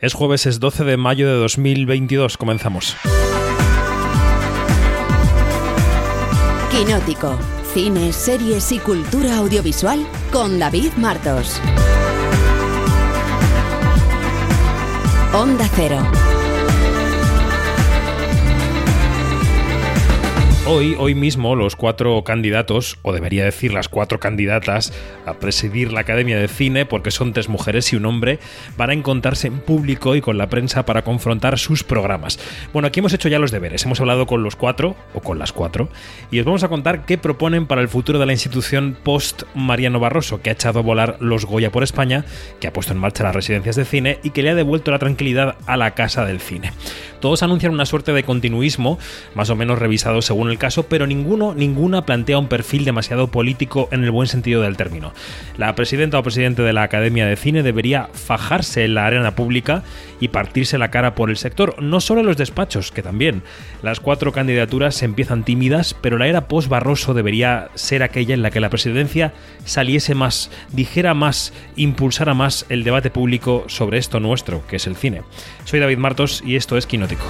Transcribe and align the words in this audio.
Es 0.00 0.14
jueves, 0.14 0.46
es 0.46 0.60
12 0.60 0.84
de 0.84 0.96
mayo 0.96 1.26
de 1.26 1.34
2022. 1.40 2.36
Comenzamos. 2.36 2.96
Quinótico. 6.70 7.36
Cine, 7.74 8.12
series 8.12 8.70
y 8.70 8.78
cultura 8.78 9.38
audiovisual 9.38 10.06
con 10.32 10.60
David 10.60 10.92
Martos. 10.98 11.60
Onda 15.34 15.68
Cero. 15.74 15.98
Hoy, 20.70 20.96
hoy 20.98 21.14
mismo, 21.14 21.56
los 21.56 21.76
cuatro 21.76 22.22
candidatos, 22.24 22.98
o 23.00 23.14
debería 23.14 23.42
decir 23.42 23.72
las 23.72 23.88
cuatro 23.88 24.20
candidatas, 24.20 24.92
a 25.24 25.38
presidir 25.38 25.94
la 25.94 26.00
Academia 26.00 26.38
de 26.38 26.46
Cine, 26.46 26.84
porque 26.84 27.10
son 27.10 27.32
tres 27.32 27.48
mujeres 27.48 27.90
y 27.94 27.96
un 27.96 28.04
hombre, 28.04 28.38
van 28.76 28.90
a 28.90 28.92
encontrarse 28.92 29.46
en 29.46 29.60
público 29.60 30.14
y 30.14 30.20
con 30.20 30.36
la 30.36 30.50
prensa 30.50 30.84
para 30.84 31.04
confrontar 31.04 31.58
sus 31.58 31.84
programas. 31.84 32.38
Bueno, 32.74 32.86
aquí 32.86 33.00
hemos 33.00 33.14
hecho 33.14 33.30
ya 33.30 33.38
los 33.38 33.50
deberes, 33.50 33.86
hemos 33.86 33.98
hablado 34.00 34.26
con 34.26 34.42
los 34.42 34.56
cuatro, 34.56 34.94
o 35.14 35.20
con 35.20 35.38
las 35.38 35.54
cuatro, 35.54 35.88
y 36.30 36.38
os 36.38 36.44
vamos 36.44 36.62
a 36.64 36.68
contar 36.68 37.06
qué 37.06 37.16
proponen 37.16 37.66
para 37.66 37.80
el 37.80 37.88
futuro 37.88 38.18
de 38.18 38.26
la 38.26 38.32
institución 38.32 38.94
post 39.02 39.44
Mariano 39.54 40.00
Barroso, 40.00 40.42
que 40.42 40.50
ha 40.50 40.52
echado 40.52 40.80
a 40.80 40.82
volar 40.82 41.16
los 41.18 41.46
Goya 41.46 41.72
por 41.72 41.82
España, 41.82 42.26
que 42.60 42.66
ha 42.66 42.74
puesto 42.74 42.92
en 42.92 42.98
marcha 42.98 43.24
las 43.24 43.34
residencias 43.34 43.76
de 43.76 43.86
cine 43.86 44.18
y 44.22 44.30
que 44.30 44.42
le 44.42 44.50
ha 44.50 44.54
devuelto 44.54 44.90
la 44.90 44.98
tranquilidad 44.98 45.56
a 45.64 45.78
la 45.78 45.94
Casa 45.94 46.26
del 46.26 46.40
Cine. 46.40 46.72
Todos 47.20 47.42
anuncian 47.42 47.72
una 47.72 47.86
suerte 47.86 48.12
de 48.12 48.22
continuismo, 48.22 48.98
más 49.34 49.48
o 49.48 49.56
menos 49.56 49.78
revisado 49.78 50.20
según 50.20 50.50
el 50.50 50.57
caso, 50.58 50.84
pero 50.84 51.06
ninguno, 51.06 51.54
ninguna 51.54 52.04
plantea 52.04 52.38
un 52.38 52.48
perfil 52.48 52.84
demasiado 52.84 53.28
político 53.28 53.88
en 53.90 54.04
el 54.04 54.10
buen 54.10 54.28
sentido 54.28 54.62
del 54.62 54.76
término. 54.76 55.12
La 55.56 55.74
presidenta 55.74 56.18
o 56.18 56.22
presidente 56.22 56.62
de 56.62 56.72
la 56.72 56.82
Academia 56.82 57.26
de 57.26 57.36
Cine 57.36 57.62
debería 57.62 58.08
fajarse 58.12 58.84
en 58.84 58.94
la 58.94 59.06
arena 59.06 59.34
pública 59.34 59.82
y 60.20 60.28
partirse 60.28 60.78
la 60.78 60.90
cara 60.90 61.14
por 61.14 61.30
el 61.30 61.36
sector, 61.36 61.80
no 61.82 62.00
solo 62.00 62.20
en 62.20 62.26
los 62.26 62.36
despachos, 62.36 62.92
que 62.92 63.02
también. 63.02 63.42
Las 63.82 64.00
cuatro 64.00 64.32
candidaturas 64.32 64.94
se 64.94 65.04
empiezan 65.04 65.44
tímidas, 65.44 65.94
pero 65.94 66.18
la 66.18 66.26
era 66.26 66.48
post-Barroso 66.48 67.14
debería 67.14 67.68
ser 67.74 68.02
aquella 68.02 68.34
en 68.34 68.42
la 68.42 68.50
que 68.50 68.60
la 68.60 68.70
presidencia 68.70 69.32
saliese 69.64 70.14
más, 70.14 70.50
dijera 70.72 71.14
más, 71.14 71.52
impulsara 71.76 72.34
más 72.34 72.66
el 72.68 72.84
debate 72.84 73.10
público 73.10 73.64
sobre 73.68 73.98
esto 73.98 74.20
nuestro, 74.20 74.66
que 74.66 74.76
es 74.76 74.86
el 74.86 74.96
cine. 74.96 75.22
Soy 75.64 75.80
David 75.80 75.98
Martos 75.98 76.42
y 76.44 76.56
esto 76.56 76.76
es 76.76 76.86
Quinótico. 76.86 77.24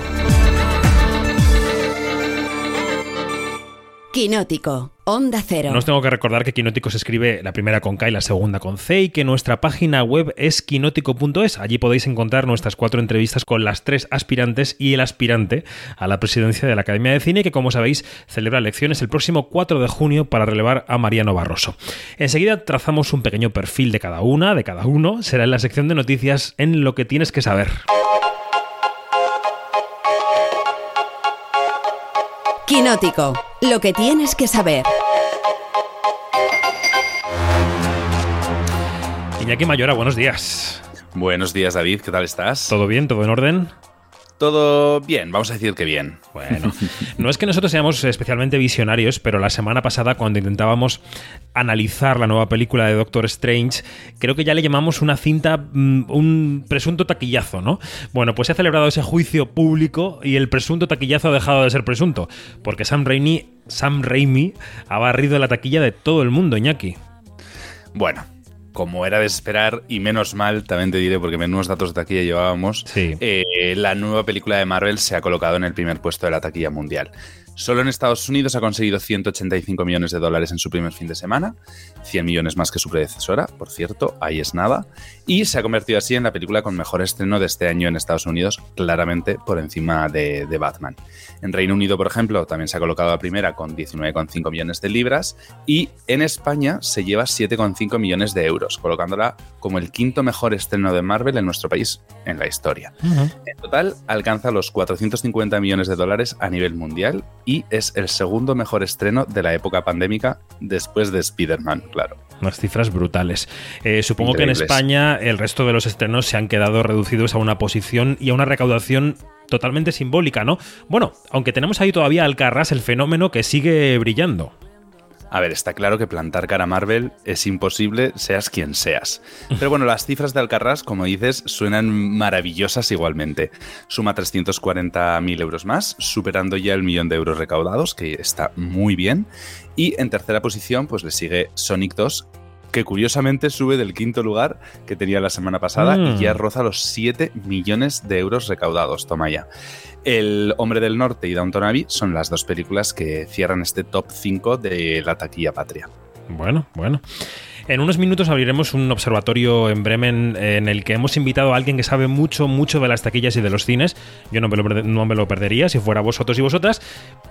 Quinótico. 4.13 4.93
Onda 5.05 5.43
Cero. 5.47 5.71
Nos 5.73 5.85
tengo 5.85 6.01
que 6.01 6.11
recordar 6.11 6.45
que 6.45 6.53
Quinótico 6.53 6.91
se 6.91 6.97
escribe 6.97 7.41
la 7.43 7.53
primera 7.53 7.81
con 7.81 7.97
K 7.97 8.09
y 8.09 8.11
la 8.11 8.21
segunda 8.21 8.59
con 8.59 8.79
C 8.79 9.03
y 9.03 9.09
que 9.11 9.25
nuestra 9.25 9.61
página 9.61 10.03
web 10.03 10.35
es 10.37 10.61
quinótico.es. 10.63 11.59
Allí 11.59 11.79
podéis 11.79 12.07
encontrar 12.07 12.47
nuestras 12.47 12.75
cuatro 12.75 13.01
entrevistas 13.01 13.45
con 13.45 13.65
las 13.65 13.85
tres 13.85 14.09
aspirantes 14.11 14.77
y 14.79 14.95
el 14.95 15.01
aspirante 15.01 15.65
a 15.97 16.07
la 16.09 16.21
presidencia 16.21 16.67
de 16.69 16.75
la 16.75 16.83
Academia 16.83 17.13
de 17.13 17.21
Cine 17.21 17.43
que, 17.43 17.53
como 17.53 17.71
sabéis, 17.71 18.05
celebra 18.27 18.59
elecciones 18.59 19.01
el 19.03 19.09
próximo 19.09 19.49
4 19.49 19.81
de 19.81 19.89
junio 19.89 20.25
para 20.27 20.47
relevar 20.47 20.85
a 20.89 20.99
Mariano 20.99 21.35
Barroso. 21.35 21.77
Enseguida 22.19 22.65
trazamos 22.65 23.13
un 23.13 23.23
pequeño 23.23 23.51
perfil 23.51 23.93
de 23.93 24.01
cada 24.01 24.21
una, 24.21 24.55
de 24.55 24.65
cada 24.65 24.87
uno. 24.87 25.23
Será 25.23 25.45
en 25.45 25.51
la 25.51 25.59
sección 25.59 25.89
de 25.89 25.95
noticias 25.95 26.55
en 26.59 26.83
lo 26.83 26.95
que 26.95 27.05
tienes 27.05 27.33
que 27.33 27.43
saber. 27.43 27.69
Quinótico. 32.79 33.33
Lo 33.61 33.81
que 33.81 33.93
tienes 33.93 34.37
que 34.37 34.47
saber. 34.47 34.85
Iñaki 39.41 39.67
Mayora, 39.67 39.95
buenos 39.95 40.15
días. 40.15 40.81
Buenos 41.13 41.53
días, 41.53 41.75
David. 41.75 42.03
¿Qué 42.03 42.13
tal 42.13 42.23
estás? 42.23 42.69
¿Todo 42.69 42.87
bien? 42.87 43.09
¿Todo 43.09 43.25
en 43.25 43.31
orden? 43.31 43.69
Todo 44.39 45.01
bien, 45.01 45.33
vamos 45.33 45.51
a 45.51 45.55
decir 45.55 45.75
que 45.75 45.85
bien. 45.85 46.19
Bueno, 46.33 46.73
no 47.19 47.29
es 47.29 47.39
que 47.39 47.47
nosotros 47.47 47.73
seamos 47.73 48.05
especialmente 48.05 48.57
visionarios, 48.57 49.19
pero 49.19 49.41
la 49.41 49.51
semana 49.51 49.83
pasada 49.83 50.15
cuando 50.15 50.39
intentábamos 50.39 51.01
analizar 51.55 52.21
la 52.21 52.29
nueva 52.29 52.49
película 52.49 52.87
de 52.87 52.95
Doctor 52.95 53.25
Strange, 53.25 53.83
creo 54.21 54.37
que 54.37 54.45
ya 54.45 54.55
le 54.55 54.63
llamamos 54.63 55.03
una 55.03 55.17
cinta, 55.17 55.57
mm, 55.57 56.05
un 56.09 56.65
presunto 56.69 57.05
taquillazo, 57.05 57.61
¿no? 57.61 57.81
Bueno, 58.13 58.37
pues 58.37 58.47
se 58.47 58.53
ha 58.53 58.55
celebrado 58.55 58.87
ese 58.87 59.03
juicio 59.03 59.51
público 59.51 60.21
y 60.23 60.37
el 60.37 60.49
presunto 60.49 60.87
taquillazo 60.87 61.29
ha 61.29 61.33
dejado 61.33 61.65
de 61.65 61.71
ser 61.71 61.85
presunto, 61.85 62.29
porque 62.63 62.85
Sam 62.85 63.05
Raimi, 63.05 63.51
Sam 63.67 64.03
Raimi 64.03 64.55
ha 64.89 64.99
barrido 64.99 65.41
la 65.41 65.49
taquilla 65.49 65.81
de 65.81 65.91
todo 65.91 66.23
el 66.23 66.31
mundo, 66.31 66.57
Iñaki. 66.57 66.95
Bueno, 67.93 68.25
como 68.79 69.05
era 69.05 69.19
de 69.19 69.27
esperar, 69.27 69.83
y 69.89 69.99
menos 69.99 70.37
mal, 70.37 70.63
también 70.63 70.93
te 70.93 70.99
diré, 70.99 71.19
porque 71.19 71.37
menudos 71.37 71.67
datos 71.67 71.91
de 71.91 71.95
taquilla 71.95 72.23
llevábamos, 72.23 72.85
Sí. 72.87 73.17
eh, 73.19 73.75
la 73.77 73.97
nueva 73.97 74.25
película 74.25 74.57
de 74.57 74.67
Marvel 74.67 74.99
se 75.01 75.17
ha 75.17 75.21
colocado 75.21 75.57
en 75.57 75.65
el 75.65 75.75
primer 75.75 75.99
puesto 76.01 76.27
de 76.27 76.31
la 76.31 76.41
taquilla 76.41 76.71
mundial. 76.71 77.11
Solo 77.59 77.81
en 77.81 77.89
Estados 77.89 78.29
Unidos 78.29 78.55
ha 78.55 78.61
conseguido 78.61 79.01
185 79.01 79.85
millones 79.85 80.13
de 80.13 80.21
dólares 80.21 80.53
en 80.53 80.61
su 80.61 80.71
primer 80.71 80.93
fin 80.93 81.09
de 81.09 81.17
semana, 81.17 81.57
100 82.05 82.25
millones 82.25 82.57
más 82.57 82.71
que 82.71 82.79
su 82.79 82.89
predecesora, 82.89 83.49
por 83.49 83.69
cierto, 83.69 84.17
ahí 84.21 84.39
es 84.39 84.55
nada, 84.55 84.87
y 85.27 85.45
se 85.45 85.59
ha 85.59 85.63
convertido 85.63 85.99
así 85.99 86.15
en 86.15 86.23
la 86.23 86.33
película 86.33 86.63
con 86.63 86.77
mejor 86.77 87.03
estreno 87.03 87.41
de 87.41 87.47
este 87.47 87.67
año 87.67 87.89
en 87.89 87.97
Estados 87.97 88.27
Unidos, 88.27 88.63
claramente 88.77 89.39
por 89.45 89.59
encima 89.59 90.09
de, 90.09 90.47
de 90.47 90.57
Batman. 90.57 90.95
En 91.43 91.53
Reino 91.53 91.75
Unido, 91.75 91.97
por 91.97 92.07
ejemplo, 92.07 92.47
también 92.47 92.69
se 92.69 92.77
ha 92.77 92.81
colocado 92.81 93.11
a 93.11 93.19
primera 93.19 93.57
con 93.57 93.77
19,5 93.77 94.53
millones 94.53 94.81
de 94.81 94.89
libras 94.91 95.37
y 95.67 95.89
en 96.07 96.23
España 96.23 96.79
se 96.81 97.03
lleva 97.03 97.25
7,5 97.25 97.99
millones 97.99 98.35
de 98.35 98.47
euros, 98.47 98.79
colocándola 98.79 99.37
como 99.59 99.79
el 99.79 99.91
quinto 99.91 100.23
mejor 100.23 100.55
estreno 100.55 100.95
de 100.95 101.03
Marvel 101.03 101.37
en 101.37 101.45
nuestro 101.45 101.69
país 101.69 102.03
en 102.25 102.39
la 102.39 102.47
historia. 102.47 102.93
En 103.03 103.57
total 103.57 103.97
alcanza 104.07 104.53
los 104.53 104.71
450 104.71 105.61
millones 105.61 105.89
de 105.89 105.97
dólares 105.97 106.37
a 106.39 106.51
nivel 106.51 106.75
mundial 106.77 107.25
y 107.49 107.65
es 107.71 107.95
el 107.97 108.11
segundo 108.11 108.55
mejor 108.55 108.83
estreno 108.83 109.25
de 109.25 109.43
la 109.43 109.55
época 109.55 109.83
pandémica 109.83 110.39
después 110.61 111.11
de 111.11 111.21
Spider-Man, 111.21 111.85
claro. 111.91 112.19
Unas 112.43 112.61
cifras 112.61 112.93
brutales. 112.93 113.49
Eh, 113.85 114.03
supongo 114.03 114.35
que 114.35 114.43
en. 114.43 114.51
España 114.51 115.17
el 115.17 115.39
resto 115.39 115.67
de 115.67 115.73
los 115.73 115.87
estrenos 115.87 116.27
se 116.27 116.37
han 116.37 116.49
quedado 116.49 116.83
reducidos 116.83 117.35
a 117.35 117.39
una 117.39 117.57
posición 117.57 118.19
y 118.21 118.29
a 118.29 118.35
una 118.35 118.45
recaudación 118.45 119.17
totalmente 119.49 119.93
simbólica, 119.93 120.45
¿no? 120.45 120.59
Bueno, 120.91 121.15
aunque 121.31 121.55
tenemos 121.55 121.81
ahí 121.81 121.91
todavía 121.91 122.27
al 122.27 122.37
Carras 122.37 122.71
el 122.71 122.83
fenómeno 122.83 123.31
que 123.31 123.43
sigue 123.43 123.97
brillando. 123.97 124.53
A 125.31 125.41
ver, 125.41 125.53
está 125.53 125.75
claro 125.75 125.99
que 125.99 126.07
plantar 126.07 126.47
cara 126.47 126.65
a 126.65 126.67
Marvel 126.67 127.13
es 127.25 127.47
imposible, 127.47 128.13
seas 128.17 128.49
quien 128.49 128.75
seas. 128.75 129.23
Pero 129.59 129.71
bueno, 129.71 129.85
las 129.85 130.07
cifras 130.07 130.33
de 130.33 130.41
Alcarrás, 130.41 130.83
como 130.83 131.05
dices, 131.05 131.43
suenan 131.47 131.91
maravillosas 131.91 132.91
igualmente. 132.91 133.51
Suma 133.89 134.15
340.000 134.15 135.41
euros 135.41 135.65
más, 135.65 135.97
superando 135.99 136.57
ya 136.57 136.75
el 136.75 136.83
millón 136.83 137.09
de 137.09 137.17
euros 137.17 137.39
recaudados, 137.39 137.95
que 137.95 138.15
está 138.15 138.53
muy 138.57 138.97
bien. 138.97 139.27
Y 139.77 140.01
en 140.01 140.11
tercera 140.11 140.43
posición, 140.43 140.87
pues 140.87 141.05
le 141.05 141.11
sigue 141.11 141.51
Sonic 141.55 141.95
2, 141.95 142.27
que 142.71 142.85
curiosamente 142.85 143.51
sube 143.51 143.77
del 143.77 143.95
quinto 143.95 144.23
lugar 144.23 144.61
que 144.87 144.97
tenía 144.97 145.21
la 145.21 145.31
semana 145.31 145.59
pasada 145.59 145.97
Mm. 145.97 146.17
y 146.17 146.19
ya 146.21 146.35
roza 146.35 146.63
los 146.63 146.83
7 146.83 147.33
millones 147.45 148.09
de 148.09 148.19
euros 148.19 148.47
recaudados. 148.49 149.07
Toma 149.07 149.31
ya. 149.31 149.47
El 150.05 150.55
Hombre 150.59 150.81
del 150.81 150.97
Norte 150.99 151.29
y 151.29 151.35
Downton 151.35 151.65
Abbey 151.65 151.85
son 151.89 152.15
las 152.15 152.31
dos 152.31 152.45
películas 152.45 152.93
que 152.95 153.27
cierran 153.27 153.63
este 153.63 153.85
top 153.85 154.07
5 154.11 154.57
de 154.59 155.03
la 155.05 155.17
taquilla 155.17 155.53
patria. 155.53 155.89
Bueno, 156.29 156.67
bueno. 156.75 157.01
En 157.69 157.81
unos 157.81 157.99
minutos 157.99 158.31
abriremos 158.31 158.73
un 158.73 158.91
observatorio 158.91 159.69
en 159.69 159.83
Bremen 159.83 160.37
en 160.41 160.69
el 160.69 160.85
que 160.85 160.95
hemos 160.95 161.19
invitado 161.19 161.53
a 161.53 161.57
alguien 161.57 161.77
que 161.77 161.83
sabe 161.83 162.07
mucho, 162.09 162.49
mucho 162.49 162.81
de 162.81 162.89
las 162.89 163.03
taquillas 163.03 163.37
y 163.37 163.43
de 163.43 163.51
los 163.51 163.67
cines. 163.67 163.95
Yo 164.33 164.41
no 164.41 164.49
me 164.49 164.57
lo, 164.57 164.65
perde- 164.65 164.85
no 164.85 165.05
me 165.05 165.15
lo 165.15 165.29
perdería 165.29 165.69
si 165.69 165.79
fuera 165.79 166.01
vosotros 166.01 166.39
y 166.39 166.43
vosotras. 166.43 166.81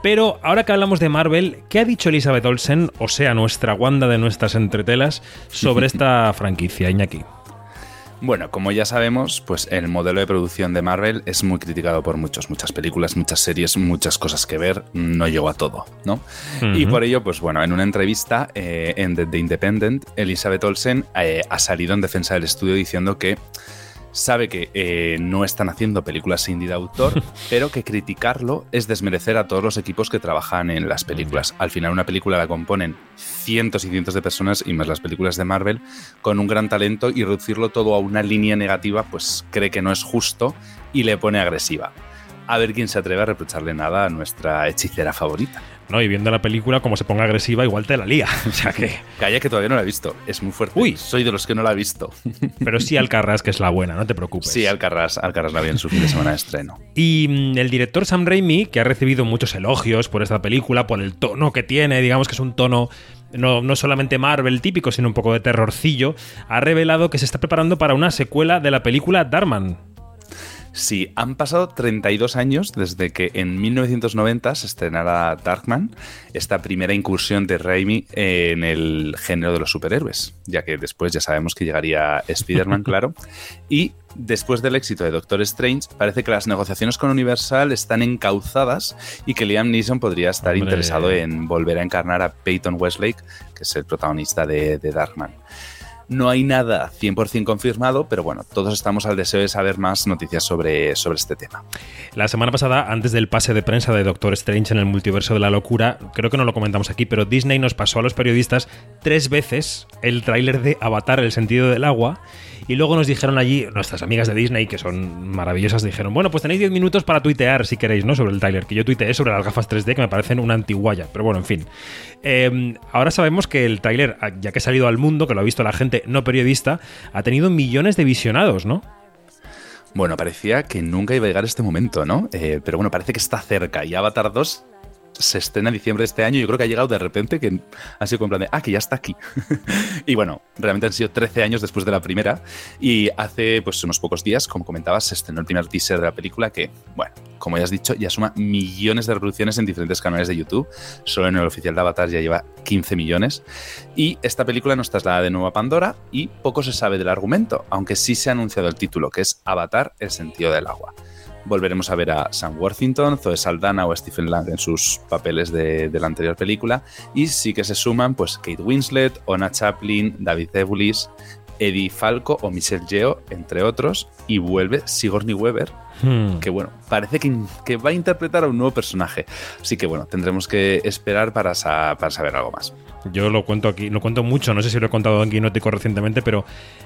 Pero 0.04 0.40
ahora 0.44 0.64
que 0.64 0.74
hablamos 0.74 1.00
de 1.00 1.10
Marvel, 1.10 1.58
¿qué 1.70 1.80
ha 1.80 1.86
dicho 1.86 2.10
Elizabeth 2.10 2.46
Olsen, 2.46 2.92
o 3.00 3.08
sea, 3.08 3.34
nuestra 3.34 3.74
Wanda 3.74 4.08
de 4.08 4.20
nuestras 4.20 4.54
entretelas, 4.54 5.24
sobre 5.50 5.88
esta 5.88 6.32
franquicia, 6.34 6.90
Iñaki? 6.92 7.22
Bueno, 8.20 8.50
como 8.50 8.72
ya 8.72 8.86
sabemos, 8.86 9.42
pues 9.42 9.68
el 9.72 9.88
modelo 9.88 10.20
de 10.20 10.28
producción 10.28 10.74
de 10.74 10.82
Marvel 10.82 11.22
es 11.26 11.44
muy 11.44 11.60
criticado 11.60 12.02
por 12.02 12.18
muchos, 12.18 12.50
muchas 12.50 12.72
películas, 12.72 13.16
muchas 13.16 13.40
series, 13.40 13.78
muchas 13.78 14.18
cosas 14.18 14.48
que 14.48 14.58
ver, 14.58 14.84
no 14.94 15.28
llegó 15.28 15.50
a 15.50 15.54
todo, 15.54 15.86
¿no? 16.04 16.20
Y 16.74 16.88
por 16.88 17.04
ello, 17.04 17.24
pues 17.24 17.40
bueno, 17.40 17.64
en 17.64 17.72
una 17.72 17.84
entrevista 17.84 18.50
eh, 18.56 18.94
en 18.98 19.16
The, 19.16 19.28
The 19.28 19.38
Independent, 19.38 20.06
Elizabeth 20.16 20.64
Olsen 20.64 21.06
eh, 21.16 21.42
ha 21.48 21.60
salido 21.60 21.94
en 21.94 22.02
defensa 22.02 22.34
del 22.34 22.44
estudio 22.44 22.74
diciendo 22.74 23.20
que 23.20 23.38
sabe 24.18 24.50
que 24.50 24.70
eh, 24.74 25.18
no 25.20 25.46
están 25.46 25.70
haciendo 25.70 26.04
películas 26.04 26.50
indie 26.50 26.68
de 26.68 26.74
autor, 26.74 27.22
pero 27.50 27.70
que 27.70 27.84
criticarlo 27.84 28.66
es 28.72 28.88
desmerecer 28.88 29.38
a 29.38 29.48
todos 29.48 29.64
los 29.64 29.78
equipos 29.78 30.10
que 30.10 30.20
trabajan 30.20 30.70
en 30.70 30.90
las 30.90 31.04
películas. 31.04 31.54
Al 31.60 31.72
final 31.72 31.92
una 31.92 32.06
película 32.06 32.38
la 32.38 32.48
componen 32.48 32.98
cientos 33.16 33.86
y 33.86 33.90
cientos 33.90 34.14
de 34.14 34.22
personas 34.22 34.64
y 34.66 34.74
más 34.74 34.88
las 34.88 35.00
películas 35.00 35.38
de 35.38 35.46
Marvel 35.46 35.82
con 36.22 36.40
un 36.40 36.48
gran 36.48 36.68
talento 36.68 37.10
y 37.10 37.24
reducirlo 37.24 37.70
todo 37.70 37.94
a 37.94 38.00
una 38.00 38.24
línea 38.24 38.56
negativa 38.56 39.04
pues 39.04 39.46
cree 39.52 39.70
que 39.70 39.82
no 39.82 39.92
es 39.92 40.04
justo 40.04 40.56
y 40.94 41.04
le 41.04 41.18
pone 41.18 41.40
agresiva. 41.40 41.92
A 42.48 42.58
ver 42.58 42.74
quién 42.74 42.88
se 42.88 42.98
atreve 42.98 43.22
a 43.22 43.26
reprocharle 43.26 43.74
nada 43.74 44.06
a 44.06 44.10
nuestra 44.10 44.68
hechicera 44.68 45.14
favorita. 45.14 45.62
¿No? 45.90 46.02
Y 46.02 46.08
viendo 46.08 46.32
la 46.32 46.42
película, 46.42 46.80
como 46.80 46.98
se 46.98 47.04
ponga 47.04 47.24
agresiva, 47.24 47.64
igual 47.64 47.86
te 47.86 47.98
la 47.98 48.06
lía. 48.06 48.28
O 48.48 48.52
sea 48.52 48.74
que. 48.74 48.92
Calla 49.20 49.40
que 49.40 49.50
todavía 49.50 49.70
no 49.70 49.76
la 49.76 49.82
he 49.82 49.86
visto. 49.86 50.16
Es 50.26 50.42
muy 50.42 50.52
fuerte. 50.52 50.80
Uy. 50.80 50.98
Soy 50.98 51.24
de 51.24 51.32
los 51.32 51.46
que 51.46 51.54
no 51.54 51.64
la 51.64 51.74
he 51.74 51.76
visto. 51.76 52.12
Pero 52.64 52.80
sí 52.80 52.98
Alcarrás, 52.98 53.44
que 53.44 53.52
es 53.52 53.60
la 53.60 53.70
buena, 53.70 53.96
no 53.96 54.08
te 54.08 54.16
preocupes. 54.16 54.50
Sí, 54.50 54.66
Alcarrás, 54.66 55.18
Alcarrás 55.18 55.54
la 55.54 55.62
vi 55.62 55.70
en 55.70 55.78
su 55.78 55.90
fin 55.90 56.02
de 56.02 56.08
semana 56.08 56.32
de 56.32 56.38
estreno. 56.38 56.80
Y 56.96 57.28
mm, 57.30 57.58
el 57.58 57.70
director 57.70 58.06
Sam 58.06 58.26
Raimi, 58.26 58.66
que 58.66 58.80
ha 58.80 58.84
recibido 58.84 59.26
muchos 59.26 59.54
elogios 59.56 60.10
por 60.10 60.24
esta 60.24 60.42
película, 60.42 60.88
por 60.88 61.02
el 61.02 61.16
tono 61.16 61.54
que 61.54 61.64
tiene, 61.64 62.02
digamos 62.02 62.28
que 62.28 62.34
es 62.34 62.40
un 62.40 62.56
tono 62.56 62.90
no, 63.34 63.62
no, 63.62 63.76
solamente 63.76 64.18
Marvel 64.18 64.62
típico, 64.62 64.92
sino 64.92 65.08
un 65.08 65.14
poco 65.14 65.34
de 65.34 65.40
terrorcillo, 65.40 66.16
ha 66.48 66.60
revelado 66.60 67.10
que 67.10 67.18
se 67.18 67.26
está 67.26 67.40
preparando 67.40 67.78
para 67.78 67.94
una 67.94 68.12
secuela 68.12 68.60
de 68.60 68.72
la 68.72 68.84
película 68.84 69.26
Darman. 69.26 69.78
Sí, 70.78 71.12
han 71.16 71.36
pasado 71.36 71.70
32 71.70 72.36
años 72.36 72.72
desde 72.72 73.10
que 73.10 73.32
en 73.34 73.60
1990 73.60 74.54
se 74.54 74.68
estrenara 74.68 75.36
Darkman, 75.36 75.96
esta 76.34 76.62
primera 76.62 76.94
incursión 76.94 77.48
de 77.48 77.58
Raimi 77.58 78.06
en 78.12 78.64
el 78.64 79.16
género 79.18 79.54
de 79.54 79.60
los 79.60 79.72
superhéroes, 79.72 80.36
ya 80.46 80.64
que 80.64 80.78
después 80.78 81.12
ya 81.12 81.20
sabemos 81.20 81.56
que 81.56 81.66
llegaría 81.66 82.24
Spider-Man, 82.28 82.84
claro. 82.86 83.16
Y 83.70 83.94
después 84.14 84.62
del 84.62 84.76
éxito 84.76 85.04
de 85.04 85.10
Doctor 85.10 85.42
Strange, 85.42 85.90
parece 85.98 86.24
que 86.24 86.30
las 86.30 86.46
negociaciones 86.46 87.00
con 87.00 87.10
Universal 87.10 87.72
están 87.72 88.04
encauzadas 88.04 88.96
y 89.26 89.34
que 89.34 89.48
Liam 89.48 89.72
Neeson 89.72 90.00
podría 90.00 90.30
estar 90.30 90.54
Hombre. 90.54 90.70
interesado 90.70 91.12
en 91.12 91.48
volver 91.48 91.80
a 91.80 91.82
encarnar 91.82 92.22
a 92.22 92.34
Peyton 92.34 92.78
Westlake, 92.80 93.18
que 93.56 93.64
es 93.64 93.76
el 93.76 93.86
protagonista 93.86 94.46
de, 94.46 94.78
de 94.78 94.92
Darkman. 94.92 95.34
No 96.10 96.30
hay 96.30 96.44
nada 96.44 96.90
100% 96.92 97.44
confirmado, 97.44 98.08
pero 98.08 98.24
bueno, 98.24 98.44
todos 98.44 98.74
estamos 98.74 99.06
al 99.06 99.18
deseo 99.18 99.42
de 99.42 99.48
saber 99.48 99.78
más 99.78 100.08
noticias 100.08 100.44
sobre, 100.44 100.96
sobre 100.96 101.18
este 101.18 101.36
tema. 101.36 101.66
La 102.16 102.28
semana 102.28 102.52
pasada, 102.52 102.92
antes 102.92 103.12
del 103.12 103.28
pase 103.28 103.54
de 103.54 103.62
prensa 103.62 103.94
de 103.94 104.04
Doctor 104.04 104.34
Strange 104.34 104.74
en 104.74 104.80
el 104.80 104.86
multiverso 104.86 105.34
de 105.34 105.42
la 105.42 105.50
locura, 105.50 106.00
creo 106.14 106.30
que 106.30 106.38
no 106.38 106.46
lo 106.46 106.54
comentamos 106.54 106.90
aquí, 106.90 107.06
pero 107.06 107.26
Disney 107.26 107.60
nos 107.60 107.74
pasó 107.74 108.00
a 108.00 108.02
los 108.04 108.14
periodistas 108.14 108.70
tres 109.02 109.30
veces 109.30 109.88
el 110.02 110.24
tráiler 110.24 110.62
de 110.62 110.78
Avatar, 110.80 111.20
el 111.20 111.32
sentido 111.32 111.70
del 111.70 111.84
agua, 111.84 112.22
y 112.68 112.76
luego 112.76 112.98
nos 112.98 113.08
dijeron 113.08 113.38
allí, 113.38 113.66
nuestras 113.74 114.04
amigas 114.04 114.28
de 114.28 114.34
Disney, 114.34 114.68
que 114.68 114.78
son 114.78 115.30
maravillosas, 115.30 115.84
dijeron, 115.84 116.14
bueno, 116.14 116.30
pues 116.30 116.42
tenéis 116.42 116.60
10 116.60 116.72
minutos 116.72 117.04
para 117.06 117.22
tuitear 117.22 117.66
si 117.66 117.78
queréis, 117.78 118.04
¿no? 118.04 118.14
Sobre 118.14 118.34
el 118.34 118.42
tráiler, 118.42 118.66
que 118.66 118.76
yo 118.76 118.84
tuiteé 118.84 119.14
sobre 119.14 119.32
las 119.32 119.46
gafas 119.46 119.70
3D, 119.70 119.96
que 119.96 120.02
me 120.02 120.10
parecen 120.10 120.40
una 120.40 120.54
antiguaya, 120.54 121.08
pero 121.14 121.24
bueno, 121.24 121.40
en 121.40 121.46
fin. 121.46 121.66
Eh, 122.24 122.74
ahora 122.92 123.12
sabemos 123.12 123.48
que 123.48 123.66
el 123.66 123.80
tráiler, 123.80 124.18
ya 124.42 124.52
que 124.52 124.60
ha 124.60 124.62
salido 124.62 124.88
al 124.88 124.98
mundo, 124.98 125.28
que 125.28 125.34
lo 125.34 125.40
ha 125.40 125.44
visto 125.44 125.64
la 125.64 125.72
gente 125.72 125.97
no 126.06 126.24
periodista, 126.24 126.80
ha 127.14 127.24
tenido 127.24 127.50
millones 127.50 127.96
de 127.96 128.04
visionados, 128.04 128.66
¿no? 128.66 128.82
Bueno, 129.94 130.16
parecía 130.18 130.64
que 130.64 130.82
nunca 130.82 131.16
iba 131.16 131.26
a 131.26 131.28
llegar 131.28 131.44
este 131.44 131.64
momento, 131.64 132.06
¿no? 132.06 132.30
Eh, 132.32 132.62
pero 132.64 132.78
bueno, 132.78 132.92
parece 132.92 133.14
que 133.14 133.20
está 133.20 133.40
cerca 133.40 133.84
y 133.84 133.96
Avatar 133.96 134.32
2 134.32 134.66
se 135.14 135.38
estrena 135.38 135.70
en 135.70 135.74
diciembre 135.74 136.02
de 136.02 136.06
este 136.06 136.24
año. 136.24 136.40
Yo 136.40 136.48
creo 136.48 136.58
que 136.58 136.64
ha 136.64 136.68
llegado 136.68 136.88
de 136.88 136.98
repente, 136.98 137.40
que 137.40 137.60
ha 138.00 138.08
sido 138.08 138.20
como 138.20 138.30
plan 138.30 138.42
de, 138.42 138.50
ah, 138.52 138.62
que 138.62 138.72
ya 138.72 138.78
está 138.78 138.96
aquí. 138.96 139.16
y 140.06 140.16
bueno, 140.16 140.42
realmente 140.58 140.88
han 140.88 140.94
sido 140.94 141.10
13 141.10 141.44
años 141.44 141.62
después 141.62 141.86
de 141.86 141.92
la 141.92 142.02
primera. 142.02 142.42
Y 142.80 143.10
hace 143.18 143.62
pues 143.62 143.84
unos 143.84 144.00
pocos 144.00 144.24
días, 144.24 144.48
como 144.48 144.66
comentabas, 144.66 145.06
se 145.06 145.16
estrenó 145.16 145.42
el 145.42 145.46
primer 145.46 145.68
teaser 145.68 146.00
de 146.00 146.06
la 146.06 146.12
película 146.14 146.50
que, 146.52 146.70
bueno, 146.96 147.14
como 147.40 147.58
ya 147.58 147.64
has 147.64 147.72
dicho, 147.72 147.94
ya 147.94 148.10
suma 148.10 148.34
millones 148.36 149.06
de 149.06 149.14
reproducciones 149.14 149.58
en 149.58 149.66
diferentes 149.66 150.02
canales 150.02 150.28
de 150.28 150.36
YouTube. 150.36 150.68
Solo 151.04 151.28
en 151.28 151.38
el 151.38 151.46
oficial 151.46 151.76
de 151.76 151.82
Avatar 151.82 152.10
ya 152.10 152.20
lleva 152.20 152.46
15 152.64 152.96
millones. 152.96 153.44
Y 153.96 154.18
esta 154.22 154.46
película 154.46 154.76
nos 154.76 154.90
traslada 154.90 155.22
de 155.22 155.30
nuevo 155.30 155.48
a 155.48 155.54
Pandora 155.54 155.96
y 156.12 156.28
poco 156.28 156.64
se 156.64 156.74
sabe 156.74 156.98
del 156.98 157.10
argumento, 157.10 157.66
aunque 157.70 157.96
sí 157.96 158.16
se 158.16 158.30
ha 158.30 158.34
anunciado 158.34 158.68
el 158.68 158.76
título, 158.76 159.10
que 159.10 159.22
es 159.22 159.42
Avatar, 159.46 159.94
el 160.00 160.12
sentido 160.12 160.52
del 160.52 160.68
agua 160.68 160.94
volveremos 161.48 161.90
a 161.90 161.96
ver 161.96 162.12
a 162.12 162.28
Sam 162.32 162.60
Worthington, 162.60 163.18
Zoe 163.18 163.38
Saldana 163.38 163.86
o 163.86 163.96
Stephen 163.96 164.30
Lang 164.30 164.50
en 164.50 164.58
sus 164.58 165.00
papeles 165.10 165.52
de, 165.52 165.90
de, 165.90 166.00
la 166.00 166.08
anterior 166.08 166.36
película. 166.36 166.84
Y 167.14 167.28
sí 167.28 167.54
que 167.54 167.64
se 167.64 167.76
suman 167.76 168.16
pues 168.16 168.38
Kate 168.38 168.62
Winslet, 168.62 169.22
Ona 169.26 169.52
Chaplin, 169.52 170.16
David 170.20 170.50
Ebulis, 170.54 171.10
Eddie 171.60 171.90
Falco 171.90 172.38
o 172.42 172.52
Michelle 172.52 172.86
Yeoh, 172.88 173.20
entre 173.30 173.64
otros. 173.64 174.08
Y 174.28 174.38
vuelve 174.38 174.82
Sigourney 174.86 175.34
Weaver, 175.34 175.72
hmm. 176.04 176.40
que 176.40 176.50
bueno, 176.50 176.70
parece 176.90 177.20
que, 177.20 177.36
que, 177.66 177.78
va 177.78 177.92
a 177.92 177.94
interpretar 177.94 178.44
a 178.44 178.48
un 178.48 178.58
nuevo 178.58 178.72
personaje. 178.72 179.26
Así 179.62 179.78
que 179.78 179.88
bueno, 179.88 180.06
tendremos 180.06 180.48
que 180.48 180.82
esperar 180.84 181.34
para, 181.34 181.56
sa 181.56 181.96
para 181.98 182.12
saber 182.12 182.36
algo 182.36 182.52
más. 182.52 182.74
Yo 183.12 183.30
lo 183.30 183.46
cuento 183.46 183.68
aquí, 183.70 183.90
lo 183.90 184.02
cuento 184.02 184.24
mucho, 184.24 184.54
no 184.54 184.62
sé 184.62 184.70
si 184.70 184.80
lo 184.80 184.88
he 184.88 184.90
contado 184.90 185.24
en 185.24 185.30
Guinótico 185.30 185.72
recientemente, 185.72 186.22
pero 186.22 186.46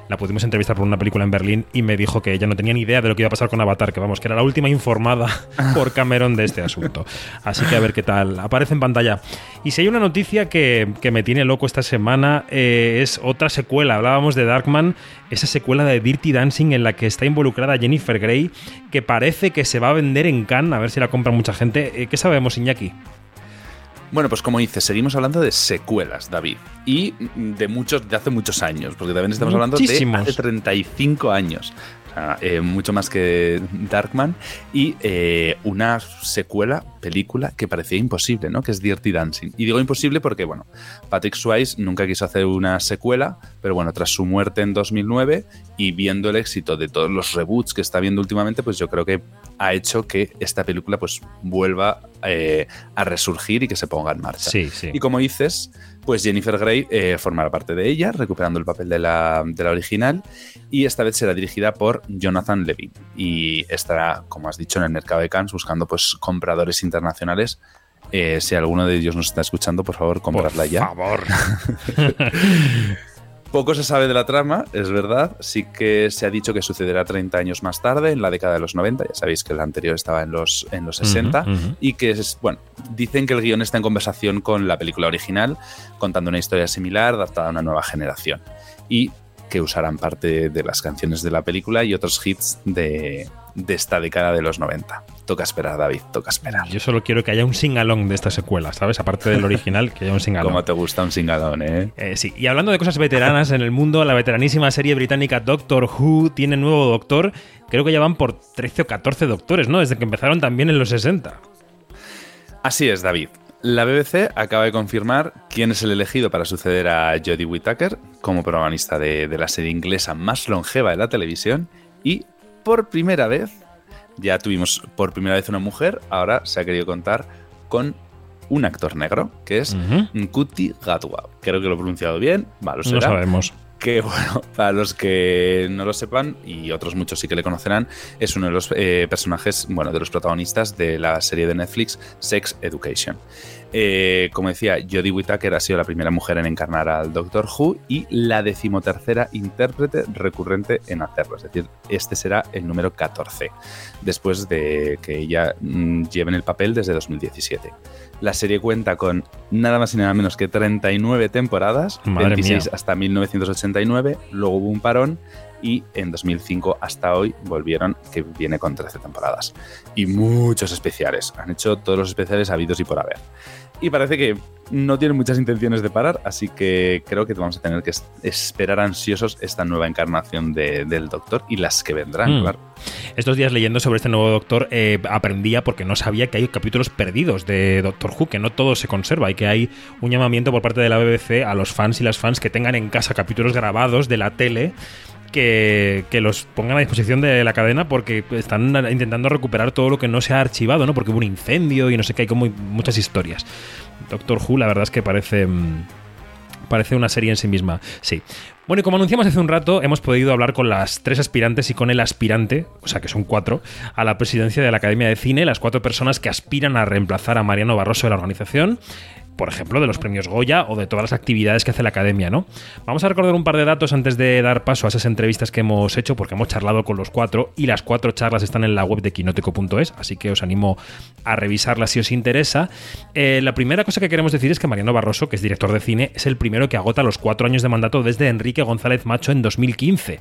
la 0.10 0.18
pudimos 0.18 0.44
entrevistar 0.44 0.76
por 0.76 0.86
una 0.86 0.98
película 0.98 1.24
en 1.24 1.32
Berlín 1.32 1.66
y 1.74 1.82
me 1.82 1.98
dijo 1.98 2.22
que 2.22 2.34
ella 2.34 2.48
no 2.48 2.56
tenía 2.56 2.74
ni 2.74 2.82
idea 2.82 3.02
de 3.02 3.10
lo 3.10 3.16
que 3.16 3.24
iba 3.24 3.28
a 3.28 3.30
pasar 3.30 3.50
con 3.50 3.62
Avatar, 3.62 3.94
que 3.94 4.00
vamos, 4.00 4.20
que 4.20 4.28
era 4.28 4.36
la 4.36 4.44
última 4.44 4.70
informada 4.70 5.28
por 5.74 5.94
Cameron 5.94 6.36
de 6.36 6.44
este 6.44 6.62
asunto. 6.62 7.06
Así 7.44 7.66
que 7.66 7.76
a 7.76 7.80
ver 7.80 7.94
qué 7.94 8.04
tal. 8.04 8.40
Aparece 8.40 8.74
en 8.74 8.80
pantalla. 8.80 9.22
Y 9.64 9.72
si 9.72 9.82
hay 9.82 9.88
una 9.88 10.00
noticia 10.00 10.50
que, 10.50 10.90
que 11.02 11.12
me 11.12 11.24
tiene 11.24 11.46
loco 11.46 11.66
esta 11.66 11.84
semana, 11.84 12.46
eh, 12.50 13.00
es 13.02 13.20
otra 13.24 13.50
secuela. 13.50 13.96
Hablábamos 13.96 14.36
de 14.36 14.46
Darkman, 14.46 14.96
esa 15.30 15.48
secuela 15.48 15.86
de 15.86 16.00
Dirty 16.00 16.32
Dancing 16.32 16.74
en 16.74 16.84
la 16.84 16.94
que 16.94 17.08
está 17.08 17.26
involucrada 17.26 17.78
Jennifer 17.78 18.20
Grey, 18.20 18.52
que 18.92 19.02
parece 19.02 19.52
que 19.52 19.66
se 19.66 19.80
va 19.80 19.90
a 19.90 19.94
vender 19.94 20.28
en 20.28 20.46
Cannes, 20.46 20.74
a 20.74 20.80
ver 20.80 20.92
si 20.92 21.00
la 21.00 21.10
compra 21.10 21.32
mucha 21.32 21.54
gente. 21.54 22.04
Eh, 22.04 22.08
¿Qué 22.08 22.18
sabemos, 22.18 22.58
Iñaki? 22.58 22.92
Bueno, 24.12 24.28
pues 24.28 24.42
como 24.42 24.60
dices, 24.60 24.84
seguimos 24.84 25.16
hablando 25.16 25.40
de 25.40 25.52
secuelas, 25.52 26.30
David. 26.30 26.58
Y 26.86 27.14
de 27.36 27.68
muchos, 27.68 28.08
de 28.08 28.16
hace 28.16 28.30
muchos 28.30 28.62
años, 28.62 28.96
porque 28.98 29.14
también 29.14 29.32
estamos 29.32 29.54
Muchísimos. 29.54 30.16
hablando 30.16 30.26
de 30.26 30.32
hace 30.32 30.42
35 30.42 31.32
años. 31.32 31.74
O 32.10 32.14
sea, 32.14 32.38
eh, 32.42 32.60
mucho 32.60 32.92
más 32.92 33.10
que 33.10 33.62
Darkman. 33.72 34.36
Y 34.74 34.96
eh, 35.00 35.58
una 35.64 36.00
secuela, 36.00 36.84
película, 37.02 37.52
que 37.58 37.68
parecía 37.68 37.98
imposible, 37.98 38.50
¿no? 38.50 38.62
Que 38.62 38.72
es 38.72 38.82
Dirty 38.82 39.12
Dancing. 39.12 39.52
Y 39.58 39.66
digo 39.66 39.80
imposible 39.80 40.22
porque, 40.22 40.46
bueno, 40.46 40.66
Patrick 41.10 41.36
Swayze 41.36 41.82
nunca 41.82 42.08
quiso 42.08 42.24
hacer 42.24 42.46
una 42.46 42.80
secuela, 42.80 43.40
pero 43.62 43.76
bueno, 43.76 43.92
tras 43.92 44.10
su 44.10 44.26
muerte 44.26 44.62
en 44.62 44.74
2009 44.74 45.46
y 45.78 45.92
viendo 45.92 46.30
el 46.30 46.38
éxito 46.38 46.78
de 46.78 46.88
todos 46.88 47.10
los 47.10 47.34
reboots 47.34 47.74
que 47.74 47.82
está 47.82 48.00
viendo 48.00 48.22
últimamente, 48.22 48.64
pues 48.64 48.78
yo 48.78 48.88
creo 48.88 49.04
que 49.04 49.22
ha 49.58 49.74
hecho 49.74 50.08
que 50.08 50.32
esta 50.40 50.64
película 50.64 50.98
pues 50.98 51.22
vuelva 51.42 52.00
eh, 52.24 52.68
a 52.96 53.04
resurgir 53.04 53.64
y 53.64 53.68
que 53.68 53.76
se 53.76 53.88
ponga 53.88 54.12
en 54.12 54.22
marcha. 54.22 54.50
Sí, 54.50 54.70
sí. 54.70 54.92
Y 54.94 55.00
como 55.00 55.18
dices, 55.20 55.72
pues 56.06 56.24
Jennifer 56.24 56.58
Grey 56.58 56.88
eh, 56.90 57.18
formará 57.20 57.50
parte 57.50 57.76
de 57.76 57.88
ella, 57.88 58.12
recuperando 58.12 58.60
el 58.60 58.66
papel 58.66 58.90
de 58.90 59.00
la, 59.00 59.44
de 59.46 59.64
la, 59.64 59.72
original, 59.72 60.24
y 60.70 60.86
esta 60.86 61.04
vez 61.04 61.18
será 61.18 61.34
dirigida 61.34 61.74
por 61.74 62.02
Jonathan 62.08 62.64
Levin. 62.66 62.92
Y 63.16 63.66
estará, 63.70 64.24
como 64.28 64.50
has 64.50 64.58
dicho, 64.58 64.80
en 64.80 64.86
el 64.86 64.92
mercado 64.92 65.22
de 65.22 65.30
Cannes 65.30 65.52
buscando 65.52 65.88
pues 65.88 66.16
compradores 66.20 66.84
internacionales. 66.92 67.60
Eh, 68.12 68.42
si 68.42 68.56
alguno 68.56 68.86
de 68.86 68.96
ellos 68.96 69.16
nos 69.16 69.28
está 69.28 69.42
escuchando, 69.42 69.84
por 69.84 69.96
favor, 69.96 70.22
comprarla 70.22 70.64
por 70.64 70.72
ya. 70.72 70.88
favor. 70.88 71.24
Poco 73.52 73.76
se 73.76 73.84
sabe 73.84 74.08
de 74.08 74.14
la 74.14 74.26
trama, 74.26 74.64
es 74.72 74.90
verdad. 74.90 75.36
Sí 75.42 75.66
que 75.66 76.10
se 76.10 76.26
ha 76.26 76.30
dicho 76.30 76.54
que 76.54 76.62
sucederá 76.62 77.04
30 77.04 77.38
años 77.38 77.64
más 77.64 77.82
tarde, 77.82 78.12
en 78.12 78.22
la 78.22 78.32
década 78.32 78.54
de 78.54 78.62
los 78.62 78.76
90. 78.76 79.04
Ya 79.10 79.14
sabéis 79.14 79.44
que 79.44 79.52
el 79.52 79.60
anterior 79.60 79.94
estaba 79.94 80.24
en 80.24 80.32
los, 80.32 80.68
en 80.72 80.86
los 80.86 80.96
60. 80.98 81.42
Uh 81.42 81.44
-huh, 81.44 81.50
uh 81.50 81.58
-huh. 81.58 81.76
Y 81.82 81.94
que, 81.96 82.12
es, 82.12 82.38
bueno, 82.42 82.60
dicen 82.96 83.26
que 83.26 83.34
el 83.34 83.42
guion 83.42 83.62
está 83.62 83.76
en 83.76 83.84
conversación 83.84 84.40
con 84.40 84.70
la 84.70 84.78
película 84.78 85.08
original, 85.08 85.58
contando 85.98 86.30
una 86.30 86.40
historia 86.40 86.66
similar, 86.68 87.16
adaptada 87.16 87.48
a 87.48 87.50
una 87.52 87.62
nueva 87.62 87.84
generación. 87.84 88.42
Y 88.88 89.12
que 89.50 89.60
usarán 89.60 89.98
parte 89.98 90.50
de 90.50 90.64
las 90.64 90.82
canciones 90.82 91.22
de 91.22 91.32
la 91.32 91.42
película 91.42 91.84
y 91.84 91.94
otros 91.94 92.26
hits 92.26 92.60
de, 92.64 93.30
de 93.54 93.74
esta 93.74 94.00
década 94.00 94.32
de 94.32 94.42
los 94.42 94.60
90. 94.60 95.04
Toca 95.32 95.44
esperar, 95.46 95.78
David, 95.78 96.02
toca 96.12 96.30
esperar. 96.30 96.68
Yo 96.68 96.82
solo 96.82 97.06
quiero 97.06 97.24
que 97.24 97.32
haya 97.32 97.46
un 97.46 97.54
sing-along 97.54 98.10
de 98.10 98.16
esta 98.16 98.30
secuela, 98.30 98.74
¿sabes? 98.74 99.00
Aparte 99.00 99.30
del 99.30 99.46
original, 99.46 99.94
que 99.94 100.04
haya 100.04 100.14
un 100.14 100.20
sing-along. 100.20 100.52
¿Cómo 100.52 100.66
te 100.66 100.74
gusta 100.74 101.04
un 101.04 101.12
sing-along, 101.14 101.62
eh? 101.62 101.94
eh? 101.96 102.18
Sí, 102.18 102.34
y 102.36 102.48
hablando 102.48 102.74
de 102.74 102.78
cosas 102.78 102.98
veteranas 102.98 103.52
en 103.52 103.62
el 103.62 103.72
mundo, 103.72 104.04
la 104.04 104.14
veteranísima 104.14 104.70
serie 104.72 104.94
británica 104.94 105.40
Doctor 105.40 105.86
Who 105.86 106.34
tiene 106.34 106.58
nuevo 106.58 106.88
doctor. 106.88 107.32
Creo 107.70 107.86
que 107.86 107.94
ya 107.94 108.02
van 108.02 108.16
por 108.16 108.42
13 108.42 108.82
o 108.82 108.88
14 108.88 109.26
doctores, 109.26 109.70
¿no? 109.70 109.80
Desde 109.80 109.96
que 109.96 110.04
empezaron 110.04 110.42
también 110.42 110.70
en 110.70 110.78
los 110.78 110.90
60. 110.90 111.40
Así 112.62 112.90
es, 112.90 113.02
David. 113.02 113.30
La 113.62 113.86
BBC 113.86 114.32
acaba 114.36 114.66
de 114.66 114.74
confirmar 114.74 115.34
quién 115.50 115.72
es 115.72 115.82
el 115.82 115.92
elegido 115.92 116.30
para 116.30 116.44
suceder 116.44 116.90
a 116.90 117.14
Jodie 117.26 117.46
Whittaker 117.46 117.98
como 118.20 118.44
protagonista 118.44 119.00
de, 119.00 119.30
de, 119.30 119.38
la 119.38 119.48
serie 119.48 119.72
inglesa 119.72 120.14
más 120.14 120.50
longeva 120.50 120.92
de 120.92 120.98
la 120.98 121.08
televisión 121.08 121.70
y 122.04 122.26
por 122.66 122.90
primera 122.90 123.28
vez, 123.28 123.61
ya 124.18 124.38
tuvimos 124.38 124.82
por 124.96 125.14
primera 125.14 125.36
vez 125.36 125.50
una 125.50 125.60
mujer, 125.60 126.02
ahora 126.10 126.42
se 126.46 126.60
ha 126.60 126.66
querido 126.66 126.86
contar 126.86 127.28
con 127.70 127.96
un 128.50 128.66
actor 128.66 128.96
negro, 128.96 129.32
que 129.46 129.60
es 129.60 129.74
uh 129.74 129.78
-huh. 129.78 130.10
Nkuti 130.14 130.74
Gatwa. 130.86 131.30
Creo 131.42 131.62
que 131.62 131.68
lo 131.68 131.76
he 131.76 131.78
pronunciado 131.78 132.20
bien, 132.20 132.48
malo 132.60 132.84
será. 132.84 133.08
No 133.08 133.14
sabemos 133.14 133.54
que 133.82 134.00
bueno, 134.00 134.42
para 134.56 134.72
los 134.72 134.94
que 134.94 135.68
no 135.70 135.84
lo 135.84 135.92
sepan 135.92 136.38
y 136.46 136.72
otros 136.72 136.96
muchos 136.96 137.20
sí 137.20 137.28
que 137.28 137.36
le 137.36 137.44
conocerán, 137.44 137.88
es 138.20 138.36
uno 138.38 138.46
de 138.46 138.52
los 138.54 138.72
eh, 138.76 139.08
personajes, 139.10 139.68
bueno, 139.70 139.92
de 139.92 140.00
los 140.00 140.10
protagonistas 140.10 140.78
de 140.78 141.00
la 141.00 141.20
serie 141.20 141.48
de 141.48 141.56
Netflix 141.56 142.00
Sex 142.20 142.56
Education. 142.62 143.18
Eh, 143.74 144.30
como 144.34 144.50
decía, 144.50 144.78
Jodie 144.80 145.12
Whittaker 145.12 145.54
ha 145.54 145.60
sido 145.60 145.78
la 145.78 145.86
primera 145.86 146.12
mujer 146.12 146.38
en 146.38 146.46
encarnar 146.46 146.90
al 146.90 147.14
Doctor 147.14 147.48
Who 147.48 147.78
y 147.88 148.06
la 148.10 148.44
decimotercera 148.44 149.30
intérprete 149.32 150.04
recurrente 150.14 150.82
en 150.88 151.02
hacerlo. 151.02 151.38
Es 151.38 151.44
decir, 151.44 151.68
este 151.90 152.16
será 152.16 152.44
el 152.52 152.68
número 152.68 152.94
14, 152.94 153.52
después 154.02 154.50
de 154.50 155.00
que 155.02 155.18
ella 155.18 155.56
mm, 155.62 156.04
lleve 156.06 156.30
en 156.30 156.36
el 156.36 156.44
papel 156.44 156.74
desde 156.74 156.94
2017. 156.94 157.72
La 158.20 158.34
serie 158.34 158.60
cuenta 158.60 158.98
con 158.98 159.24
nada 159.50 159.80
más 159.80 159.94
y 159.94 159.98
nada 159.98 160.14
menos 160.14 160.38
que 160.38 160.48
39 160.48 161.30
temporadas, 161.30 162.02
26 162.06 162.70
hasta 162.72 162.94
1989, 162.96 164.18
luego 164.32 164.58
hubo 164.58 164.70
un 164.70 164.80
parón 164.80 165.18
y 165.62 165.84
en 165.94 166.12
2005 166.12 166.78
hasta 166.82 167.14
hoy 167.16 167.34
volvieron, 167.46 167.96
que 168.12 168.22
viene 168.22 168.60
con 168.60 168.76
13 168.76 169.00
temporadas. 169.00 169.54
Y 169.96 170.06
muchos 170.06 170.72
especiales. 170.72 171.34
Han 171.38 171.52
hecho 171.52 171.78
todos 171.78 172.00
los 172.00 172.10
especiales 172.10 172.50
habidos 172.50 172.80
y 172.80 172.84
por 172.84 173.00
haber. 173.00 173.18
Y 173.82 173.90
parece 173.90 174.18
que 174.18 174.38
no 174.72 174.98
tienen 174.98 175.18
muchas 175.18 175.38
intenciones 175.38 175.82
de 175.82 175.90
parar, 175.90 176.22
así 176.24 176.48
que 176.48 177.04
creo 177.06 177.26
que 177.26 177.34
vamos 177.34 177.58
a 177.58 177.62
tener 177.62 177.84
que 177.84 177.92
esperar 178.24 178.80
ansiosos 178.80 179.38
esta 179.42 179.66
nueva 179.66 179.88
encarnación 179.88 180.54
del 180.54 181.10
Doctor 181.10 181.44
y 181.50 181.58
las 181.58 181.84
que 181.84 181.94
vendrán, 181.94 182.40
mm. 182.40 182.42
claro. 182.42 182.60
Estos 183.16 183.38
días 183.38 183.52
leyendo 183.52 183.80
sobre 183.80 183.98
este 183.98 184.10
nuevo 184.10 184.30
Doctor 184.30 184.68
eh, 184.72 185.00
aprendía 185.10 185.64
porque 185.64 185.84
no 185.84 185.96
sabía 185.96 186.28
que 186.28 186.38
hay 186.38 186.48
capítulos 186.48 186.90
perdidos 186.90 187.46
de 187.46 187.82
Doctor 187.82 188.14
Who, 188.18 188.28
que 188.28 188.40
no 188.40 188.52
todo 188.52 188.76
se 188.76 188.88
conserva 188.88 189.30
y 189.30 189.36
que 189.36 189.48
hay 189.48 189.70
un 190.00 190.12
llamamiento 190.12 190.52
por 190.52 190.62
parte 190.62 190.82
de 190.82 190.90
la 190.90 190.98
BBC 190.98 191.44
a 191.46 191.54
los 191.54 191.72
fans 191.74 192.00
y 192.00 192.04
las 192.04 192.18
fans 192.18 192.40
que 192.40 192.50
tengan 192.50 192.76
en 192.76 192.90
casa 192.90 193.14
capítulos 193.14 193.54
grabados 193.54 194.08
de 194.08 194.18
la 194.18 194.32
tele 194.32 194.74
que, 195.32 196.06
los 196.22 196.44
pongan 196.44 196.78
a 196.78 196.80
disposición 196.80 197.22
de 197.22 197.44
la 197.44 197.54
cadena 197.54 197.88
porque 197.88 198.24
están 198.32 198.76
intentando 198.92 199.30
recuperar 199.30 199.72
todo 199.72 199.90
lo 199.90 199.98
que 199.98 200.08
no 200.08 200.22
se 200.22 200.34
ha 200.34 200.42
archivado, 200.42 200.86
¿no? 200.86 200.94
Porque 200.94 201.12
hubo 201.12 201.18
un 201.18 201.24
incendio 201.24 201.90
y 201.90 201.98
no 201.98 202.04
sé 202.04 202.14
qué, 202.14 202.24
hay 202.24 202.28
como 202.28 202.48
muchas 202.48 202.98
historias. 202.98 203.46
Doctor 204.10 204.40
Who, 204.48 204.58
la 204.58 204.68
verdad 204.68 204.84
es 204.84 204.92
que 204.92 205.02
parece. 205.02 205.48
Mm, 205.48 205.86
parece 206.70 206.96
una 206.96 207.10
serie 207.10 207.30
en 207.30 207.36
sí 207.36 207.50
misma. 207.50 207.82
Sí. 208.00 208.22
Bueno, 208.66 208.80
y 208.80 208.84
como 208.84 208.96
anunciamos 208.96 209.28
hace 209.28 209.40
un 209.40 209.50
rato, 209.50 209.84
hemos 209.84 210.00
podido 210.00 210.32
hablar 210.32 210.54
con 210.54 210.70
las 210.70 211.04
tres 211.04 211.20
aspirantes 211.20 211.70
y 211.70 211.74
con 211.74 211.92
el 211.92 212.00
aspirante, 212.00 212.66
o 212.80 212.88
sea 212.88 213.02
que 213.02 213.10
son 213.10 213.26
cuatro, 213.26 213.62
a 213.94 214.06
la 214.06 214.18
presidencia 214.18 214.64
de 214.64 214.72
la 214.72 214.78
Academia 214.78 215.10
de 215.10 215.18
Cine, 215.18 215.44
las 215.44 215.60
cuatro 215.60 215.82
personas 215.82 216.22
que 216.22 216.30
aspiran 216.30 216.78
a 216.78 216.86
reemplazar 216.86 217.38
a 217.38 217.44
Mariano 217.44 217.76
Barroso 217.76 218.08
de 218.08 218.12
la 218.12 218.16
organización 218.16 218.80
por 219.42 219.50
ejemplo, 219.50 219.82
de 219.82 219.88
los 219.88 219.98
premios 219.98 220.28
Goya 220.28 220.68
o 220.70 220.76
de 220.76 220.86
todas 220.86 221.02
las 221.02 221.14
actividades 221.14 221.64
que 221.64 221.72
hace 221.72 221.82
la 221.82 221.90
academia, 221.90 222.30
¿no? 222.30 222.46
Vamos 222.86 223.04
a 223.04 223.10
recordar 223.10 223.34
un 223.34 223.44
par 223.44 223.58
de 223.58 223.66
datos 223.66 223.92
antes 223.92 224.16
de 224.16 224.40
dar 224.44 224.64
paso 224.64 224.86
a 224.86 224.90
esas 224.90 225.06
entrevistas 225.06 225.50
que 225.50 225.62
hemos 225.62 225.98
hecho, 225.98 226.16
porque 226.16 226.36
hemos 226.36 226.48
charlado 226.48 226.84
con 226.84 226.96
los 226.96 227.10
cuatro 227.10 227.52
y 227.56 227.66
las 227.66 227.82
cuatro 227.82 228.12
charlas 228.12 228.44
están 228.44 228.64
en 228.64 228.76
la 228.76 228.84
web 228.84 229.02
de 229.02 229.12
quinótico.es, 229.12 229.96
así 229.98 230.16
que 230.16 230.30
os 230.30 230.44
animo 230.44 230.78
a 231.24 231.36
revisarlas 231.36 231.90
si 231.90 232.00
os 232.00 232.12
interesa. 232.12 232.70
Eh, 233.16 233.40
la 233.42 233.56
primera 233.56 233.84
cosa 233.84 234.00
que 234.00 234.10
queremos 234.10 234.32
decir 234.32 234.52
es 234.52 234.60
que 234.60 234.68
Mariano 234.68 234.94
Barroso, 234.94 235.28
que 235.28 235.38
es 235.38 235.42
director 235.42 235.74
de 235.74 235.80
cine, 235.80 236.12
es 236.14 236.28
el 236.28 236.38
primero 236.38 236.70
que 236.70 236.78
agota 236.78 237.02
los 237.02 237.18
cuatro 237.18 237.48
años 237.48 237.64
de 237.64 237.70
mandato 237.70 238.04
desde 238.04 238.28
Enrique 238.28 238.62
González 238.62 239.08
Macho 239.08 239.32
en 239.32 239.42
2015. 239.42 240.20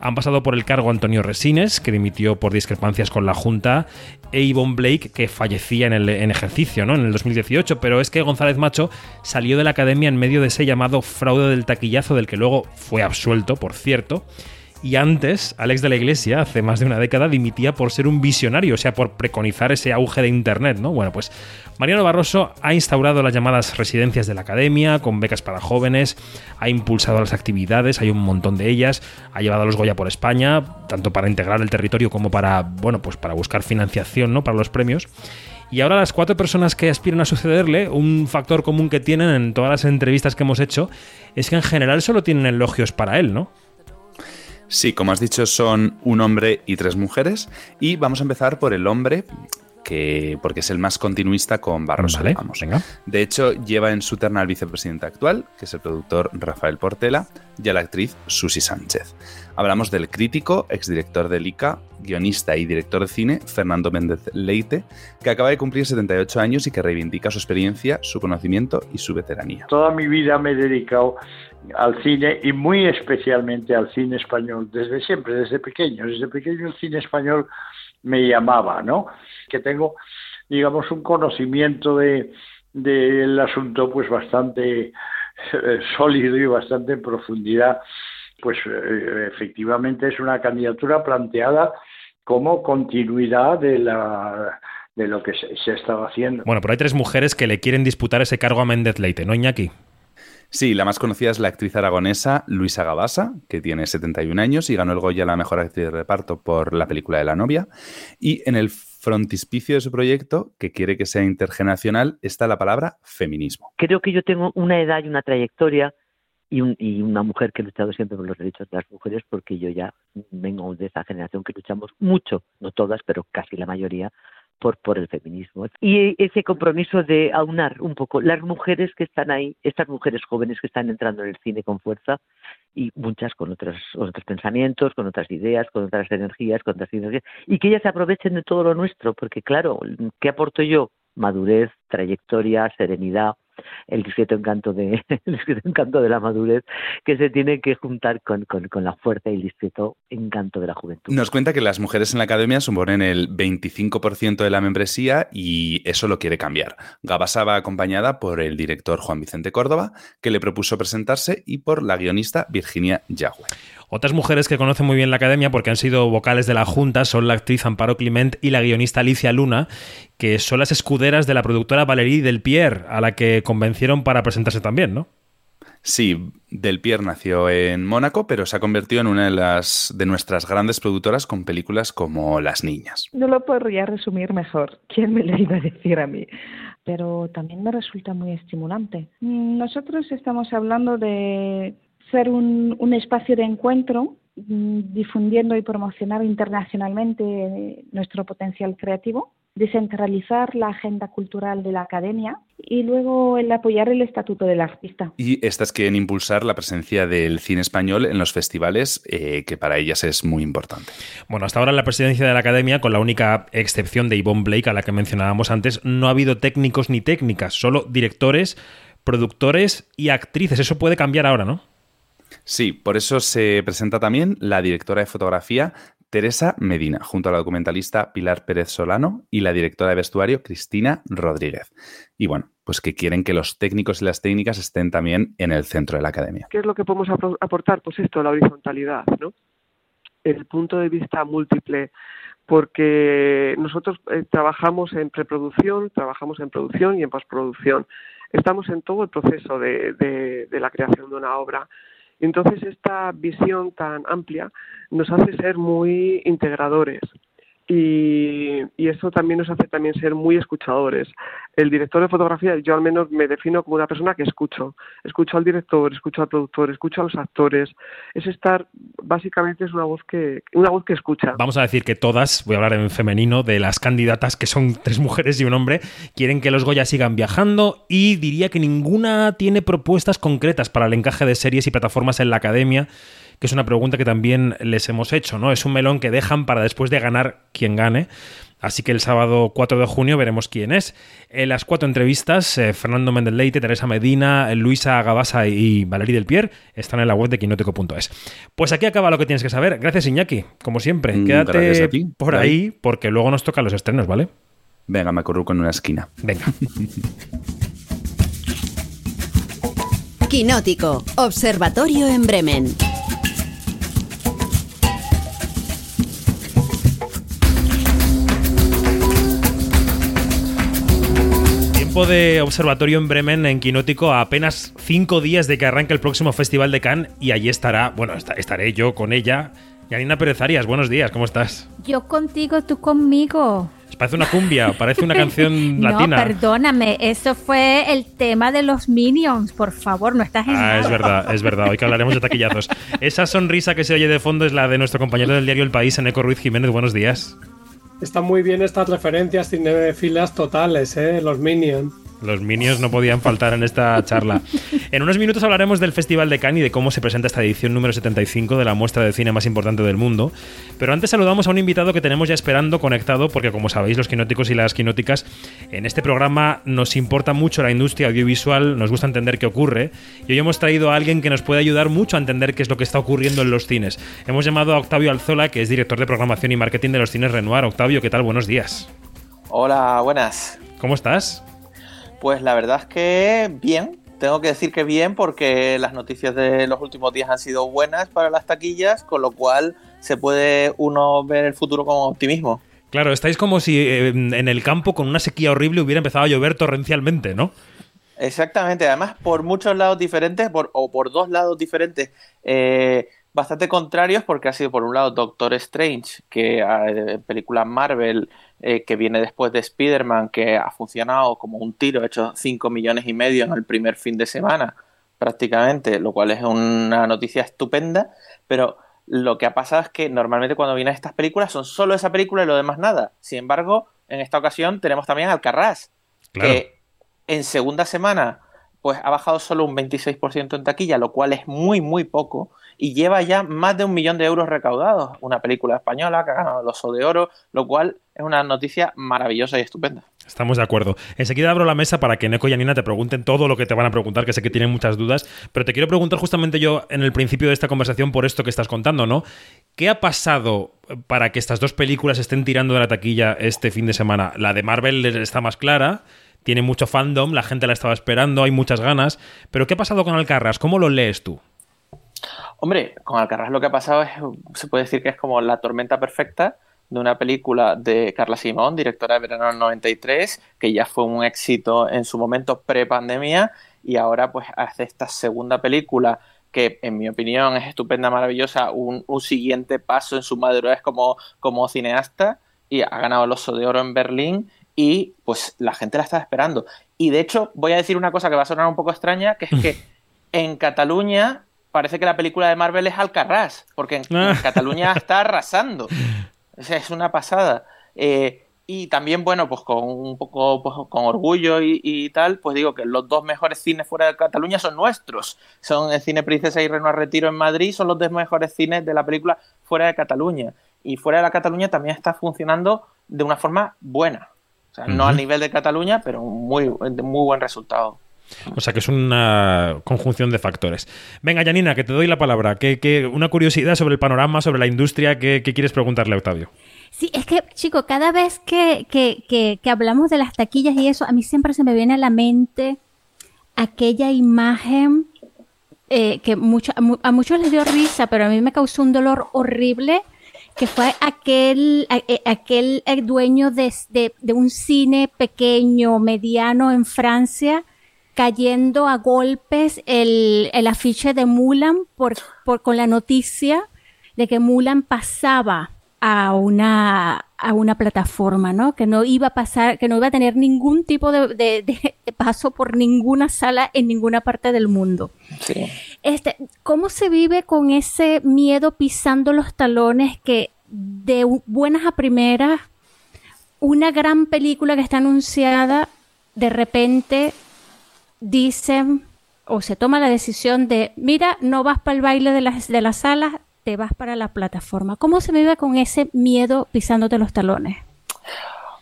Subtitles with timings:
[0.00, 3.86] Han pasado por el cargo Antonio Resines, que dimitió por discrepancias con la Junta,
[4.32, 6.94] Yvonne Blake, que fallecía en el en ejercicio, ¿no?
[6.94, 8.90] En el 2018, pero es que González Macho
[9.22, 12.64] salió de la academia en medio de ese llamado fraude del taquillazo, del que luego
[12.74, 14.24] fue absuelto, por cierto,
[14.82, 18.20] y antes, Alex de la Iglesia, hace más de una década, dimitía por ser un
[18.20, 20.92] visionario, o sea, por preconizar ese auge de Internet, ¿no?
[20.92, 21.32] Bueno, pues
[21.78, 26.16] Mariano Barroso ha instaurado las llamadas residencias de la academia, con becas para jóvenes,
[26.58, 29.02] ha impulsado las actividades, hay un montón de ellas,
[29.32, 33.02] ha llevado a los Goya por España, tanto para integrar el territorio como para, bueno,
[33.02, 34.44] pues para buscar financiación, ¿no?
[34.44, 35.08] Para los premios.
[35.70, 39.52] Y ahora las cuatro personas que aspiran a sucederle, un factor común que tienen en
[39.52, 40.88] todas las entrevistas que hemos hecho,
[41.34, 43.50] es que en general solo tienen elogios para él, ¿no?
[44.68, 47.48] Sí, como has dicho, son un hombre y tres mujeres.
[47.80, 49.24] Y vamos a empezar por el hombre,
[49.84, 52.20] que, porque es el más continuista con Barroso,
[53.06, 57.28] De hecho, lleva en su terna al vicepresidente actual, que es el productor Rafael Portela,
[57.62, 59.14] y a la actriz Susi Sánchez.
[59.54, 64.82] Hablamos del crítico, exdirector del ICA, guionista y director de cine, Fernando Méndez Leite,
[65.22, 69.14] que acaba de cumplir 78 años y que reivindica su experiencia, su conocimiento y su
[69.14, 69.66] veteranía.
[69.68, 71.16] Toda mi vida me he dedicado
[71.74, 76.06] al cine y muy especialmente al cine español, desde siempre, desde pequeño.
[76.06, 77.46] Desde pequeño el cine español
[78.02, 79.06] me llamaba, ¿no?
[79.48, 79.96] Que tengo,
[80.48, 82.32] digamos, un conocimiento de
[82.72, 84.92] del asunto pues bastante
[85.52, 87.80] eh, sólido y bastante en profundidad
[88.42, 91.72] pues eh, efectivamente es una candidatura planteada
[92.22, 94.60] como continuidad de la
[94.94, 96.42] de lo que se, se estaba haciendo.
[96.44, 99.34] Bueno, pero hay tres mujeres que le quieren disputar ese cargo a Méndez Leite, ¿no,
[99.34, 99.70] Iñaki?
[100.50, 104.76] Sí, la más conocida es la actriz aragonesa Luisa Gabasa, que tiene 71 años y
[104.76, 107.68] ganó el Goya la mejor actriz de reparto por la película de la novia.
[108.18, 112.96] Y en el frontispicio de su proyecto, que quiere que sea intergeneracional, está la palabra
[113.02, 113.72] feminismo.
[113.76, 115.94] Creo que yo tengo una edad y una trayectoria
[116.48, 119.58] y, y, una mujer que ha luchado siempre por los derechos de las mujeres, porque
[119.58, 119.92] yo ya
[120.30, 124.12] vengo de esa generación que luchamos mucho, no todas, pero casi la mayoría,
[124.58, 125.66] por, por el feminismo.
[125.80, 130.60] Y ese compromiso de aunar un poco las mujeres que están ahí, estas mujeres jóvenes
[130.60, 132.18] que están entrando en el cine con fuerza
[132.74, 137.22] y muchas con otros, otros pensamientos, con otras ideas, con otras energías, con otras energías,
[137.46, 139.80] y que ellas se aprovechen de todo lo nuestro, porque claro,
[140.20, 140.90] ¿qué aporto yo?
[141.14, 143.34] Madurez, trayectoria, serenidad,
[143.86, 146.64] el discreto encanto de el discreto encanto de la madurez
[147.04, 150.74] que se tiene que juntar con, con, la fuerza y el discreto encanto de la
[150.74, 151.12] juventud.
[151.12, 155.82] Nos cuenta que las mujeres en la academia suponen el 25% de la membresía y
[155.88, 156.76] eso lo quiere cambiar.
[157.02, 161.82] Gabasa va acompañada por el director Juan Vicente Córdoba, que le propuso presentarse, y por
[161.82, 163.46] la guionista Virginia Yagüe.
[163.88, 167.04] Otras mujeres que conocen muy bien la academia porque han sido vocales de la Junta
[167.04, 169.68] son la actriz Amparo Clement y la guionista Alicia Luna,
[170.18, 174.22] que son las escuderas de la productora Valérie Del Pierre, a la que convencieron para
[174.22, 175.08] presentarse también, ¿no?
[175.82, 180.04] Sí, Del Pierre nació en Mónaco, pero se ha convertido en una de las de
[180.04, 183.08] nuestras grandes productoras con películas como Las Niñas.
[183.12, 184.80] No lo podría resumir mejor.
[184.88, 186.26] ¿Quién me lo iba a decir a mí?
[186.82, 189.06] Pero también me resulta muy estimulante.
[189.20, 191.74] Nosotros estamos hablando de
[192.10, 200.54] ser un, un espacio de encuentro mm, difundiendo y promocionar internacionalmente nuestro potencial creativo descentralizar
[200.54, 205.12] la agenda cultural de la academia y luego el apoyar el estatuto del artista.
[205.16, 209.78] Y estas quieren impulsar la presencia del cine español en los festivales, eh, que para
[209.78, 210.92] ellas es muy importante.
[211.28, 214.42] Bueno, hasta ahora en la presidencia de la academia, con la única excepción de Yvonne
[214.42, 218.58] Blake, a la que mencionábamos antes, no ha habido técnicos ni técnicas, solo directores,
[219.04, 220.60] productores y actrices.
[220.60, 221.62] Eso puede cambiar ahora, ¿no?
[222.44, 225.72] Sí, por eso se presenta también la directora de fotografía
[226.10, 231.02] Teresa Medina, junto a la documentalista Pilar Pérez Solano y la directora de vestuario Cristina
[231.06, 231.72] Rodríguez.
[232.16, 235.64] Y bueno, pues que quieren que los técnicos y las técnicas estén también en el
[235.64, 236.46] centro de la academia.
[236.48, 237.08] ¿Qué es lo que podemos
[237.40, 237.82] aportar?
[237.82, 239.34] Pues esto, la horizontalidad, ¿no?
[240.22, 241.90] El punto de vista múltiple,
[242.46, 247.86] porque nosotros eh, trabajamos en preproducción, trabajamos en producción y en postproducción.
[248.32, 251.68] Estamos en todo el proceso de la creación de una obra
[252.20, 254.50] entonces esta visión tan amplia
[254.90, 257.00] nos hace ser muy integradores
[257.68, 261.08] y, eso también nos hace también ser muy escuchadores.
[261.56, 264.76] El director de fotografía, yo al menos me defino como una persona que escucho.
[265.04, 267.70] Escucho al director, escucho al productor, escucho a los actores.
[268.12, 268.66] Es estar,
[269.02, 271.34] básicamente es una voz que, una voz que escucha.
[271.38, 274.74] Vamos a decir que todas, voy a hablar en femenino, de las candidatas, que son
[274.84, 275.80] tres mujeres y un hombre,
[276.14, 280.92] quieren que los Goya sigan viajando y diría que ninguna tiene propuestas concretas para el
[280.92, 282.88] encaje de series y plataformas en la academia
[283.38, 285.52] que es una pregunta que también les hemos hecho, ¿no?
[285.52, 288.08] Es un melón que dejan para después de ganar quien gane.
[288.60, 290.94] Así que el sábado 4 de junio veremos quién es.
[291.28, 296.24] En las cuatro entrevistas, eh, Fernando Méndez Leite, Teresa Medina, Luisa Gabasa y Valerie Del
[296.24, 298.10] Pier están en la web de quinótico.es.
[298.54, 299.78] Pues aquí acaba lo que tienes que saber.
[299.78, 301.14] Gracias, Iñaki, como siempre.
[301.14, 304.28] Mm, Quédate por ahí porque luego nos tocan los estrenos, ¿vale?
[304.86, 306.08] Venga, me corro en una esquina.
[306.22, 306.46] Venga.
[310.28, 312.85] Quinótico, Observatorio en Bremen.
[322.04, 326.32] De observatorio en Bremen, en Quinótico, a apenas cinco días de que arranque el próximo
[326.34, 329.52] Festival de Cannes y allí estará, bueno, estaré yo con ella.
[329.88, 331.68] Yanina Pérez Arias, buenos días, ¿cómo estás?
[331.86, 333.70] Yo contigo, tú conmigo.
[333.96, 336.16] Parece una cumbia, parece una canción latina.
[336.18, 340.80] No, perdóname, eso fue el tema de los Minions, por favor, no estás en Ah,
[340.80, 342.68] es verdad, es verdad, hoy que hablaremos de taquillazos.
[343.00, 345.70] Esa sonrisa que se oye de fondo es la de nuestro compañero del diario El
[345.70, 347.38] País, Eneco Ruiz Jiménez, buenos días.
[348.00, 351.20] Están muy bien estas referencias cinefilas totales, ¿eh?
[351.22, 351.94] Los Minions.
[352.26, 354.42] Los Minions no podían faltar en esta charla.
[354.90, 357.74] En unos minutos hablaremos del Festival de Cannes y de cómo se presenta esta edición
[357.74, 360.32] número 75 de la muestra de cine más importante del mundo.
[360.78, 364.08] Pero antes saludamos a un invitado que tenemos ya esperando conectado, porque como sabéis, los
[364.08, 365.24] quinóticos y las quinóticas,
[365.70, 369.90] en este programa nos importa mucho la industria audiovisual, nos gusta entender qué ocurre.
[370.28, 372.68] Y hoy hemos traído a alguien que nos puede ayudar mucho a entender qué es
[372.68, 373.98] lo que está ocurriendo en los cines.
[374.26, 377.30] Hemos llamado a Octavio Alzola, que es director de programación y marketing de los cines
[377.30, 377.64] Renoir.
[377.64, 378.22] Octavio, ¿qué tal?
[378.22, 378.88] Buenos días.
[379.48, 380.58] Hola, buenas.
[380.78, 381.42] ¿Cómo estás?
[382.20, 386.66] Pues la verdad es que bien, tengo que decir que bien porque las noticias de
[386.66, 391.24] los últimos días han sido buenas para las taquillas, con lo cual se puede uno
[391.24, 392.60] ver el futuro con optimismo.
[392.90, 396.28] Claro, estáis como si eh, en el campo con una sequía horrible hubiera empezado a
[396.28, 397.50] llover torrencialmente, ¿no?
[398.18, 402.10] Exactamente, además por muchos lados diferentes, o por dos lados diferentes,
[402.42, 408.30] eh, bastante contrarios, porque ha sido por un lado Doctor Strange, que eh, película Marvel
[408.60, 412.70] eh, que viene después de Spider-Man, que ha funcionado como un tiro, ha hecho 5
[412.70, 414.76] millones y medio en el primer fin de semana,
[415.18, 418.14] prácticamente, lo cual es una noticia estupenda,
[418.46, 422.10] pero lo que ha pasado es que normalmente cuando vienen estas películas son solo esa
[422.10, 423.12] película y lo demás nada.
[423.20, 425.90] Sin embargo, en esta ocasión tenemos también Alcarrás,
[426.32, 426.80] que
[427.26, 428.40] en segunda semana
[428.86, 432.94] pues ha bajado solo un 26% en taquilla, lo cual es muy, muy poco, y
[432.94, 435.18] lleva ya más de un millón de euros recaudados.
[435.22, 438.92] Una película española que ha ganado el Oso de Oro, lo cual es una noticia
[438.94, 440.04] maravillosa y estupenda.
[440.24, 440.94] Estamos de acuerdo.
[441.16, 443.74] Enseguida abro la mesa para que Neko y Anina te pregunten todo lo que te
[443.74, 446.86] van a preguntar, que sé que tienen muchas dudas, pero te quiero preguntar justamente yo
[446.88, 449.24] en el principio de esta conversación por esto que estás contando, ¿no?
[449.74, 450.74] ¿Qué ha pasado
[451.08, 454.32] para que estas dos películas estén tirando de la taquilla este fin de semana?
[454.36, 456.04] La de Marvel está más clara,
[456.46, 459.18] tiene mucho fandom, la gente la estaba esperando, hay muchas ganas.
[459.50, 460.60] Pero ¿qué ha pasado con Alcarras?
[460.60, 461.40] ¿Cómo lo lees tú?
[462.58, 464.10] Hombre, con Alcarras lo que ha pasado es,
[464.54, 466.56] se puede decir que es como la tormenta perfecta
[466.88, 471.24] de una película de Carla Simón, directora de Verano del 93, que ya fue un
[471.24, 473.50] éxito en su momento pre-pandemia
[473.82, 476.20] y ahora pues hace esta segunda película
[476.52, 481.66] que en mi opinión es estupenda, maravillosa, un, siguiente paso en su madurez como, como
[481.66, 486.04] cineasta y ha ganado el Oso de Oro en Berlín y pues la gente la
[486.04, 486.66] estaba esperando.
[486.98, 489.36] Y de hecho, voy a decir una cosa que va a sonar un poco extraña,
[489.36, 489.76] que es que
[490.32, 494.38] en Cataluña parece que la película de Marvel es Alcarrás, porque en, ah.
[494.42, 495.88] Cataluña está arrasando.
[496.56, 497.64] O sea, es una pasada.
[497.94, 502.74] Eh, Y también, bueno, pues con un poco pues, con orgullo y, tal, pues digo
[502.74, 505.38] que los dos mejores cines fuera de Cataluña son nuestros.
[505.60, 508.84] Son el Cine Princesa y Reino a Retiro en Madrid, son los dos mejores cines
[508.84, 510.52] de la película fuera de Cataluña.
[510.82, 514.30] Y fuera de la Cataluña también está funcionando de una forma buena.
[514.76, 517.98] O sea, no al nivel de Cataluña, pero muy, muy buen resultado.
[518.54, 520.86] O sea que es una conjunción de factores.
[521.22, 522.56] Venga, Janina, que te doy la palabra.
[522.56, 526.50] Que, una curiosidad sobre el panorama, sobre la industria, ¿qué, quieres preguntarle a Octavio?
[526.90, 529.24] Sí, es que, chico, cada vez que, que,
[529.62, 532.10] que, hablamos de las taquillas y eso, a mí siempre se me viene a la
[532.10, 532.78] mente
[533.54, 535.06] aquella imagen
[535.88, 539.28] eh, que mucho, a, muchos les dio risa, pero a mí me causó un dolor
[539.32, 540.02] horrible,
[540.56, 547.64] que fue aquel, eh, aquel dueño de, de, un cine pequeño, mediano en Francia,
[548.14, 552.14] cayendo a golpes el, el afiche de Mulan por,
[552.46, 553.68] por, con la noticia
[554.16, 558.74] de que Mulan pasaba a una, a una plataforma, ¿no?
[558.74, 562.76] Que no iba a pasar, que no iba a tener ningún tipo de, paso por
[562.76, 565.10] ninguna sala en ninguna parte del mundo.
[566.02, 572.60] Este, ¿cómo se vive con ese miedo pisando los talones que de buenas a primeras
[573.60, 575.88] una gran película que está anunciada
[576.34, 577.32] de repente
[578.20, 579.04] dicen
[579.46, 582.80] o se toma la decisión de, mira, no vas para el baile de las, de
[582.80, 583.34] las salas,
[583.66, 584.94] te vas para la plataforma.
[584.94, 587.76] ¿Cómo se vive con ese miedo pisándote los talones?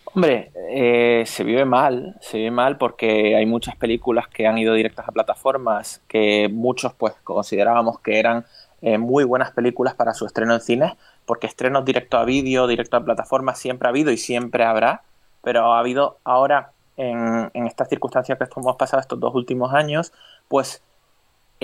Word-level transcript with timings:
Hombre, 0.04 0.52
eh, 0.68 1.22
se 1.24 1.42
vive 1.42 1.64
mal, 1.64 2.18
se 2.20 2.36
vive 2.36 2.50
mal 2.50 2.76
porque 2.76 3.34
hay 3.34 3.46
muchas 3.46 3.76
películas 3.76 4.28
que 4.28 4.46
han 4.46 4.58
ido 4.58 4.74
directas 4.74 5.08
a 5.08 5.12
plataformas 5.12 6.02
que 6.06 6.50
muchos 6.52 6.92
pues 6.92 7.14
considerábamos 7.24 7.98
que 8.00 8.18
eran 8.18 8.44
eh, 8.82 8.98
muy 8.98 9.24
buenas 9.24 9.52
películas 9.52 9.94
para 9.94 10.12
su 10.12 10.26
estreno 10.26 10.52
en 10.52 10.60
cines, 10.60 10.92
porque 11.24 11.46
estrenos 11.46 11.86
directo 11.86 12.18
a 12.18 12.26
vídeo, 12.26 12.66
directo 12.66 12.98
a 12.98 13.04
plataformas 13.06 13.58
siempre 13.58 13.88
ha 13.88 13.90
habido 13.90 14.12
y 14.12 14.18
siempre 14.18 14.64
habrá, 14.64 15.00
pero 15.42 15.72
ha 15.72 15.78
habido 15.78 16.18
ahora 16.24 16.72
en, 16.98 17.50
en 17.54 17.66
estas 17.66 17.88
circunstancias 17.88 18.36
que 18.36 18.60
hemos 18.60 18.76
pasado 18.76 19.00
estos 19.00 19.18
dos 19.18 19.34
últimos 19.34 19.72
años, 19.72 20.12
pues 20.48 20.82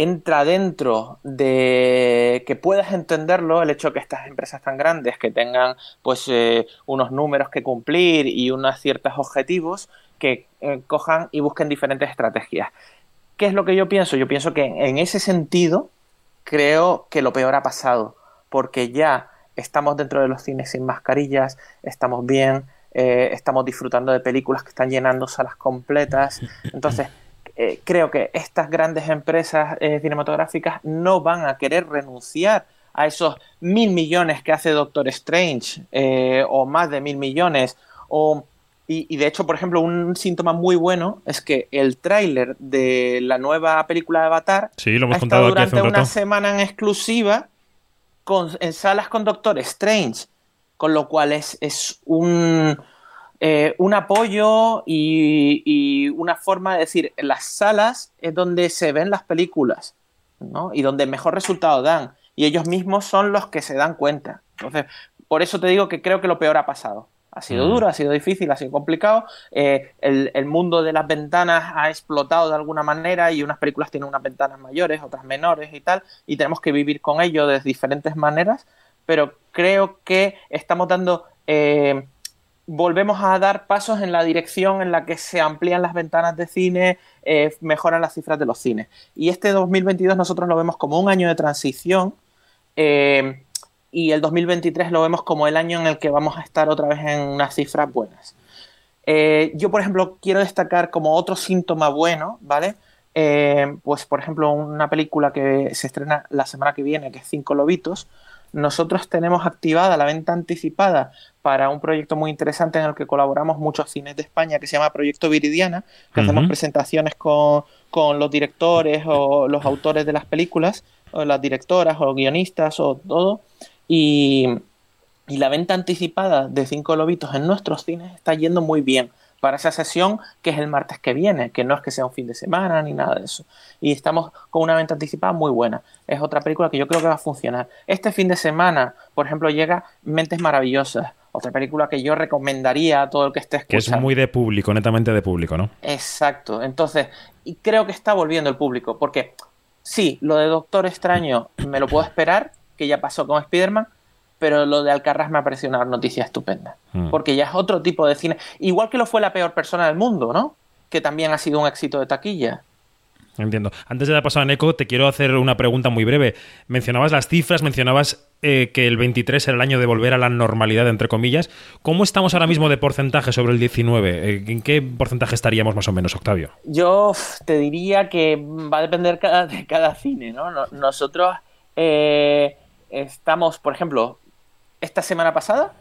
entra 0.03 0.47
dentro 0.47 1.19
de 1.25 2.43
que 2.47 2.57
puedas 2.57 2.93
entenderlo 2.93 3.63
el 3.63 3.69
hecho 3.69 3.89
de 3.89 3.95
que 3.95 3.99
estas 3.99 4.27
empresas 4.27 4.63
tan 4.63 4.79
grandes 4.79 5.19
que 5.19 5.31
tengan 5.31 5.77
pues 6.03 6.27
eh, 6.29 6.67
unos 6.87 7.11
números 7.11 7.51
que 7.51 7.63
cumplir 7.63 8.27
y 8.27 8.51
unos 8.51 8.81
ciertos 8.81 9.13
objetivos 9.17 9.91
que 10.19 10.47
eh, 10.63 10.81
cojan 10.87 11.29
y 11.33 11.41
busquen 11.41 11.69
diferentes 11.69 12.09
estrategias. 12.09 12.71
¿Qué 13.37 13.45
es 13.45 13.53
lo 13.53 13.67
que 13.67 13.77
yo 13.77 13.91
pienso? 13.91 14.17
Yo 14.17 14.27
pienso 14.27 14.55
que 14.55 14.65
en 14.65 14.97
ese 14.97 15.21
sentido 15.21 15.91
creo 16.45 17.07
que 17.11 17.21
lo 17.21 17.35
peor 17.35 17.55
ha 17.55 17.63
pasado 17.63 18.17
porque 18.49 18.93
ya 18.93 19.31
estamos 19.57 19.99
dentro 19.99 20.23
de 20.23 20.29
los 20.29 20.43
cines 20.43 20.71
sin 20.71 20.87
mascarillas, 20.87 21.59
estamos 21.83 22.25
bien, 22.25 22.65
eh, 22.93 23.31
estamos 23.33 23.67
disfrutando 23.67 24.13
de 24.13 24.21
películas 24.21 24.63
que 24.63 24.71
están 24.71 24.89
llenando 24.89 25.29
salas 25.29 25.57
completas. 25.57 26.41
Entonces, 26.73 27.09
eh, 27.63 27.79
creo 27.85 28.11
que 28.11 28.31
estas 28.33 28.71
grandes 28.71 29.11
empresas 29.11 29.77
eh, 29.81 30.01
cinematográficas 30.01 30.81
no 30.83 31.21
van 31.21 31.45
a 31.45 31.59
querer 31.59 31.87
renunciar 31.87 32.65
a 32.95 33.07
esos 33.07 33.35
mil 33.61 33.91
millones 33.91 34.43
que 34.43 34.51
hace 34.51 34.71
Doctor 34.71 35.07
Strange 35.09 35.83
eh, 35.93 36.43
o 36.49 36.65
más 36.65 36.89
de 36.89 37.03
mil 37.03 37.19
millones 37.19 37.77
o 38.09 38.47
y, 38.93 39.19
de 39.19 39.27
hecho, 39.29 39.47
por 39.47 39.55
ejemplo, 39.55 39.81
un 39.83 40.17
síntoma 40.17 40.53
muy 40.53 40.75
bueno 40.75 41.23
es 41.25 41.41
que 41.41 41.69
el 41.71 41.99
tráiler 41.99 42.57
de 42.59 43.21
la 43.23 43.39
nueva 43.39 43.87
película 43.87 44.21
de 44.21 44.27
Avatar 44.27 44.71
sí, 44.79 44.99
lo 44.99 45.07
hemos 45.07 45.21
ha 45.21 45.25
estado 45.25 45.49
durante 45.49 45.83
una 45.83 46.07
semana 46.07 46.55
en 46.55 46.61
exclusiva 46.61 47.49
con, 48.25 48.51
en 48.59 48.73
salas 48.73 49.09
con 49.09 49.23
Doctor 49.23 49.59
Strange, 49.59 50.25
con 50.77 50.93
lo 50.93 51.09
cual 51.09 51.33
es, 51.33 51.57
es 51.61 52.01
un, 52.05 52.81
eh, 53.43 53.75
un 53.79 53.95
apoyo 53.95 54.83
y, 54.85 56.11
una 56.11 56.37
forma 56.37 56.75
de 56.75 56.81
decir, 56.81 57.13
las 57.17 57.45
salas 57.45 58.13
es 58.19 58.35
donde 58.35 58.69
se 58.69 58.93
ven 58.93 59.09
las 59.09 59.23
películas, 59.23 59.95
¿no? 60.39 60.73
Y 60.75 60.83
donde 60.83 61.07
mejor 61.07 61.35
resultado 61.35 61.81
dan. 61.83 62.15
Y 62.37 62.45
ellos 62.45 62.67
mismos 62.67 63.07
son 63.07 63.33
los 63.33 63.47
que 63.47 63.63
se 63.63 63.75
dan 63.75 63.95
cuenta. 63.95 64.43
Entonces, 64.59 64.85
por 65.27 65.41
eso 65.41 65.59
te 65.59 65.69
digo 65.69 65.89
que 65.89 66.03
creo 66.03 66.21
que 66.21 66.29
lo 66.29 66.39
peor 66.39 66.59
ha 66.59 66.67
pasado. 66.67 67.09
Ha 67.33 67.41
sido 67.41 67.67
mm. 67.67 67.71
duro, 67.71 67.89
ha 67.89 67.93
sido 67.95 68.13
difícil, 68.13 68.51
ha 68.51 68.57
sido 68.57 68.73
complicado. 68.73 69.25
Eh, 69.53 69.93
el, 70.01 70.31
el, 70.35 70.45
mundo 70.45 70.83
de 70.83 70.93
las 70.93 71.07
ventanas 71.07 71.73
ha 71.75 71.89
explotado 71.89 72.51
de 72.51 72.57
alguna 72.57 72.83
manera 72.83 73.33
y 73.33 73.43
unas 73.43 73.57
películas 73.57 73.91
tienen 73.91 74.09
unas 74.09 74.23
ventanas 74.23 74.59
mayores, 74.59 75.01
otras 75.03 75.25
menores 75.25 75.73
y 75.73 75.81
tal, 75.81 76.03
y 76.27 76.37
tenemos 76.37 76.61
que 76.61 76.73
vivir 76.73 77.01
con 77.01 77.23
ello 77.23 77.47
de 77.47 77.61
diferentes 77.61 78.17
maneras, 78.17 78.67
pero 79.07 79.39
creo 79.53 80.01
que 80.05 80.37
estamos 80.51 80.89
dando 80.89 81.25
eh, 81.47 82.07
volvemos 82.73 83.19
a 83.21 83.37
dar 83.41 83.67
pasos 83.67 84.01
en 84.01 84.13
la 84.13 84.23
dirección 84.23 84.81
en 84.81 84.93
la 84.93 85.05
que 85.05 85.17
se 85.17 85.41
amplían 85.41 85.83
las 85.83 85.93
ventanas 85.93 86.37
de 86.37 86.47
cine, 86.47 86.99
eh, 87.25 87.53
mejoran 87.61 88.01
las 88.01 88.15
cifras 88.15 88.39
de 88.39 88.47
los 88.47 88.59
cines. 88.59 88.87
Y 89.17 89.29
este 89.29 89.51
2022 89.51 90.17
nosotros 90.17 90.49
lo 90.49 90.55
vemos 90.55 90.77
como 90.77 91.01
un 91.01 91.09
año 91.09 91.27
de 91.27 91.35
transición 91.35 92.15
eh, 92.77 93.43
y 93.91 94.13
el 94.13 94.21
2023 94.21 94.93
lo 94.93 95.03
vemos 95.03 95.25
como 95.25 95.49
el 95.49 95.57
año 95.57 95.81
en 95.81 95.89
el 95.89 95.99
que 95.99 96.11
vamos 96.11 96.39
a 96.39 96.43
estar 96.43 96.69
otra 96.69 96.87
vez 96.87 97.01
en 97.01 97.23
unas 97.23 97.57
cifras 97.57 97.93
buenas. 97.93 98.37
Eh, 99.05 99.51
yo, 99.57 99.73
por 99.73 99.81
ejemplo, 99.81 100.19
quiero 100.23 100.39
destacar 100.39 100.91
como 100.91 101.17
otro 101.17 101.35
síntoma 101.35 101.89
bueno, 101.89 102.39
¿vale? 102.41 102.77
pues, 103.83 104.07
por 104.07 104.21
ejemplo, 104.21 104.53
una 104.53 104.89
película 104.89 105.33
que 105.33 105.75
se 105.75 105.89
estrena 105.89 106.25
la 106.31 106.47
semana 106.47 106.73
que 106.73 106.85
viene, 106.85 107.11
que 107.11 107.19
es 107.19 107.27
Cinco 107.27 107.55
Lobitos, 107.55 108.07
nosotros 108.53 109.09
tenemos 109.09 109.47
activada 109.47 109.97
la 109.97 110.05
venta 110.05 110.33
anticipada 110.33 111.13
para 111.43 111.69
un 111.69 111.81
proyecto 111.81 112.17
muy 112.17 112.31
interesante 112.31 112.79
en 112.79 112.87
el 112.87 112.95
que 112.95 113.07
colaboramos 113.07 113.59
muchos 113.59 113.91
cines 113.91 114.17
de 114.17 114.23
España 114.23 114.59
que 114.59 114.67
se 114.67 114.77
llama 114.77 114.93
Proyecto 114.93 115.29
Viridiana, 115.29 115.85
que 116.13 116.21
hacemos 116.21 116.47
presentaciones 116.47 117.15
con, 117.15 117.65
los 117.93 118.31
directores 118.31 119.05
o 119.07 119.49
los 119.49 119.65
autores 119.65 120.05
de 120.05 120.13
las 120.13 120.25
películas, 120.25 120.85
o 121.13 121.25
las 121.25 121.41
directoras 121.41 121.97
o 122.01 122.15
guionistas 122.15 122.81
o 122.81 122.97
todo. 122.97 123.41
Y, 123.89 124.47
y 125.29 125.39
la 125.39 125.49
venta 125.49 125.75
anticipada 125.75 126.49
de 126.49 126.67
Cinco 126.67 126.97
Lobitos 126.97 127.35
en 127.35 127.47
nuestros 127.47 127.85
cines 127.85 128.15
está 128.15 128.35
yendo 128.35 128.61
muy 128.61 128.81
bien 128.81 129.11
para 129.41 129.57
esa 129.57 129.73
sesión 129.73 130.21
que 130.43 130.51
es 130.51 130.59
el 130.59 130.69
martes 130.69 130.99
que 130.99 131.15
viene, 131.15 131.51
que 131.51 131.65
no 131.65 131.75
es 131.75 131.81
que 131.81 131.91
sea 131.91 132.05
un 132.05 132.13
fin 132.13 132.27
de 132.27 132.35
semana 132.35 132.83
ni 132.83 132.93
nada 132.93 133.17
de 133.17 133.25
eso. 133.25 133.45
Y 133.81 133.93
estamos 133.93 134.33
con 134.51 134.63
una 134.63 134.77
venta 134.77 134.95
anticipada 134.95 135.33
muy 135.33 135.51
buena. 135.51 135.83
Es 136.07 136.21
otra 136.21 136.41
película 136.41 136.71
que 136.71 136.79
yo 136.79 136.87
creo 136.87 137.01
que 137.01 137.09
va 137.09 137.15
a 137.15 137.19
funcionar. 137.19 137.69
Este 137.87 138.13
fin 138.13 138.29
de 138.29 138.37
semana, 138.37 138.95
por 139.15 139.27
ejemplo, 139.27 139.51
llega 139.51 139.85
Mentes 140.03 140.41
Maravillosas, 140.41 141.13
otra 141.33 141.51
película 141.51 141.89
que 141.89 142.03
yo 142.03 142.15
recomendaría 142.15 143.03
a 143.03 143.11
todo 143.11 143.27
el 143.27 143.33
que 143.33 143.41
esté 143.41 143.59
escuchando. 143.59 143.85
Que 143.85 143.97
es 143.97 144.03
muy 144.03 144.15
de 144.15 144.29
público, 144.29 144.75
netamente 144.75 145.13
de 145.13 145.23
público, 145.23 145.57
¿no? 145.57 145.71
Exacto. 145.83 146.63
Entonces, 146.63 147.09
y 147.45 147.55
creo 147.57 147.87
que 147.87 147.93
está 147.93 148.13
volviendo 148.13 148.51
el 148.51 148.57
público, 148.57 148.99
porque 148.99 149.35
sí, 149.83 150.19
lo 150.21 150.37
de 150.37 150.47
Doctor 150.47 150.87
Extraño 150.87 151.51
me 151.67 151.81
lo 151.81 151.87
puedo 151.87 152.05
esperar, 152.05 152.53
que 152.77 152.87
ya 152.87 153.01
pasó 153.01 153.27
con 153.27 153.41
Spider-Man, 153.43 153.87
pero 154.41 154.67
lo 154.67 154.83
de 154.83 154.91
Alcarraz 154.91 155.31
me 155.31 155.39
ha 155.39 155.45
parecido 155.45 155.69
una 155.77 155.85
noticia 155.85 156.25
estupenda. 156.25 156.77
Mm. 156.95 157.11
Porque 157.11 157.37
ya 157.37 157.45
es 157.45 157.55
otro 157.55 157.83
tipo 157.83 158.07
de 158.07 158.17
cine. 158.17 158.39
Igual 158.59 158.89
que 158.89 158.99
lo 158.99 159.07
fue 159.07 159.21
La 159.21 159.33
Peor 159.33 159.53
Persona 159.53 159.87
del 159.87 159.97
Mundo, 159.97 160.33
¿no? 160.33 160.57
Que 160.89 161.01
también 161.01 161.31
ha 161.31 161.39
sido 161.39 161.61
un 161.61 161.69
éxito 161.69 162.01
de 162.01 162.07
taquilla. 162.07 162.63
Entiendo. 163.39 163.71
Antes 163.87 164.09
de 164.09 164.15
dar 164.15 164.23
paso 164.23 164.41
a 164.41 164.45
Neko, 164.45 164.75
te 164.75 164.87
quiero 164.87 165.07
hacer 165.07 165.35
una 165.35 165.57
pregunta 165.57 165.91
muy 165.91 166.05
breve. 166.05 166.35
Mencionabas 166.69 167.13
las 167.13 167.29
cifras, 167.29 167.63
mencionabas 167.63 168.29
eh, 168.43 168.71
que 168.73 168.87
el 168.87 168.97
23 168.97 169.47
era 169.49 169.55
el 169.55 169.61
año 169.61 169.79
de 169.79 169.87
volver 169.87 170.15
a 170.15 170.19
la 170.19 170.31
normalidad, 170.31 170.89
entre 170.89 171.09
comillas. 171.09 171.51
¿Cómo 171.83 172.03
estamos 172.03 172.35
ahora 172.35 172.47
mismo 172.47 172.69
de 172.69 172.79
porcentaje 172.79 173.33
sobre 173.33 173.53
el 173.53 173.59
19? 173.59 174.11
Eh, 174.11 174.45
¿En 174.49 174.63
qué 174.63 174.83
porcentaje 174.83 175.35
estaríamos 175.35 175.75
más 175.75 175.87
o 175.87 175.93
menos, 175.93 176.17
Octavio? 176.17 176.51
Yo 176.65 177.13
te 177.45 177.59
diría 177.59 178.09
que 178.09 178.37
va 178.37 178.79
a 178.79 178.83
depender 178.83 179.19
cada, 179.19 179.47
de 179.47 179.67
cada 179.67 179.95
cine, 179.95 180.33
¿no? 180.33 180.51
Nosotros 180.73 181.37
eh, 181.77 182.57
estamos, 182.91 183.59
por 183.59 183.75
ejemplo, 183.75 184.19
esta 184.81 185.03
semana 185.03 185.33
pasada 185.35 185.73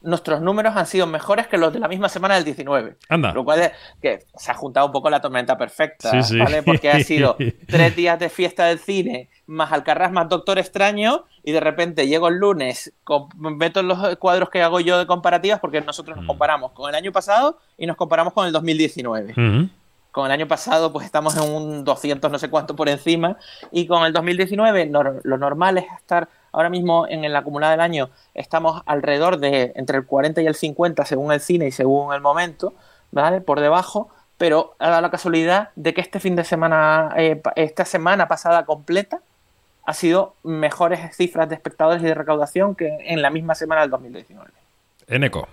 nuestros 0.00 0.40
números 0.40 0.76
han 0.76 0.86
sido 0.86 1.08
mejores 1.08 1.48
que 1.48 1.58
los 1.58 1.72
de 1.72 1.80
la 1.80 1.88
misma 1.88 2.08
semana 2.08 2.36
del 2.36 2.44
19. 2.44 2.94
Anda. 3.08 3.32
Lo 3.32 3.44
cual 3.44 3.60
es 3.62 3.72
que 4.00 4.20
se 4.36 4.52
ha 4.52 4.54
juntado 4.54 4.86
un 4.86 4.92
poco 4.92 5.10
la 5.10 5.20
tormenta 5.20 5.58
perfecta, 5.58 6.12
Sí, 6.12 6.22
sí. 6.22 6.38
¿vale? 6.38 6.62
Porque 6.62 6.88
ha 6.88 7.00
sido 7.02 7.36
tres 7.66 7.96
días 7.96 8.16
de 8.20 8.28
fiesta 8.28 8.66
del 8.66 8.78
cine, 8.78 9.28
más 9.48 9.72
Alcarrás, 9.72 10.12
más 10.12 10.28
Doctor 10.28 10.56
Extraño, 10.60 11.24
y 11.42 11.50
de 11.50 11.58
repente 11.58 12.06
llego 12.06 12.28
el 12.28 12.36
lunes, 12.36 12.92
meto 13.34 13.82
los 13.82 14.16
cuadros 14.18 14.50
que 14.50 14.62
hago 14.62 14.78
yo 14.78 14.98
de 14.98 15.06
comparativas, 15.08 15.58
porque 15.58 15.80
nosotros 15.80 16.16
Mm. 16.16 16.20
nos 16.20 16.26
comparamos 16.28 16.70
con 16.72 16.88
el 16.88 16.94
año 16.94 17.10
pasado 17.10 17.58
y 17.76 17.86
nos 17.86 17.96
comparamos 17.96 18.32
con 18.34 18.46
el 18.46 18.52
2019 18.52 19.32
Ujú. 19.32 19.68
con 20.12 20.26
el 20.26 20.30
año 20.32 20.46
pasado 20.46 20.92
pues 20.92 21.06
estamos 21.06 21.36
en 21.36 21.42
un 21.52 21.84
200 21.84 22.30
no 22.30 22.38
sé 22.38 22.48
cuánto 22.48 22.76
por 22.76 22.88
encima 22.88 23.36
y 23.72 23.86
con 23.88 24.04
el 24.04 24.12
2019 24.12 24.88
nor- 24.90 25.20
lo 25.24 25.36
normal 25.38 25.78
es 25.78 25.84
estar 25.96 26.28
ahora 26.58 26.70
mismo 26.70 27.06
en 27.08 27.24
el 27.24 27.36
acumulado 27.36 27.70
del 27.70 27.80
año 27.80 28.10
estamos 28.34 28.82
alrededor 28.84 29.38
de 29.38 29.72
entre 29.76 29.98
el 29.98 30.06
40 30.06 30.42
y 30.42 30.46
el 30.46 30.56
50 30.56 31.04
según 31.04 31.32
el 31.32 31.40
cine 31.40 31.68
y 31.68 31.70
según 31.70 32.12
el 32.12 32.20
momento, 32.20 32.74
¿vale? 33.12 33.40
Por 33.40 33.60
debajo, 33.60 34.10
pero 34.38 34.74
ha 34.80 34.88
dado 34.88 35.02
la 35.02 35.10
casualidad 35.10 35.70
de 35.76 35.94
que 35.94 36.00
este 36.00 36.18
fin 36.18 36.34
de 36.34 36.42
semana, 36.42 37.14
eh, 37.16 37.40
esta 37.54 37.84
semana 37.84 38.26
pasada 38.26 38.64
completa 38.64 39.20
ha 39.84 39.94
sido 39.94 40.34
mejores 40.42 41.16
cifras 41.16 41.48
de 41.48 41.54
espectadores 41.54 42.02
y 42.02 42.06
de 42.06 42.14
recaudación 42.14 42.74
que 42.74 42.88
en 43.04 43.22
la 43.22 43.30
misma 43.30 43.54
semana 43.54 43.82
del 43.82 43.90
2019. 43.90 44.50
Eneco. 45.06 45.46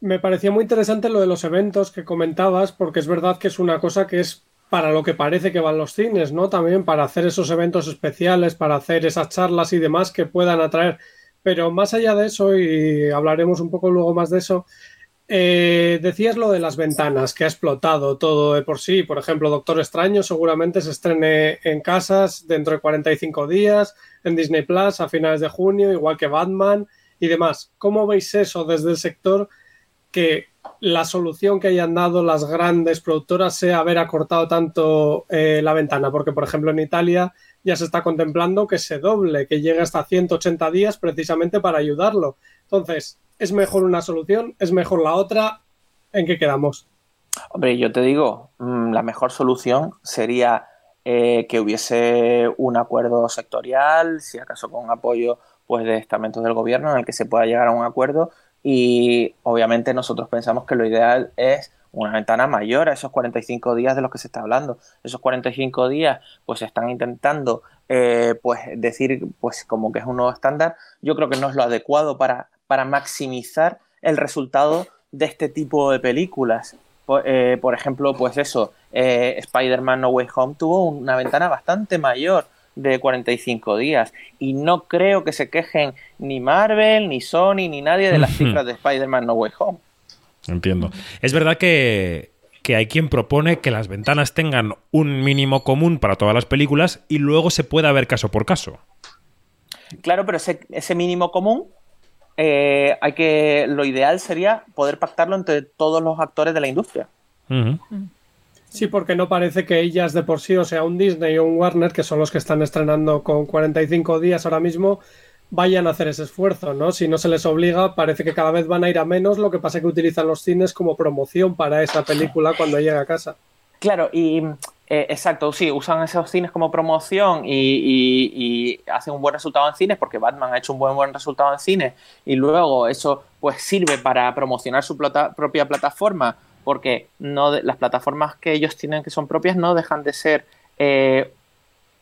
Me 0.00 0.18
parecía 0.18 0.50
muy 0.50 0.62
interesante 0.62 1.10
lo 1.10 1.20
de 1.20 1.26
los 1.26 1.44
eventos 1.44 1.92
que 1.92 2.04
comentabas, 2.04 2.72
porque 2.72 3.00
es 3.00 3.06
verdad 3.06 3.36
que 3.36 3.48
es 3.48 3.58
una 3.58 3.78
cosa 3.78 4.06
que 4.06 4.20
es 4.20 4.42
para 4.70 4.92
lo 4.92 5.02
que 5.02 5.14
parece 5.14 5.52
que 5.52 5.60
van 5.60 5.76
los 5.76 5.92
cines, 5.92 6.32
¿no? 6.32 6.48
También 6.48 6.84
para 6.84 7.04
hacer 7.04 7.26
esos 7.26 7.50
eventos 7.50 7.88
especiales, 7.88 8.54
para 8.54 8.76
hacer 8.76 9.04
esas 9.04 9.28
charlas 9.28 9.72
y 9.72 9.78
demás 9.78 10.12
que 10.12 10.26
puedan 10.26 10.60
atraer. 10.60 10.98
Pero 11.42 11.70
más 11.72 11.92
allá 11.92 12.14
de 12.14 12.26
eso, 12.26 12.56
y 12.56 13.10
hablaremos 13.10 13.60
un 13.60 13.70
poco 13.70 13.90
luego 13.90 14.14
más 14.14 14.30
de 14.30 14.38
eso, 14.38 14.66
eh, 15.26 15.98
decías 16.02 16.36
lo 16.36 16.52
de 16.52 16.60
las 16.60 16.76
ventanas, 16.76 17.34
que 17.34 17.44
ha 17.44 17.48
explotado 17.48 18.16
todo 18.16 18.54
de 18.54 18.62
por 18.62 18.78
sí. 18.78 19.02
Por 19.02 19.18
ejemplo, 19.18 19.50
Doctor 19.50 19.80
Extraño 19.80 20.22
seguramente 20.22 20.80
se 20.80 20.90
estrene 20.92 21.58
en 21.64 21.80
casas 21.80 22.46
dentro 22.46 22.74
de 22.74 22.80
45 22.80 23.48
días, 23.48 23.94
en 24.22 24.36
Disney 24.36 24.62
Plus 24.62 25.00
a 25.00 25.08
finales 25.08 25.40
de 25.40 25.48
junio, 25.48 25.92
igual 25.92 26.16
que 26.16 26.28
Batman 26.28 26.86
y 27.18 27.26
demás. 27.26 27.72
¿Cómo 27.76 28.06
veis 28.06 28.32
eso 28.34 28.64
desde 28.64 28.90
el 28.90 28.96
sector? 28.96 29.48
Que 30.10 30.50
la 30.80 31.04
solución 31.04 31.60
que 31.60 31.68
hayan 31.68 31.94
dado 31.94 32.22
las 32.22 32.44
grandes 32.44 33.00
productoras 33.00 33.54
sea 33.54 33.78
haber 33.78 33.98
acortado 33.98 34.48
tanto 34.48 35.26
eh, 35.28 35.60
la 35.62 35.74
ventana, 35.74 36.10
porque 36.10 36.32
por 36.32 36.44
ejemplo 36.44 36.70
en 36.70 36.78
Italia 36.78 37.34
ya 37.62 37.76
se 37.76 37.84
está 37.84 38.02
contemplando 38.02 38.66
que 38.66 38.78
se 38.78 38.98
doble, 38.98 39.46
que 39.46 39.60
llegue 39.60 39.80
hasta 39.80 40.04
180 40.04 40.70
días 40.70 40.96
precisamente 40.96 41.60
para 41.60 41.78
ayudarlo. 41.78 42.36
Entonces, 42.62 43.18
¿es 43.38 43.52
mejor 43.52 43.84
una 43.84 44.00
solución? 44.00 44.54
¿Es 44.58 44.72
mejor 44.72 45.02
la 45.02 45.14
otra? 45.14 45.60
¿En 46.12 46.26
qué 46.26 46.38
quedamos? 46.38 46.86
Hombre, 47.50 47.76
yo 47.78 47.92
te 47.92 48.00
digo, 48.00 48.50
mm, 48.58 48.92
la 48.92 49.02
mejor 49.02 49.32
solución 49.32 49.92
sería 50.02 50.66
eh, 51.04 51.46
que 51.48 51.60
hubiese 51.60 52.50
un 52.56 52.76
acuerdo 52.76 53.28
sectorial, 53.28 54.20
si 54.20 54.38
acaso 54.38 54.70
con 54.70 54.90
apoyo 54.90 55.38
pues 55.66 55.84
de 55.84 55.96
estamentos 55.96 56.42
del 56.42 56.52
gobierno 56.52 56.90
en 56.90 56.98
el 56.98 57.04
que 57.04 57.12
se 57.12 57.26
pueda 57.26 57.46
llegar 57.46 57.68
a 57.68 57.70
un 57.70 57.84
acuerdo 57.84 58.30
y 58.62 59.34
obviamente 59.42 59.94
nosotros 59.94 60.28
pensamos 60.28 60.64
que 60.64 60.74
lo 60.74 60.84
ideal 60.84 61.32
es 61.36 61.72
una 61.92 62.12
ventana 62.12 62.46
mayor 62.46 62.88
a 62.88 62.92
esos 62.92 63.10
45 63.10 63.74
días 63.74 63.96
de 63.96 64.02
los 64.02 64.10
que 64.10 64.18
se 64.18 64.28
está 64.28 64.40
hablando. 64.40 64.78
Esos 65.02 65.20
45 65.20 65.88
días 65.88 66.20
pues 66.46 66.60
se 66.60 66.64
están 66.64 66.88
intentando 66.88 67.62
eh, 67.88 68.34
pues 68.40 68.60
decir 68.76 69.26
pues 69.40 69.64
como 69.64 69.92
que 69.92 69.98
es 69.98 70.06
un 70.06 70.16
nuevo 70.16 70.32
estándar. 70.32 70.76
Yo 71.02 71.16
creo 71.16 71.28
que 71.28 71.38
no 71.38 71.48
es 71.48 71.56
lo 71.56 71.62
adecuado 71.62 72.18
para, 72.18 72.48
para 72.66 72.84
maximizar 72.84 73.78
el 74.02 74.16
resultado 74.16 74.86
de 75.10 75.26
este 75.26 75.48
tipo 75.48 75.90
de 75.90 76.00
películas. 76.00 76.76
Por, 77.06 77.22
eh, 77.26 77.58
por 77.60 77.74
ejemplo, 77.74 78.14
pues 78.14 78.36
eso, 78.36 78.72
eh, 78.92 79.34
Spider-Man 79.38 80.02
No 80.02 80.10
Way 80.10 80.28
Home 80.36 80.54
tuvo 80.56 80.84
una 80.84 81.16
ventana 81.16 81.48
bastante 81.48 81.98
mayor 81.98 82.46
de 82.74 82.98
45 82.98 83.76
días. 83.76 84.12
Y 84.38 84.52
no 84.52 84.84
creo 84.84 85.24
que 85.24 85.32
se 85.32 85.50
quejen 85.50 85.94
ni 86.18 86.40
Marvel, 86.40 87.08
ni 87.08 87.20
Sony, 87.20 87.68
ni 87.68 87.82
nadie 87.82 88.10
de 88.10 88.18
las 88.18 88.36
cifras 88.36 88.66
de 88.66 88.72
Spider-Man 88.72 89.26
No 89.26 89.34
Way 89.34 89.52
Home. 89.58 89.78
Entiendo. 90.48 90.90
Es 91.20 91.32
verdad 91.32 91.58
que, 91.58 92.30
que 92.62 92.76
hay 92.76 92.86
quien 92.86 93.08
propone 93.08 93.60
que 93.60 93.70
las 93.70 93.88
ventanas 93.88 94.34
tengan 94.34 94.74
un 94.90 95.22
mínimo 95.22 95.64
común 95.64 95.98
para 95.98 96.16
todas 96.16 96.34
las 96.34 96.46
películas 96.46 97.04
y 97.08 97.18
luego 97.18 97.50
se 97.50 97.64
pueda 97.64 97.92
ver 97.92 98.06
caso 98.06 98.30
por 98.30 98.46
caso. 98.46 98.78
Claro, 100.02 100.24
pero 100.24 100.36
ese, 100.36 100.60
ese 100.70 100.94
mínimo 100.94 101.30
común 101.30 101.66
eh, 102.36 102.96
hay 103.00 103.12
que 103.12 103.66
lo 103.68 103.84
ideal 103.84 104.20
sería 104.20 104.64
poder 104.74 104.98
pactarlo 104.98 105.36
entre 105.36 105.62
todos 105.62 106.02
los 106.02 106.18
actores 106.20 106.54
de 106.54 106.60
la 106.60 106.68
industria. 106.68 107.08
Uh 107.48 107.54
-huh. 107.54 108.08
Sí, 108.70 108.86
porque 108.86 109.16
no 109.16 109.28
parece 109.28 109.66
que 109.66 109.80
ellas 109.80 110.12
de 110.12 110.22
por 110.22 110.40
sí, 110.40 110.56
o 110.56 110.64
sea, 110.64 110.84
un 110.84 110.96
Disney 110.96 111.36
o 111.38 111.44
un 111.44 111.58
Warner, 111.58 111.92
que 111.92 112.04
son 112.04 112.20
los 112.20 112.30
que 112.30 112.38
están 112.38 112.62
estrenando 112.62 113.24
con 113.24 113.44
45 113.44 114.20
días 114.20 114.46
ahora 114.46 114.60
mismo, 114.60 115.00
vayan 115.50 115.88
a 115.88 115.90
hacer 115.90 116.06
ese 116.06 116.22
esfuerzo, 116.22 116.72
¿no? 116.72 116.92
Si 116.92 117.08
no 117.08 117.18
se 117.18 117.28
les 117.28 117.44
obliga, 117.46 117.96
parece 117.96 118.22
que 118.22 118.32
cada 118.32 118.52
vez 118.52 118.68
van 118.68 118.84
a 118.84 118.88
ir 118.88 119.00
a 119.00 119.04
menos, 119.04 119.38
lo 119.38 119.50
que 119.50 119.58
pasa 119.58 119.78
es 119.78 119.82
que 119.82 119.88
utilizan 119.88 120.28
los 120.28 120.42
cines 120.42 120.72
como 120.72 120.96
promoción 120.96 121.56
para 121.56 121.82
esa 121.82 122.04
película 122.04 122.54
cuando 122.56 122.78
llega 122.78 123.00
a 123.00 123.06
casa. 123.06 123.34
Claro, 123.80 124.08
y 124.12 124.38
eh, 124.86 125.06
exacto, 125.08 125.52
sí, 125.52 125.72
usan 125.72 126.04
esos 126.04 126.30
cines 126.30 126.52
como 126.52 126.70
promoción 126.70 127.44
y, 127.44 127.50
y, 127.50 128.32
y, 128.34 128.80
hacen 128.88 129.14
un 129.14 129.20
buen 129.20 129.32
resultado 129.32 129.68
en 129.68 129.74
cines 129.74 129.98
porque 129.98 130.18
Batman 130.18 130.54
ha 130.54 130.58
hecho 130.58 130.72
un 130.72 130.78
buen 130.78 130.94
buen 130.94 131.12
resultado 131.12 131.52
en 131.52 131.58
cines 131.58 131.94
y 132.24 132.36
luego 132.36 132.86
eso 132.86 133.24
pues 133.40 133.60
sirve 133.62 133.98
para 133.98 134.32
promocionar 134.32 134.84
su 134.84 134.96
propia 134.96 135.66
plataforma 135.66 136.36
porque 136.64 137.08
no 137.18 137.50
de, 137.50 137.62
las 137.62 137.76
plataformas 137.76 138.36
que 138.36 138.52
ellos 138.52 138.76
tienen 138.76 139.02
que 139.02 139.10
son 139.10 139.26
propias 139.26 139.56
no 139.56 139.74
dejan 139.74 140.02
de 140.02 140.12
ser 140.12 140.46
eh, 140.78 141.32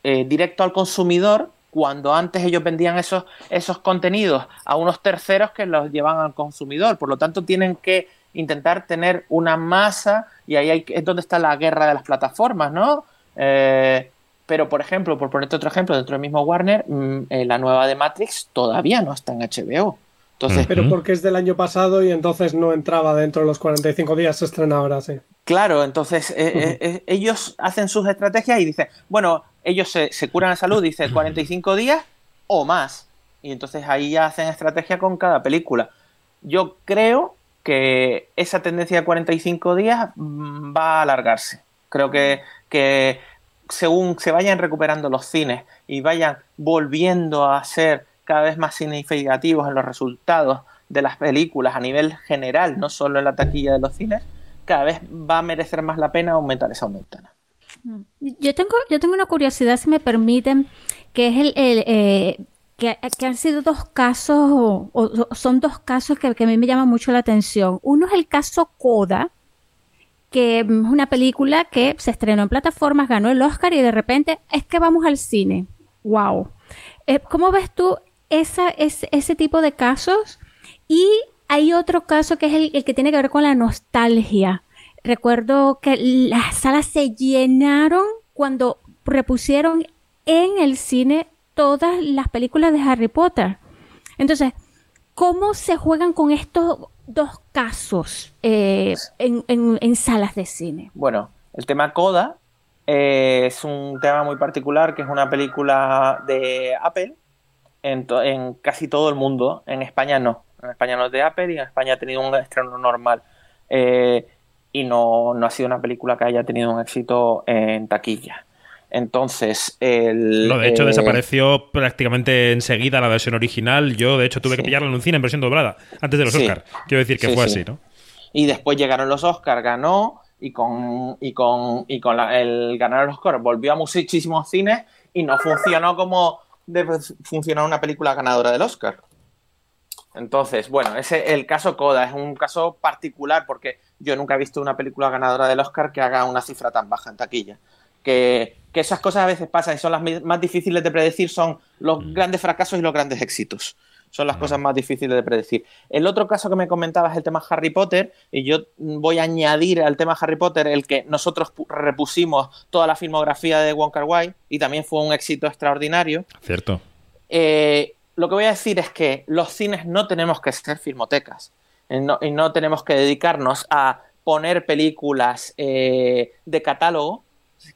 eh, 0.03 0.25
directo 0.25 0.63
al 0.63 0.73
consumidor 0.73 1.49
cuando 1.71 2.13
antes 2.13 2.43
ellos 2.43 2.63
vendían 2.63 2.97
esos, 2.97 3.25
esos 3.49 3.79
contenidos 3.79 4.47
a 4.65 4.75
unos 4.75 5.01
terceros 5.01 5.51
que 5.51 5.65
los 5.65 5.91
llevan 5.91 6.17
al 6.17 6.33
consumidor. 6.33 6.97
Por 6.97 7.09
lo 7.09 7.17
tanto, 7.17 7.43
tienen 7.43 7.75
que 7.75 8.07
intentar 8.33 8.87
tener 8.87 9.25
una 9.29 9.57
masa 9.57 10.27
y 10.47 10.55
ahí 10.55 10.69
hay, 10.69 10.85
es 10.87 11.05
donde 11.05 11.21
está 11.21 11.39
la 11.39 11.55
guerra 11.57 11.87
de 11.87 11.93
las 11.93 12.03
plataformas, 12.03 12.71
¿no? 12.71 13.05
Eh, 13.35 14.11
pero, 14.45 14.67
por 14.67 14.81
ejemplo, 14.81 15.17
por 15.17 15.29
ponerte 15.29 15.55
otro 15.55 15.69
ejemplo, 15.69 15.95
dentro 15.95 16.13
del 16.13 16.21
mismo 16.21 16.41
Warner, 16.41 16.83
mmm, 16.87 17.23
eh, 17.29 17.45
la 17.45 17.57
nueva 17.59 17.85
de 17.85 17.95
Matrix 17.95 18.49
todavía 18.51 19.01
no 19.01 19.13
está 19.13 19.33
en 19.33 19.41
HBO. 19.41 19.99
Entonces, 20.41 20.67
pero 20.67 20.87
porque 20.87 21.11
es 21.11 21.21
del 21.21 21.35
año 21.35 21.57
pasado 21.57 22.01
y 22.01 22.13
entonces 22.13 22.53
no 22.53 22.71
entraba 22.71 23.13
dentro 23.13 23.41
de 23.41 23.45
los 23.45 23.59
45 23.59 24.15
días, 24.15 24.37
se 24.37 24.45
estrena 24.45 24.77
ahora, 24.77 25.01
sí. 25.01 25.19
Claro, 25.43 25.83
entonces 25.83 26.31
eh, 26.31 26.77
eh, 26.79 27.03
ellos 27.07 27.55
hacen 27.57 27.89
sus 27.89 28.07
estrategias 28.07 28.61
y 28.61 28.63
dicen, 28.65 28.87
bueno, 29.09 29.43
ellos 29.65 29.91
se, 29.91 30.13
se 30.13 30.29
curan 30.29 30.51
la 30.51 30.55
salud, 30.55 30.81
dice 30.81 31.11
45 31.11 31.75
días 31.75 32.05
o 32.47 32.63
más. 32.63 33.09
Y 33.41 33.51
entonces 33.51 33.83
ahí 33.85 34.11
ya 34.11 34.27
hacen 34.27 34.47
estrategia 34.47 34.97
con 34.97 35.17
cada 35.17 35.43
película. 35.43 35.89
Yo 36.41 36.77
creo 36.85 37.35
que 37.63 38.29
esa 38.37 38.61
tendencia 38.61 39.01
de 39.01 39.05
45 39.05 39.75
días 39.75 40.11
mmm, 40.15 40.73
va 40.73 40.99
a 40.99 41.01
alargarse. 41.01 41.63
Creo 41.89 42.11
que, 42.11 42.43
que 42.69 43.19
según 43.67 44.17
se 44.19 44.31
vayan 44.31 44.57
recuperando 44.57 45.09
los 45.09 45.25
cines 45.25 45.65
y 45.85 45.99
vayan 45.99 46.37
volviendo 46.55 47.51
a 47.51 47.61
ser 47.65 48.05
cada 48.29 48.41
vez 48.43 48.59
más 48.59 48.75
significativos 48.75 49.67
en 49.67 49.73
los 49.73 49.83
resultados 49.83 50.59
de 50.87 51.01
las 51.01 51.17
películas 51.17 51.75
a 51.75 51.79
nivel 51.79 52.15
general, 52.27 52.77
no 52.77 52.87
solo 52.87 53.17
en 53.17 53.25
la 53.25 53.35
taquilla 53.35 53.73
de 53.73 53.79
los 53.79 53.95
cines, 53.95 54.21
cada 54.65 54.83
vez 54.83 55.01
va 55.01 55.39
a 55.39 55.41
merecer 55.41 55.81
más 55.81 55.97
la 55.97 56.11
pena 56.11 56.33
aumentar 56.33 56.71
esa 56.71 56.85
ventana. 56.85 57.33
Yo 58.19 58.53
tengo, 58.53 58.75
yo 58.87 58.99
tengo 58.99 59.15
una 59.15 59.25
curiosidad, 59.25 59.77
si 59.77 59.89
me 59.89 59.99
permiten, 59.99 60.67
que 61.11 61.29
es 61.29 61.37
el, 61.37 61.53
eh, 61.57 62.45
que, 62.77 62.99
han 63.25 63.35
sido 63.35 63.63
dos 63.63 63.85
casos, 63.85 64.37
o, 64.93 65.27
son 65.31 65.59
dos 65.59 65.79
casos 65.79 66.19
que, 66.19 66.35
que, 66.35 66.43
a 66.43 66.47
mí 66.47 66.55
me 66.59 66.67
llaman 66.67 66.87
mucho 66.87 67.11
la 67.11 67.19
atención. 67.19 67.79
Uno 67.81 68.05
es 68.05 68.13
el 68.13 68.27
caso 68.27 68.69
Coda, 68.77 69.31
que 70.29 70.59
es 70.59 70.67
una 70.67 71.07
película 71.07 71.65
que 71.65 71.95
se 71.97 72.11
estrenó 72.11 72.43
en 72.43 72.49
plataformas, 72.49 73.09
ganó 73.09 73.31
el 73.31 73.41
Oscar 73.41 73.73
y 73.73 73.81
de 73.81 73.91
repente 73.91 74.39
es 74.51 74.63
que 74.67 74.77
vamos 74.77 75.03
al 75.03 75.17
cine. 75.17 75.65
¡Wow! 76.03 76.49
Eh, 77.07 77.17
¿Cómo 77.27 77.51
ves 77.51 77.71
tú 77.73 77.97
esa, 78.29 78.69
ese, 78.69 79.09
ese 79.11 79.35
tipo 79.35 79.61
de 79.61 79.73
casos? 79.73 80.39
Y 80.87 81.07
hay 81.47 81.73
otro 81.73 82.01
caso 82.01 82.37
que 82.37 82.45
es 82.45 82.73
el, 82.73 82.83
que 82.83 82.93
tiene 82.93 83.11
que 83.11 83.17
ver 83.17 83.29
con 83.29 83.43
la 83.43 83.55
nostalgia. 83.55 84.63
Recuerdo 85.03 85.79
que 85.81 85.97
las 85.97 86.55
salas 86.55 86.85
se 86.85 87.11
llenaron 87.11 88.05
cuando 88.33 88.77
repusieron 89.03 89.85
en 90.25 90.59
el 90.59 90.77
cine 90.77 91.27
todas 91.55 92.01
las 92.01 92.27
películas 92.27 92.71
de 92.71 92.81
Harry 92.81 93.07
Potter. 93.07 93.57
Entonces, 94.17 94.53
¿cómo 95.15 95.53
se 95.53 95.75
juegan 95.75 96.13
con 96.13 96.31
estos 96.31 96.87
dos 97.07 97.41
casos 97.51 98.33
eh, 98.43 98.95
en, 99.17 99.43
en, 99.47 99.79
en, 99.81 99.95
salas 99.95 100.35
de 100.35 100.45
cine? 100.45 100.91
Bueno, 100.93 101.31
el 101.53 101.65
tema 101.65 101.93
Coda 101.93 102.37
eh, 102.85 103.45
es 103.47 103.63
un 103.63 103.99
tema 103.99 104.23
muy 104.23 104.35
particular, 104.35 104.93
que 104.93 105.01
es 105.01 105.07
una 105.07 105.29
película 105.29 106.23
de 106.27 106.75
Apple 106.79 107.15
en, 107.83 108.05
en, 108.23 108.53
casi 108.55 108.87
todo 108.87 109.09
el 109.09 109.15
mundo, 109.15 109.63
en 109.65 109.81
España 109.81 110.19
no. 110.19 110.43
En 110.61 110.69
España 110.71 110.97
no 110.97 111.05
es 111.05 111.11
de 111.11 111.21
Apple 111.21 111.53
y 111.53 111.57
en 111.57 111.63
España 111.63 111.93
ha 111.93 111.97
tenido 111.97 112.27
un 112.27 112.35
estreno 112.35 112.77
normal. 112.77 113.21
Eh, 113.69 114.27
y 114.71 114.83
no, 114.83 115.33
no 115.33 115.45
ha 115.45 115.49
sido 115.49 115.67
una 115.67 115.81
película 115.81 116.17
que 116.17 116.25
haya 116.25 116.43
tenido 116.43 116.71
un 116.71 116.79
éxito 116.81 117.43
en 117.47 117.87
taquilla. 117.87 118.45
Entonces, 118.91 119.77
el. 119.79 120.47
No, 120.47 120.57
de 120.57 120.69
hecho, 120.69 120.83
eh, 120.83 120.87
desapareció 120.87 121.69
prácticamente 121.71 122.51
enseguida 122.51 122.99
la 122.99 123.07
versión 123.07 123.35
original. 123.35 123.95
Yo, 123.95 124.17
de 124.17 124.25
hecho, 124.25 124.41
tuve 124.41 124.55
que 124.57 124.63
pillarla 124.63 124.87
en 124.87 124.93
un 124.95 125.01
cine 125.01 125.17
en 125.17 125.21
versión 125.21 125.41
doblada, 125.41 125.77
antes 126.01 126.17
de 126.17 126.25
los 126.25 126.33
Sí. 126.33 126.41
Oscar. 126.41 126.63
Quiero 126.87 126.99
decir 126.99 127.19
que 127.19 127.27
Sí, 127.27 127.33
fue 127.35 127.47
sí. 127.47 127.59
así, 127.61 127.71
¿no? 127.71 127.77
Y 128.33 128.45
después 128.47 128.77
llegaron 128.77 129.07
los 129.07 129.23
Oscars, 129.23 129.63
ganó 129.63 130.21
y 130.39 130.51
con, 130.51 131.17
y 131.19 131.33
con, 131.33 131.85
y 131.87 131.99
con 131.99 132.17
la- 132.17 132.39
el 132.39 132.77
ganar 132.79 133.05
los 133.05 133.15
Oscars 133.15 133.41
volvió 133.41 133.73
a 133.73 133.75
muchísimos 133.75 134.49
cines 134.49 134.83
y 135.13 135.23
no 135.23 135.37
funcionó 135.37 135.95
como 135.95 136.39
debe 136.71 136.99
funcionar 137.23 137.65
una 137.65 137.81
película 137.81 138.13
ganadora 138.13 138.51
del 138.51 138.61
Oscar. 138.61 139.01
Entonces, 140.15 140.69
bueno, 140.69 140.95
ese 140.95 141.33
el 141.33 141.45
caso 141.45 141.77
Coda 141.77 142.03
es 142.05 142.13
un 142.13 142.35
caso 142.35 142.77
particular 142.81 143.45
porque 143.45 143.79
yo 143.99 144.15
nunca 144.15 144.35
he 144.35 144.37
visto 144.37 144.61
una 144.61 144.75
película 144.75 145.09
ganadora 145.09 145.47
del 145.47 145.59
Oscar 145.59 145.91
que 145.91 146.01
haga 146.01 146.25
una 146.25 146.41
cifra 146.41 146.71
tan 146.71 146.89
baja 146.89 147.09
en 147.09 147.17
taquilla. 147.17 147.59
Que, 148.03 148.57
que 148.71 148.79
esas 148.79 148.99
cosas 149.01 149.23
a 149.23 149.27
veces 149.27 149.49
pasan 149.49 149.75
y 149.75 149.77
son 149.77 149.91
las 149.91 150.23
más 150.23 150.39
difíciles 150.39 150.83
de 150.83 150.91
predecir, 150.91 151.29
son 151.29 151.59
los 151.79 152.13
grandes 152.13 152.41
fracasos 152.41 152.79
y 152.79 152.81
los 152.81 152.93
grandes 152.93 153.21
éxitos. 153.21 153.75
Son 154.11 154.25
las 154.27 154.37
cosas 154.37 154.57
más 154.59 154.73
difíciles 154.73 155.15
de 155.15 155.21
predecir. 155.23 155.65
El 155.89 156.07
otro 156.07 156.27
caso 156.27 156.49
que 156.49 156.55
me 156.55 156.67
comentabas 156.67 157.11
es 157.11 157.17
el 157.17 157.23
tema 157.23 157.43
Harry 157.49 157.69
Potter, 157.69 158.11
y 158.31 158.43
yo 158.43 158.61
voy 158.77 159.19
a 159.19 159.23
añadir 159.23 159.81
al 159.81 159.97
tema 159.97 160.17
Harry 160.19 160.35
Potter 160.35 160.67
el 160.67 160.87
que 160.87 161.03
nosotros 161.07 161.53
pu- 161.55 161.67
repusimos 161.69 162.67
toda 162.69 162.87
la 162.87 162.95
filmografía 162.95 163.59
de 163.59 163.73
Wong 163.73 163.91
Kar 163.91 164.05
Wai 164.05 164.33
y 164.49 164.57
también 164.59 164.83
fue 164.83 165.03
un 165.03 165.13
éxito 165.13 165.45
extraordinario. 165.47 166.25
Cierto. 166.41 166.81
Eh, 167.29 167.93
lo 168.15 168.27
que 168.29 168.35
voy 168.35 168.45
a 168.45 168.49
decir 168.49 168.79
es 168.79 168.89
que 168.89 169.23
los 169.27 169.49
cines 169.49 169.85
no 169.85 170.07
tenemos 170.07 170.41
que 170.41 170.51
ser 170.51 170.77
filmotecas 170.79 171.53
eh, 171.89 172.01
no- 172.01 172.17
y 172.21 172.31
no 172.31 172.51
tenemos 172.51 172.83
que 172.83 172.93
dedicarnos 172.95 173.67
a 173.69 174.01
poner 174.23 174.65
películas 174.65 175.53
eh, 175.57 176.33
de 176.45 176.61
catálogo, 176.61 177.23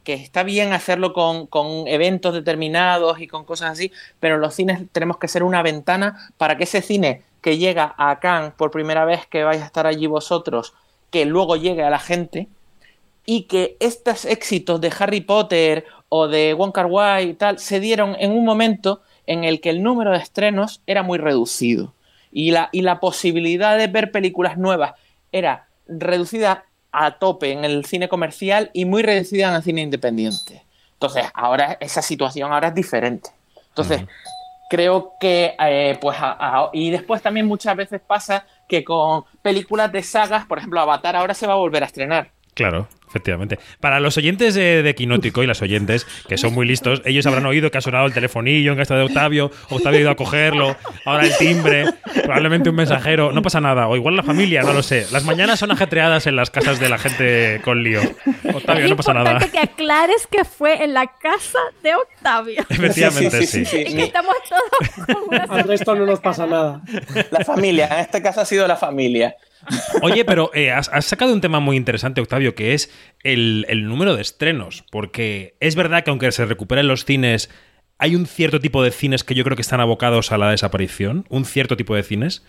que 0.04 0.14
está 0.14 0.44
bien 0.44 0.74
hacerlo 0.74 1.14
con, 1.14 1.48
con 1.48 1.88
eventos 1.88 2.34
determinados 2.34 3.20
y 3.20 3.28
con 3.28 3.46
cosas 3.46 3.72
así, 3.72 3.92
pero 4.20 4.38
los 4.38 4.54
cines 4.54 4.82
tenemos 4.92 5.18
que 5.18 5.28
ser 5.28 5.44
una 5.44 5.62
ventana 5.62 6.32
para 6.38 6.58
que 6.58 6.64
ese 6.64 6.82
cine 6.82 7.24
que 7.42 7.58
llega 7.58 7.94
a 7.98 8.20
Cannes 8.20 8.54
por 8.54 8.72
primera 8.72 9.06
vez, 9.06 9.28
que 9.28 9.44
vais 9.44 9.62
a 9.62 9.66
estar 9.66 9.86
allí 9.86 10.08
vosotros, 10.08 10.74
que 11.12 11.26
luego 11.26 11.58
llegue 11.58 11.84
a 11.84 11.90
la 11.90 12.00
gente 12.00 12.48
y 13.26 13.44
que 13.44 13.78
estos 13.80 14.26
éxitos 14.26 14.82
de 14.82 14.92
Harry 14.98 15.22
Potter 15.22 15.86
o 16.10 16.28
de 16.28 16.54
Wong 16.54 16.72
Kar 16.72 16.88
Wai 16.88 17.30
y 17.30 17.34
tal 17.34 17.60
se 17.60 17.80
dieron 17.80 18.16
en 18.20 18.32
un 18.32 18.46
momento 18.46 19.02
en 19.26 19.44
el 19.44 19.62
que 19.62 19.70
el 19.70 19.84
número 19.84 20.12
de 20.12 20.18
estrenos 20.18 20.82
era 20.88 21.04
muy 21.04 21.18
reducido. 21.18 21.94
Y 22.32 22.52
la, 22.52 22.70
y 22.72 22.82
la 22.82 23.00
posibilidad 23.00 23.78
de 23.78 23.88
ver 23.88 24.12
películas 24.12 24.58
nuevas 24.58 24.94
era 25.32 25.68
reducida 25.88 26.66
a 26.94 27.12
tope 27.18 27.52
en 27.52 27.66
el 27.66 27.84
cine 27.86 28.08
comercial 28.08 28.70
y 28.74 28.86
muy 28.86 29.02
reducida 29.04 29.50
en 29.50 29.56
el 29.56 29.64
cine 29.64 29.82
independiente. 29.82 30.64
Entonces, 30.94 31.26
ahora 31.34 31.78
esa 31.82 32.02
situación 32.02 32.54
ahora 32.54 32.70
es 32.70 32.76
diferente. 32.76 33.32
Entonces, 33.70 34.06
creo 34.70 35.14
que, 35.20 35.56
eh, 35.60 35.98
pues, 36.00 36.18
a- 36.20 36.38
a- 36.40 36.70
y 36.72 36.92
después 36.92 37.22
también 37.22 37.46
muchas 37.48 37.76
veces 37.76 38.00
pasa 38.06 38.46
que 38.68 38.84
con 38.84 39.26
películas 39.42 39.92
de 39.92 40.02
sagas, 40.04 40.46
por 40.46 40.60
ejemplo, 40.60 40.80
Avatar 40.80 41.16
ahora 41.16 41.34
se 41.34 41.46
va 41.48 41.54
a 41.54 41.58
volver 41.58 41.84
a 41.84 41.88
estrenar. 41.88 42.30
Claro, 42.54 42.88
efectivamente. 43.14 43.60
Para 43.80 44.00
los 44.00 44.18
oyentes 44.18 44.56
de, 44.56 44.82
de 44.82 44.96
Quinótico 44.96 45.44
y 45.44 45.48
las 45.48 45.62
oyentes, 45.62 46.08
que 46.28 46.38
son 46.38 46.54
muy 46.54 46.66
listos, 46.66 47.04
ellos 47.06 47.26
habrán 47.28 47.46
oído 47.46 47.70
que 47.70 47.78
ha 47.78 47.82
sonado 47.82 48.08
el 48.08 48.14
telefonillo 48.14 48.72
en 48.72 48.78
casa 48.78 48.96
de 48.96 49.04
Octavio, 49.04 49.52
Octavio 49.70 50.00
ha 50.00 50.02
ido 50.02 50.10
a 50.10 50.16
cogerlo, 50.16 50.76
ahora 51.06 51.28
el 51.28 51.38
timbre, 51.38 51.86
probablemente 52.24 52.70
un 52.70 52.76
mensajero, 52.76 53.32
no 53.32 53.44
pasa 53.44 53.62
nada, 53.62 53.88
o 53.88 53.96
igual 53.96 54.16
la 54.16 54.24
familia, 54.24 54.64
no 54.64 54.74
lo 54.74 54.82
sé. 54.82 55.06
Las 55.12 55.26
mañanas 55.26 55.60
son 55.60 55.72
ajetreadas 55.72 56.26
en 56.26 56.36
las 56.36 56.50
casas 56.50 56.80
de 56.80 56.90
la 56.90 56.98
gente 56.98 57.62
con 57.64 57.84
lío. 57.84 58.02
Octavio, 58.54 58.86
es 58.86 58.90
no 58.90 58.98
pasa 58.98 59.14
nada. 59.14 59.34
importante 59.34 59.58
que 59.58 59.60
aclares 59.60 60.28
que 60.28 60.44
fue 60.44 60.84
en 60.84 60.94
la 60.94 61.06
casa 61.06 61.60
de 61.84 61.94
Octavio. 61.96 62.66
Efectivamente, 62.70 63.46
sí. 63.46 63.62
Y 63.62 63.96
que 63.96 64.04
estamos 64.04 64.36
todos 64.50 65.06
con 65.06 65.24
una 65.30 65.44
Al 65.44 65.64
resto 65.68 65.94
no 65.96 66.06
nos 66.06 66.20
pasa 66.20 66.48
nada. 66.48 66.82
La 67.30 67.46
familia, 67.46 67.88
en 67.92 68.00
este 68.00 68.22
caso 68.22 68.42
ha 68.42 68.46
sido 68.46 68.68
la 68.68 68.76
familia. 68.76 69.36
Oye, 70.02 70.26
pero 70.26 70.52
eh, 70.54 70.72
has, 70.72 70.90
sacado 71.06 71.34
un 71.34 71.42
tema 71.42 71.60
muy 71.60 71.78
interesante, 71.78 72.22
Octavio, 72.22 72.56
que 72.56 72.74
es 72.74 72.92
el, 73.24 73.66
número 73.86 74.16
de 74.16 74.22
estrenos. 74.22 74.84
Porque 74.92 75.56
es 75.60 75.76
verdad 75.76 76.04
que 76.04 76.10
aunque 76.10 76.32
se 76.32 76.46
recuperen 76.46 76.88
los 76.88 77.06
cines, 77.06 77.50
hay 77.98 78.16
un 78.16 78.26
cierto 78.26 78.60
tipo 78.60 78.84
de 78.84 78.92
cines 78.92 79.24
que 79.24 79.36
yo 79.36 79.44
creo 79.44 79.56
que 79.56 79.62
están 79.62 79.82
abocados 79.82 80.32
a 80.32 80.38
la 80.38 80.52
desaparición. 80.52 81.26
Un 81.30 81.46
cierto 81.46 81.78
tipo 81.78 81.96
de 81.96 82.04
cines. 82.04 82.44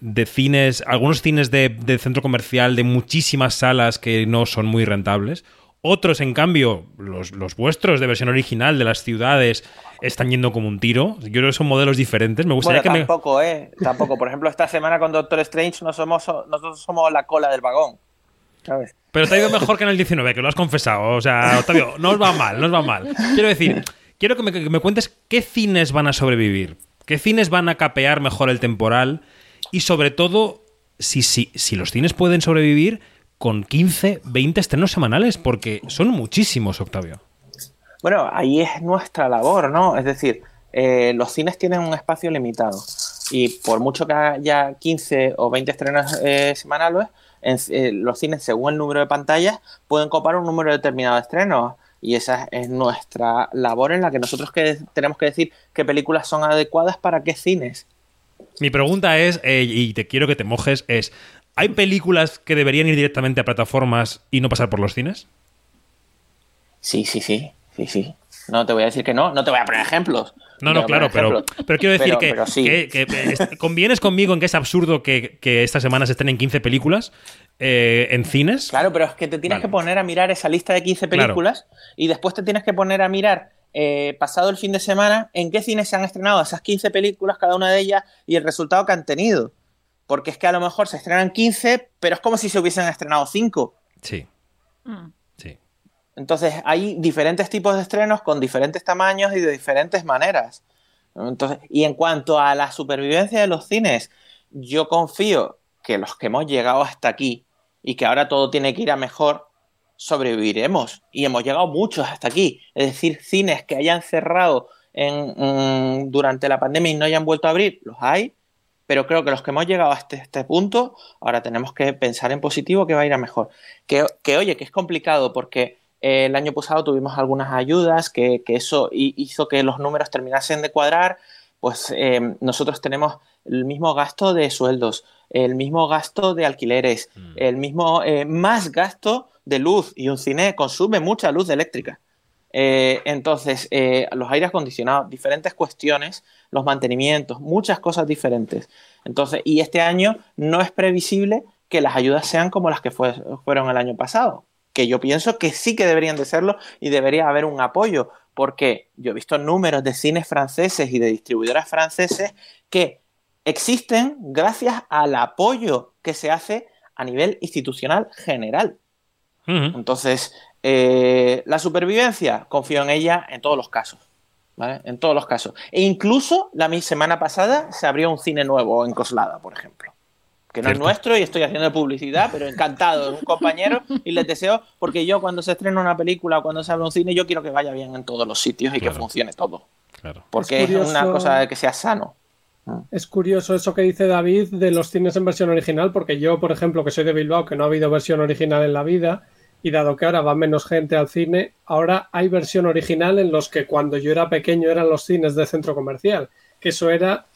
De 0.00 0.26
cines, 0.26 0.82
algunos 0.86 1.22
cines 1.22 1.50
de 1.50 1.98
centro 1.98 2.22
comercial, 2.22 2.76
de 2.76 2.84
muchísimas 2.84 3.54
salas 3.54 3.98
que 3.98 4.26
no 4.26 4.46
son 4.46 4.66
muy 4.66 4.84
rentables. 4.84 5.44
Otros, 5.82 6.20
en 6.20 6.34
cambio, 6.34 6.86
los, 6.98 7.30
los 7.32 7.54
vuestros 7.54 8.00
de 8.00 8.06
versión 8.06 8.28
original 8.28 8.78
de 8.78 8.84
las 8.84 9.04
ciudades 9.04 9.62
están 10.00 10.30
yendo 10.30 10.50
como 10.52 10.66
un 10.68 10.80
tiro. 10.80 11.16
Yo 11.20 11.30
creo 11.30 11.46
que 11.46 11.52
son 11.52 11.68
modelos 11.68 11.96
diferentes. 11.96 12.44
Me 12.44 12.54
gustaría 12.54 12.80
Bueno, 12.82 12.92
que 12.94 12.98
me. 13.00 13.06
tampoco, 13.06 13.40
¿eh? 13.40 13.70
Tampoco. 13.80 14.18
Por 14.18 14.26
ejemplo, 14.28 14.48
esta 14.50 14.66
semana 14.66 14.98
con 14.98 15.12
Doctor 15.12 15.38
Strange 15.40 15.84
no 15.84 15.92
somos, 15.92 16.26
nosotros 16.26 16.80
somos 16.80 17.12
la 17.12 17.22
cola 17.24 17.50
del 17.50 17.60
vagón. 17.60 17.98
¿Sabes? 18.64 18.96
Pero 19.12 19.28
te 19.28 19.36
ha 19.36 19.38
ido 19.38 19.50
mejor 19.50 19.78
que 19.78 19.84
en 19.84 19.90
el 19.90 19.96
19, 19.96 20.34
que 20.34 20.42
lo 20.42 20.48
has 20.48 20.56
confesado. 20.56 21.10
O 21.10 21.20
sea, 21.20 21.56
Octavio, 21.60 21.94
no 21.98 22.10
os 22.10 22.20
va 22.20 22.32
mal, 22.32 22.58
no 22.58 22.66
os 22.66 22.72
va 22.72 22.82
mal. 22.82 23.08
Quiero 23.34 23.48
decir, 23.48 23.84
quiero 24.18 24.36
que 24.36 24.42
me, 24.42 24.50
que 24.50 24.68
me 24.68 24.80
cuentes 24.80 25.16
qué 25.28 25.40
cines 25.40 25.92
van 25.92 26.08
a 26.08 26.12
sobrevivir, 26.12 26.76
qué 27.04 27.16
cines 27.18 27.48
van 27.48 27.68
a 27.68 27.76
capear 27.76 28.20
mejor 28.20 28.50
el 28.50 28.58
temporal 28.58 29.22
y 29.70 29.80
sobre 29.80 30.10
todo, 30.10 30.64
si, 30.98 31.22
si, 31.22 31.52
si 31.54 31.76
los 31.76 31.92
cines 31.92 32.12
pueden 32.12 32.40
sobrevivir 32.40 33.00
con 33.38 33.64
15, 33.64 34.22
20 34.24 34.60
estrenos 34.60 34.92
semanales, 34.92 35.38
porque 35.38 35.80
son 35.88 36.08
muchísimos, 36.08 36.80
Octavio. 36.80 37.20
Bueno, 38.02 38.28
ahí 38.32 38.60
es 38.60 38.82
nuestra 38.82 39.28
labor, 39.28 39.70
¿no? 39.70 39.96
Es 39.96 40.04
decir, 40.04 40.42
eh, 40.72 41.12
los 41.14 41.32
cines 41.32 41.58
tienen 41.58 41.80
un 41.80 41.94
espacio 41.94 42.30
limitado 42.30 42.78
y 43.30 43.48
por 43.60 43.80
mucho 43.80 44.06
que 44.06 44.12
haya 44.12 44.74
15 44.74 45.34
o 45.38 45.50
20 45.50 45.70
estrenos 45.70 46.20
eh, 46.22 46.54
semanales, 46.54 47.08
en, 47.42 47.58
eh, 47.70 47.92
los 47.92 48.18
cines, 48.18 48.42
según 48.42 48.72
el 48.72 48.78
número 48.78 49.00
de 49.00 49.06
pantallas, 49.06 49.60
pueden 49.88 50.08
copar 50.08 50.36
un 50.36 50.44
número 50.44 50.72
determinado 50.72 51.16
de 51.16 51.22
estrenos. 51.22 51.74
Y 52.00 52.14
esa 52.14 52.46
es 52.50 52.68
nuestra 52.68 53.48
labor 53.52 53.92
en 53.92 54.02
la 54.02 54.10
que 54.10 54.18
nosotros 54.18 54.52
que 54.52 54.78
tenemos 54.92 55.16
que 55.16 55.26
decir 55.26 55.52
qué 55.72 55.84
películas 55.84 56.28
son 56.28 56.44
adecuadas 56.44 56.98
para 56.98 57.24
qué 57.24 57.34
cines. 57.34 57.86
Mi 58.60 58.70
pregunta 58.70 59.18
es, 59.18 59.40
eh, 59.42 59.64
y 59.68 59.92
te 59.92 60.06
quiero 60.06 60.26
que 60.26 60.36
te 60.36 60.44
mojes, 60.44 60.84
es, 60.88 61.12
¿hay 61.56 61.70
películas 61.70 62.38
que 62.38 62.54
deberían 62.54 62.86
ir 62.86 62.94
directamente 62.96 63.40
a 63.40 63.44
plataformas 63.44 64.20
y 64.30 64.40
no 64.40 64.48
pasar 64.48 64.70
por 64.70 64.78
los 64.78 64.94
cines? 64.94 65.26
Sí, 66.80 67.04
sí, 67.04 67.20
sí, 67.20 67.50
sí, 67.74 67.86
sí. 67.86 68.14
No 68.48 68.64
te 68.64 68.72
voy 68.72 68.82
a 68.84 68.86
decir 68.86 69.02
que 69.02 69.12
no, 69.14 69.32
no 69.34 69.42
te 69.42 69.50
voy 69.50 69.58
a 69.58 69.64
poner 69.64 69.80
ejemplos. 69.80 70.34
No, 70.60 70.72
no, 70.72 70.86
claro, 70.86 71.10
pero, 71.12 71.44
pero 71.66 71.78
quiero 71.78 71.92
decir 71.92 72.06
Pero- 72.06 72.18
que, 72.18 72.30
pero 72.30 72.46
sí. 72.46 72.64
que- 72.64 72.88
que, 72.88 73.02
est- 73.02 73.56
convienes 73.58 74.00
conmigo 74.00 74.32
en 74.32 74.40
que 74.40 74.46
es 74.46 74.54
absurdo 74.54 75.02
que, 75.02 75.36
que 75.40 75.64
esta 75.64 75.80
semana 75.80 76.06
se 76.06 76.12
estén 76.12 76.28
en 76.30 76.38
15 76.38 76.60
películas 76.60 77.12
eh, 77.58 78.08
en 78.12 78.24
cines. 78.24 78.68
Claro, 78.70 78.90
pero 78.92 79.04
es 79.04 79.12
que 79.12 79.28
te 79.28 79.38
tienes 79.38 79.56
Vale. 79.58 79.62
que 79.62 79.68
poner 79.68 79.98
a 79.98 80.02
mirar 80.02 80.30
esa 80.30 80.48
lista 80.48 80.72
de 80.72 80.82
15 80.82 81.08
Claro. 81.08 81.24
películas 81.34 81.66
y 81.96 82.06
después 82.06 82.34
te 82.34 82.42
tienes 82.42 82.62
que 82.62 82.72
poner 82.72 83.02
a 83.02 83.08
mirar, 83.10 83.50
eh, 83.74 84.16
pasado 84.18 84.48
el 84.48 84.56
fin 84.56 84.72
de 84.72 84.80
semana, 84.80 85.28
en 85.34 85.50
qué 85.50 85.60
cines 85.60 85.88
se 85.88 85.96
han 85.96 86.04
estrenado 86.04 86.40
esas 86.40 86.62
15 86.62 86.90
películas, 86.90 87.36
cada 87.36 87.54
una 87.56 87.70
de 87.70 87.80
ellas, 87.80 88.04
y 88.26 88.36
el 88.36 88.44
resultado 88.44 88.86
que 88.86 88.92
han 88.92 89.04
tenido. 89.04 89.52
Porque 90.06 90.30
es 90.30 90.38
que 90.38 90.46
a 90.46 90.52
lo 90.52 90.60
mejor 90.60 90.88
se 90.88 90.96
estrenan 90.96 91.30
15, 91.30 91.90
pero 92.00 92.14
es 92.14 92.20
como 92.20 92.36
si 92.36 92.48
se 92.48 92.58
hubiesen 92.58 92.86
estrenado 92.88 93.26
5. 93.26 93.74
Sí, 94.02 94.26
Mm. 94.84 95.08
sí. 95.36 95.58
Entonces 96.14 96.54
hay 96.64 96.94
diferentes 96.98 97.50
tipos 97.50 97.74
de 97.74 97.82
estrenos 97.82 98.22
con 98.22 98.38
diferentes 98.40 98.84
tamaños 98.84 99.32
y 99.34 99.40
de 99.40 99.50
diferentes 99.50 100.04
maneras. 100.04 100.62
Entonces, 101.16 101.58
y 101.70 101.84
en 101.84 101.94
cuanto 101.94 102.38
a 102.38 102.54
la 102.54 102.70
supervivencia 102.70 103.40
de 103.40 103.46
los 103.48 103.66
cines, 103.66 104.10
yo 104.50 104.86
confío 104.88 105.58
que 105.82 105.98
los 105.98 106.16
que 106.16 106.26
hemos 106.26 106.46
llegado 106.46 106.82
hasta 106.82 107.08
aquí 107.08 107.44
y 107.82 107.96
que 107.96 108.06
ahora 108.06 108.28
todo 108.28 108.50
tiene 108.50 108.74
que 108.74 108.82
ir 108.82 108.90
a 108.90 108.96
mejor, 108.96 109.48
sobreviviremos. 109.96 111.02
Y 111.10 111.24
hemos 111.24 111.42
llegado 111.42 111.66
muchos 111.66 112.06
hasta 112.08 112.28
aquí. 112.28 112.60
Es 112.74 112.86
decir, 112.86 113.18
cines 113.22 113.64
que 113.64 113.76
hayan 113.76 114.02
cerrado 114.02 114.68
en, 114.92 115.34
mm, 115.36 116.10
durante 116.10 116.48
la 116.48 116.60
pandemia 116.60 116.92
y 116.92 116.94
no 116.94 117.04
hayan 117.04 117.24
vuelto 117.24 117.46
a 117.48 117.50
abrir, 117.50 117.80
los 117.82 117.96
hay. 118.00 118.34
Pero 118.86 119.06
creo 119.06 119.24
que 119.24 119.30
los 119.30 119.42
que 119.42 119.50
hemos 119.50 119.66
llegado 119.66 119.90
hasta 119.90 120.16
este 120.16 120.44
punto, 120.44 120.94
ahora 121.20 121.42
tenemos 121.42 121.72
que 121.72 121.92
pensar 121.92 122.30
en 122.32 122.40
positivo 122.40 122.86
que 122.86 122.94
va 122.94 123.00
a 123.00 123.06
ir 123.06 123.12
a 123.12 123.18
mejor. 123.18 123.48
Que, 123.86 124.06
que 124.22 124.36
oye, 124.36 124.56
que 124.56 124.64
es 124.64 124.70
complicado 124.70 125.32
porque 125.32 125.78
eh, 126.00 126.26
el 126.26 126.36
año 126.36 126.52
pasado 126.52 126.84
tuvimos 126.84 127.18
algunas 127.18 127.52
ayudas, 127.52 128.10
que, 128.10 128.42
que 128.44 128.54
eso 128.54 128.88
hi- 128.92 129.14
hizo 129.16 129.48
que 129.48 129.62
los 129.62 129.78
números 129.78 130.10
terminasen 130.10 130.62
de 130.62 130.70
cuadrar. 130.70 131.18
Pues 131.58 131.92
eh, 131.96 132.36
nosotros 132.40 132.80
tenemos 132.80 133.18
el 133.44 133.64
mismo 133.64 133.94
gasto 133.94 134.34
de 134.34 134.50
sueldos, 134.50 135.04
el 135.30 135.54
mismo 135.56 135.88
gasto 135.88 136.34
de 136.34 136.46
alquileres, 136.46 137.10
el 137.34 137.56
mismo, 137.56 138.02
eh, 138.04 138.24
más 138.24 138.70
gasto 138.70 139.28
de 139.44 139.58
luz. 139.58 139.92
Y 139.96 140.08
un 140.10 140.18
cine 140.18 140.54
consume 140.54 141.00
mucha 141.00 141.32
luz 141.32 141.48
eléctrica. 141.48 141.98
Eh, 142.52 143.02
entonces, 143.04 143.68
eh, 143.70 144.08
los 144.12 144.30
aires 144.30 144.48
acondicionados, 144.48 145.10
diferentes 145.10 145.54
cuestiones, 145.54 146.24
los 146.50 146.64
mantenimientos, 146.64 147.40
muchas 147.40 147.80
cosas 147.80 148.06
diferentes. 148.06 148.68
Entonces, 149.04 149.42
y 149.44 149.60
este 149.60 149.80
año 149.80 150.16
no 150.36 150.60
es 150.60 150.70
previsible 150.70 151.44
que 151.68 151.80
las 151.80 151.96
ayudas 151.96 152.26
sean 152.26 152.50
como 152.50 152.70
las 152.70 152.80
que 152.80 152.90
fueron 152.90 153.68
el 153.68 153.76
año 153.76 153.96
pasado, 153.96 154.46
que 154.72 154.86
yo 154.86 155.00
pienso 155.00 155.38
que 155.38 155.50
sí 155.50 155.74
que 155.74 155.86
deberían 155.86 156.16
de 156.16 156.24
serlo 156.24 156.56
y 156.80 156.90
debería 156.90 157.28
haber 157.28 157.44
un 157.44 157.60
apoyo, 157.60 158.10
porque 158.34 158.90
yo 158.96 159.10
he 159.10 159.14
visto 159.14 159.38
números 159.38 159.82
de 159.82 159.94
cines 159.94 160.28
franceses 160.28 160.92
y 160.92 160.98
de 160.98 161.06
distribuidoras 161.06 161.68
franceses 161.68 162.34
que 162.70 163.00
existen 163.44 164.16
gracias 164.18 164.82
al 164.88 165.14
apoyo 165.14 165.94
que 166.02 166.14
se 166.14 166.30
hace 166.30 166.68
a 166.94 167.04
nivel 167.04 167.38
institucional 167.40 168.08
general. 168.14 168.78
Entonces, 169.48 170.34
eh, 170.68 171.44
la 171.46 171.60
supervivencia, 171.60 172.46
confío 172.48 172.82
en 172.82 172.90
ella 172.90 173.24
en 173.28 173.40
todos 173.40 173.56
los 173.56 173.68
casos. 173.68 174.00
¿vale? 174.56 174.80
En 174.82 174.98
todos 174.98 175.14
los 175.14 175.24
casos. 175.24 175.54
E 175.70 175.82
incluso 175.82 176.50
la 176.54 176.68
semana 176.80 177.20
pasada 177.20 177.70
se 177.70 177.86
abrió 177.86 178.10
un 178.10 178.18
cine 178.18 178.42
nuevo 178.42 178.84
en 178.84 178.90
Coslada, 178.90 179.38
por 179.38 179.52
ejemplo. 179.52 179.92
Que 180.52 180.62
no 180.62 180.70
es 180.70 180.78
nuestro 180.80 181.16
y 181.16 181.22
estoy 181.22 181.44
haciendo 181.44 181.72
publicidad, 181.72 182.30
pero 182.32 182.48
encantado, 182.48 183.12
es 183.12 183.20
un 183.20 183.24
compañero 183.24 183.84
y 184.02 184.10
les 184.10 184.26
deseo, 184.26 184.60
porque 184.80 185.06
yo 185.06 185.20
cuando 185.20 185.40
se 185.40 185.52
estrena 185.52 185.80
una 185.80 185.96
película 185.96 186.38
o 186.38 186.42
cuando 186.42 186.64
se 186.64 186.72
abre 186.72 186.84
un 186.84 186.90
cine, 186.90 187.14
yo 187.14 187.26
quiero 187.26 187.44
que 187.44 187.50
vaya 187.50 187.70
bien 187.70 187.94
en 187.94 188.02
todos 188.02 188.26
los 188.26 188.40
sitios 188.40 188.74
y 188.74 188.80
que 188.80 188.90
funcione 188.90 189.34
todo. 189.34 189.62
Porque 190.30 190.64
es, 190.64 190.70
es, 190.70 190.88
una 190.88 191.04
cosa 191.04 191.38
de 191.38 191.46
que 191.46 191.54
sea 191.54 191.72
sano. 191.72 192.16
Es 192.90 193.06
curioso 193.06 193.54
eso 193.54 193.72
que 193.72 193.82
dice 193.82 194.08
David 194.08 194.48
de 194.50 194.72
los 194.72 194.90
cines 194.90 195.14
en 195.14 195.24
versión 195.24 195.48
original, 195.50 195.92
porque 195.92 196.18
yo, 196.18 196.40
por 196.40 196.50
ejemplo, 196.50 196.82
que 196.82 196.90
soy 196.90 197.04
de 197.04 197.12
Bilbao, 197.12 197.44
que 197.44 197.54
no 197.54 197.62
ha 197.62 197.68
habido 197.68 197.88
versión 197.88 198.20
original 198.20 198.64
en 198.64 198.72
la 198.72 198.82
vida, 198.82 199.28
y 199.66 199.72
dado 199.72 199.96
que 199.96 200.04
ahora 200.04 200.20
va 200.20 200.36
menos 200.36 200.64
gente 200.64 200.94
al 200.94 201.08
cine, 201.08 201.54
ahora 201.64 202.08
hay 202.12 202.28
versión 202.28 202.66
original 202.66 203.18
en 203.18 203.32
los 203.32 203.48
que 203.48 203.66
cuando 203.66 203.96
yo 203.96 204.12
era 204.12 204.30
pequeño 204.30 204.70
eran 204.70 204.88
los 204.88 205.02
cines 205.04 205.34
de 205.34 205.44
centro 205.44 205.74
comercial, 205.74 206.28
que 206.60 206.68
eso 206.68 206.88
era 206.88 207.26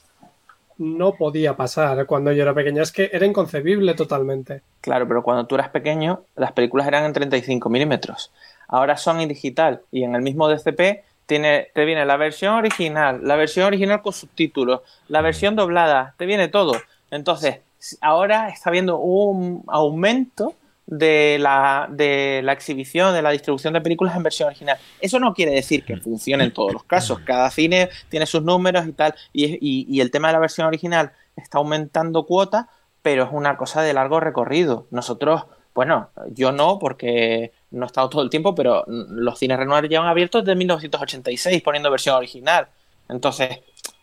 no 0.78 1.14
podía 1.14 1.56
pasar 1.56 2.06
cuando 2.06 2.30
yo 2.30 2.42
era 2.42 2.54
pequeño, 2.54 2.84
es 2.84 2.92
que 2.92 3.10
era 3.12 3.26
inconcebible 3.26 3.94
totalmente. 3.94 4.62
Claro, 4.80 5.08
pero 5.08 5.24
cuando 5.24 5.46
tú 5.46 5.56
eras 5.56 5.70
pequeño 5.70 6.22
las 6.36 6.52
películas 6.52 6.86
eran 6.86 7.04
en 7.04 7.12
35 7.14 7.68
milímetros, 7.68 8.30
ahora 8.68 8.96
son 8.96 9.20
en 9.20 9.28
digital 9.28 9.82
y 9.90 10.04
en 10.04 10.14
el 10.14 10.22
mismo 10.22 10.48
DCP 10.48 11.02
tiene, 11.26 11.66
te 11.74 11.84
viene 11.84 12.06
la 12.06 12.16
versión 12.16 12.54
original, 12.54 13.22
la 13.24 13.34
versión 13.34 13.66
original 13.66 14.02
con 14.02 14.12
subtítulos, 14.12 14.82
la 15.08 15.20
versión 15.20 15.56
doblada, 15.56 16.14
te 16.16 16.26
viene 16.26 16.46
todo. 16.46 16.76
Entonces, 17.10 17.58
ahora 18.00 18.50
está 18.50 18.70
habiendo 18.70 18.98
un 19.00 19.64
aumento 19.66 20.54
de 20.90 21.38
la, 21.38 21.86
de 21.88 22.42
la 22.42 22.52
exhibición, 22.52 23.14
de 23.14 23.22
la 23.22 23.30
distribución 23.30 23.72
de 23.72 23.80
películas 23.80 24.16
en 24.16 24.24
versión 24.24 24.48
original. 24.48 24.76
Eso 25.00 25.20
no 25.20 25.32
quiere 25.32 25.52
decir 25.52 25.84
que 25.84 25.96
funcione 25.96 26.44
en 26.44 26.52
todos 26.52 26.72
los 26.72 26.82
casos. 26.82 27.20
Cada 27.20 27.48
cine 27.50 27.88
tiene 28.08 28.26
sus 28.26 28.42
números 28.42 28.86
y 28.86 28.92
tal. 28.92 29.14
Y, 29.32 29.58
y, 29.60 30.00
el 30.00 30.10
tema 30.10 30.28
de 30.28 30.34
la 30.34 30.40
versión 30.40 30.66
original 30.66 31.12
está 31.36 31.58
aumentando 31.58 32.26
cuota, 32.26 32.68
pero 33.02 33.22
es 33.22 33.30
una 33.32 33.56
cosa 33.56 33.82
de 33.82 33.94
largo 33.94 34.18
recorrido. 34.18 34.88
Nosotros, 34.90 35.44
bueno, 35.74 36.10
yo 36.32 36.50
no, 36.50 36.80
porque 36.80 37.52
no 37.70 37.84
he 37.84 37.86
estado 37.86 38.10
todo 38.10 38.22
el 38.22 38.30
tiempo, 38.30 38.56
pero 38.56 38.84
los 38.86 39.38
cines 39.38 39.58
Renoir 39.58 39.88
llevan 39.88 40.08
abiertos 40.08 40.44
desde 40.44 40.56
1986 40.56 41.62
poniendo 41.62 41.90
versión 41.90 42.16
original. 42.16 42.66
Entonces, 43.08 43.60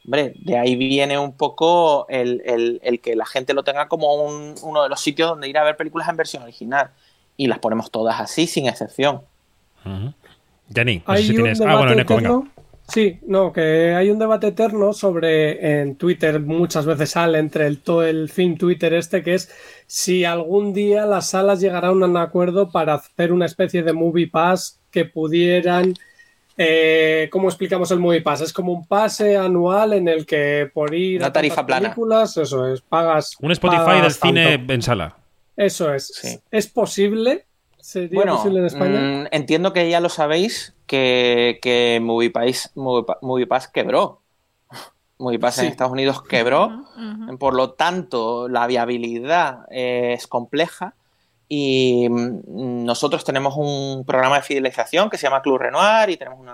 hombre, 0.08 0.34
de 0.40 0.58
ahí 0.58 0.76
viene 0.76 1.20
un 1.20 1.34
poco 1.34 2.08
el, 2.08 3.00
que 3.04 3.16
la 3.16 3.26
gente 3.26 3.54
lo 3.54 3.64
tenga 3.64 3.88
como 3.88 4.16
uno 4.16 4.84
de 4.84 4.90
los 4.90 5.02
sitios 5.02 5.30
donde 5.30 5.50
ir 5.50 5.58
a 5.58 5.64
ver 5.64 5.76
películas 5.76 6.08
en 6.08 6.16
versión 6.16 6.44
original. 6.44 6.92
Y 7.36 7.48
las 7.48 7.60
ponemos 7.60 7.92
todas 7.92 8.20
así, 8.20 8.48
sin 8.48 8.68
excepción. 8.68 9.22
Jenny, 10.74 11.04
no 11.06 11.16
sé 11.16 11.24
si 11.24 11.36
tienes. 11.36 11.62
Ah, 11.62 11.76
bueno, 11.76 12.48
Sí, 12.88 13.20
no, 13.28 13.52
que 13.52 13.94
hay 13.94 14.10
un 14.10 14.18
debate 14.18 14.48
eterno 14.48 14.94
sobre 14.94 15.82
en 15.82 15.98
Twitter 15.98 16.40
muchas 16.40 16.86
veces 16.86 17.10
sale 17.12 17.38
entre 17.38 17.68
el 17.68 17.80
todo 17.80 18.04
el 18.04 18.30
fin 18.30 18.58
Twitter 18.58 18.94
este 18.94 19.24
que 19.24 19.34
es 19.34 19.52
si 19.88 20.24
algún 20.24 20.72
día 20.72 21.06
las 21.06 21.32
salas 21.32 21.60
llegarán 21.60 22.02
a 22.02 22.06
un 22.06 22.16
acuerdo 22.16 22.72
para 22.72 22.94
hacer 22.94 23.34
una 23.34 23.46
especie 23.46 23.84
de 23.84 23.92
movie 23.92 24.28
pass 24.28 24.80
que 24.90 25.04
pudieran 25.04 25.96
eh, 26.60 27.30
¿Cómo 27.32 27.50
explicamos 27.50 27.92
el 27.92 28.00
Movie 28.00 28.22
Pass? 28.22 28.42
Es 28.42 28.52
como 28.52 28.72
un 28.74 28.88
pase 28.88 29.38
anual 29.38 29.94
en 29.94 30.08
el 30.08 30.26
que 30.26 30.70
por 30.74 30.94
ir 30.96 31.24
a 31.24 31.32
tarifa 31.32 31.64
películas, 31.64 32.36
eso 32.38 32.68
es, 32.68 32.82
pagas. 32.82 33.36
Un 33.40 33.52
Spotify 33.52 34.02
del 34.02 34.12
cine 34.12 34.66
en 34.68 34.82
sala. 34.82 35.16
Eso 35.56 35.94
es. 35.94 36.42
¿Es 36.50 36.68
posible? 36.68 37.46
¿Sería 37.80 38.26
posible 38.26 38.60
en 38.60 38.66
España? 38.66 39.00
Mm, 39.00 39.28
entiendo 39.32 39.72
que 39.72 39.90
ya 39.90 40.00
lo 40.00 40.10
sabéis 40.10 40.74
que, 40.88 41.60
que 41.62 42.00
Movie, 42.02 42.32
Pass, 42.32 43.68
quebró. 43.68 44.22
Movie 45.20 45.40
Pass 45.40 45.60
en 45.60 45.66
Estados 45.68 45.94
Unidos 45.94 46.24
quebró. 46.24 46.86
Por 47.40 47.54
lo 47.54 47.72
tanto, 47.72 48.50
la 48.50 48.66
viabilidad 48.66 49.60
es 49.70 50.26
compleja 50.26 50.96
y 51.50 52.08
mm, 52.10 52.84
nosotros 52.86 53.24
tenemos 53.24 53.56
un 53.58 54.04
programa 54.06 54.38
de 54.38 54.42
fidelización 54.42 55.10
que 55.10 55.18
se 55.18 55.24
llama 55.24 55.42
Club 55.42 55.60
Renoir 55.60 56.10
y 56.10 56.18
tenemos 56.18 56.46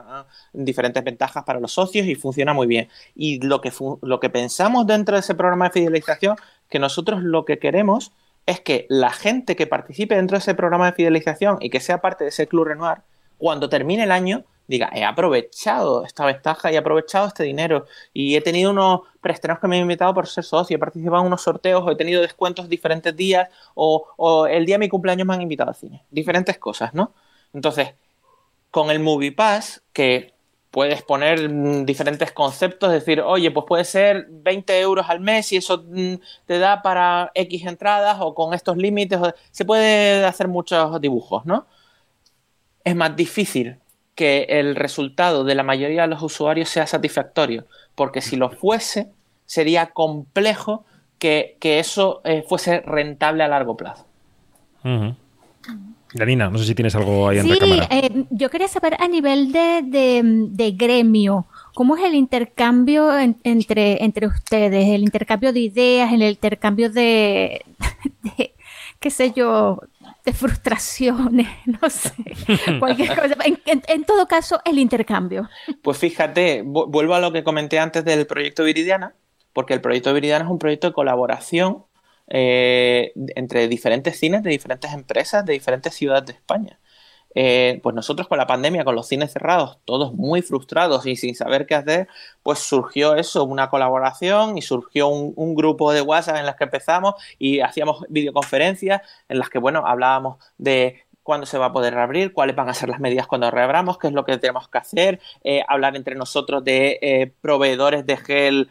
diferentes 0.53 1.03
ventajas 1.03 1.43
para 1.43 1.59
los 1.59 1.71
socios 1.71 2.05
y 2.05 2.15
funciona 2.15 2.53
muy 2.53 2.67
bien. 2.67 2.89
Y 3.15 3.39
lo 3.45 3.61
que, 3.61 3.71
lo 4.01 4.19
que 4.19 4.29
pensamos 4.29 4.85
dentro 4.85 5.15
de 5.15 5.21
ese 5.21 5.35
programa 5.35 5.65
de 5.65 5.71
fidelización, 5.71 6.35
que 6.69 6.79
nosotros 6.79 7.23
lo 7.23 7.45
que 7.45 7.59
queremos 7.59 8.11
es 8.45 8.59
que 8.59 8.85
la 8.89 9.11
gente 9.11 9.55
que 9.55 9.67
participe 9.67 10.15
dentro 10.15 10.35
de 10.35 10.39
ese 10.39 10.53
programa 10.53 10.87
de 10.87 10.93
fidelización 10.93 11.57
y 11.61 11.69
que 11.69 11.79
sea 11.79 12.01
parte 12.01 12.25
de 12.25 12.29
ese 12.29 12.47
Club 12.47 12.65
Renoir, 12.65 12.99
cuando 13.37 13.69
termine 13.69 14.03
el 14.03 14.11
año, 14.11 14.43
diga, 14.67 14.89
he 14.93 15.03
aprovechado 15.03 16.05
esta 16.05 16.25
ventaja 16.25 16.71
y 16.71 16.75
he 16.75 16.77
aprovechado 16.77 17.27
este 17.27 17.43
dinero 17.43 17.85
y 18.13 18.35
he 18.35 18.41
tenido 18.41 18.71
unos 18.71 19.01
preestrenos 19.21 19.59
que 19.59 19.67
me 19.67 19.77
han 19.77 19.83
invitado 19.83 20.13
por 20.13 20.27
ser 20.27 20.43
socio, 20.43 20.75
he 20.75 20.79
participado 20.79 21.21
en 21.21 21.27
unos 21.27 21.41
sorteos 21.41 21.83
o 21.85 21.91
he 21.91 21.95
tenido 21.95 22.21
descuentos 22.21 22.69
diferentes 22.69 23.15
días 23.15 23.49
o, 23.75 24.47
el 24.47 24.65
día 24.65 24.75
de 24.75 24.79
mi 24.79 24.89
cumpleaños 24.89 25.27
me 25.27 25.33
han 25.33 25.41
invitado 25.41 25.69
al 25.69 25.75
cine. 25.75 26.03
Diferentes 26.11 26.57
cosas, 26.57 26.93
¿no? 26.93 27.13
Entonces, 27.53 27.93
con 28.71 28.89
el 28.91 28.99
Movie 28.99 29.31
Pass, 29.31 29.83
que 29.93 30.33
puedes 30.71 31.03
poner 31.03 31.49
mm, 31.49 31.85
diferentes 31.85 32.31
conceptos, 32.31 32.91
decir, 32.91 33.21
oye, 33.21 33.51
pues 33.51 33.65
puede 33.67 33.85
ser 33.85 34.27
20 34.29 34.79
euros 34.81 35.05
al 35.09 35.19
mes 35.19 35.51
y 35.51 35.57
eso 35.57 35.83
mm, 35.87 36.15
te 36.45 36.59
da 36.59 36.81
para 36.81 37.31
X 37.35 37.65
entradas 37.65 38.17
o 38.21 38.33
con 38.33 38.53
estos 38.53 38.77
límites, 38.77 39.19
se 39.51 39.65
puede 39.65 40.25
hacer 40.25 40.47
muchos 40.47 40.99
dibujos, 41.01 41.45
¿no? 41.45 41.67
Es 42.83 42.95
más 42.95 43.15
difícil 43.15 43.77
que 44.15 44.45
el 44.49 44.75
resultado 44.75 45.43
de 45.43 45.55
la 45.55 45.63
mayoría 45.63 46.03
de 46.03 46.07
los 46.07 46.21
usuarios 46.21 46.69
sea 46.69 46.87
satisfactorio, 46.87 47.65
porque 47.95 48.21
si 48.21 48.35
lo 48.35 48.49
fuese, 48.49 49.07
sería 49.45 49.87
complejo 49.87 50.85
que, 51.17 51.57
eso 51.61 52.21
eh, 52.25 52.43
fuese 52.47 52.81
rentable 52.81 53.43
a 53.43 53.47
largo 53.47 53.77
plazo. 53.77 54.05
Uh 54.83 55.13
no 56.15 56.57
sé 56.59 56.65
si 56.65 56.75
tienes 56.75 56.95
algo 56.95 57.27
ahí 57.27 57.39
en 57.39 57.47
sí, 57.47 57.57
cámara. 57.57 57.87
Eh, 57.89 58.25
yo 58.29 58.49
quería 58.49 58.67
saber 58.67 58.95
a 58.99 59.07
nivel 59.07 59.51
de, 59.51 60.75
gremio, 60.77 61.47
¿cómo 61.73 61.95
es 61.97 62.03
el 62.03 62.13
intercambio 62.13 63.17
entre, 63.17 64.03
entre 64.03 64.27
ustedes? 64.27 64.89
El 64.89 65.01
intercambio 65.01 65.51
de 65.51 65.59
ideas, 65.59 66.13
el 66.13 66.21
intercambio 66.21 66.91
de, 66.91 67.65
de 68.37 68.53
qué 68.99 69.09
sé 69.09 69.33
yo, 69.35 69.81
de 70.25 70.33
frustraciones, 70.33 71.47
no 71.81 71.89
sé, 71.89 72.13
cualquier 72.79 73.09
cosa. 73.15 73.35
En, 73.65 74.03
todo 74.05 74.27
caso, 74.27 74.61
el 74.65 74.79
intercambio. 74.79 75.49
Pues 75.81 75.97
fíjate, 75.97 76.63
vuelvo 76.63 77.15
a 77.15 77.19
lo 77.19 77.31
que 77.31 77.43
comenté 77.43 77.79
antes 77.79 78.05
del 78.05 78.25
proyecto 78.25 78.63
Viridiana, 78.63 79.15
porque 79.53 79.73
el 79.73 79.81
proyecto 79.81 80.13
Viridiana 80.13 80.45
es 80.45 80.51
un 80.51 80.59
proyecto 80.59 80.87
de 80.87 80.93
colaboración 80.93 81.85
eh, 82.29 83.11
entre 83.35 83.67
diferentes 83.67 84.17
cines 84.17 84.43
de 84.43 84.51
diferentes 84.51 84.93
empresas 84.93 85.45
de 85.45 85.53
diferentes 85.53 85.93
ciudades 85.93 86.25
de 86.25 86.33
España. 86.33 86.79
Eh, 87.35 87.79
pues 87.81 87.95
nosotros 87.95 88.27
con 88.27 88.37
la 88.37 88.47
pandemia, 88.47 88.83
con 88.83 88.95
los 88.95 89.07
cines 89.07 89.33
cerrados, 89.33 89.79
todos 89.85 90.13
muy 90.13 90.41
frustrados 90.41 91.05
y 91.05 91.15
sin 91.15 91.35
saber 91.35 91.65
qué 91.65 91.75
hacer, 91.75 92.07
pues 92.43 92.59
surgió 92.59 93.15
eso, 93.15 93.43
una 93.43 93.69
colaboración 93.69 94.57
y 94.57 94.61
surgió 94.61 95.07
un, 95.07 95.53
grupo 95.55 95.93
de 95.93 96.01
WhatsApp 96.01 96.37
en 96.37 96.45
las 96.45 96.55
que 96.55 96.63
empezamos 96.63 97.15
y 97.37 97.59
hacíamos 97.59 98.05
videoconferencias 98.09 99.01
en 99.29 99.39
las 99.39 99.49
que, 99.49 99.59
bueno, 99.59 99.83
hablábamos 99.85 100.37
de 100.57 101.03
cuándo 101.21 101.45
se 101.45 101.57
va 101.57 101.67
a 101.67 101.73
poder 101.73 101.93
reabrir, 101.93 102.33
cuáles 102.33 102.55
van 102.55 102.69
a 102.69 102.73
ser 102.73 102.89
las 102.89 102.99
medidas 102.99 103.27
cuando 103.27 103.49
reabramos, 103.51 103.97
qué 103.97 104.07
es 104.07 104.13
lo 104.13 104.25
que 104.25 104.37
tenemos 104.37 104.67
que 104.67 104.77
hacer, 104.79 105.19
eh, 105.43 105.63
hablar 105.67 105.95
entre 105.95 106.15
nosotros 106.15 106.63
de 106.63 106.99
eh, 107.01 107.31
proveedores 107.41 108.05
de 108.05 108.17
gel, 108.17 108.69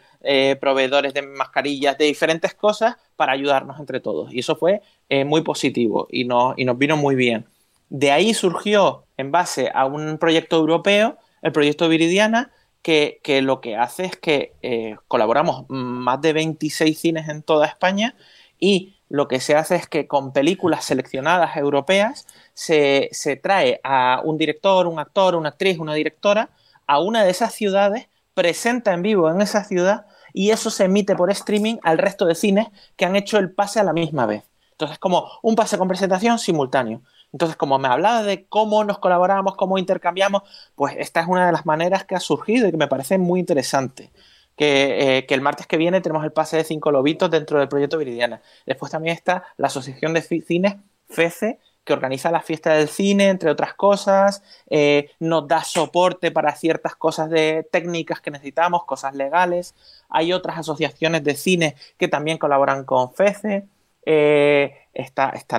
proveedores 0.60 1.14
de 1.14 1.22
mascarillas, 1.22 1.98
de 1.98 2.04
diferentes 2.04 2.54
cosas 2.54 2.96
para 3.16 3.32
ayudarnos 3.32 3.80
entre 3.80 4.00
todos. 4.00 4.32
Y 4.32 4.40
eso 4.40 4.54
fue 4.54 4.80
muy 5.26 5.42
positivo 5.42 6.06
y, 6.10 6.22
y 6.22 6.64
nos 6.64 6.78
vino 6.78 6.96
muy 6.96 7.16
bien. 7.16 7.46
De 7.94 8.10
ahí 8.10 8.32
surgió, 8.32 9.04
en 9.18 9.32
base 9.32 9.70
a 9.74 9.84
un 9.84 10.16
proyecto 10.16 10.56
europeo, 10.56 11.18
el 11.42 11.52
proyecto 11.52 11.90
Viridiana, 11.90 12.50
que, 12.80 13.20
lo 13.42 13.60
que 13.60 13.76
hace 13.76 14.06
es 14.06 14.16
que 14.16 14.54
eh, 14.62 14.96
colaboramos 15.08 15.66
más 15.68 16.18
de 16.22 16.32
26 16.32 16.98
cines 16.98 17.28
en 17.28 17.42
toda 17.42 17.66
España 17.66 18.16
y 18.58 18.96
lo 19.10 19.28
que 19.28 19.40
se 19.40 19.56
hace 19.56 19.76
es 19.76 19.86
que 19.86 20.06
con 20.06 20.32
películas 20.32 20.86
seleccionadas 20.86 21.54
europeas 21.58 22.26
se, 22.54 23.10
trae 23.42 23.78
a 23.84 24.22
un 24.24 24.38
director, 24.38 24.86
un 24.86 24.98
actor, 24.98 25.34
una 25.34 25.50
actriz, 25.50 25.78
una 25.78 25.92
directora 25.92 26.48
a 26.86 26.98
una 26.98 27.22
de 27.24 27.30
esas 27.30 27.52
ciudades, 27.52 28.08
presenta 28.32 28.94
en 28.94 29.02
vivo 29.02 29.30
en 29.30 29.42
esa 29.42 29.64
ciudad 29.64 30.06
y 30.32 30.48
eso 30.48 30.70
se 30.70 30.84
emite 30.84 31.14
por 31.14 31.30
streaming 31.30 31.76
al 31.82 31.98
resto 31.98 32.24
de 32.24 32.36
cines 32.36 32.68
que 32.96 33.04
han 33.04 33.16
hecho 33.16 33.36
el 33.36 33.52
pase 33.52 33.80
a 33.80 33.84
la 33.84 33.92
misma 33.92 34.24
vez. 34.24 34.44
Entonces, 34.70 34.98
como 34.98 35.28
un 35.42 35.56
pase 35.56 35.76
con 35.76 35.88
presentación 35.88 36.38
simultáneo. 36.38 37.02
Entonces, 37.32 37.56
como 37.56 37.78
me 37.78 37.88
hablaba 37.88 38.22
de 38.22 38.46
cómo 38.46 38.84
nos 38.84 38.98
colaboramos, 38.98 39.56
cómo 39.56 39.78
intercambiamos, 39.78 40.42
pues 40.74 40.94
esta 40.98 41.20
es 41.20 41.26
una 41.28 41.46
de 41.46 41.52
las 41.52 41.66
maneras 41.66 42.04
que 42.04 42.14
ha 42.14 42.20
surgido 42.20 42.68
y 42.68 42.70
que 42.70 42.76
me 42.76 42.88
parece 42.88 43.18
muy 43.18 43.40
interesante. 43.40 44.12
Que, 44.56 45.18
eh, 45.18 45.26
el 45.28 45.40
martes 45.40 45.66
que 45.66 45.78
viene 45.78 46.00
tenemos 46.00 46.24
el 46.24 46.32
pase 46.32 46.58
de 46.58 46.64
cinco 46.64 46.90
lobitos 46.92 47.30
dentro 47.30 47.58
del 47.58 47.68
proyecto 47.68 47.98
Viridiana. 47.98 48.42
Después 48.66 48.92
también 48.92 49.16
está 49.16 49.44
la 49.56 49.68
Asociación 49.68 50.12
de 50.12 50.22
Cines 50.22 50.76
FECE, 51.08 51.58
que 51.84 51.92
organiza 51.92 52.30
la 52.30 52.40
fiesta 52.42 52.74
del 52.74 52.88
cine, 52.88 53.28
entre 53.28 53.50
otras 53.50 53.74
cosas, 53.74 54.42
eh, 54.70 55.10
nos 55.18 55.48
da 55.48 55.64
soporte 55.64 56.30
para 56.30 56.54
ciertas 56.54 56.94
cosas 56.96 57.28
de 57.30 57.66
técnicas 57.70 58.20
que 58.20 58.30
necesitamos, 58.30 58.84
cosas 58.84 59.14
legales. 59.14 59.74
Hay 60.08 60.32
otras 60.32 60.58
asociaciones 60.58 61.24
de 61.24 61.34
cine 61.34 61.76
que 61.98 62.08
también 62.08 62.38
colaboran 62.38 62.84
con 62.84 63.12
FECE. 63.12 63.66
Eh, 64.04 64.74
está, 64.92 65.30
está 65.30 65.58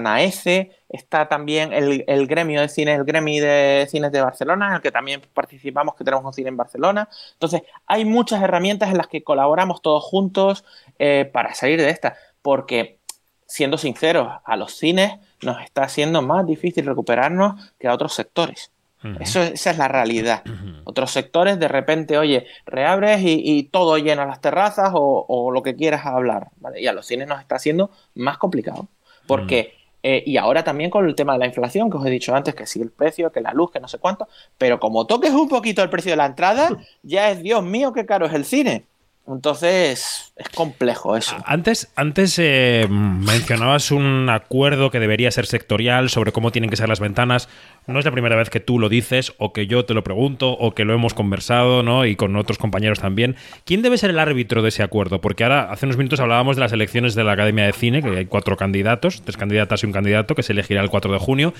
está 0.89 1.28
también 1.28 1.74
el, 1.74 2.04
el, 2.08 2.28
gremio 2.28 2.62
de 2.62 2.70
cine, 2.70 2.94
el 2.94 3.04
gremio 3.06 3.44
de 3.44 3.88
cines 3.89 4.12
de 4.12 4.22
Barcelona, 4.22 4.68
en 4.68 4.74
el 4.76 4.82
que 4.82 4.91
también 4.91 5.22
participamos, 5.34 5.96
que 5.96 6.04
tenemos 6.04 6.26
un 6.26 6.34
cine 6.34 6.50
en 6.50 6.58
Barcelona. 6.58 7.10
Entonces, 7.34 7.64
hay 7.88 8.06
muchas 8.06 8.44
herramientas 8.44 8.89
en 8.91 8.98
las 8.98 9.08
que 9.08 9.24
colaboramos 9.24 9.82
todos 9.82 10.04
juntos 10.04 10.66
eh, 11.00 11.30
para 11.32 11.54
salir 11.54 11.80
de 11.80 11.89
esta, 11.89 12.18
porque, 12.41 13.00
siendo 13.48 13.78
sinceros, 13.78 14.30
a 14.44 14.58
los 14.58 14.74
cines 14.74 15.14
nos 15.41 15.62
está 15.62 15.84
haciendo 15.84 16.22
más 16.22 16.46
difícil 16.46 16.86
recuperarnos 16.86 17.74
que 17.80 17.88
a 17.88 17.94
otros 17.94 18.14
sectores. 18.14 18.73
Eso, 19.20 19.41
esa 19.41 19.72
es 19.72 19.78
la 19.78 19.88
realidad. 19.88 20.43
Otros 20.86 21.12
sectores, 21.12 21.60
de 21.60 21.68
repente, 21.68 22.18
oye, 22.18 22.45
reabres 22.66 23.22
y, 23.24 23.64
todo 23.64 23.97
llena 23.97 24.26
las 24.26 24.41
terrazas 24.41 24.91
o, 24.93 25.51
lo 25.51 25.64
que 25.64 25.76
quieras 25.76 26.06
hablar. 26.06 26.49
Y 26.78 26.88
a 26.88 26.93
los 26.93 27.06
cines 27.06 27.28
nos 27.28 27.39
está 27.39 27.56
haciendo 27.56 27.91
más 28.16 28.38
complicado. 28.38 28.88
Porque, 29.28 29.76
eh, 30.04 30.24
y 30.26 30.38
ahora 30.38 30.64
también 30.64 30.89
con 30.89 31.08
el 31.08 31.16
tema 31.16 31.34
de 31.34 31.39
la 31.39 31.45
inflación, 31.45 31.89
que 31.89 31.97
os 31.97 32.06
he 32.06 32.10
dicho 32.10 32.36
antes, 32.36 32.56
que 32.56 32.66
sí 32.66 32.82
el 32.82 32.91
precio, 32.91 33.32
que 33.32 33.41
la 33.41 33.54
luz, 33.54 33.72
que 33.72 33.80
no 33.80 33.88
sé 33.88 33.99
cuánto, 33.99 34.28
pero 34.58 34.80
como 34.80 35.06
toques 35.06 35.32
un 35.32 35.47
poquito 35.47 35.82
el 35.82 35.89
precio 35.89 36.12
de 36.12 36.18
la 36.18 36.26
entrada, 36.26 36.70
ya 37.04 37.30
es, 37.30 37.41
Dios 37.41 37.64
mío, 37.64 37.93
qué 37.93 38.06
caro 38.06 38.26
es 38.26 38.34
el 38.34 38.45
cine. 38.45 38.86
Entonces, 39.26 40.34
es 40.36 40.50
complejo 40.50 41.16
eso. 41.16 41.38
Antes, 41.46 41.90
antes 41.96 42.38
eh, 42.40 42.88
mencionabas 42.90 43.92
un 43.92 44.30
acuerdo 44.30 44.92
que 44.92 45.00
debería 45.00 45.32
ser 45.32 45.46
sectorial 45.46 46.10
sobre 46.10 46.34
cómo 46.34 46.52
tienen 46.52 46.70
que 46.70 46.76
ser 46.76 46.90
las 46.90 47.00
ventanas. 47.00 47.48
No 47.88 48.00
es 48.00 48.06
la 48.06 48.12
primera 48.12 48.36
vez 48.36 48.50
que 48.50 48.60
tú 48.60 48.80
lo 48.80 48.90
dices, 48.90 49.34
o 49.38 49.54
que 49.54 49.66
yo 49.66 49.86
te 49.86 49.94
lo 49.94 50.04
pregunto, 50.04 50.52
o 50.52 50.76
que 50.76 50.84
lo 50.84 50.94
hemos 50.94 51.14
conversado, 51.14 51.84
¿no? 51.84 52.06
Y 52.06 52.18
con 52.18 52.36
otros 52.36 52.58
compañeros 52.58 53.00
también. 53.00 53.38
¿Quién 53.64 53.82
debe 53.82 53.98
ser 53.98 54.10
el 54.10 54.20
árbitro 54.20 54.62
de 54.62 54.70
ese 54.70 54.84
acuerdo? 54.84 55.22
Porque 55.22 55.44
ahora, 55.46 55.72
hace 55.72 55.86
unos 55.86 55.98
minutos 55.98 56.20
hablábamos 56.20 56.58
de 56.58 56.62
las 56.62 56.74
elecciones 56.74 57.16
de 57.16 57.24
la 57.24 57.32
Academia 57.32 57.66
de 57.66 57.74
Cine, 57.74 58.02
que 58.02 58.10
hay 58.10 58.26
cuatro 58.26 58.58
candidatos, 58.58 59.22
tres 59.22 59.38
candidatas 59.38 59.84
y 59.84 59.86
un 59.86 59.94
candidato, 59.94 60.36
que 60.36 60.44
se 60.44 60.52
elegirá 60.52 60.82
el 60.82 60.90
4 60.90 61.14
de 61.14 61.20
junio 61.20 61.54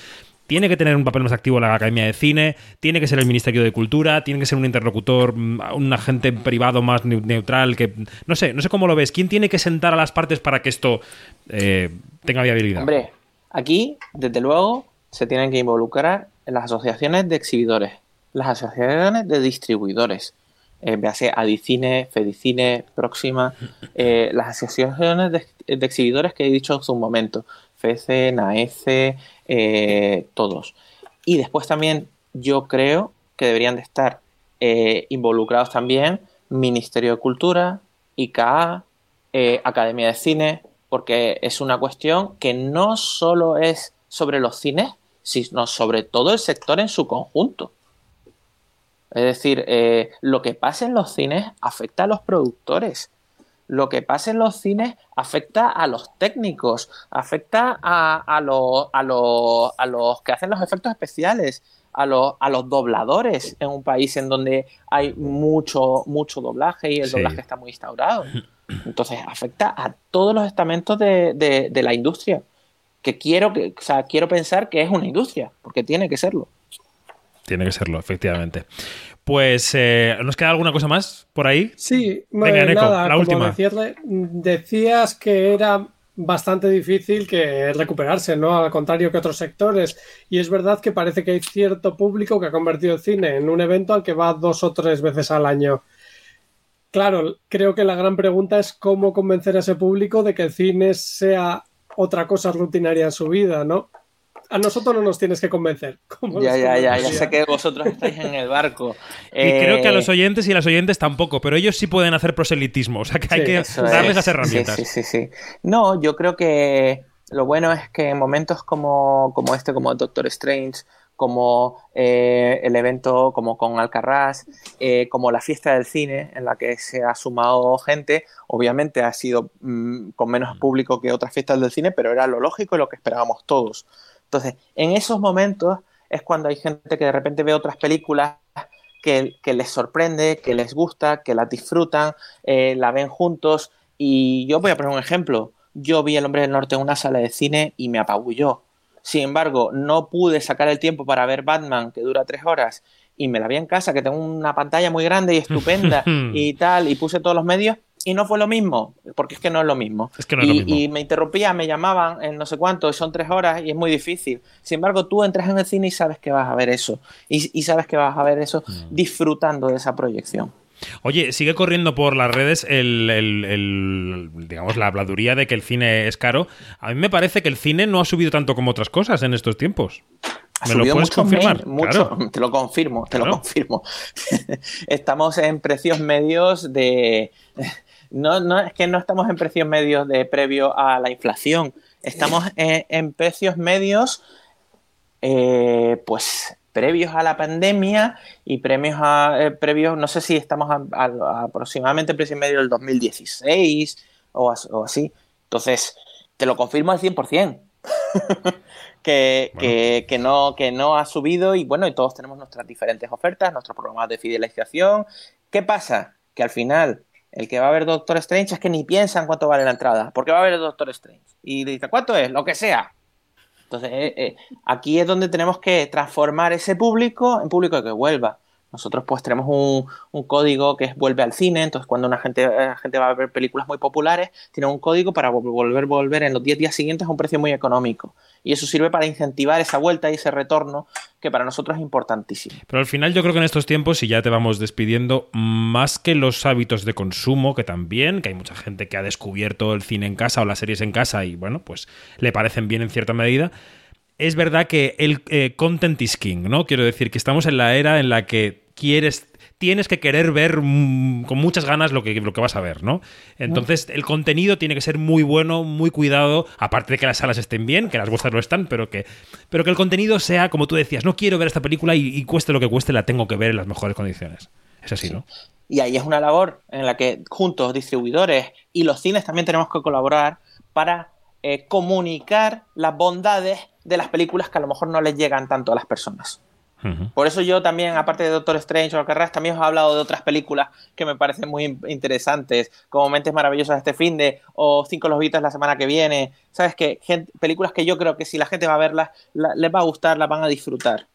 tiene 0.46 0.68
que 0.68 0.76
tener 0.76 0.96
un 0.96 1.04
papel 1.04 1.22
más 1.22 1.32
activo 1.32 1.58
la 1.60 1.74
Academia 1.74 2.04
de 2.04 2.12
Cine, 2.12 2.56
tiene 2.80 3.00
que 3.00 3.06
ser 3.06 3.18
el 3.18 3.26
Ministerio 3.26 3.62
de 3.62 3.72
Cultura, 3.72 4.24
tiene 4.24 4.40
que 4.40 4.46
ser 4.46 4.58
un 4.58 4.64
interlocutor, 4.64 5.34
mm, 5.34 5.60
un 5.74 5.92
agente 5.92 6.32
privado 6.32 6.82
más 6.82 7.04
neutral, 7.04 7.76
que 7.76 7.94
no 8.26 8.36
sé, 8.36 8.52
no 8.52 8.62
sé 8.62 8.68
cómo 8.68 8.86
lo 8.86 8.94
ves. 8.94 9.12
¿Quién 9.12 9.28
tiene 9.28 9.48
que 9.48 9.58
sentar 9.58 9.94
a 9.94 9.96
las 9.96 10.12
partes 10.12 10.40
para 10.40 10.62
que 10.62 10.68
esto 10.68 11.00
eh, 11.48 11.90
tenga 12.24 12.42
viabilidad? 12.42 12.80
Hombre, 12.80 13.10
aquí, 13.50 13.96
desde 14.12 14.40
luego, 14.40 14.86
se 15.10 15.26
tienen 15.26 15.50
que 15.50 15.58
involucrar 15.58 16.28
en 16.46 16.54
las 16.54 16.64
asociaciones 16.64 17.28
de 17.28 17.36
exhibidores, 17.36 17.92
las 18.32 18.48
asociaciones 18.48 19.26
de 19.26 19.40
distribuidores, 19.40 20.34
eh, 20.82 20.96
véase 20.96 21.32
Adicine, 21.34 22.08
Fedicine, 22.10 22.84
Próxima, 22.94 23.54
eh, 23.94 24.30
las 24.34 24.48
asociaciones 24.48 25.32
de, 25.32 25.46
de, 25.76 25.86
exhibidores 25.86 26.34
que 26.34 26.46
he 26.46 26.50
dicho 26.50 26.74
hace 26.74 26.92
un 26.92 27.00
momento, 27.00 27.46
FECE, 27.84 28.32
NAECE, 28.32 29.18
eh, 29.46 30.26
todos. 30.32 30.74
Y 31.26 31.36
después 31.36 31.66
también 31.66 32.08
yo 32.32 32.66
creo 32.66 33.12
que 33.36 33.46
deberían 33.46 33.76
de 33.76 33.82
estar 33.82 34.20
eh, 34.60 35.06
involucrados 35.10 35.68
también 35.68 36.20
Ministerio 36.48 37.10
de 37.10 37.20
Cultura, 37.20 37.80
ICA, 38.16 38.84
eh, 39.34 39.60
Academia 39.64 40.06
de 40.06 40.14
Cine, 40.14 40.62
porque 40.88 41.38
es 41.42 41.60
una 41.60 41.78
cuestión 41.78 42.36
que 42.38 42.54
no 42.54 42.96
solo 42.96 43.58
es 43.58 43.92
sobre 44.08 44.40
los 44.40 44.56
cines, 44.56 44.92
sino 45.22 45.66
sobre 45.66 46.04
todo 46.04 46.32
el 46.32 46.38
sector 46.38 46.80
en 46.80 46.88
su 46.88 47.06
conjunto. 47.06 47.72
Es 49.10 49.24
decir, 49.24 49.64
lo 50.22 50.42
que 50.42 50.54
pasa 50.54 50.86
en 50.86 50.94
los 50.94 51.12
cines 51.12 51.46
afecta 51.60 52.04
a 52.04 52.06
los 52.08 52.20
productores, 52.20 53.10
lo 53.66 53.88
que 53.88 54.02
pasa 54.02 54.30
en 54.30 54.38
los 54.38 54.56
cines 54.56 54.96
afecta 55.16 55.70
a 55.70 55.86
los 55.86 56.10
técnicos, 56.18 56.90
afecta 57.10 57.78
a, 57.82 58.22
a, 58.26 58.36
a, 58.36 59.72
a 59.78 59.86
los 59.86 60.22
que 60.22 60.32
hacen 60.32 60.50
los 60.50 60.60
efectos 60.60 60.92
especiales, 60.92 61.62
a, 61.92 62.06
los, 62.06 62.34
a 62.40 62.50
los 62.50 62.68
dobladores 62.68 63.56
en 63.60 63.68
un 63.68 63.82
país 63.82 64.16
en 64.16 64.28
donde 64.28 64.66
hay 64.90 65.14
mucho, 65.14 66.02
mucho 66.06 66.40
doblaje 66.40 66.92
y 66.92 67.00
el 67.00 67.10
doblaje 67.10 67.40
está 67.40 67.56
muy 67.56 67.70
instaurado. 67.70 68.24
Entonces 68.84 69.18
afecta 69.26 69.72
a 69.76 69.94
todos 70.10 70.34
los 70.34 70.46
estamentos 70.46 70.98
de, 70.98 71.32
de, 71.34 71.68
de 71.70 71.82
la 71.82 71.94
industria, 71.94 72.42
que 73.02 73.18
quiero, 73.18 73.52
que, 73.52 73.74
o 73.78 73.82
sea, 73.82 74.02
quiero 74.04 74.28
pensar 74.28 74.68
que 74.68 74.82
es 74.82 74.90
una 74.90 75.06
industria, 75.06 75.52
porque 75.62 75.84
tiene 75.84 76.08
que 76.08 76.16
serlo. 76.16 76.48
Tiene 77.46 77.64
que 77.64 77.72
serlo, 77.72 77.98
efectivamente. 77.98 78.64
Pues, 79.24 79.74
eh, 79.74 80.16
¿nos 80.22 80.36
queda 80.36 80.50
alguna 80.50 80.72
cosa 80.72 80.88
más 80.88 81.28
por 81.32 81.46
ahí? 81.46 81.72
Sí, 81.76 82.24
Venga, 82.30 82.66
nada, 82.74 83.08
la 83.08 83.16
última. 83.16 83.54
decías 84.04 85.14
que 85.14 85.54
era 85.54 85.88
bastante 86.16 86.68
difícil 86.68 87.26
que 87.26 87.72
recuperarse, 87.72 88.36
¿no? 88.36 88.56
Al 88.56 88.70
contrario 88.70 89.10
que 89.10 89.18
otros 89.18 89.36
sectores. 89.36 89.98
Y 90.28 90.38
es 90.38 90.48
verdad 90.48 90.80
que 90.80 90.92
parece 90.92 91.24
que 91.24 91.32
hay 91.32 91.40
cierto 91.40 91.96
público 91.96 92.38
que 92.38 92.46
ha 92.46 92.52
convertido 92.52 92.94
el 92.94 93.00
cine 93.00 93.36
en 93.36 93.48
un 93.48 93.60
evento 93.60 93.94
al 93.94 94.02
que 94.02 94.12
va 94.12 94.34
dos 94.34 94.62
o 94.62 94.72
tres 94.72 95.02
veces 95.02 95.30
al 95.30 95.46
año. 95.46 95.82
Claro, 96.90 97.38
creo 97.48 97.74
que 97.74 97.82
la 97.82 97.96
gran 97.96 98.16
pregunta 98.16 98.58
es 98.58 98.72
cómo 98.72 99.12
convencer 99.12 99.56
a 99.56 99.60
ese 99.60 99.74
público 99.74 100.22
de 100.22 100.34
que 100.34 100.44
el 100.44 100.52
cine 100.52 100.94
sea 100.94 101.64
otra 101.96 102.26
cosa 102.26 102.52
rutinaria 102.52 103.06
en 103.06 103.12
su 103.12 103.28
vida, 103.28 103.64
¿no? 103.64 103.90
A 104.50 104.58
nosotros 104.58 104.94
no 104.94 105.02
nos 105.02 105.18
tienes 105.18 105.40
que 105.40 105.48
convencer. 105.48 105.98
Ya, 106.40 106.56
ya, 106.56 106.78
ya, 106.78 106.98
ya 106.98 107.12
sé 107.12 107.30
que 107.30 107.44
vosotros 107.44 107.86
estáis 107.86 108.18
en 108.18 108.34
el 108.34 108.48
barco. 108.48 108.96
Y 109.32 109.50
creo 109.50 109.82
que 109.82 109.88
a 109.88 109.92
los 109.92 110.08
eh, 110.08 110.12
oyentes 110.12 110.46
y 110.48 110.54
las 110.54 110.66
oyentes 110.66 110.98
tampoco, 110.98 111.40
pero 111.40 111.56
ellos 111.56 111.76
sí 111.76 111.86
pueden 111.86 112.14
hacer 112.14 112.34
proselitismo, 112.34 113.00
o 113.00 113.04
sea 113.04 113.20
que 113.20 113.28
hay 113.34 113.44
que 113.44 113.62
darles 113.76 114.16
las 114.16 114.28
herramientas. 114.28 114.76
Sí, 114.76 114.84
sí, 114.84 115.02
sí, 115.02 115.30
No, 115.62 116.00
yo 116.00 116.16
creo 116.16 116.36
que 116.36 117.04
lo 117.30 117.46
bueno 117.46 117.72
es 117.72 117.88
que 117.90 118.10
en 118.10 118.18
momentos 118.18 118.62
como, 118.62 119.32
como 119.34 119.54
este, 119.54 119.72
como 119.72 119.94
Doctor 119.94 120.26
Strange, 120.26 120.82
como 121.16 121.76
eh, 121.94 122.60
el 122.64 122.74
evento 122.76 123.32
como 123.32 123.56
con 123.56 123.78
Alcarrás, 123.78 124.46
eh, 124.80 125.08
como 125.08 125.30
la 125.30 125.40
fiesta 125.40 125.74
del 125.74 125.84
cine 125.84 126.32
en 126.34 126.44
la 126.44 126.56
que 126.56 126.76
se 126.76 127.04
ha 127.04 127.14
sumado 127.14 127.78
gente, 127.78 128.24
obviamente 128.48 129.02
ha 129.02 129.12
sido 129.12 129.50
mm, 129.60 130.10
con 130.10 130.30
menos 130.30 130.58
público 130.58 131.00
que 131.00 131.12
otras 131.12 131.32
fiestas 131.32 131.60
del 131.60 131.70
cine, 131.70 131.92
pero 131.92 132.12
era 132.12 132.26
lo 132.26 132.40
lógico 132.40 132.74
y 132.74 132.78
lo 132.78 132.88
que 132.88 132.96
esperábamos 132.96 133.44
todos. 133.46 133.86
Entonces, 134.34 134.60
en 134.74 134.90
esos 134.92 135.20
momentos 135.20 135.78
es 136.10 136.22
cuando 136.22 136.48
hay 136.48 136.56
gente 136.56 136.98
que 136.98 137.04
de 137.04 137.12
repente 137.12 137.44
ve 137.44 137.54
otras 137.54 137.76
películas 137.76 138.34
que, 139.00 139.36
les 139.44 139.68
sorprende, 139.68 140.40
que 140.42 140.54
les 140.54 140.74
gusta, 140.74 141.22
que 141.22 141.36
las 141.36 141.48
disfrutan, 141.48 142.14
eh, 142.42 142.74
la 142.76 142.90
ven 142.90 143.08
juntos. 143.08 143.70
Y 143.96 144.44
yo 144.48 144.60
voy 144.60 144.72
a 144.72 144.76
poner 144.76 144.90
un 144.90 144.98
ejemplo. 144.98 145.52
Yo 145.72 146.02
vi 146.02 146.16
El 146.16 146.24
Hombre 146.24 146.42
del 146.42 146.50
Norte 146.50 146.74
en 146.74 146.80
una 146.80 146.96
sala 146.96 147.20
de 147.20 147.30
cine 147.30 147.74
y 147.76 147.88
me 147.88 148.00
apabulló. 148.00 148.62
Sin 149.02 149.22
embargo, 149.22 149.70
no 149.72 150.08
pude 150.08 150.40
sacar 150.40 150.66
el 150.66 150.80
tiempo 150.80 151.06
para 151.06 151.26
ver 151.26 151.42
Batman, 151.42 151.92
que 151.92 152.00
dura 152.00 152.24
tres 152.24 152.40
horas, 152.44 152.82
y 153.16 153.28
me 153.28 153.38
la 153.38 153.46
vi 153.46 153.54
en 153.54 153.66
casa, 153.66 153.92
que 153.92 154.02
tengo 154.02 154.16
una 154.16 154.56
pantalla 154.56 154.90
muy 154.90 155.04
grande 155.04 155.34
y 155.34 155.38
estupenda 155.38 156.02
y 156.32 156.54
tal, 156.54 156.88
y 156.88 156.96
puse 156.96 157.20
todos 157.20 157.36
los 157.36 157.44
medios, 157.44 157.76
y 158.04 158.14
no 158.14 158.26
fue 158.26 158.38
lo 158.38 158.46
mismo, 158.46 158.94
porque 159.14 159.34
es 159.34 159.40
que 159.40 159.50
no 159.50 159.60
es 159.60 159.66
lo 159.66 159.74
mismo. 159.74 160.10
y, 160.42 160.88
me 160.88 161.00
interrumpía, 161.00 161.52
me 161.54 161.66
llamaban 161.66 162.22
en 162.22 162.36
no 162.36 162.46
sé 162.46 162.58
cuánto, 162.58 162.92
son 162.92 163.12
tres 163.12 163.30
horas 163.30 163.62
y 163.64 163.70
es 163.70 163.76
muy 163.76 163.90
difícil. 163.90 164.42
Sin 164.62 164.76
embargo, 164.76 165.06
tú 165.06 165.24
entras 165.24 165.48
en 165.48 165.58
el 165.58 165.64
cine 165.64 165.88
y 165.88 165.90
sabes 165.90 166.18
que 166.18 166.30
vas 166.30 166.48
a 166.48 166.54
ver 166.54 166.68
eso. 166.68 167.00
Y, 167.28 167.62
sabes 167.62 167.86
que 167.86 167.96
vas 167.96 168.16
a 168.16 168.22
ver 168.22 168.38
eso 168.38 168.62
mm. 168.66 168.94
disfrutando 168.94 169.68
de 169.68 169.76
esa 169.76 169.96
proyección. 169.96 170.52
Oye, 171.02 171.32
sigue 171.32 171.54
corriendo 171.54 171.94
por 171.94 172.16
las 172.16 172.34
redes 172.34 172.66
el, 172.68 174.30
digamos, 174.34 174.76
la 174.76 174.88
habladuría 174.88 175.34
de 175.34 175.46
que 175.46 175.54
el 175.54 175.62
cine 175.62 176.08
es 176.08 176.16
caro. 176.16 176.46
A 176.80 176.88
mí 176.88 176.96
me 176.96 177.08
parece 177.08 177.42
que 177.42 177.48
el 177.48 177.56
cine 177.56 177.86
no 177.86 178.00
ha 178.00 178.04
subido 178.04 178.30
tanto 178.30 178.54
como 178.54 178.72
otras 178.72 178.90
cosas 178.90 179.22
en 179.22 179.34
estos 179.34 179.56
tiempos. 179.56 180.02
¿Me 180.68 180.74
lo 180.74 180.92
puedes 180.92 181.10
confirmar? 181.10 181.66
mucho, 181.66 182.16
te 182.32 182.40
lo 182.40 182.50
confirmo, 182.50 183.04
te 183.08 183.18
lo 183.18 183.28
confirmo. 183.28 183.82
Estamos 184.86 185.38
en 185.38 185.60
precios 185.60 186.00
medios 186.00 186.72
de 186.72 187.32
no, 188.14 188.38
no, 188.38 188.60
es 188.60 188.72
que 188.72 188.86
no 188.86 188.96
estamos 188.98 189.28
en 189.28 189.34
precios 189.34 189.66
medios 189.66 190.06
de 190.06 190.24
previo 190.24 190.78
a 190.78 191.00
la 191.00 191.10
inflación, 191.10 191.74
estamos 192.00 192.44
en, 192.54 193.12
precios 193.12 193.56
medios, 193.56 194.22
eh, 195.20 196.00
pues 196.06 196.56
previos 196.72 197.12
a 197.12 197.24
la 197.24 197.36
pandemia 197.36 198.16
y 198.44 198.58
premios 198.58 199.00
a 199.02 199.36
eh, 199.40 199.50
previos, 199.50 199.98
no 199.98 200.06
sé 200.06 200.20
si 200.20 200.36
estamos 200.36 200.70
a, 200.70 201.42
aproximadamente 201.42 202.12
en 202.12 202.16
precios 202.16 202.38
medios 202.38 202.60
del 202.60 202.68
2016 202.68 203.96
o, 204.30 204.54
o, 204.70 204.84
así. 204.84 205.12
Entonces, 205.44 205.96
te 206.36 206.46
lo 206.46 206.56
confirmo 206.56 206.92
al 206.92 207.00
100%. 207.00 207.60
que, 209.02 210.04
que, 210.08 210.18
no, 210.18 210.54
que 210.56 210.70
no 210.70 210.96
ha 210.96 211.04
subido 211.04 211.56
y 211.56 211.64
bueno, 211.64 211.88
y 211.88 211.94
todos 211.96 212.14
tenemos 212.14 212.38
nuestras 212.38 212.64
diferentes 212.64 213.10
ofertas, 213.10 213.52
nuestros 213.52 213.76
programas 213.76 214.08
de 214.08 214.18
fidelización. 214.18 215.04
¿Qué 215.50 215.64
pasa? 215.64 216.16
Que 216.32 216.44
al 216.44 216.50
final 216.50 217.04
el 217.34 217.48
que 217.48 217.58
va 217.58 217.68
a 217.68 217.72
ver 217.72 217.84
Doctor 217.84 218.16
Strange 218.18 218.54
es 218.54 218.60
que 218.60 218.70
ni 218.70 218.84
piensa 218.84 219.20
en 219.20 219.26
cuánto 219.26 219.48
vale 219.48 219.64
la 219.64 219.72
entrada, 219.72 220.12
porque 220.14 220.30
va 220.30 220.38
a 220.38 220.42
ver 220.42 220.56
Doctor 220.56 220.88
Strange. 220.90 221.24
Y 221.42 221.64
dice, 221.64 221.88
¿cuánto 221.88 222.16
es? 222.16 222.30
Lo 222.30 222.44
que 222.44 222.54
sea. 222.54 222.92
Entonces, 223.64 223.90
eh, 223.92 224.14
eh, 224.16 224.36
aquí 224.64 225.00
es 225.00 225.06
donde 225.06 225.28
tenemos 225.28 225.58
que 225.58 225.88
transformar 225.90 226.52
ese 226.52 226.76
público 226.76 227.40
en 227.42 227.48
público 227.48 227.82
que 227.82 227.90
vuelva. 227.90 228.38
Nosotros 228.74 229.04
pues 229.06 229.22
tenemos 229.22 229.46
un, 229.48 230.22
código 230.24 230.76
que 230.76 230.86
es 230.86 230.96
vuelve 230.96 231.22
al 231.22 231.32
cine, 231.32 231.62
entonces 231.62 231.86
cuando 231.86 232.08
una 232.08 232.18
gente, 232.18 232.44
la 232.44 232.76
gente 232.76 232.98
va 232.98 233.08
a 233.08 233.14
ver 233.14 233.30
películas 233.30 233.68
muy 233.68 233.78
populares, 233.78 234.30
tiene 234.50 234.66
un 234.66 234.80
código 234.80 235.12
para 235.12 235.30
volver, 235.30 235.86
volver 235.86 236.24
en 236.24 236.32
los 236.32 236.42
10 236.42 236.58
días 236.58 236.74
siguientes 236.74 237.06
a 237.06 237.10
un 237.12 237.16
precio 237.16 237.38
muy 237.38 237.52
económico. 237.52 238.16
Y 238.42 238.52
eso 238.52 238.66
sirve 238.66 238.90
para 238.90 239.06
incentivar 239.06 239.60
esa 239.60 239.78
vuelta 239.78 240.10
y 240.10 240.14
ese 240.14 240.32
retorno 240.32 240.88
que 241.20 241.30
para 241.30 241.44
nosotros 241.44 241.76
es 241.76 241.82
importantísimo. 241.82 242.56
Pero 242.66 242.80
al 242.80 242.86
final 242.86 243.14
yo 243.14 243.22
creo 243.22 243.32
que 243.32 243.38
en 243.38 243.44
estos 243.44 243.64
tiempos, 243.64 244.02
y 244.02 244.08
ya 244.08 244.22
te 244.22 244.28
vamos 244.28 244.58
despidiendo, 244.58 245.30
más 245.32 246.00
que 246.00 246.16
los 246.16 246.44
hábitos 246.46 246.84
de 246.84 246.94
consumo, 246.94 247.54
que 247.54 247.62
también, 247.62 248.22
que 248.22 248.30
hay 248.30 248.34
mucha 248.34 248.56
gente 248.56 248.88
que 248.88 248.96
ha 248.96 249.02
descubierto 249.02 249.72
el 249.72 249.82
cine 249.82 250.06
en 250.06 250.16
casa 250.16 250.42
o 250.42 250.44
las 250.44 250.58
series 250.58 250.80
en 250.80 250.90
casa 250.90 251.24
y 251.24 251.36
bueno, 251.36 251.60
pues 251.60 251.86
le 252.18 252.32
parecen 252.32 252.66
bien 252.66 252.82
en 252.82 252.90
cierta 252.90 253.12
medida, 253.12 253.52
es 254.18 254.36
verdad 254.36 254.66
que 254.66 254.94
el 254.98 255.22
eh, 255.28 255.54
content 255.56 256.00
is 256.00 256.16
king, 256.16 256.42
¿no? 256.42 256.66
Quiero 256.66 256.84
decir 256.84 257.10
que 257.10 257.18
estamos 257.18 257.46
en 257.46 257.56
la 257.56 257.76
era 257.76 257.98
en 257.98 258.08
la 258.08 258.26
que 258.26 258.63
quieres 258.74 259.26
tienes 259.58 259.88
que 259.88 260.00
querer 260.00 260.32
ver 260.32 260.60
mm, 260.60 261.24
con 261.24 261.38
muchas 261.38 261.64
ganas 261.64 261.92
lo 261.92 262.02
que, 262.02 262.14
lo 262.20 262.32
que 262.32 262.40
vas 262.40 262.56
a 262.56 262.60
ver, 262.60 262.82
¿no? 262.82 263.00
Entonces, 263.38 263.88
el 263.88 264.04
contenido 264.04 264.58
tiene 264.58 264.74
que 264.74 264.80
ser 264.80 264.98
muy 264.98 265.22
bueno, 265.22 265.64
muy 265.64 265.90
cuidado, 265.90 266.46
aparte 266.58 266.92
de 266.92 266.98
que 266.98 267.06
las 267.06 267.18
salas 267.18 267.38
estén 267.38 267.64
bien, 267.64 267.88
que 267.88 267.98
las 267.98 268.10
vuestras 268.10 268.32
no 268.32 268.38
están, 268.38 268.66
pero 268.66 268.90
que, 268.90 269.06
pero 269.48 269.64
que 269.64 269.70
el 269.70 269.76
contenido 269.76 270.18
sea, 270.18 270.50
como 270.50 270.66
tú 270.66 270.74
decías, 270.74 271.04
no 271.04 271.16
quiero 271.16 271.38
ver 271.38 271.46
esta 271.46 271.62
película 271.62 271.94
y, 271.94 272.22
cueste 272.24 272.52
lo 272.52 272.60
que 272.60 272.68
cueste, 272.68 272.92
la 272.92 273.06
tengo 273.06 273.26
que 273.26 273.36
ver 273.36 273.52
en 273.52 273.56
las 273.56 273.66
mejores 273.66 273.96
condiciones. 273.96 274.50
Es 274.82 274.92
así, 274.92 275.08
¿no? 275.08 275.24
Y 275.66 275.80
ahí 275.80 275.96
es 275.96 276.02
una 276.02 276.20
labor 276.20 276.60
en 276.70 276.84
la 276.84 276.98
que 276.98 277.22
juntos, 277.30 277.72
distribuidores 277.72 278.52
y 278.72 278.82
los 278.82 279.00
cines 279.00 279.24
también 279.24 279.46
tenemos 279.46 279.68
que 279.72 279.80
colaborar 279.80 280.40
para 280.74 281.12
eh, 281.42 281.64
comunicar 281.68 282.64
las 282.74 282.94
bondades 282.94 283.60
de 283.82 283.96
las 283.96 284.08
películas 284.08 284.50
que 284.50 284.58
a 284.58 284.60
lo 284.60 284.66
mejor 284.66 284.88
no 284.88 285.00
les 285.00 285.16
llegan 285.16 285.48
tanto 285.48 285.72
a 285.72 285.74
las 285.74 285.86
personas. 285.86 286.42
Por 287.14 287.26
eso 287.26 287.40
yo 287.40 287.62
también, 287.62 287.96
aparte 287.96 288.24
de 288.24 288.28
Doctor 288.28 288.56
Strange 288.56 288.96
o 288.96 289.04
Carras, 289.04 289.32
también 289.32 289.54
os 289.54 289.62
he 289.62 289.64
hablado 289.64 289.94
de 289.94 290.00
otras 290.00 290.22
películas 290.22 290.68
que 290.94 291.06
me 291.06 291.16
parecen 291.16 291.48
muy 291.48 291.78
interesantes, 291.86 292.70
como 292.88 293.08
Mentes 293.08 293.32
Maravillosas 293.32 293.78
este 293.78 293.94
fin 293.94 294.16
de, 294.16 294.40
o 294.54 294.84
Cinco 294.84 295.08
los 295.08 295.18
la 295.32 295.50
semana 295.50 295.76
que 295.76 295.86
viene. 295.86 296.32
¿Sabes 296.50 296.74
qué? 296.74 297.00
películas 297.40 297.72
que 297.72 297.84
yo 297.84 297.96
creo 297.96 298.16
que 298.16 298.24
si 298.24 298.38
la 298.38 298.46
gente 298.46 298.66
va 298.66 298.74
a 298.74 298.78
verlas, 298.78 299.10
les 299.32 299.74
va 299.74 299.80
a 299.80 299.84
gustar, 299.84 300.18
las 300.18 300.28
van 300.28 300.44
a 300.44 300.48
disfrutar. 300.48 301.06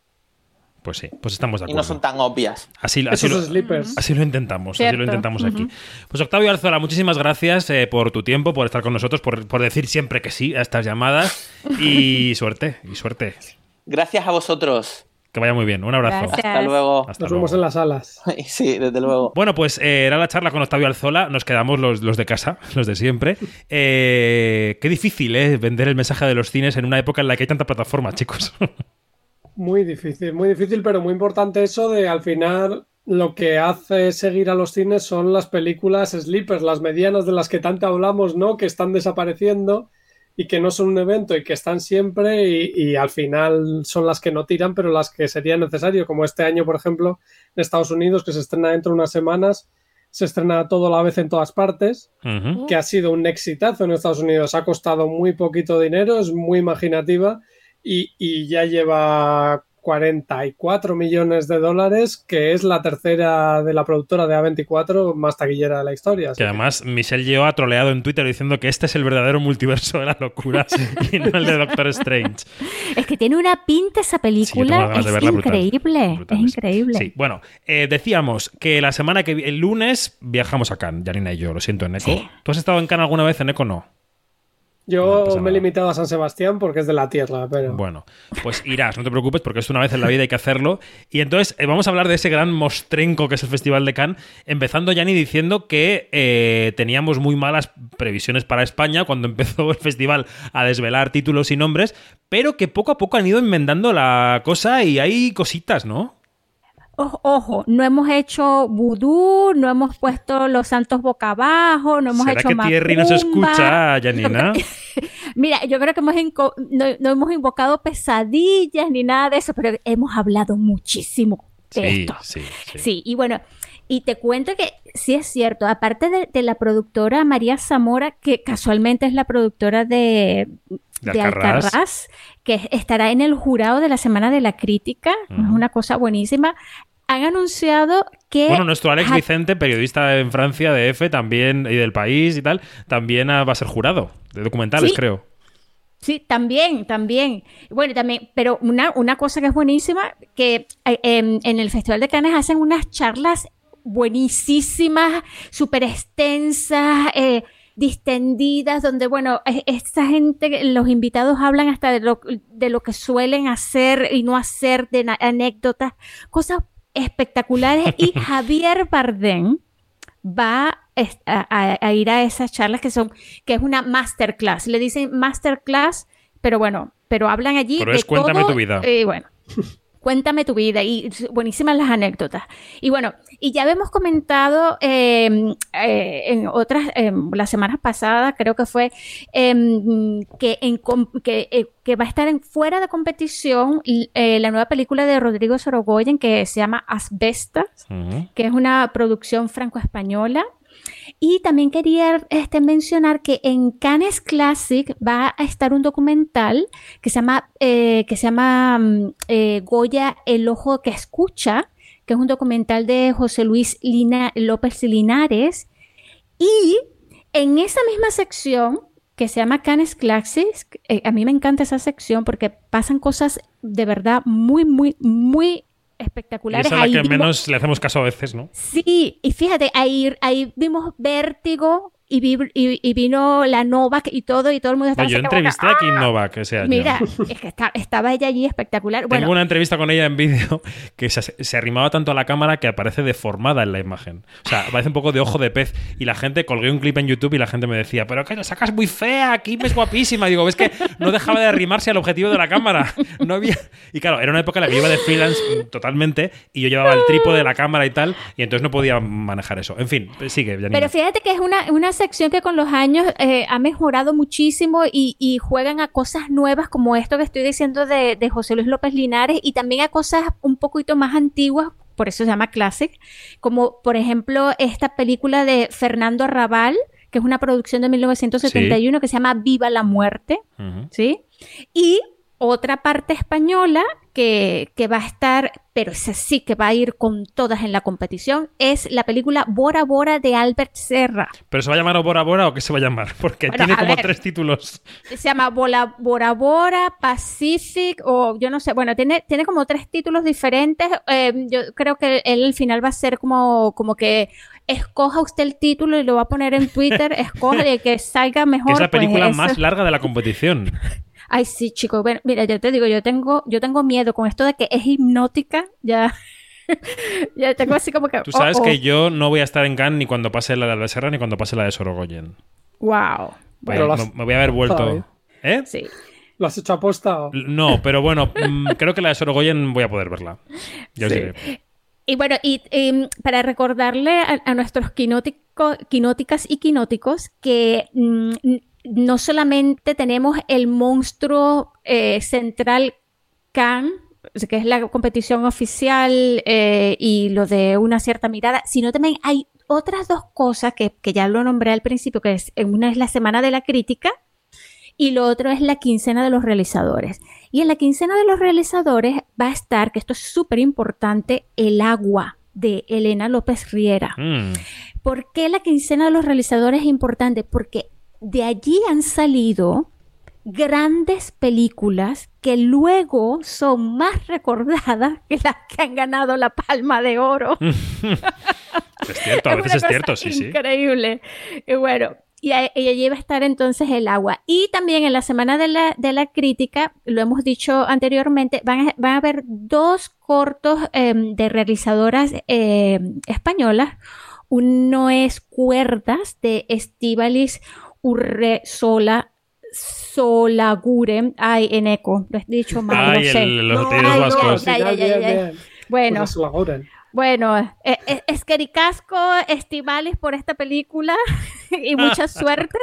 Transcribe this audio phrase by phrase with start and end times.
[0.82, 1.78] Pues sí, pues estamos de acuerdo.
[1.78, 2.70] Y no son tan obvias.
[2.80, 5.68] Así, así, lo, así lo, intentamos, así lo intentamos aquí.
[6.08, 9.62] Pues Octavio Alzola, muchísimas gracias eh, por tu tiempo, por estar con nosotros, por, por
[9.62, 11.50] decir siempre que sí a estas llamadas
[11.80, 13.36] y suerte, y suerte.
[13.86, 15.09] Gracias a vosotros.
[15.32, 15.84] Que vaya muy bien.
[15.84, 16.32] Un abrazo.
[16.34, 17.06] Hasta luego.
[17.20, 18.22] Nos vemos en las salas.
[18.48, 19.32] Sí, desde luego.
[19.36, 21.30] Bueno, pues eh, era la charla con Octavio Alzola.
[21.30, 23.38] Nos quedamos los, de casa, los de siempre.
[23.70, 25.58] Eh, qué difícil, ¿eh?
[25.58, 28.12] Vender el mensaje de los cines en una época en la que hay tanta plataforma,
[28.14, 28.54] chicos.
[29.56, 34.50] Muy difícil, muy difícil, pero muy importante eso de al final lo que hace seguir
[34.50, 38.56] a los cines son las películas sleepers, las medianas de las que tanto hablamos, ¿no?
[38.56, 39.90] Que están desapareciendo
[40.40, 44.22] y que no son un evento y que están siempre y, al final son las
[44.22, 47.20] que no tiran, pero las que sería necesario, como este año, por ejemplo,
[47.58, 49.70] en Estados Unidos, que se estrena dentro de unas semanas,
[50.10, 52.14] se estrena todo a la vez en todas partes,
[52.70, 56.60] que ha sido un exitazo en Estados Unidos, ha costado muy poquito dinero, es muy
[56.60, 57.42] imaginativa
[57.84, 64.28] y, y ya lleva 44 millones de dólares, que es la tercera de la productora
[64.28, 66.34] de A24 más taquillera de la historia.
[66.38, 69.98] Que además Michelle Yeoh ha troleado en Twitter diciendo que este es el verdadero multiverso
[69.98, 70.68] de la locura
[71.12, 72.46] y no el de Doctor Strange.
[72.96, 76.94] Es que tiene una pinta esa película, es increíble, es increíble.
[76.94, 81.38] Sí, bueno, eh, decíamos que la semana que el lunes viajamos a Cannes, Janina y
[81.38, 82.30] yo, lo siento, en Eco.
[82.44, 83.66] ¿Tú has estado en Cannes alguna vez en Eco?
[83.66, 83.88] No.
[84.90, 87.74] Yo me he limitado a San Sebastián porque es de la tierra, pero.
[87.74, 88.06] Bueno,
[88.42, 90.80] pues irás, no te preocupes, porque es una vez en la vida hay que hacerlo.
[91.12, 93.94] Y entonces eh, vamos a hablar de ese gran mostrenco que es el Festival de
[93.94, 94.18] Cannes,
[94.48, 99.78] empezando ya ni diciendo que eh, teníamos muy malas previsiones para España cuando empezó el
[99.78, 101.94] festival a desvelar títulos y nombres,
[102.28, 106.19] pero que poco a poco han ido enmendando la cosa y hay cositas, ¿no?
[107.02, 112.42] Ojo, no hemos hecho vudú, no hemos puesto los santos boca abajo, no hemos ¿Será
[112.42, 114.52] hecho que Thierry no se escucha, Janina?
[115.34, 116.16] Mira, yo creo que hemos
[117.00, 122.16] no, hemos invocado pesadillas ni nada de eso, pero hemos hablado muchísimo de esto.
[122.22, 122.80] Sí, sí.
[122.80, 123.40] Sí, y bueno,
[123.88, 129.06] y te cuento que sí es cierto, aparte de, la productora María Zamora, que casualmente
[129.06, 130.50] es la productora de,
[131.02, 132.08] de, Alcarraz.
[132.44, 136.56] que estará en el jurado de la Semana de la Crítica, es una cosa buenísima
[137.10, 138.50] han anunciado que...
[138.50, 142.62] Bueno, nuestro Alex Vicente, periodista en Francia de EFE también y del país y tal,
[142.88, 145.26] también va a ser jurado de documentales, creo.
[145.98, 147.44] Sí, también, también.
[147.72, 152.10] Bueno, también, pero una, una cosa que es buenísima, que eh, en, el Festival de
[152.10, 153.48] Cannes hacen unas charlas
[153.84, 157.44] buenísimas, súper extensas, eh,
[157.76, 163.48] distendidas, donde, bueno, esta gente, los invitados hablan hasta de lo, de lo que suelen
[163.48, 165.94] hacer y no hacer, de anécdotas,
[166.30, 166.60] cosas
[167.04, 169.58] espectaculares y Javier Bardem
[170.26, 173.12] va a, ir a esas charlas que son,
[173.46, 174.68] que es una masterclass.
[174.68, 176.08] Le dicen masterclass,
[176.42, 178.82] pero bueno, pero hablan allí pero es cuéntame tu vida.
[178.88, 179.28] Y bueno,
[180.00, 182.44] Cuéntame tu vida y buenísimas las anécdotas.
[182.80, 188.56] Y bueno, y ya habíamos comentado em, eh, en otras, em, las semanas pasadas, creo
[188.56, 188.92] que fue,
[189.34, 190.80] em, que, en,
[191.24, 195.20] que, eh, que, va a estar en, fuera de competición eh, la nueva película de
[195.20, 197.88] Rodrigo Sorogoyen que se llama Asbestas,
[198.36, 200.46] que es una producción franco-española
[201.20, 206.68] y también quería este, mencionar que en Cannes Classic va a estar un documental
[207.02, 211.70] que se llama, eh, que se llama mm, eh, Goya, el ojo que escucha,
[212.06, 213.80] que es un documental de José Luis
[214.36, 215.68] López Linares.
[216.38, 216.78] Y
[217.34, 218.80] en esa misma sección
[219.16, 223.40] que se llama Cannes Classic, eh, a mí me encanta esa sección porque pasan cosas
[223.62, 225.66] de verdad muy, muy, muy
[226.00, 226.66] espectaculares.
[226.66, 228.50] Y esa es la que menos le hacemos caso a veces, ¿no?
[228.54, 234.72] Sí, y fíjate, ahí, ahí vimos Vértigo, y, vino la Novak y todo, y todo
[234.72, 235.08] el mundo estaba...
[235.08, 236.68] yo entrevisté a Kim Novak ese año.
[236.68, 237.00] Mira,
[237.30, 239.06] es que estaba ella allí espectacular.
[239.08, 240.62] Tengo una entrevista con ella en vídeo
[240.96, 244.24] que se, arrimaba tanto a la cámara que aparece deformada en la imagen.
[244.46, 245.74] O sea, parece un poco de ojo de pez.
[246.00, 248.36] Y la gente, colgué un clip en YouTube y la gente me decía, pero que
[248.36, 250.26] la sacas muy fea, Kim es guapísima.
[250.26, 252.94] digo, ves que no dejaba de arrimarse al objetivo de la cámara.
[253.20, 253.58] No había...
[253.92, 255.38] Y claro, era una época en la que yo iba de freelance
[255.72, 259.00] totalmente y yo llevaba el trípode de la cámara y tal, y entonces no podía
[259.00, 259.76] manejar eso.
[259.78, 260.58] En fin, sigue.
[260.58, 264.84] Pero fíjate que es una, una sección que con los años eh, ha mejorado muchísimo
[264.90, 269.40] y, juegan a cosas nuevas como esto que estoy diciendo de, José Luis López Linares
[269.44, 272.92] y también a cosas un poquito más antiguas, por eso se llama Classic,
[273.42, 276.78] como por ejemplo esta película de Fernando Arrabal,
[277.12, 280.40] que es una producción de 1971 que se llama Viva la Muerte,
[280.92, 281.22] ¿sí?
[281.74, 282.00] Y
[282.40, 283.84] otra parte española
[284.14, 287.82] que, va a estar, pero esa sí que va a ir con todas en la
[287.82, 291.30] competición, es la película Bora Bora de Albert Serra.
[291.48, 293.14] ¿Pero se va a llamar Bora Bora o qué se va a llamar?
[293.22, 294.82] Porque tiene como tres títulos.
[295.04, 300.24] Se llama Bora Bora, Pacific, o yo no sé, bueno, tiene, tiene como tres títulos
[300.24, 300.88] diferentes.
[301.08, 304.30] Eh, yo creo que él al final va a ser como, como que
[304.68, 308.46] escoja usted el título y lo va a poner en Twitter, escoja el que salga
[308.46, 308.74] mejor.
[308.74, 310.72] es la pues película más larga de la competición.
[311.30, 312.02] Ay, sí, chicos.
[312.02, 314.86] Bueno, mira, yo te digo, yo tengo, yo tengo miedo con esto de que es
[314.86, 315.66] hipnótica.
[315.82, 316.14] Ya.
[317.36, 318.22] ya tengo así como que.
[318.22, 320.76] Tú sabes oh, que yo no voy a estar en Cannes ni cuando pase la
[320.76, 322.36] de Serra ni cuando pase la de Sorogoyen.
[322.80, 323.34] Wow.
[323.62, 325.06] Bueno, me, voy a haber vuelto.
[325.44, 325.62] ¿Eh?
[325.66, 325.86] Sí.
[326.38, 327.30] ¿Lo has hecho aposta?
[327.34, 330.40] No, pero bueno, mm, creo que la de Sorogoyen voy a poder verla.
[330.96, 331.22] Yo sí.
[332.06, 334.12] Y bueno, y em, para recordarle
[334.44, 338.32] a, nuestros quinóticas y quinóticos que mm,
[338.96, 342.94] no solamente tenemos el monstruo eh, central
[343.52, 343.94] Cannes,
[344.48, 349.48] que es la competición oficial eh, y lo de una cierta mirada, sino también hay
[349.68, 353.42] otras dos cosas que, ya lo nombré al principio, que es, una es la semana
[353.42, 354.12] de la crítica
[354.98, 357.22] y lo otro es la quincena de los realizadores.
[357.52, 361.46] Y en la quincena de los realizadores va a estar, que esto es súper importante,
[361.56, 364.16] el agua de Elena López Riera.
[364.18, 364.54] Mm.
[365.02, 367.44] ¿Por qué la quincena de los realizadores es importante?
[367.44, 367.90] Porque
[368.20, 369.90] de allí han salido
[370.46, 377.20] grandes películas que luego son más recordadas que las que han ganado la Palma de
[377.20, 377.58] Oro.
[377.62, 380.46] es cierto, a veces es, cierto, sí, sí.
[380.46, 381.22] Increíble.
[381.66, 384.42] Y bueno, y, allí va a estar entonces el agua.
[384.46, 388.94] Y también en la Semana de la, de la Crítica, lo hemos dicho anteriormente, van
[389.04, 393.98] a, haber dos cortos em, de realizadoras em, españolas.
[394.48, 397.62] Uno es Cuerdas de Estivalis
[398.02, 399.32] Urre Sola
[399.72, 401.34] Solagure.
[401.38, 403.18] Ay, en eco, lo he dicho mal.
[403.18, 404.66] Ay, el, los no, vascos.
[405.90, 406.26] bueno,
[407.12, 411.16] bueno, eh, eh, es que ricasco, estimales por esta película
[411.72, 412.78] y mucha suerte.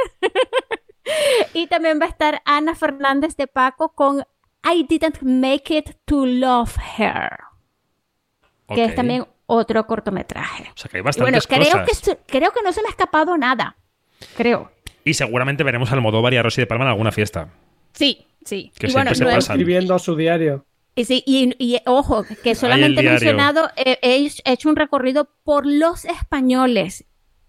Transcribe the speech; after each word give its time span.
y 1.54 1.66
también 1.66 2.00
va 2.00 2.06
a 2.06 2.08
estar 2.08 2.42
Ana 2.44 2.74
Fernández 2.74 3.36
de 3.36 3.46
Paco 3.46 3.94
con 3.94 4.24
I 4.64 4.84
Didn't 4.84 5.22
Make 5.22 5.78
It 5.78 5.90
to 6.04 6.26
Love 6.26 6.76
Her. 6.98 7.30
Que 8.68 8.84
es 8.84 8.94
también 8.96 9.24
otro 9.46 9.86
cortometraje. 9.86 10.72
O 10.74 10.76
sea 10.76 10.90
que 10.90 10.96
hay 10.96 11.02
bastantes 11.02 11.46
bueno, 11.46 11.64
creo 11.64 11.84
Que, 11.84 12.18
creo 12.26 12.50
que 12.52 12.62
no 12.62 12.72
se 12.72 12.82
me 12.82 12.88
ha 12.88 12.90
escapado 12.90 13.36
nada. 13.38 13.76
Creo. 14.36 14.72
Y 15.06 15.14
seguramente 15.14 15.62
veremos 15.62 15.92
al 15.92 15.98
Almodóvar 15.98 16.34
y 16.34 16.36
a 16.36 16.42
Rosy 16.42 16.62
de 16.62 16.66
Palma 16.66 16.84
en 16.84 16.90
alguna 16.90 17.12
fiesta. 17.12 17.48
Sí, 17.92 18.26
sí. 18.44 18.72
Que 18.76 18.88
y 18.88 18.90
siempre 18.90 19.14
se 19.14 19.24
pasan. 19.24 19.38
escribiendo 19.38 19.94
a 19.94 20.00
su 20.00 20.16
diario. 20.16 20.66
Y, 20.96 21.04
sí, 21.04 21.22
y, 21.24 21.78
ojo, 21.86 22.24
que 22.42 22.56
solamente 22.56 23.02
he 23.02 23.04
mencionado, 23.04 23.70
he 23.76 24.28
hecho 24.44 24.68
un 24.68 24.74
recorrido 24.74 25.28
por 25.44 25.64
los 25.64 26.04
españoles 26.06 27.04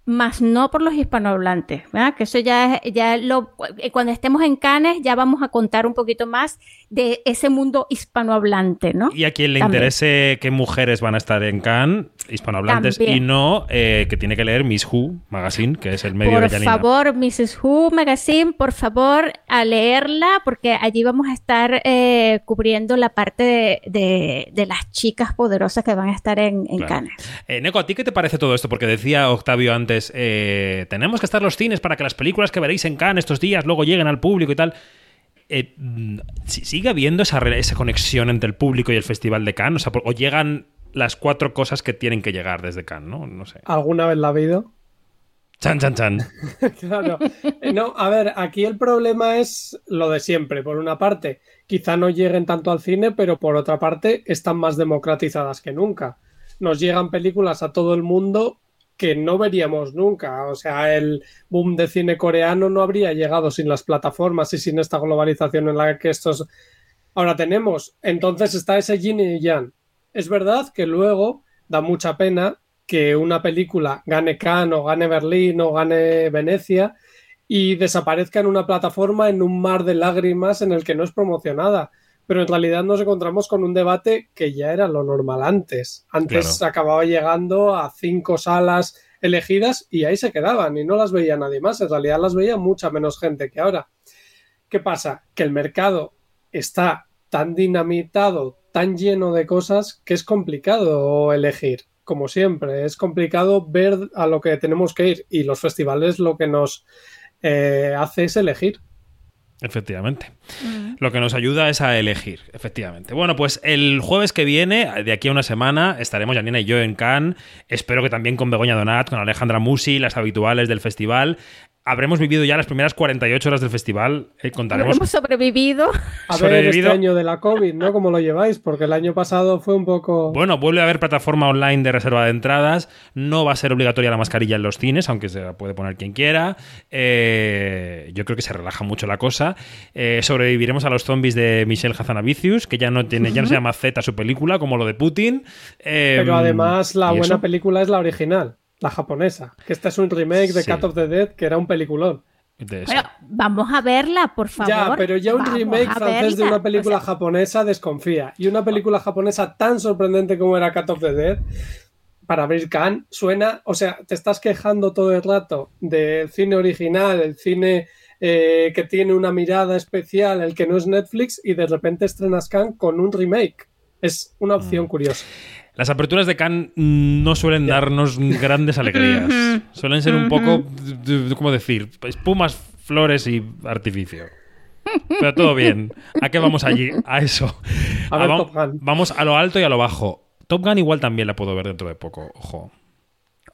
más 0.08 0.42
no 0.42 0.72
por 0.72 0.82
los 0.82 0.94
hispanohablantes, 0.94 1.84
¿verdad? 1.92 2.16
Que 2.16 2.24
eso 2.24 2.40
ya, 2.40 2.82
ya 2.82 3.18
lo, 3.18 3.54
eh, 3.78 3.92
cuando 3.92 4.14
estemos 4.14 4.42
en 4.42 4.56
Cannes 4.56 5.00
ya 5.02 5.16
vamos 5.16 5.44
a 5.44 5.50
contar 5.50 5.86
un 5.86 5.94
poquito 5.94 6.26
más 6.26 6.60
de 6.90 7.22
ese 7.26 7.50
mundo 7.50 7.88
hispanohablante, 7.90 8.94
¿no? 8.94 9.10
Y 9.14 9.26
a 9.26 9.32
quien 9.32 9.54
le 9.54 9.60
interese 9.60 10.38
qué 10.40 10.50
mujeres 10.50 11.02
van 11.02 11.16
a 11.16 11.18
estar 11.18 11.44
en 11.44 11.60
Cannes, 11.60 12.06
hispanohablantes, 12.30 13.00
y 13.00 13.20
no, 13.20 13.66
eh, 13.70 14.08
que 14.10 14.18
tiene 14.18 14.36
que 14.36 14.46
leer 14.46 14.64
Miss 14.64 14.86
Who 14.86 15.16
Magazine, 15.30 15.76
que 15.76 15.94
es 15.94 16.04
el 16.06 16.14
medio 16.16 16.40
de 16.40 16.50
Por 16.50 16.64
favor, 16.64 17.14
Mrs. 17.16 17.60
Who 17.62 17.92
Magazine, 17.92 18.54
por 18.54 18.72
favor, 18.72 19.32
a 19.48 19.66
leerla, 19.66 20.42
porque 20.46 20.78
allí 20.80 21.04
vamos 21.04 21.28
a 21.28 21.34
estar 21.34 21.82
eh, 21.84 22.42
cubriendo 22.46 22.98
la 22.98 23.10
parte 23.10 23.82
de, 23.86 24.50
de, 24.54 24.66
las 24.66 24.92
chicas 24.92 25.34
poderosas 25.34 25.84
que 25.84 25.94
van 25.96 26.10
a 26.10 26.14
estar 26.16 26.40
en, 26.40 26.66
en 26.70 26.80
Cannes. 26.80 27.14
Neko, 27.48 27.80
¿a 27.80 27.86
ti 27.86 27.96
qué 27.96 28.04
te 28.04 28.12
parece 28.12 28.38
todo 28.38 28.54
esto? 28.56 28.70
Porque 28.70 28.86
decía 28.88 29.30
Octavio 29.30 29.74
antes 29.74 30.12
eh, 30.16 30.86
tenemos 30.90 31.20
que 31.20 31.26
estar 31.26 31.42
los 31.42 31.58
cines 31.58 31.80
para 31.80 31.96
que 31.96 32.04
las 32.04 32.14
películas 32.14 32.52
que 32.52 32.60
veréis 32.60 32.86
en 32.86 32.96
Cannes 32.96 33.24
estos 33.24 33.40
días 33.40 33.66
luego 33.66 33.84
lleguen 33.84 34.08
al 34.08 34.20
público 34.20 34.52
y 34.52 34.56
tal. 34.56 34.74
eh, 35.50 35.74
mm, 35.78 36.20
si- 36.46 36.66
¿sigue 36.66 36.90
habiendo 36.90 37.24
esa, 37.24 37.40
esa 37.56 37.76
conexión 37.76 38.30
entre 38.30 38.48
el 38.50 38.56
público 38.56 38.92
y 38.92 38.98
el 38.98 39.04
Festival 39.04 39.46
de 39.46 39.54
Cannes? 39.54 39.82
O, 39.82 39.84
sea, 39.84 39.92
por- 39.94 40.02
o 40.06 40.12
llegan 40.12 40.66
las 40.98 41.16
cuatro 41.16 41.54
cosas 41.54 41.84
que 41.84 41.94
tienen 41.94 42.22
que 42.22 42.32
llegar 42.34 42.62
desde 42.62 42.84
Cannes, 42.84 43.10
¿no? 43.10 43.28
No 43.28 43.46
sé. 43.46 43.62
¿Alguna 43.66 44.08
vez 44.08 44.18
la 44.18 44.28
ha 44.28 44.30
habido? 44.32 44.74
Chan, 45.60 45.80
chan, 45.80 45.96
chan. 45.96 46.20
Claro. 46.80 47.18
Eh, 47.62 47.74
No, 47.74 47.94
a 47.96 48.10
ver, 48.10 48.34
aquí 48.36 48.66
el 48.66 48.78
problema 48.78 49.38
es 49.38 49.80
lo 49.88 50.10
de 50.10 50.20
siempre. 50.20 50.64
Por 50.64 50.78
una 50.78 50.98
parte, 50.98 51.42
quizá 51.66 51.98
no 51.98 52.10
lleguen 52.10 52.46
tanto 52.46 52.72
al 52.72 52.80
cine, 52.80 53.12
pero 53.12 53.40
por 53.40 53.56
otra 53.56 53.80
parte, 53.80 54.24
están 54.26 54.58
más 54.58 54.78
democratizadas 54.78 55.62
que 55.62 55.72
nunca. 55.72 56.18
Nos 56.60 56.80
llegan 56.80 57.12
películas 57.12 57.64
a 57.64 57.72
todo 57.72 57.94
el 57.94 58.04
mundo 58.04 58.60
que 58.98 59.16
no 59.16 59.38
veríamos 59.38 59.94
nunca. 59.94 60.46
O 60.48 60.56
sea, 60.56 60.96
el 60.96 61.24
boom 61.50 61.76
de 61.76 61.88
cine 61.88 62.18
coreano 62.18 62.70
no 62.70 62.82
habría 62.82 63.14
llegado 63.14 63.52
sin 63.52 63.70
las 63.70 63.84
plataformas 63.84 64.54
y 64.54 64.58
sin 64.58 64.80
esta 64.80 64.98
globalización 65.00 65.70
en 65.70 65.78
la 65.78 65.98
que 66.00 66.10
estos 66.10 66.48
ahora 67.14 67.36
tenemos. 67.36 67.96
Entonces 68.02 68.54
está 68.56 68.78
ese 68.78 68.98
yin 69.00 69.20
y 69.20 69.40
yang. 69.40 69.72
Es 70.14 70.30
verdad 70.30 70.72
que 70.74 70.86
luego 70.86 71.44
da 71.68 71.82
mucha 71.82 72.18
pena 72.18 72.60
que 72.86 73.16
una 73.16 73.42
película 73.42 74.02
gane 74.06 74.38
Cannes 74.38 74.80
o 74.80 74.84
gane 74.86 75.08
Berlín 75.08 75.60
o 75.62 75.74
gane 75.74 76.30
Venecia 76.30 76.96
y 77.48 77.76
desaparezca 77.76 78.40
en 78.40 78.46
una 78.46 78.66
plataforma 78.66 79.30
en 79.30 79.42
un 79.42 79.62
mar 79.62 79.84
de 79.84 79.94
lágrimas 79.96 80.62
en 80.62 80.72
el 80.72 80.84
que 80.84 80.96
no 80.96 81.04
es 81.04 81.12
promocionada. 81.12 81.92
Pero 82.26 82.42
en 82.42 82.48
realidad 82.48 82.84
nos 82.84 83.00
encontramos 83.00 83.48
con 83.48 83.64
un 83.64 83.74
debate 83.74 84.30
que 84.34 84.54
ya 84.54 84.74
era 84.74 84.88
lo 84.88 85.04
normal 85.04 85.44
antes. 85.44 86.06
Antes 86.10 86.58
Claro. 86.58 86.70
acababa 86.72 87.06
llegando 87.06 87.76
a 87.76 87.90
cinco 87.90 88.38
salas 88.38 88.98
elegidas 89.22 89.88
y 89.90 90.04
ahí 90.04 90.18
se 90.18 90.32
quedaban 90.32 90.78
y 90.78 90.84
no 90.84 90.96
las 90.98 91.12
veía 91.12 91.38
nadie 91.38 91.62
más. 91.62 91.80
En 91.80 91.90
realidad 91.90 92.20
las 92.20 92.36
veía 92.36 92.58
mucha 92.58 92.90
menos 92.90 93.20
gente 93.20 93.50
que 93.50 93.60
ahora. 93.62 93.88
¿Qué 94.70 94.80
pasa? 94.82 95.24
Que 95.34 95.44
el 95.44 95.52
mercado 95.52 96.14
está 96.52 97.08
tan 97.30 97.56
dinamitado, 97.56 98.60
tan 98.72 98.98
lleno 98.98 99.34
de 99.34 99.46
cosas 99.46 100.02
que 100.06 100.14
es 100.14 100.24
complicado 100.24 101.34
elegir. 101.34 101.82
Como 102.04 102.28
siempre, 102.28 102.86
es 102.86 102.96
complicado 102.96 103.66
ver 103.68 104.10
a 104.16 104.28
lo 104.28 104.40
que 104.40 104.56
tenemos 104.58 104.94
que 104.94 105.10
ir 105.10 105.26
y 105.30 105.44
los 105.44 105.60
festivales 105.60 106.20
lo 106.20 106.38
que 106.38 106.48
nos 106.48 106.86
eh, 107.42 107.94
hace 107.98 108.26
es 108.26 108.38
elegir. 108.38 108.80
Efectivamente. 109.60 110.32
Lo 111.00 111.12
que 111.12 111.20
nos 111.20 111.34
ayuda 111.34 111.68
es 111.70 111.82
a 111.82 111.98
elegir, 111.98 112.42
efectivamente. 112.54 113.16
Bueno, 113.16 113.36
pues 113.36 113.60
el 113.64 114.02
jueves 114.02 114.32
que 114.32 114.46
viene, 114.46 115.04
de 115.04 115.12
aquí 115.12 115.30
a 115.30 115.32
una 115.32 115.42
semana, 115.42 115.98
estaremos 116.00 116.36
Janina 116.36 116.60
y 116.60 116.66
yo 116.66 116.80
en 116.80 116.94
Cannes. 116.94 117.36
Espero 117.68 118.04
que 118.04 118.10
también 118.10 118.36
con 118.38 118.52
Begoña 118.52 118.76
Donat, 118.76 119.10
con 119.10 119.20
Alejandra 119.20 119.58
Musi, 119.58 119.98
las 119.98 120.16
habituales 120.16 120.68
del 120.68 120.80
festival. 120.80 121.40
Habremos 121.90 122.20
vivido 122.20 122.44
ya 122.44 122.58
las 122.58 122.66
primeras 122.66 122.94
48 122.94 123.50
horas 123.50 123.62
del 123.62 123.70
festival. 123.70 124.28
eh, 124.44 124.52
contaremos. 124.52 124.96
Hemos 124.98 125.10
sobrevivido. 125.10 125.90
A 126.28 126.38
ver 126.38 126.66
este 126.68 126.88
año 126.90 127.16
de 127.16 127.24
la 127.24 127.40
COVID, 127.40 127.74
¿no? 127.74 127.94
¿Cómo 127.94 128.12
lo 128.12 128.20
lleváis? 128.20 128.60
Porque 128.60 128.84
el 128.84 128.94
año 128.94 129.14
pasado 129.14 129.60
fue 129.62 129.76
un 129.76 129.86
poco... 129.86 130.32
Bueno, 130.34 130.58
vuelve 130.58 130.82
a 130.82 130.84
haber 130.84 131.00
plataforma 131.00 131.48
online 131.48 131.84
de 131.84 131.92
reserva 131.92 132.26
de 132.26 132.32
entradas. 132.32 132.90
No 133.14 133.46
va 133.46 133.54
a 133.54 133.56
ser 133.56 133.72
obligatoria 133.72 134.12
la 134.12 134.18
mascarilla 134.18 134.58
en 134.58 134.64
los 134.64 134.78
cines, 134.78 135.08
aunque 135.10 135.30
se 135.30 135.42
la 135.42 135.54
puede 135.58 135.74
poner 135.74 135.96
quien 135.96 136.12
quiera. 136.14 136.58
Eh, 136.92 138.12
yo 138.14 138.26
creo 138.26 138.36
que 138.36 138.42
se 138.42 138.54
relaja 138.54 138.84
mucho 138.84 139.08
la 139.08 139.18
cosa. 139.18 139.56
Eh, 139.94 140.20
sobreviviremos 140.24 140.84
a 140.86 140.90
los 140.90 141.04
zombies 141.04 141.36
de 141.36 141.64
Michelle 141.68 141.96
Hazanavicius, 141.98 142.68
que 142.68 142.78
ya 142.78 142.92
no 142.92 143.06
tiene, 143.06 143.32
ya 143.32 143.42
no 143.42 143.48
se 143.48 143.54
llama 143.54 143.74
Z 143.74 144.02
su 144.02 144.14
película, 144.16 144.60
como 144.60 144.78
lo 144.78 144.86
de 144.86 144.94
Putin. 144.94 145.44
Eh, 145.80 146.16
Pero 146.20 146.36
además 146.36 146.96
la 146.96 147.08
¿y 147.14 147.18
buena 147.20 147.36
eso? 147.36 147.42
película 147.42 147.82
es 147.82 147.90
la 147.90 148.00
original, 148.00 148.58
la 148.80 148.90
japonesa. 148.90 149.54
Que 149.66 149.74
esta 149.74 149.90
es 149.90 149.98
un 149.98 150.10
remake 150.10 150.54
de 150.54 150.62
Sí. 150.64 150.68
Cat 150.72 150.84
of 150.84 150.94
the 150.94 151.08
Dead, 151.08 151.30
que 151.36 151.46
era 151.46 151.58
un 151.58 151.68
peliculón. 151.68 152.24
Bueno, 152.60 153.04
vamos 153.22 153.72
a 153.72 153.82
verla, 153.82 154.34
por 154.36 154.50
favor. 154.50 154.70
Ya, 154.70 154.96
pero 154.98 155.16
ya 155.18 155.36
un 155.36 155.44
Vamos 155.44 155.60
remake 155.60 155.94
francés 155.94 156.38
de 156.38 156.44
una 156.44 156.62
película 156.64 156.98
O 156.98 157.00
sea, 157.00 157.06
japonesa 157.06 157.64
desconfía. 157.64 158.34
Y 158.38 158.48
una 158.48 158.66
película 158.66 159.00
japonesa 159.00 159.56
tan 159.56 159.80
sorprendente 159.80 160.40
como 160.40 160.58
era 160.58 160.72
Cat 160.74 160.90
of 160.90 161.00
the 161.00 161.14
Dead, 161.14 161.40
para 162.26 162.44
abrir 162.44 162.68
Cannes, 162.68 163.04
suena, 163.12 163.62
o 163.64 163.74
sea, 163.76 164.00
te 164.08 164.16
estás 164.16 164.40
quejando 164.40 164.92
todo 164.92 165.14
el 165.14 165.22
rato 165.24 165.70
del 165.80 166.30
cine 166.30 166.56
original, 166.56 167.22
el 167.22 167.36
cine 167.38 167.88
eh, 168.20 168.72
que 168.76 168.84
tiene 168.84 169.14
una 169.14 169.32
mirada 169.32 169.78
especial, 169.78 170.42
el 170.42 170.56
que 170.56 170.66
no 170.66 170.78
es 170.78 170.88
Netflix, 170.88 171.40
y 171.44 171.54
de 171.54 171.68
repente 171.68 172.06
estrenas 172.06 172.50
Cannes 172.50 172.74
con 172.78 173.00
un 173.00 173.12
remake. 173.12 173.70
Es 174.02 174.36
una 174.40 174.56
opción 174.56 174.86
Mm. 174.86 174.88
curiosa. 174.88 175.26
Las 175.78 175.90
aperturas 175.90 176.26
de 176.26 176.36
Cannes 176.36 176.70
no 176.76 177.36
suelen 177.36 177.68
darnos 177.68 178.18
grandes 178.20 178.78
alegrías. 178.78 179.32
Suelen 179.74 180.02
ser 180.02 180.16
un 180.16 180.28
poco, 180.28 180.64
¿cómo 181.36 181.52
decir? 181.52 181.90
Espumas, 182.04 182.56
flores 182.84 183.28
y 183.28 183.44
artificio. 183.64 184.26
Pero 185.08 185.34
todo 185.36 185.54
bien. 185.54 185.94
¿A 186.22 186.30
qué 186.30 186.40
vamos 186.40 186.64
allí? 186.64 186.90
A 187.06 187.20
eso. 187.20 187.60
A 188.10 188.18
ver 188.18 188.30
va- 188.30 188.38
Top 188.38 188.54
Gun. 188.54 188.80
Vamos 188.82 189.12
a 189.12 189.24
lo 189.24 189.38
alto 189.38 189.60
y 189.60 189.64
a 189.64 189.70
lo 189.70 189.78
bajo. 189.78 190.24
Top 190.48 190.64
Gun 190.64 190.78
igual 190.80 191.00
también 191.00 191.28
la 191.28 191.36
puedo 191.36 191.54
ver 191.56 191.68
dentro 191.68 191.88
de 191.88 191.96
poco. 191.96 192.32
Ojo. 192.36 192.72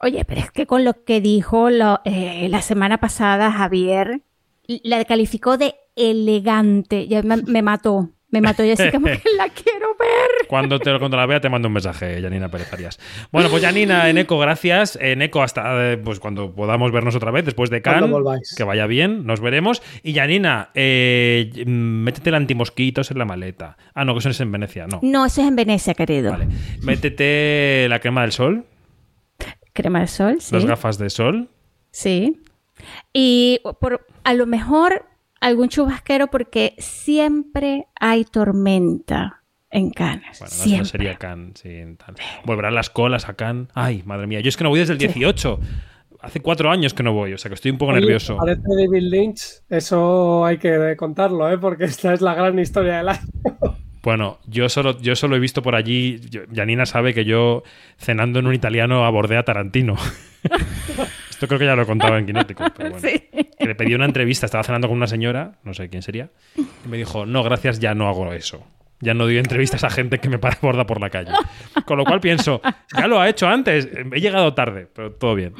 Oye, 0.00 0.24
pero 0.24 0.40
es 0.40 0.50
que 0.50 0.66
con 0.66 0.84
lo 0.84 1.04
que 1.04 1.20
dijo 1.20 1.68
lo- 1.70 2.00
eh, 2.04 2.48
la 2.48 2.62
semana 2.62 2.98
pasada 2.98 3.50
Javier, 3.52 4.20
la 4.66 5.04
calificó 5.04 5.58
de 5.58 5.74
elegante. 5.96 7.06
Ya 7.08 7.22
me, 7.22 7.36
me 7.38 7.62
mató. 7.62 8.10
Me 8.34 8.40
mató. 8.40 8.64
Yo 8.64 8.72
así 8.72 8.90
como 8.90 9.06
que 9.06 9.22
la 9.36 9.48
quiero 9.48 9.94
ver. 9.96 10.48
Cuando, 10.48 10.80
te, 10.80 10.98
cuando 10.98 11.16
la 11.16 11.24
vea 11.24 11.40
te 11.40 11.48
mando 11.48 11.68
un 11.68 11.74
mensaje, 11.74 12.20
Janina 12.20 12.50
Pérez 12.50 12.72
Arias. 12.72 12.98
Bueno, 13.30 13.48
pues 13.48 13.62
Janina, 13.62 14.10
en 14.10 14.18
Eco, 14.18 14.40
gracias. 14.40 14.98
En 15.00 15.22
Eco 15.22 15.40
hasta 15.40 15.92
eh, 15.92 15.98
pues 15.98 16.18
cuando 16.18 16.52
podamos 16.52 16.90
vernos 16.90 17.14
otra 17.14 17.30
vez 17.30 17.44
después 17.44 17.70
de 17.70 17.80
Cannes. 17.80 18.10
Que 18.56 18.64
vaya 18.64 18.88
bien, 18.88 19.24
nos 19.24 19.38
veremos. 19.38 19.82
Y 20.02 20.14
Janina, 20.14 20.70
eh, 20.74 21.64
métete 21.64 22.30
el 22.30 22.34
antimosquitos 22.34 23.12
en 23.12 23.18
la 23.18 23.24
maleta. 23.24 23.76
Ah, 23.94 24.04
no, 24.04 24.14
que 24.14 24.18
eso 24.18 24.30
es 24.30 24.40
en 24.40 24.50
Venecia, 24.50 24.88
no. 24.88 24.98
No, 25.00 25.26
eso 25.26 25.40
es 25.40 25.46
en 25.46 25.54
Venecia, 25.54 25.94
querido. 25.94 26.32
Vale. 26.32 26.48
Métete 26.82 27.86
la 27.88 28.00
crema 28.00 28.22
del 28.22 28.32
sol, 28.32 28.64
Crema 29.72 30.00
de 30.00 30.08
sol, 30.08 30.40
sí. 30.40 30.52
las 30.52 30.64
gafas 30.64 30.98
de 30.98 31.08
sol. 31.08 31.48
Sí. 31.92 32.42
Y 33.12 33.60
por, 33.80 34.04
a 34.24 34.34
lo 34.34 34.46
mejor 34.46 35.04
algún 35.44 35.68
chubasquero 35.68 36.28
porque 36.28 36.74
siempre 36.78 37.86
hay 38.00 38.24
tormenta 38.24 39.42
en 39.70 39.90
Cannes. 39.90 40.38
Bueno, 40.38 40.54
no, 40.56 40.62
siempre. 40.62 40.78
no 40.78 40.84
sería 40.86 41.14
Cannes. 41.16 41.60
sí, 41.60 41.82
tal. 41.98 42.14
Volverán 42.44 42.74
las 42.74 42.88
colas 42.88 43.28
a 43.28 43.34
Cannes. 43.34 43.68
Ay, 43.74 44.02
madre 44.06 44.26
mía. 44.26 44.40
Yo 44.40 44.48
es 44.48 44.56
que 44.56 44.64
no 44.64 44.70
voy 44.70 44.80
desde 44.80 44.94
el 44.94 44.98
18. 44.98 45.60
Hace 46.20 46.40
cuatro 46.40 46.70
años 46.70 46.94
que 46.94 47.02
no 47.02 47.12
voy, 47.12 47.34
o 47.34 47.38
sea 47.38 47.50
que 47.50 47.54
estoy 47.56 47.70
un 47.70 47.76
poco 47.76 47.92
Oye, 47.92 48.00
nervioso. 48.00 48.38
Parece 48.38 48.62
David 48.62 49.02
Lynch, 49.02 49.42
eso 49.68 50.46
hay 50.46 50.56
que 50.56 50.96
contarlo, 50.96 51.52
¿eh? 51.52 51.58
porque 51.58 51.84
esta 51.84 52.14
es 52.14 52.22
la 52.22 52.34
gran 52.34 52.58
historia 52.58 52.96
del 52.96 53.10
año. 53.10 53.28
Bueno, 54.02 54.38
yo 54.46 54.70
solo, 54.70 54.98
yo 55.00 55.16
solo 55.16 55.36
he 55.36 55.38
visto 55.38 55.60
por 55.60 55.74
allí. 55.74 56.20
Janina 56.54 56.86
sabe 56.86 57.12
que 57.12 57.26
yo 57.26 57.62
cenando 57.98 58.38
en 58.38 58.46
un 58.46 58.54
italiano 58.54 59.04
abordé 59.04 59.36
a 59.36 59.44
Tarantino. 59.44 59.96
Esto 61.34 61.48
creo 61.48 61.58
que 61.58 61.66
ya 61.66 61.74
lo 61.74 61.82
he 61.82 61.86
contado 61.86 62.16
en 62.16 62.26
Kinético. 62.26 62.64
Pero 62.76 62.90
bueno. 62.90 63.08
Sí. 63.08 63.28
Que 63.58 63.66
le 63.66 63.74
pedí 63.74 63.94
una 63.94 64.04
entrevista, 64.04 64.46
estaba 64.46 64.62
cenando 64.62 64.86
con 64.88 64.96
una 64.96 65.08
señora, 65.08 65.58
no 65.64 65.74
sé 65.74 65.88
quién 65.88 66.02
sería, 66.02 66.30
y 66.56 66.88
me 66.88 66.96
dijo: 66.96 67.26
No, 67.26 67.42
gracias, 67.42 67.80
ya 67.80 67.94
no 67.94 68.08
hago 68.08 68.32
eso. 68.32 68.64
Ya 69.00 69.14
no 69.14 69.24
doy 69.24 69.38
entrevistas 69.38 69.82
a 69.82 69.90
gente 69.90 70.18
que 70.20 70.28
me 70.28 70.38
para 70.38 70.56
borda 70.62 70.86
por 70.86 71.00
la 71.00 71.10
calle. 71.10 71.32
Con 71.84 71.98
lo 71.98 72.04
cual 72.04 72.20
pienso: 72.20 72.62
Ya 72.96 73.08
lo 73.08 73.20
ha 73.20 73.28
hecho 73.28 73.48
antes, 73.48 73.88
he 74.12 74.20
llegado 74.20 74.54
tarde, 74.54 74.86
pero 74.94 75.12
todo 75.12 75.34
bien. 75.34 75.54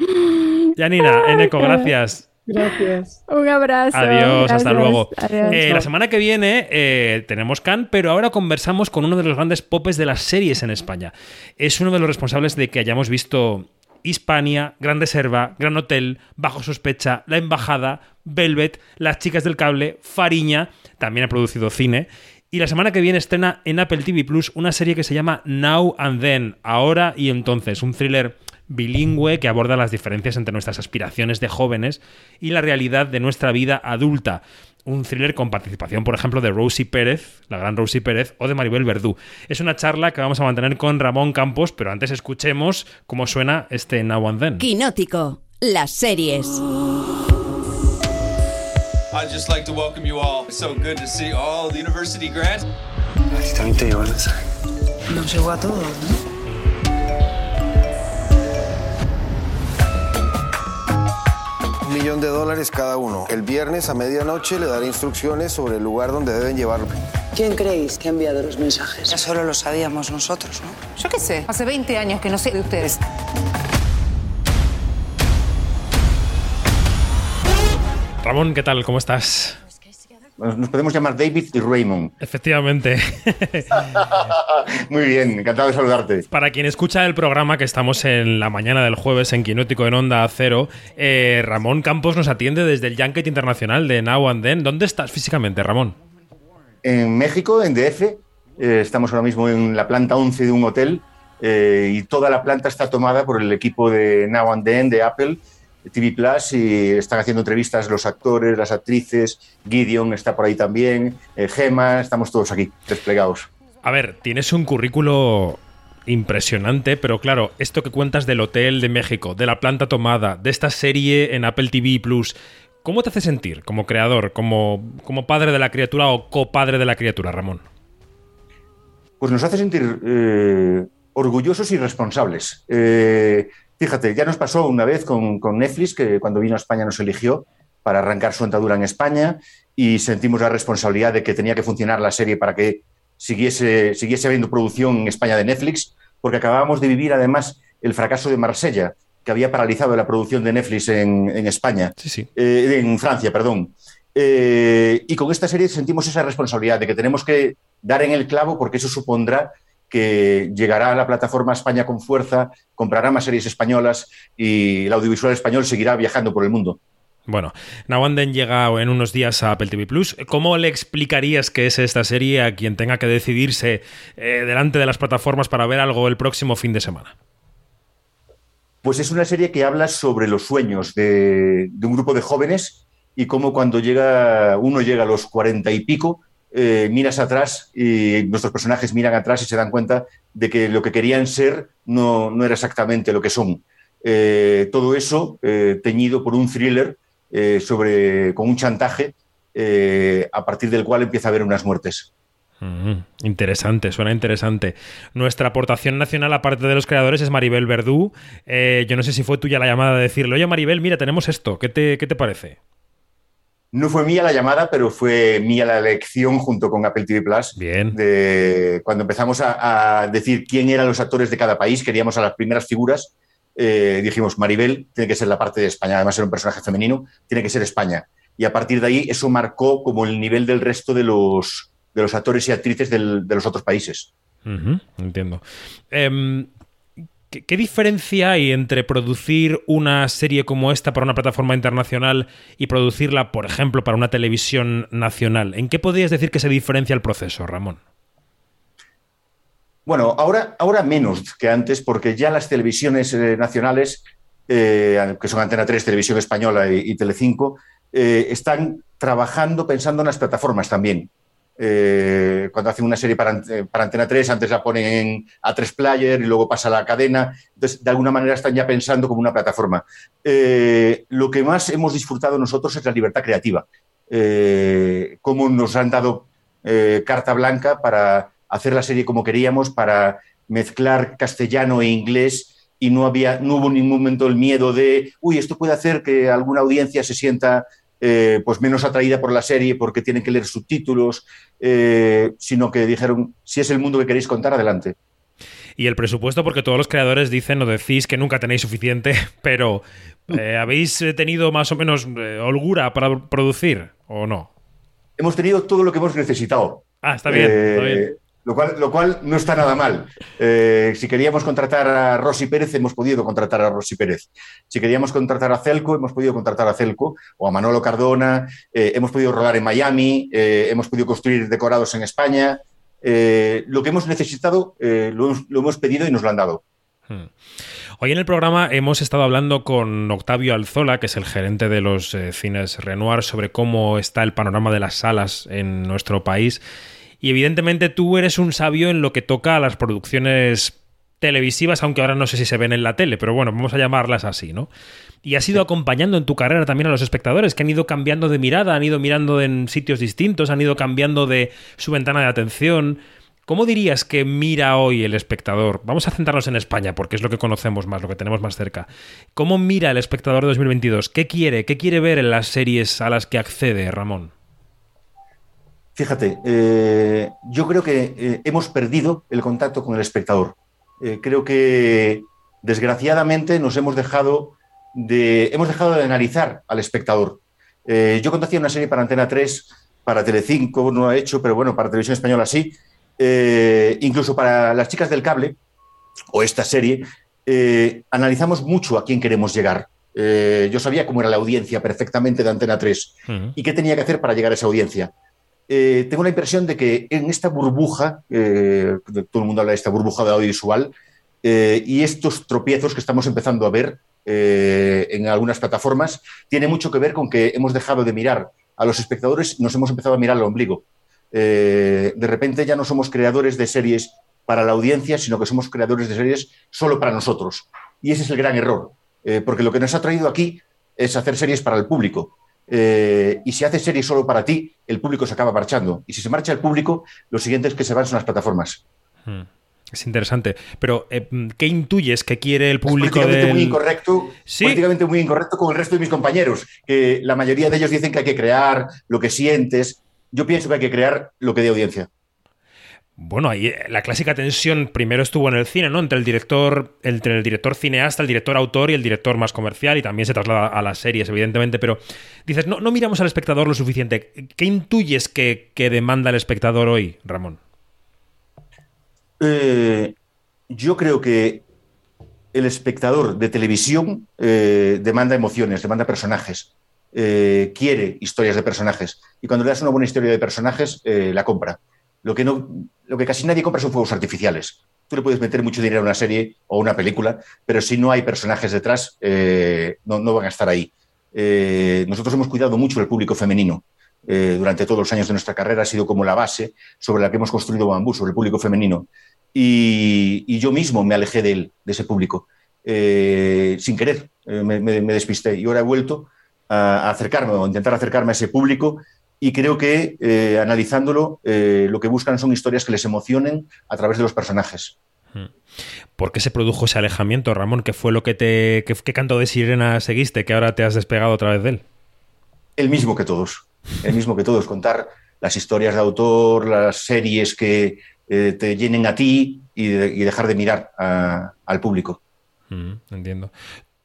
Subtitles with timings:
[0.77, 2.31] Janina, Eneco, gracias.
[2.47, 3.25] Gracias.
[3.27, 3.97] Un abrazo.
[3.97, 5.09] Adiós, hasta luego.
[5.17, 5.49] Adiós.
[5.51, 9.35] Eh, la semana que viene eh, tenemos Can, pero ahora conversamos con uno de los
[9.35, 11.11] grandes popes de las series en España.
[11.57, 13.71] Es uno de los responsables de que hayamos visto
[14.05, 20.69] Hispania, Gran Reserva, Gran Hotel, Bajo Sospecha, La Embajada, Velvet, Las Chicas del Cable, Fariña,
[20.97, 22.07] también ha producido cine.
[22.51, 25.41] Y la semana que viene estrena en Apple TV Plus una serie que se llama
[25.45, 28.37] Now and Then, Ahora y Entonces, un thriller
[28.67, 32.01] bilingüe que aborda las diferencias entre nuestras aspiraciones de jóvenes
[32.39, 34.41] y la realidad de nuestra vida adulta.
[34.85, 38.53] Un thriller con participación, por ejemplo, de Rosie Pérez, la gran Rosie Pérez, o de
[38.53, 39.17] Maribel Verdú.
[39.49, 43.65] Es una charla que vamos a mantener con Ramón Campos, pero antes escuchemos cómo suena
[43.71, 44.57] este Now and Then.
[44.59, 46.61] Quinótico, las series.
[49.11, 50.45] I'd just like to welcome you all.
[50.47, 52.63] It's so good to see all the university grads.
[52.63, 54.45] A ti también te llegó el mensaje.
[55.15, 56.24] Nos llegó a todos, ¿no?
[61.95, 63.25] Millón de dólares cada uno.
[63.29, 66.87] El viernes a medianoche le daré instrucciones sobre el lugar donde deben llevarlo.
[67.33, 69.09] ¿Quién creéis que ha enviado los mensajes?
[69.09, 70.67] Ya solo lo sabíamos nosotros, ¿no?
[71.01, 72.99] Yo qué sé, hace 20 años que no sé de ustedes.
[78.25, 78.83] Ramón, ¿qué tal?
[78.83, 79.57] ¿Cómo estás?
[80.37, 82.11] Nos podemos llamar David y Raymond.
[82.19, 82.97] Efectivamente.
[84.89, 86.23] Muy bien, encantado de saludarte.
[86.29, 89.93] Para quien escucha el programa que estamos en la mañana del jueves en Quinótico en
[89.93, 90.67] Onda Cero,
[90.97, 94.63] eh, Ramón Campos nos atiende desde el Junket Internacional de Now and Then.
[94.63, 95.95] ¿Dónde estás físicamente, Ramón?
[96.83, 98.01] En México, en DF.
[98.59, 101.01] Eh, estamos ahora mismo en la planta 11 de un hotel
[101.41, 105.01] eh, y toda la planta está tomada por el equipo de Now and Then de
[105.01, 105.37] Apple
[105.91, 111.15] TV Plus y están haciendo entrevistas los actores, las actrices, Gideon está por ahí también,
[111.35, 113.49] eh, Gema, estamos todos aquí desplegados.
[113.83, 115.59] A ver, tienes un currículo
[116.05, 120.49] impresionante, pero claro, esto que cuentas del Hotel de México, de la planta tomada, de
[120.49, 122.35] esta serie en Apple TV Plus,
[122.83, 126.85] ¿cómo te hace sentir como creador, como, como padre de la criatura o copadre de
[126.85, 127.61] la criatura, Ramón?
[129.19, 132.65] Pues nos hace sentir eh, orgullosos y responsables.
[132.67, 136.99] Eh, Fíjate, ya nos pasó una vez con, Netflix, que cuando vino a España nos
[136.99, 137.45] eligió
[137.83, 139.39] para arrancar su entadura en España
[139.75, 142.81] y sentimos la responsabilidad de que tenía que funcionar la serie para que
[143.17, 148.29] siguiese, siguiese habiendo producción en España de Netflix, porque acabábamos de vivir además el fracaso
[148.29, 151.93] de Marsella, que había paralizado la producción de Netflix en, España,
[152.35, 153.73] eh, en Francia, perdón.
[154.13, 158.27] Eh, y con esta serie sentimos esa responsabilidad de que tenemos que dar en el
[158.27, 159.51] clavo porque eso supondrá
[159.95, 165.31] que llegará a la plataforma España con fuerza, comprará más series españolas y el audiovisual
[165.31, 166.81] español seguirá viajando por el mundo.
[167.25, 167.53] Bueno,
[167.87, 170.17] Nawanden llega en unos días a Apple TV Plus.
[170.27, 173.83] ¿Cómo le explicarías que es esta serie a quien tenga que decidirse
[174.17, 177.15] eh, delante de las plataformas para ver algo el próximo fin de semana?
[178.81, 182.85] Pues es una serie que habla sobre los sueños de, de un grupo de jóvenes
[183.15, 186.19] y cómo cuando llega uno llega a los cuarenta y pico,
[186.57, 190.81] eh, miras atrás y nuestros personajes miran atrás y se dan cuenta de que lo
[190.81, 193.61] que querían ser no, era exactamente lo que son.
[194.05, 196.97] Eh, todo eso eh, teñido por un thriller
[197.59, 199.13] sobre, con un chantaje
[200.31, 202.13] a partir del cual empieza a haber unas muertes.
[203.21, 204.75] interesante, suena interesante.
[205.13, 208.13] Nuestra aportación nacional, aparte de los creadores, es Maribel Verdú.
[208.47, 211.59] yo no sé si fue tuya la llamada de decirle, oye Maribel, mira, tenemos esto,
[211.59, 212.59] ¿qué te, qué te parece?
[213.75, 217.57] No fue mía la llamada, pero fue mía la elección junto con Apple TV Plus.
[217.57, 217.93] Bien.
[217.93, 222.35] De, cuando empezamos a, decir quién eran los actores de cada país, queríamos a las
[222.35, 223.17] primeras figuras.
[223.53, 227.05] Eh, dijimos, Maribel tiene que ser la parte de España, además era un personaje femenino,
[227.27, 228.05] tiene que ser España.
[228.37, 232.01] Y a partir de ahí eso marcó como el nivel del resto de los, de
[232.01, 234.13] los actores y actrices de los otros países.
[234.97, 235.41] entiendo.
[235.91, 236.47] Em,
[237.41, 242.27] ¿Qué, diferencia hay entre producir una serie como esta para una plataforma internacional
[242.57, 245.53] y producirla, por ejemplo, para una televisión nacional?
[245.55, 247.79] ¿En qué podrías decir que se diferencia el proceso, Ramón?
[249.85, 254.03] Bueno, ahora, ahora menos que antes, porque ya las televisiones eh, nacionales,
[254.47, 257.57] eh, que son Antena 3, Televisión Española y, Telecinco,
[257.91, 261.09] eh, están trabajando pensando en las plataformas también.
[261.57, 266.21] Eh, cuando hacen una serie para, eh, Antena 3, antes la ponen en A3 Player
[266.21, 267.33] y luego pasa a la cadena.
[267.53, 269.85] Entonces, de alguna manera están ya pensando como una plataforma.
[270.23, 273.65] Eh, lo que más hemos disfrutado nosotros es la libertad creativa.
[275.21, 276.27] cómo nos han dado
[277.05, 283.05] carta blanca para hacer la serie como queríamos, para mezclar castellano e inglés y no,
[283.05, 287.03] había, no hubo ningún momento el miedo de, uy, esto puede hacer que alguna audiencia
[287.03, 287.65] se sienta
[288.01, 291.25] eh, pues menos atraída por la serie porque tienen que leer subtítulos,
[291.59, 294.95] eh, sino que dijeron, si es el mundo que queréis contar, adelante.
[295.77, 299.81] Y el presupuesto, porque todos los creadores dicen o decís que nunca tenéis suficiente, pero
[300.27, 304.51] eh, ¿habéis tenido más o menos holgura para producir o no?
[305.17, 306.83] Hemos tenido todo lo que hemos necesitado.
[307.01, 307.51] Ah, está bien.
[307.51, 308.17] Está bien.
[308.45, 310.05] Lo cual, no está nada mal.
[310.37, 314.29] Eh, si queríamos contratar a Rosy Pérez, hemos podido contratar a Rosy Pérez.
[314.67, 318.47] Si queríamos contratar a Celco, hemos podido contratar a Celco o a Manolo Cardona.
[318.71, 322.61] Eh, hemos podido rodar en Miami, eh, hemos podido construir decorados en España.
[323.01, 326.63] lo que hemos necesitado lo, hemos pedido y nos lo han dado.
[327.07, 327.29] Hmm.
[327.99, 331.81] Hoy en el programa hemos estado hablando con Octavio Alzola, que es el gerente de
[331.81, 336.61] los cines Renoir, sobre cómo está el panorama de las salas en nuestro país
[337.25, 340.83] y evidentemente tú eres un sabio en lo que toca a las producciones
[341.17, 343.79] televisivas, aunque ahora no sé si se ven en la tele, pero bueno, vamos a
[343.79, 344.69] llamarlas así, ¿no?
[345.23, 348.29] Y has ido acompañando en tu carrera también a los espectadores, que han ido cambiando
[348.29, 352.27] de mirada, han ido mirando en sitios distintos, han ido cambiando de su ventana de
[352.27, 352.99] atención.
[353.47, 355.81] ¿Cómo dirías que mira hoy el espectador?
[355.83, 358.55] Vamos a centrarnos en España, porque es lo que conocemos más, lo que tenemos más
[358.55, 358.87] cerca.
[359.33, 361.09] ¿Cómo mira el espectador de 2022?
[361.09, 361.65] ¿Qué quiere?
[361.65, 364.29] ¿Qué quiere ver en las series a las que accede, Ramón?
[365.95, 370.55] Fíjate, eh, yo creo que eh, hemos perdido el contacto con el espectador.
[371.01, 372.21] Eh, creo que
[372.61, 374.57] desgraciadamente nos hemos dejado
[374.93, 377.39] de, hemos dejado de analizar al espectador.
[377.85, 379.69] yo cuando hacía una serie para Antena 3,
[380.03, 382.73] para Telecinco no ha hecho, pero bueno, para Televisión Española sí,
[384.01, 385.55] incluso para las chicas del cable
[386.31, 387.05] o esta serie,
[388.09, 389.87] analizamos mucho a quién queremos llegar.
[390.17, 393.15] Eh, yo sabía cómo era la audiencia perfectamente de Antena 3
[393.55, 395.11] y qué tenía que hacer para llegar a esa audiencia.
[395.67, 400.23] Tengo la impresión de que en esta burbuja, todo el mundo habla de esta burbuja
[400.23, 400.91] de audiovisual,
[401.41, 407.13] y estos tropiezos que estamos empezando a ver en algunas plataformas, tiene mucho que ver
[407.13, 410.43] con que hemos dejado de mirar a los espectadores, nos hemos empezado a mirar al
[410.43, 410.83] ombligo.
[411.31, 414.11] Eh, de repente ya no somos creadores de series
[414.45, 417.67] para la audiencia, sino que somos creadores de series solo para nosotros.
[418.01, 418.91] Y ese es el gran error,
[419.23, 420.61] eh, porque lo que nos ha traído aquí
[420.95, 422.37] es hacer series para el público.
[422.67, 426.03] Eh, y si haces series solo para ti, el público se acaba marchando.
[426.07, 428.85] Y si se marcha el público, lo siguiente es que se van son las plataformas.
[429.25, 429.41] Hmm.
[429.91, 430.55] Es interesante.
[430.79, 431.07] Pero,
[431.57, 433.19] ¿qué intuyes que quiere el público?
[433.19, 434.29] Es políticamente muy incorrecto.
[434.59, 436.65] Políticamente muy incorrecto con el resto de mis compañeros.
[436.85, 440.01] Que la mayoría de ellos dicen que hay que crear lo que sientes,
[440.31, 442.09] yo pienso que hay que crear lo que dé audiencia.
[443.17, 445.99] Bueno, ahí eh, la clásica tensión primero estuvo en el cine, ¿no?
[445.99, 449.97] Entre el director, entre el director cineasta, el director autor y el director más comercial,
[449.97, 451.97] y también se traslada a las series, evidentemente, pero
[452.45, 454.49] dices, no, no miramos al espectador lo suficiente.
[454.55, 457.59] ¿Qué intuyes que, demanda el espectador hoy, Ramón?
[459.39, 460.13] Eh,
[460.67, 461.63] yo creo que
[462.51, 466.73] el espectador de televisión eh, demanda emociones, demanda personajes.
[467.13, 469.21] Eh, quiere historias de personajes.
[469.41, 471.79] Y cuando le das una buena historia de personajes, la compra.
[472.25, 474.79] Lo que, no, lo que casi nadie compra son fuegos artificiales.
[475.07, 478.09] Tú le puedes meter mucho dinero a una serie o una película, pero si no
[478.09, 480.91] hay personajes detrás, eh, no, van a estar ahí.
[482.07, 483.83] nosotros hemos cuidado mucho del público femenino.
[484.27, 487.37] durante todos los años de nuestra carrera ha sido como la base sobre la que
[487.37, 489.05] hemos construido Bambú, sobre el público femenino.
[489.53, 492.47] Y, yo mismo me alejé de él, de ese público.
[492.83, 496.25] sin querer, me, me, despisté y ahora he vuelto
[496.69, 498.97] a acercarme o intentar acercarme a ese público
[499.39, 503.97] y creo que eh, analizándolo eh, lo que buscan son historias que les emocionen a
[503.97, 504.97] través de los personajes.
[505.33, 505.47] Hmm.
[506.15, 507.83] ¿Por qué se produjo ese alejamiento, Ramón?
[507.83, 508.85] ¿Qué fue lo que te.
[508.85, 511.81] qué, canto de sirena seguiste que ahora te has despegado otra vez de él?
[512.77, 513.65] El mismo que todos.
[514.03, 514.65] El mismo que todos.
[514.65, 515.09] Contar
[515.41, 520.55] las historias de autor, las series que eh, te llenen a ti y, dejar de
[520.55, 522.21] mirar al público.
[522.69, 523.51] Hmm, entiendo.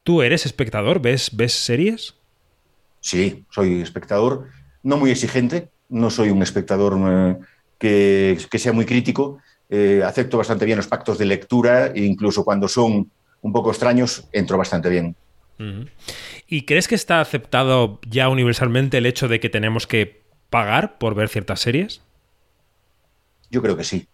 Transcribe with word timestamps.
¿Tú 0.03 0.21
eres 0.21 0.45
espectador? 0.45 1.01
¿Ves, 1.01 1.29
ves 1.33 1.53
series? 1.53 2.15
Sí, 2.99 3.45
soy 3.49 3.81
espectador, 3.81 4.47
no 4.83 4.97
muy 4.97 5.11
exigente, 5.11 5.69
no 5.89 6.09
soy 6.09 6.29
un 6.29 6.41
espectador 6.41 6.97
eh, 7.79 8.37
que, 8.49 8.59
sea 8.59 8.73
muy 8.73 8.85
crítico, 8.85 9.39
eh, 9.69 10.01
acepto 10.05 10.37
bastante 10.37 10.65
bien 10.65 10.77
los 10.77 10.87
pactos 10.87 11.17
de 11.17 11.25
lectura 11.25 11.87
e 11.87 12.03
incluso 12.03 12.43
cuando 12.43 12.67
son 12.67 13.11
un 13.41 13.53
poco 13.53 13.71
extraños, 13.71 14.27
entro 14.31 14.57
bastante 14.57 14.89
bien. 14.89 15.15
¿Y 16.47 16.65
crees 16.65 16.87
que 16.87 16.95
está 16.95 17.21
aceptado 17.21 17.99
ya 18.07 18.29
universalmente 18.29 18.97
el 18.97 19.05
hecho 19.05 19.27
de 19.27 19.39
que 19.39 19.49
tenemos 19.49 19.85
que 19.85 20.23
pagar 20.49 20.97
por 20.97 21.13
ver 21.13 21.29
ciertas 21.29 21.59
series? 21.59 22.01
Yo 23.51 23.61
creo 23.61 23.77
que 23.77 23.83
sí. 23.83 24.07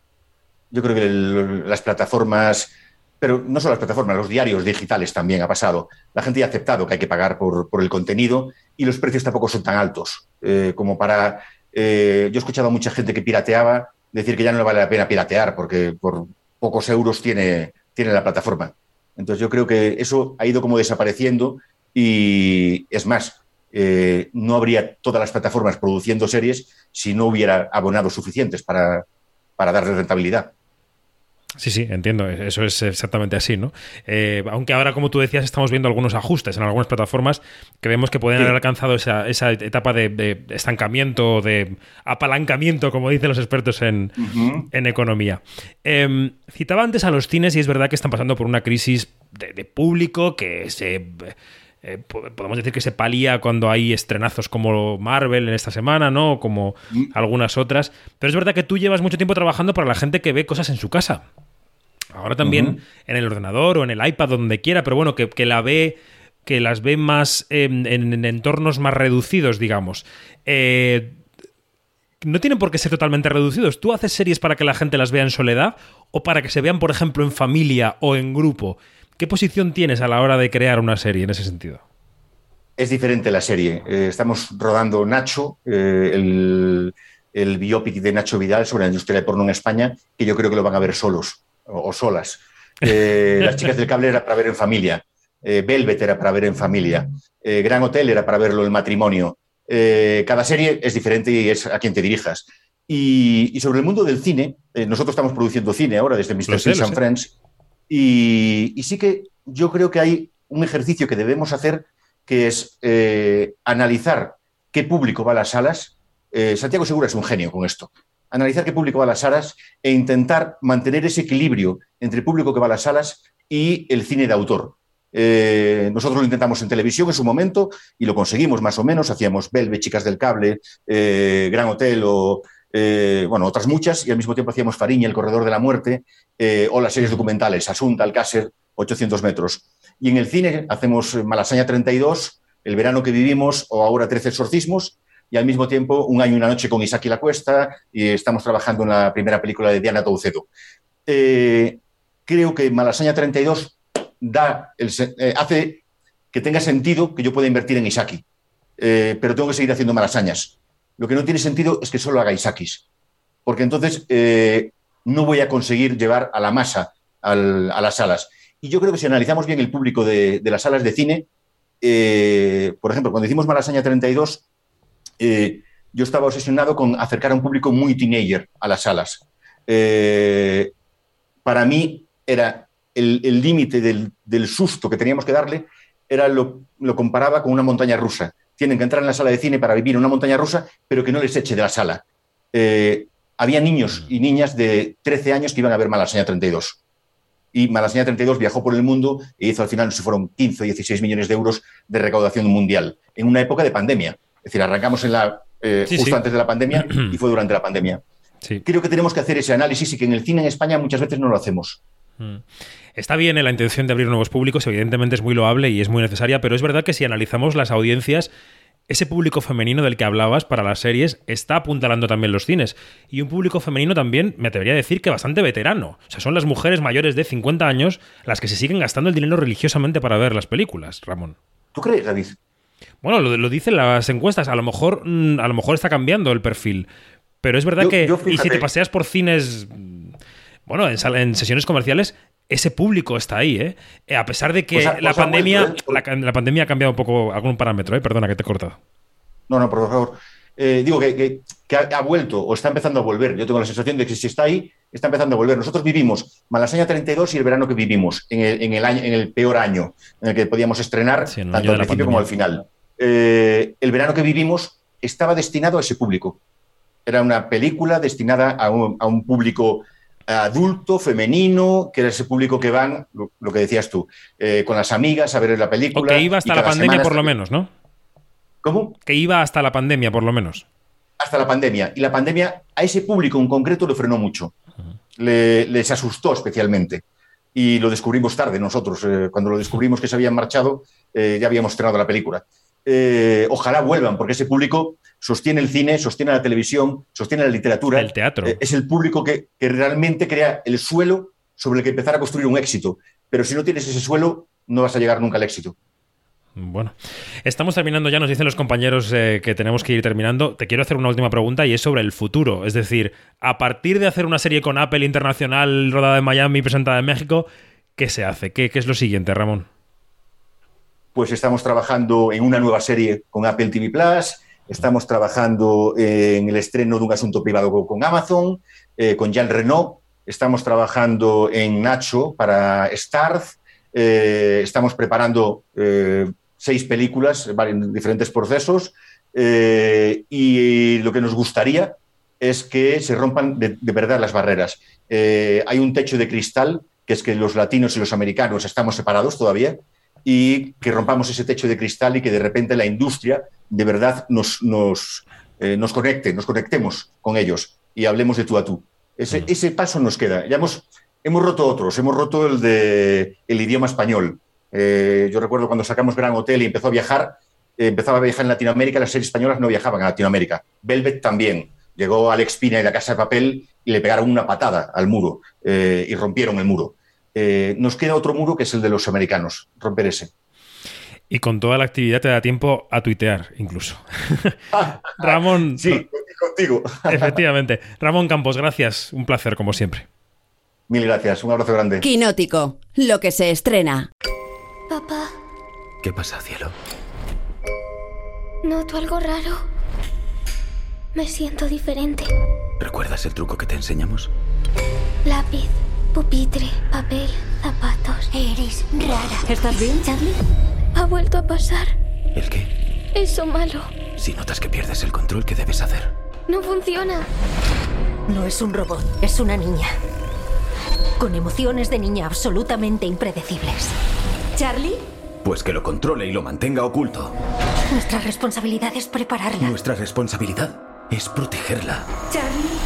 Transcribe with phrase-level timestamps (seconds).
[0.72, 2.72] Yo creo que las plataformas
[3.20, 5.89] pero no solo las plataformas, los diarios digitales también ha pasado.
[6.13, 9.47] La gente ha aceptado que hay que pagar por, el contenido y los precios tampoco
[9.47, 11.41] son tan altos eh, como para...
[11.74, 14.80] Eh, yo he escuchado a mucha gente que pirateaba decir que ya no le vale
[14.80, 16.26] la pena piratear porque por
[16.59, 18.74] pocos euros tiene, tiene la plataforma.
[19.15, 21.57] Entonces yo creo que eso ha ido como desapareciendo
[21.93, 23.41] y es más,
[23.72, 29.05] eh, no habría todas las plataformas produciendo series si no hubiera abonados suficientes para,
[29.55, 30.51] para darle rentabilidad.
[31.58, 32.30] Sí, sí, entiendo.
[32.30, 33.74] Eso es exactamente así, ¿no?
[34.05, 37.41] Eh, aunque ahora, como tú decías, estamos viendo algunos ajustes en algunas plataformas
[37.82, 43.39] que vemos que pueden haber alcanzado esa, etapa de, estancamiento, de apalancamiento, como dicen los
[43.39, 44.12] expertos en,
[44.72, 45.41] economía.
[45.84, 49.14] Em, citaba antes a los cines y es verdad que están pasando por una crisis
[49.32, 51.12] de, público que se...
[51.84, 56.39] Eh, podemos decir que se palía cuando hay estrenazos como Marvel en esta semana, ¿no?
[56.39, 56.76] Como
[57.14, 57.93] algunas otras.
[58.20, 60.70] Pero es verdad que tú llevas mucho tiempo trabajando para la gente que ve cosas
[60.70, 61.32] en su casa.
[62.18, 65.61] Ahora también en el ordenador o en el iPad, donde quiera, pero bueno, que, la
[65.61, 65.97] ve
[66.45, 67.86] que las ve más en,
[68.26, 70.05] entornos más reducidos, digamos.
[70.45, 71.13] Eh,
[72.26, 73.80] no tienen por qué ser totalmente reducidos.
[73.80, 75.75] ¿Tú haces series para que la gente las vea en soledad
[76.12, 78.78] o para que se vean, por ejemplo, en familia o en grupo?
[79.17, 81.82] ¿Qué posición tienes a la hora de crear una serie en ese sentido?
[82.75, 83.83] Es diferente la serie.
[83.87, 86.93] Eh, estamos rodando Nacho, eh, el,
[87.33, 90.50] el biopic de Nacho Vidal sobre la industria de porno en España, que yo creo
[90.50, 92.39] que lo van a ver solos o, solas.
[92.82, 95.04] Eh, las chicas del cable era para ver en familia.
[95.42, 97.10] Eh, Velvet era para ver en familia.
[97.42, 99.38] Eh, Gran Hotel era para verlo en matrimonio.
[100.26, 102.46] cada serie es diferente y es a quien te dirijas.
[102.88, 104.56] Y, y sobre el mundo del cine,
[104.88, 106.78] nosotros estamos produciendo cine ahora desde Mr.
[106.78, 106.96] Lo and.
[106.96, 107.38] Friends,
[107.89, 111.86] y, y sí que yo creo que hay un ejercicio que debemos hacer
[112.26, 112.80] que es
[113.66, 114.36] analizar
[114.72, 115.98] qué público va a las salas.
[116.56, 117.92] Santiago Segura es un genio con esto.
[118.29, 122.54] Analizar qué público va a las salas e intentar mantener ese equilibrio entre el público
[122.54, 124.75] que va a las salas y el cine de autor.
[125.12, 129.09] Eh, nosotros lo intentamos en televisión en su momento y lo conseguimos más o menos.
[129.09, 132.41] Hacíamos Belve, Chicas del Cable, eh, Gran Hotel o
[132.71, 136.04] eh, bueno, otras muchas, y al mismo tiempo hacíamos Fariña, El Corredor de la Muerte,
[136.70, 139.63] o las series documentales, Asunta, Alcácer, 800 metros.
[139.99, 144.99] Y en el cine hacemos Malasaña 32, El verano que vivimos, o ahora 13 exorcismos,
[145.29, 148.43] y al mismo tiempo Un año y una noche con Isaki La Cuesta, y estamos
[148.43, 150.47] trabajando en la primera película de Diana Toucedo.
[151.05, 151.79] Eh,
[152.25, 153.78] creo que Malasaña 32
[154.20, 155.83] da eh, hace
[156.32, 158.24] que tenga sentido que yo pueda invertir en Isaki,
[158.79, 160.59] Eh, pero tengo que seguir haciendo malasañas.
[160.97, 162.87] Lo que no tiene sentido es que solo haga Isakis,
[163.43, 164.05] porque entonces
[165.04, 168.29] no voy a conseguir llevar a la masa a las salas.
[168.62, 171.25] Y yo creo que si analizamos bien el público de, de las salas de cine,
[172.79, 174.45] por ejemplo, cuando hicimos Malasaña 32,
[175.20, 175.62] eh,
[175.94, 179.20] yo estaba obsesionado con acercar a un público muy teenager a las salas.
[179.66, 180.72] Eh,
[181.44, 185.66] para mí era el límite del, susto que teníamos que darle,
[186.10, 188.34] era lo, lo comparaba con una montaña rusa.
[188.56, 191.12] Tienen que entrar en la sala de cine para vivir una montaña rusa, pero que
[191.12, 192.04] no les eche de la sala.
[192.52, 193.08] Eh,
[193.38, 196.84] había niños y niñas de 13 años que iban a ver Malasaña 32.
[197.54, 200.64] Y Malasaña 32 viajó por el mundo e hizo al final, no sé fueron 15
[200.64, 204.18] o 16 millones de euros de recaudación mundial, en una época de pandemia.
[204.47, 206.15] Es decir, arrancamos en la, eh, Sí, justo sí.
[206.15, 208.01] antes de la pandemia y fue durante la pandemia.
[208.63, 211.01] Creo que tenemos que hacer ese análisis y que en el cine en España muchas
[211.01, 211.82] veces no lo hacemos.
[212.17, 212.37] Mm.
[212.93, 215.89] Está bien eh, la intención de abrir nuevos públicos, evidentemente es muy loable y es
[215.89, 218.32] muy necesaria, pero es verdad que si analizamos las audiencias,
[218.87, 222.78] ese público femenino del que hablabas para las series está apuntalando también los cines.
[223.09, 225.99] Y un público femenino también, me atrevería a decir que bastante veterano.
[226.07, 229.15] O sea, son las mujeres mayores de 50 años las que se siguen gastando el
[229.15, 231.36] dinero religiosamente para ver las películas, Ramón.
[231.74, 232.28] ¿Tú crees, David?
[233.01, 234.47] Bueno, lo, lo dicen las encuestas.
[234.47, 236.87] A lo mejor, mm, a lo mejor está cambiando el perfil.
[237.41, 238.08] Pero es verdad Yo- que.
[238.08, 239.67] yo, y si te paseas por cines.
[239.70, 239.97] mm,
[240.66, 242.13] Bueno, en, sesiones comerciales,
[242.49, 243.75] ese público está ahí, ¿eh?
[244.05, 245.74] Eh, A pesar de que Pues la pues pandemia.
[245.78, 245.91] ¿eh?
[245.93, 248.01] la, la pandemia ha cambiado un poco algún parámetro, ¿eh?
[248.01, 248.78] Perdona que te he cortado.
[249.47, 250.13] No, no, por favor.
[250.58, 253.36] Eh, digo que, que- que ha, ha vuelto o está empezando a volver.
[253.36, 255.58] Yo tengo la sensación de que si está ahí, está empezando a volver.
[255.58, 259.14] Nosotros vivimos Malasaña 32 y el verano que vivimos, en el, en el año, en
[259.14, 262.66] el peor año en el que podíamos estrenar, tanto al principio como al final.
[262.98, 266.39] Eh, el verano que vivimos estaba destinado a ese público.
[267.06, 269.84] Era una película destinada a un, a un público
[270.26, 274.08] adulto, femenino, que era ese público que van, lo, lo que decías tú,
[274.38, 276.14] eh, con las amigas a ver la O película.
[276.14, 277.70] que iba hasta la pandemia, por lo menos, ¿no?
[278.62, 279.00] ¿Cómo?
[279.06, 280.68] Que iba hasta la pandemia, por lo menos.
[281.18, 281.94] Hasta la pandemia.
[281.96, 284.54] Y la pandemia a ese público en concreto le frenó mucho.
[285.18, 287.04] Le- les asustó especialmente.
[287.54, 289.04] Y lo descubrimos tarde nosotros.
[289.04, 290.84] Eh, cuando lo descubrimos que se habían marchado,
[291.14, 292.46] eh, ya habíamos estrenado la película.
[292.86, 298.00] Eh, ojalá vuelvan, porque ese público sostiene el cine, sostiene la televisión, sostiene la literatura.
[298.00, 298.46] El teatro.
[298.60, 302.46] Es el público que, que realmente crea el suelo sobre el que empezar a construir
[302.46, 303.00] un éxito.
[303.30, 305.76] Pero si no tienes ese suelo, no vas a llegar nunca al éxito.
[306.59, 306.93] Bueno,
[307.43, 310.55] estamos terminando ya, nos dicen los compañeros eh, que tenemos que ir terminando.
[310.55, 312.66] Te quiero hacer una última pregunta y es sobre el futuro.
[312.66, 316.97] Es decir, a partir de hacer una serie con Apple internacional, rodada en Miami, presentada
[316.97, 317.46] en México,
[317.96, 318.54] ¿qué se hace?
[318.54, 319.67] ¿Qué, es lo siguiente, Ramón?
[321.13, 324.36] pues estamos trabajando en una nueva serie con Apple TV Plus,
[324.67, 328.62] estamos trabajando en el estreno de un asunto privado con- Amazon,
[328.96, 329.97] eh, con Jean Renault,
[330.28, 333.58] estamos trabajando en Nacho para Starz,
[333.93, 335.63] eh, estamos preparando
[336.58, 338.93] seis películas en diferentes procesos
[339.34, 341.96] eh, y lo que nos gustaría
[342.39, 344.79] es que se rompan de, de verdad las barreras.
[345.09, 348.96] Eh, hay un techo de cristal, que es que los latinos y los americanos estamos
[348.96, 349.78] separados todavía,
[350.24, 354.25] y que rompamos ese techo de cristal y que de repente la industria de verdad
[354.29, 355.25] nos, nos,
[355.59, 358.84] eh, nos conecte, nos conectemos con ellos y hablemos de tú a tú.
[359.17, 360.46] Ese, ese paso nos queda.
[360.47, 360.84] Ya hemos,
[361.24, 364.39] hemos roto otros, hemos roto el de el idioma español.
[364.72, 367.38] Eh, yo recuerdo cuando sacamos Gran Hotel y empezó a viajar,
[367.78, 370.64] eh, empezaba a viajar en Latinoamérica, las series españolas no viajaban a Latinoamérica.
[370.82, 371.72] Velvet también.
[371.96, 375.42] Llegó Alex Pina y la Casa de Papel y le pegaron una patada al muro
[375.64, 376.96] eh, y rompieron el muro.
[377.34, 380.30] Eh, nos queda otro muro que es el de los americanos, romper ese.
[381.30, 383.98] Y con toda la actividad te da tiempo a tuitear, incluso.
[385.18, 385.78] Ramón.
[385.78, 386.84] Sí, contigo.
[387.04, 387.80] Efectivamente.
[388.00, 389.12] Ramón Campos, gracias.
[389.14, 390.08] Un placer, como siempre.
[390.88, 391.44] Mil gracias.
[391.44, 392.00] Un abrazo grande.
[392.00, 394.12] Quinótico, lo que se estrena.
[394.89, 395.30] Papá,
[396.01, 396.70] ¿Qué pasa, cielo?
[398.64, 399.58] noto algo raro.
[401.14, 402.24] Me siento diferente.
[402.80, 404.30] ¿Recuerdas el truco que te enseñamos?
[405.26, 405.68] Lápiz,
[406.14, 407.30] pupitre, papel,
[407.62, 408.30] zapatos.
[408.34, 409.39] Eres rara.
[409.50, 410.34] ¿Estás bien, Charlie?
[410.96, 411.88] Ha vuelto a pasar.
[412.36, 413.12] ¿El qué?
[413.16, 413.82] Eso malo.
[414.18, 416.14] Si notas que pierdes el control, ¿qué debes hacer?
[416.47, 417.22] No funciona.
[418.30, 419.88] No es un robot, es una niña.
[421.20, 423.89] Con emociones de niña absolutamente impredecibles.
[424.58, 424.96] ¿Charlie?
[425.43, 427.32] Pues que lo controle y lo mantenga oculto.
[427.92, 429.70] Nuestra responsabilidad es prepararla.
[429.70, 430.82] Nuestra responsabilidad
[431.12, 432.04] es protegerla.
[432.32, 432.79] Charlie.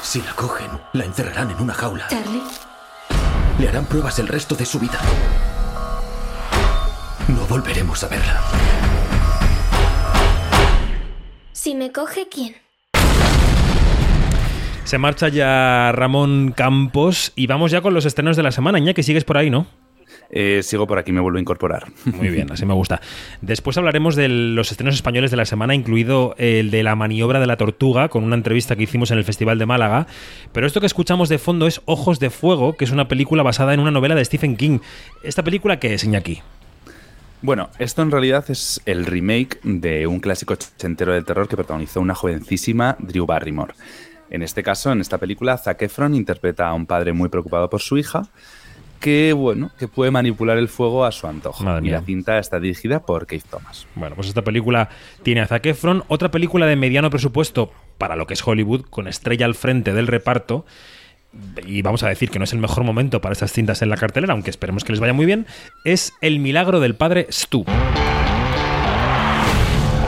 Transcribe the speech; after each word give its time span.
Si 0.00 0.22
la 0.22 0.32
cogen, 0.34 0.70
la 0.92 1.06
encerrarán 1.06 1.50
en 1.50 1.60
una 1.60 1.74
jaula. 1.74 2.06
Charlie. 2.06 2.42
Le 3.58 3.68
harán 3.68 3.86
pruebas 3.86 4.20
el 4.20 4.28
resto 4.28 4.54
de 4.54 4.64
su 4.64 4.78
vida. 4.78 5.00
No 7.26 7.44
volveremos 7.48 8.04
a 8.04 8.08
verla. 8.08 8.40
Si 11.50 11.74
me 11.74 11.90
coge, 11.90 12.28
¿quién? 12.28 12.54
Se 14.84 14.98
marcha 14.98 15.26
ya 15.26 15.90
Ramón 15.90 16.52
Campos 16.56 17.32
y 17.34 17.48
vamos 17.48 17.72
ya 17.72 17.80
con 17.80 17.92
los 17.92 18.04
estrenos 18.04 18.36
de 18.36 18.44
la 18.44 18.52
semana. 18.52 18.78
que 18.94 19.02
sigues 19.02 19.24
por 19.24 19.36
ahí, 19.36 19.50
¿no? 19.50 19.66
Eh, 20.30 20.60
sigo 20.62 20.86
por 20.86 20.98
aquí, 20.98 21.10
me 21.10 21.20
vuelvo 21.20 21.38
a 21.38 21.40
incorporar. 21.40 21.86
Muy 22.04 22.28
bien, 22.28 22.52
así 22.52 22.66
me 22.66 22.74
gusta. 22.74 23.00
Después 23.40 23.78
hablaremos 23.78 24.14
de 24.14 24.28
los 24.28 24.70
estrenos 24.70 24.94
españoles 24.94 25.30
de 25.30 25.36
la 25.36 25.46
semana, 25.46 25.74
incluido 25.74 26.34
el 26.38 26.70
de 26.70 26.82
La 26.82 26.96
maniobra 26.96 27.40
de 27.40 27.46
la 27.46 27.56
tortuga, 27.56 28.08
con 28.08 28.24
una 28.24 28.36
entrevista 28.36 28.76
que 28.76 28.82
hicimos 28.82 29.10
en 29.10 29.18
el 29.18 29.24
Festival 29.24 29.58
de 29.58 29.66
Málaga. 29.66 30.06
Pero 30.52 30.66
esto 30.66 30.80
que 30.80 30.86
escuchamos 30.86 31.28
de 31.28 31.38
fondo 31.38 31.66
es 31.66 31.80
Ojos 31.86 32.20
de 32.20 32.30
Fuego, 32.30 32.76
que 32.76 32.84
es 32.84 32.90
una 32.90 33.08
película 33.08 33.42
basada 33.42 33.72
en 33.72 33.80
una 33.80 33.90
novela 33.90 34.14
de 34.14 34.24
Stephen 34.24 34.56
King. 34.56 34.80
¿Esta 35.22 35.42
película 35.42 35.78
qué 35.78 35.94
es, 35.94 36.04
Iñaki? 36.04 36.42
Bueno, 37.40 37.70
esto 37.78 38.02
en 38.02 38.10
realidad 38.10 38.44
es 38.50 38.82
el 38.84 39.06
remake 39.06 39.60
de 39.62 40.08
un 40.08 40.18
clásico 40.18 40.54
ochentero 40.54 41.14
del 41.14 41.24
terror 41.24 41.48
que 41.48 41.56
protagonizó 41.56 42.00
una 42.00 42.14
jovencísima 42.14 42.96
Drew 42.98 43.26
Barrymore. 43.26 43.74
En 44.28 44.42
este 44.42 44.62
caso, 44.62 44.92
en 44.92 45.00
esta 45.00 45.18
película, 45.18 45.56
Zac 45.56 45.80
Efron 45.82 46.14
interpreta 46.14 46.68
a 46.68 46.74
un 46.74 46.84
padre 46.84 47.12
muy 47.12 47.28
preocupado 47.28 47.70
por 47.70 47.80
su 47.80 47.96
hija, 47.96 48.28
que 49.00 49.32
bueno, 49.32 49.70
que 49.78 49.88
puede 49.88 50.10
manipular 50.10 50.58
el 50.58 50.68
fuego 50.68 51.04
a 51.04 51.12
su 51.12 51.26
antojo. 51.26 51.64
y 51.82 51.90
la 51.90 52.02
cinta 52.02 52.38
está 52.38 52.58
dirigida 52.60 53.00
por 53.00 53.26
Keith 53.26 53.44
Thomas. 53.48 53.86
Bueno, 53.94 54.14
pues 54.16 54.28
esta 54.28 54.42
película 54.42 54.88
tiene 55.22 55.40
a 55.40 55.46
Zac 55.46 55.66
Efron, 55.66 56.04
otra 56.08 56.30
película 56.30 56.66
de 56.66 56.76
mediano 56.76 57.10
presupuesto 57.10 57.70
para 57.98 58.16
lo 58.16 58.26
que 58.26 58.34
es 58.34 58.46
Hollywood, 58.46 58.82
con 58.90 59.08
estrella 59.08 59.46
al 59.46 59.54
frente 59.54 59.92
del 59.92 60.06
reparto. 60.06 60.64
Y 61.66 61.82
vamos 61.82 62.02
a 62.02 62.08
decir 62.08 62.30
que 62.30 62.38
no 62.38 62.44
es 62.44 62.52
el 62.52 62.58
mejor 62.58 62.84
momento 62.84 63.20
para 63.20 63.32
estas 63.34 63.52
cintas 63.52 63.82
en 63.82 63.90
la 63.90 63.96
cartelera, 63.96 64.32
aunque 64.32 64.50
esperemos 64.50 64.82
que 64.84 64.92
les 64.92 65.00
vaya 65.00 65.12
muy 65.12 65.26
bien, 65.26 65.46
es 65.84 66.12
El 66.22 66.38
milagro 66.40 66.80
del 66.80 66.94
padre 66.94 67.26
Stu. 67.30 67.64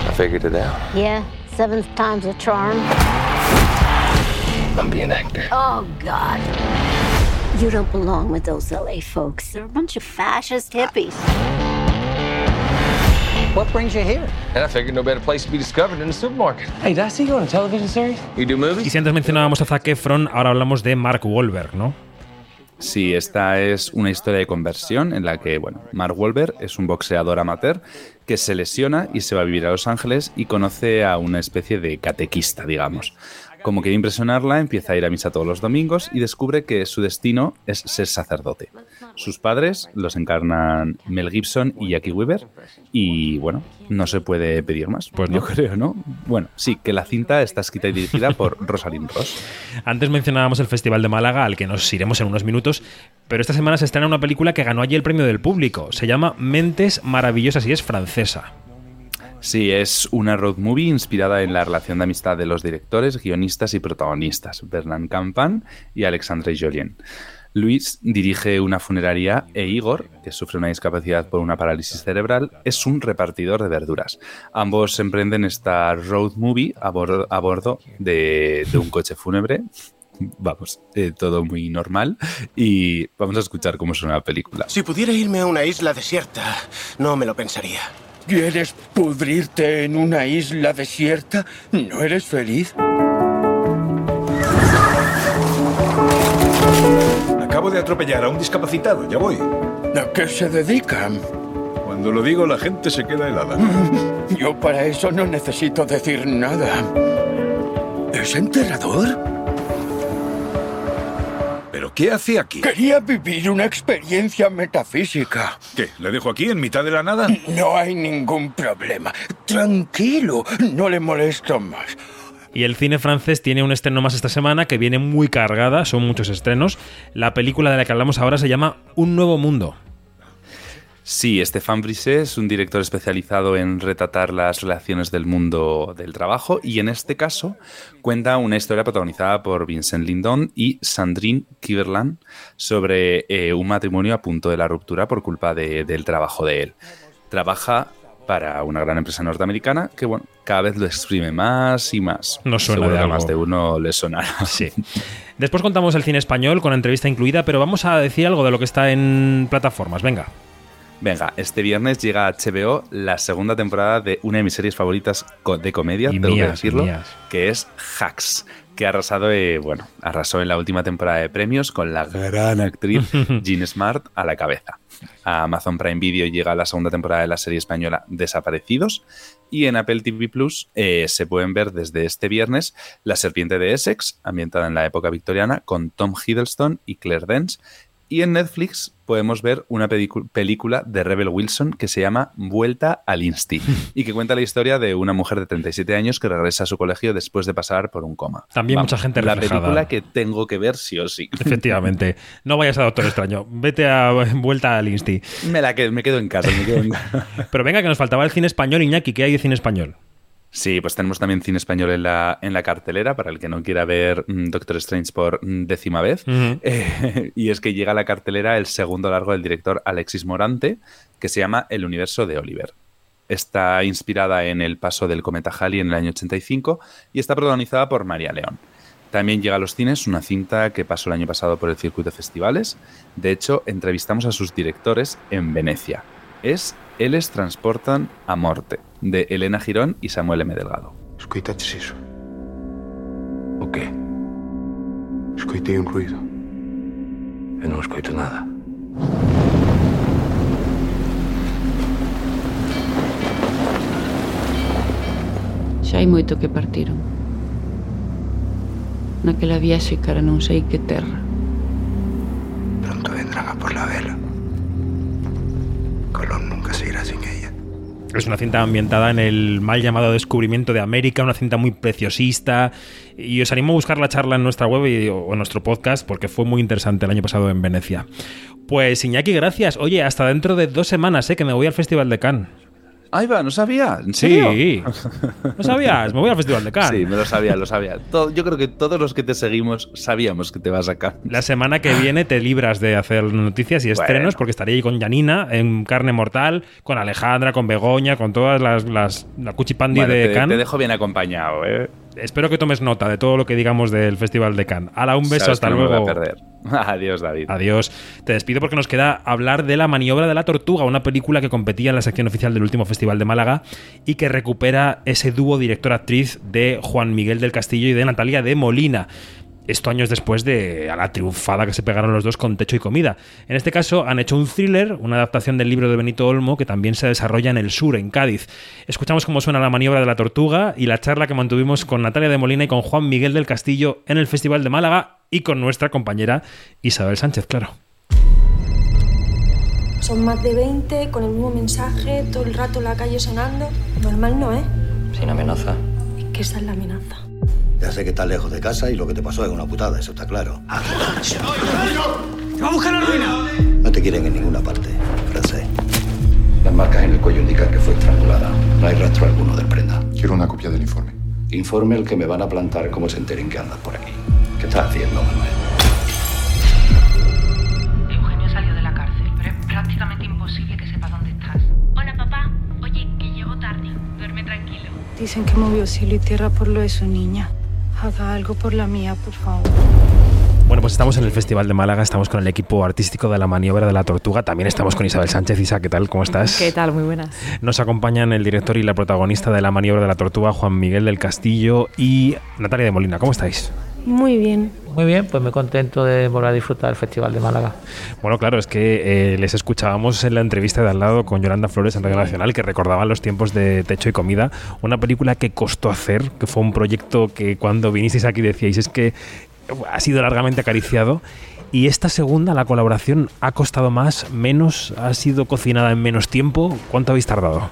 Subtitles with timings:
[0.08, 0.74] I figured it out.
[0.94, 1.22] Yeah,
[1.56, 2.76] seventh time's a charm.
[4.78, 5.44] I'm being actor.
[5.52, 6.40] Oh, God.
[7.60, 9.52] You don't belong with those LA folks.
[9.52, 11.12] They're a bunch of fascist hippies.
[13.54, 14.26] What brings you here?
[14.54, 16.70] And I figured no better place to be discovered than the supermarket.
[16.80, 18.18] Hey, did I see you on a television series?
[18.34, 18.86] You do movies?
[18.86, 21.92] Y si antes mencionábamos a Zac Efron, ahora hablamos de Mark Wahlberg, ¿no?
[22.78, 26.86] Sí, esta es una historia de conversión en la que, bueno, Mark Wahlberg es un
[26.86, 27.82] boxeador amateur
[28.24, 31.38] que se lesiona y se va a vivir a Los Ángeles y conoce a una
[31.38, 33.12] especie de catequista, digamos.
[33.62, 37.02] Como quiere impresionarla, empieza a ir a misa todos los domingos y descubre que su
[37.02, 38.70] destino es ser sacerdote.
[39.16, 42.46] Sus padres los encarnan Mel Gibson y Jackie Weaver
[42.92, 45.10] y bueno, no se puede pedir más.
[45.10, 45.36] Pues no.
[45.36, 45.94] Yo creo, ¿no?
[46.26, 49.44] Bueno, sí, que la cinta está escrita y dirigida por Rosalind Ross.
[49.84, 52.82] Antes mencionábamos el Festival de Málaga, al que nos iremos en unos minutos,
[53.28, 55.92] pero esta semana se estrena una película que ganó allí el premio del público.
[55.92, 58.52] Se llama Mentes Maravillosas y es francesa.
[59.40, 63.72] Sí, es una road movie inspirada en la relación de amistad de los directores, guionistas
[63.72, 65.64] y protagonistas, Bernard Campan
[65.94, 66.98] y Alexandre Jolien.
[67.52, 72.86] Luis dirige una funeraria e Igor, que sufre una discapacidad por una parálisis cerebral, es
[72.86, 74.20] un repartidor de verduras.
[74.52, 79.62] Ambos emprenden esta road movie a bordo, de, un coche fúnebre.
[80.38, 82.18] Vamos, eh, todo muy normal.
[82.54, 84.68] Y vamos a escuchar cómo suena la película.
[84.68, 86.56] Si pudiera irme a una isla desierta,
[86.98, 87.80] no me lo pensaría.
[88.30, 91.44] ¿Quieres pudrirte en una isla desierta?
[91.72, 92.72] ¿No eres feliz?
[97.42, 99.36] Acabo de atropellar a un discapacitado, ya voy.
[99.36, 101.18] ¿A qué se dedican?
[101.84, 103.58] Cuando lo digo, la gente se queda helada.
[104.38, 106.68] Yo para eso no necesito decir nada.
[108.12, 109.29] ¿Es enterrador?
[111.90, 112.60] ¿Pero qué hace aquí?
[112.60, 115.58] Quería vivir una experiencia metafísica.
[115.74, 115.88] ¿Qué?
[115.98, 117.26] ¿Le dejo aquí en mitad de la nada?
[117.48, 119.12] No hay ningún problema.
[119.46, 121.96] Tranquilo, no le molesto más.
[122.52, 126.06] Y el cine francés tiene un estreno más esta semana que viene muy cargada, son
[126.06, 126.78] muchos estrenos.
[127.14, 129.76] La película de la que hablamos ahora se llama Un Nuevo Mundo.
[131.12, 136.60] Sí, Stéphane Brisset es un director especializado en retratar las relaciones del mundo del trabajo
[136.62, 137.56] y en este caso
[138.00, 142.18] cuenta una historia protagonizada por Vincent Lindon y Sandrine Kiberland
[142.54, 146.62] sobre eh, un matrimonio a punto de la ruptura por culpa de- del trabajo de
[146.62, 146.74] él.
[147.28, 147.88] Trabaja
[148.28, 152.40] para una gran empresa norteamericana que, bueno, cada vez lo exprime más y más.
[152.44, 153.14] Nos suena de algo.
[153.14, 154.28] más de uno le sonará.
[154.46, 154.68] Sí.
[155.38, 158.60] Después contamos el cine español con entrevista incluida, pero vamos a decir algo de lo
[158.60, 160.02] que está en plataformas.
[160.02, 160.26] Venga.
[161.00, 165.24] Venga, este viernes llega a HBO la segunda temporada de una de mis series favoritas
[165.62, 167.08] de comedia, Y tengo que decirlo, mías.
[167.30, 167.68] que es
[167.98, 168.44] Hacks,
[168.76, 172.60] que ha arrasado, eh, bueno, arrasó en la última temporada de premios con la gran
[172.60, 173.10] actriz
[173.42, 174.78] Jean Smart a la cabeza.
[175.24, 179.02] A Amazon Prime Video llega la segunda temporada de la serie española Desaparecidos
[179.50, 182.74] y en Apple TV Plus eh, se pueden ver desde este viernes
[183.04, 187.58] La Serpiente de Essex, ambientada en la época victoriana, con Tom Hiddleston y Claire Dance
[188.12, 193.22] Y en Netflix podemos ver una película de Rebel Wilson que se llama Vuelta al
[193.22, 193.62] Insti
[193.94, 196.76] y que cuenta la historia de una mujer de 37 años que regresa a su
[196.76, 198.46] colegio después de pasar por un coma.
[198.52, 199.60] También mucha gente La reflejada.
[199.60, 201.30] película que tengo que ver sí o sí.
[201.40, 202.16] Efectivamente.
[202.42, 203.46] No vayas a Doctor Extraño.
[203.48, 205.22] Vete a vuelta al Insti.
[205.48, 206.50] Me, la quedo, me quedo en casa.
[206.50, 206.90] me quedo en-
[207.52, 209.12] Pero venga, que nos faltaba el cine español, Iñaki.
[209.12, 209.94] ¿Qué hay de cine español?
[210.52, 213.62] Sí, pues tenemos también cine español en la, en la cartelera para el que no
[213.62, 216.24] quiera ver mm, Doctor Strange por mm, décima vez.
[216.26, 220.78] Eh, y es que llega a la cartelera el segundo largo del director Alexis Morante,
[221.20, 222.74] que se llama El universo de Oliver.
[223.28, 226.80] Está inspirada en el paso del cometa Halley en el año 85
[227.12, 228.58] y está protagonizada por María León.
[229.12, 232.10] También llega a los cines una cinta que pasó el año pasado por el circuito
[232.10, 232.76] de festivales.
[233.14, 236.02] De hecho, entrevistamos a sus directores en Venecia.
[236.42, 240.54] Es Eles transportan a morte, de Elena Girón y Samuel M.
[240.54, 240.92] Delgado.
[241.18, 241.94] Escoitaches iso?
[243.60, 243.90] O que?
[245.36, 246.16] Escoitei un ruido.
[247.62, 248.44] E non escoito nada.
[255.84, 256.96] Xa hai moito que partiron.
[259.24, 261.20] Naquela viaxe cara non sei que terra.
[262.84, 264.16] Pronto vendrán a por la vela.
[266.12, 267.39] Colón nunca se irá sin ella.
[268.14, 272.72] Es una cinta ambientada en el mal llamado descubrimiento de América, una cinta muy preciosista.
[273.16, 274.82] Y os animo a buscar la charla en nuestra web
[275.12, 278.06] o en nuestro podcast porque fue muy interesante el año pasado en Venecia.
[278.66, 279.76] Pues Iñaki, gracias.
[279.76, 281.36] Oye, hasta dentro de dos semanas, ¿eh?
[281.36, 282.48] que me voy al Festival de Cannes.
[283.12, 283.98] Ahí va, no sabía.
[284.04, 284.82] ¿En Sí.
[285.56, 286.14] ¿No sabías?
[286.14, 286.90] Me voy al Festival de Cannes.
[287.00, 287.98] Sí, me lo sabía, lo sabía.
[288.10, 291.18] Todo- yo creo que todos los que te seguimos sabíamos que te vas a Cannes.
[291.28, 295.00] La semana que viene te libras de hacer noticias y estrenos porque estaré ahí con
[295.00, 300.14] Janina en Carne Mortal, con Alejandra, con Begoña, con todas las, las la cuchipandi Bueno,
[300.14, 300.54] de te, Cannes.
[300.54, 301.90] te dejo bien acompañado, ¿eh?
[302.16, 304.90] Espero que tomes nota de todo lo que digamos del Festival de Cannes.
[304.94, 306.02] Hala, un beso, Sabes hasta que no me luego.
[306.02, 306.36] voy a perder.
[306.70, 307.46] Adiós, David.
[307.48, 307.90] Adiós.
[308.24, 311.48] Te despido porque nos queda hablar de La maniobra de la tortuga, una película que
[311.48, 313.62] competía en la sección oficial del último Festival de Málaga
[314.04, 318.54] y que recupera ese dúo director-actriz de Juan Miguel del Castillo y de Natalia de
[318.56, 319.08] Molina.
[319.66, 322.78] Esto años después de a la triunfada que se pegaron los dos con Techo y
[322.78, 323.16] Comida.
[323.48, 326.66] En este caso han hecho un thriller, una adaptación del libro de Benito Olmo que
[326.66, 328.48] también se desarrolla en el sur, en Cádiz.
[328.86, 332.28] Escuchamos cómo suena la maniobra de la tortuga y la charla que mantuvimos con Natalia
[332.28, 335.60] de Molina y con Juan Miguel del Castillo en el Festival de Málaga y con
[335.60, 336.42] nuestra compañera
[336.82, 337.70] Isabel Sánchez, claro.
[340.00, 343.68] Son más de 20 con el mismo mensaje, todo el rato en la calle sonando.
[344.02, 344.62] Normal no, ¿eh?
[345.12, 345.76] Sin amenaza.
[346.18, 347.29] Es que esa es la amenaza.
[347.80, 349.98] Ya sé que estás lejos de casa y lo que te pasó es una putada,
[349.98, 350.60] eso está claro.
[350.68, 350.76] ¡Va
[352.68, 353.48] a buscar la ruina!
[353.80, 354.90] No te quieren en ninguna parte,
[355.30, 355.64] francés.
[356.62, 358.50] Las marcas en el cuello indican que fue estrangulada.
[358.80, 360.04] No hay rastro alguno del prenda.
[360.12, 361.14] Quiero una copia del informe.
[361.52, 364.12] Informe el que me van a plantar como se enteren que andas por aquí.
[364.58, 365.48] ¿Qué estás haciendo, Manuel?
[368.10, 371.62] Eugenio salió de la cárcel, pero es prácticamente imposible que sepa dónde estás.
[371.96, 372.50] Hola, papá.
[372.82, 373.88] Oye, que llego tarde.
[374.18, 374.90] Duerme tranquilo.
[375.18, 377.48] Dicen que movió cielo y tierra por lo de su niña.
[378.02, 379.68] Haga algo por la mía, por favor.
[380.66, 383.46] Bueno, pues estamos en el Festival de Málaga, estamos con el equipo artístico de la
[383.46, 385.58] maniobra de la tortuga, también estamos con Isabel Sánchez.
[385.58, 386.08] Isa, ¿qué tal?
[386.08, 386.56] ¿Cómo estás?
[386.56, 386.92] ¿Qué tal?
[386.92, 387.36] Muy buenas.
[387.60, 391.04] Nos acompañan el director y la protagonista de la maniobra de la tortuga, Juan Miguel
[391.04, 393.18] del Castillo y Natalia de Molina.
[393.18, 393.72] ¿Cómo estáis?
[394.04, 394.72] Muy bien.
[394.94, 397.74] Muy bien, pues muy contento de volver a disfrutar del Festival de Málaga.
[398.22, 401.68] Bueno, claro, es que eh, les escuchábamos en la entrevista de al lado con Yolanda
[401.68, 404.50] Flores en Radio Nacional, que recordaban los tiempos de Techo y Comida,
[404.82, 408.88] una película que costó hacer, que fue un proyecto que cuando vinisteis aquí decíais es
[408.88, 409.14] que
[409.90, 411.22] ha sido largamente acariciado.
[411.72, 416.76] Y esta segunda, la colaboración, ha costado más, menos, ha sido cocinada en menos tiempo.
[416.90, 417.70] ¿Cuánto habéis tardado?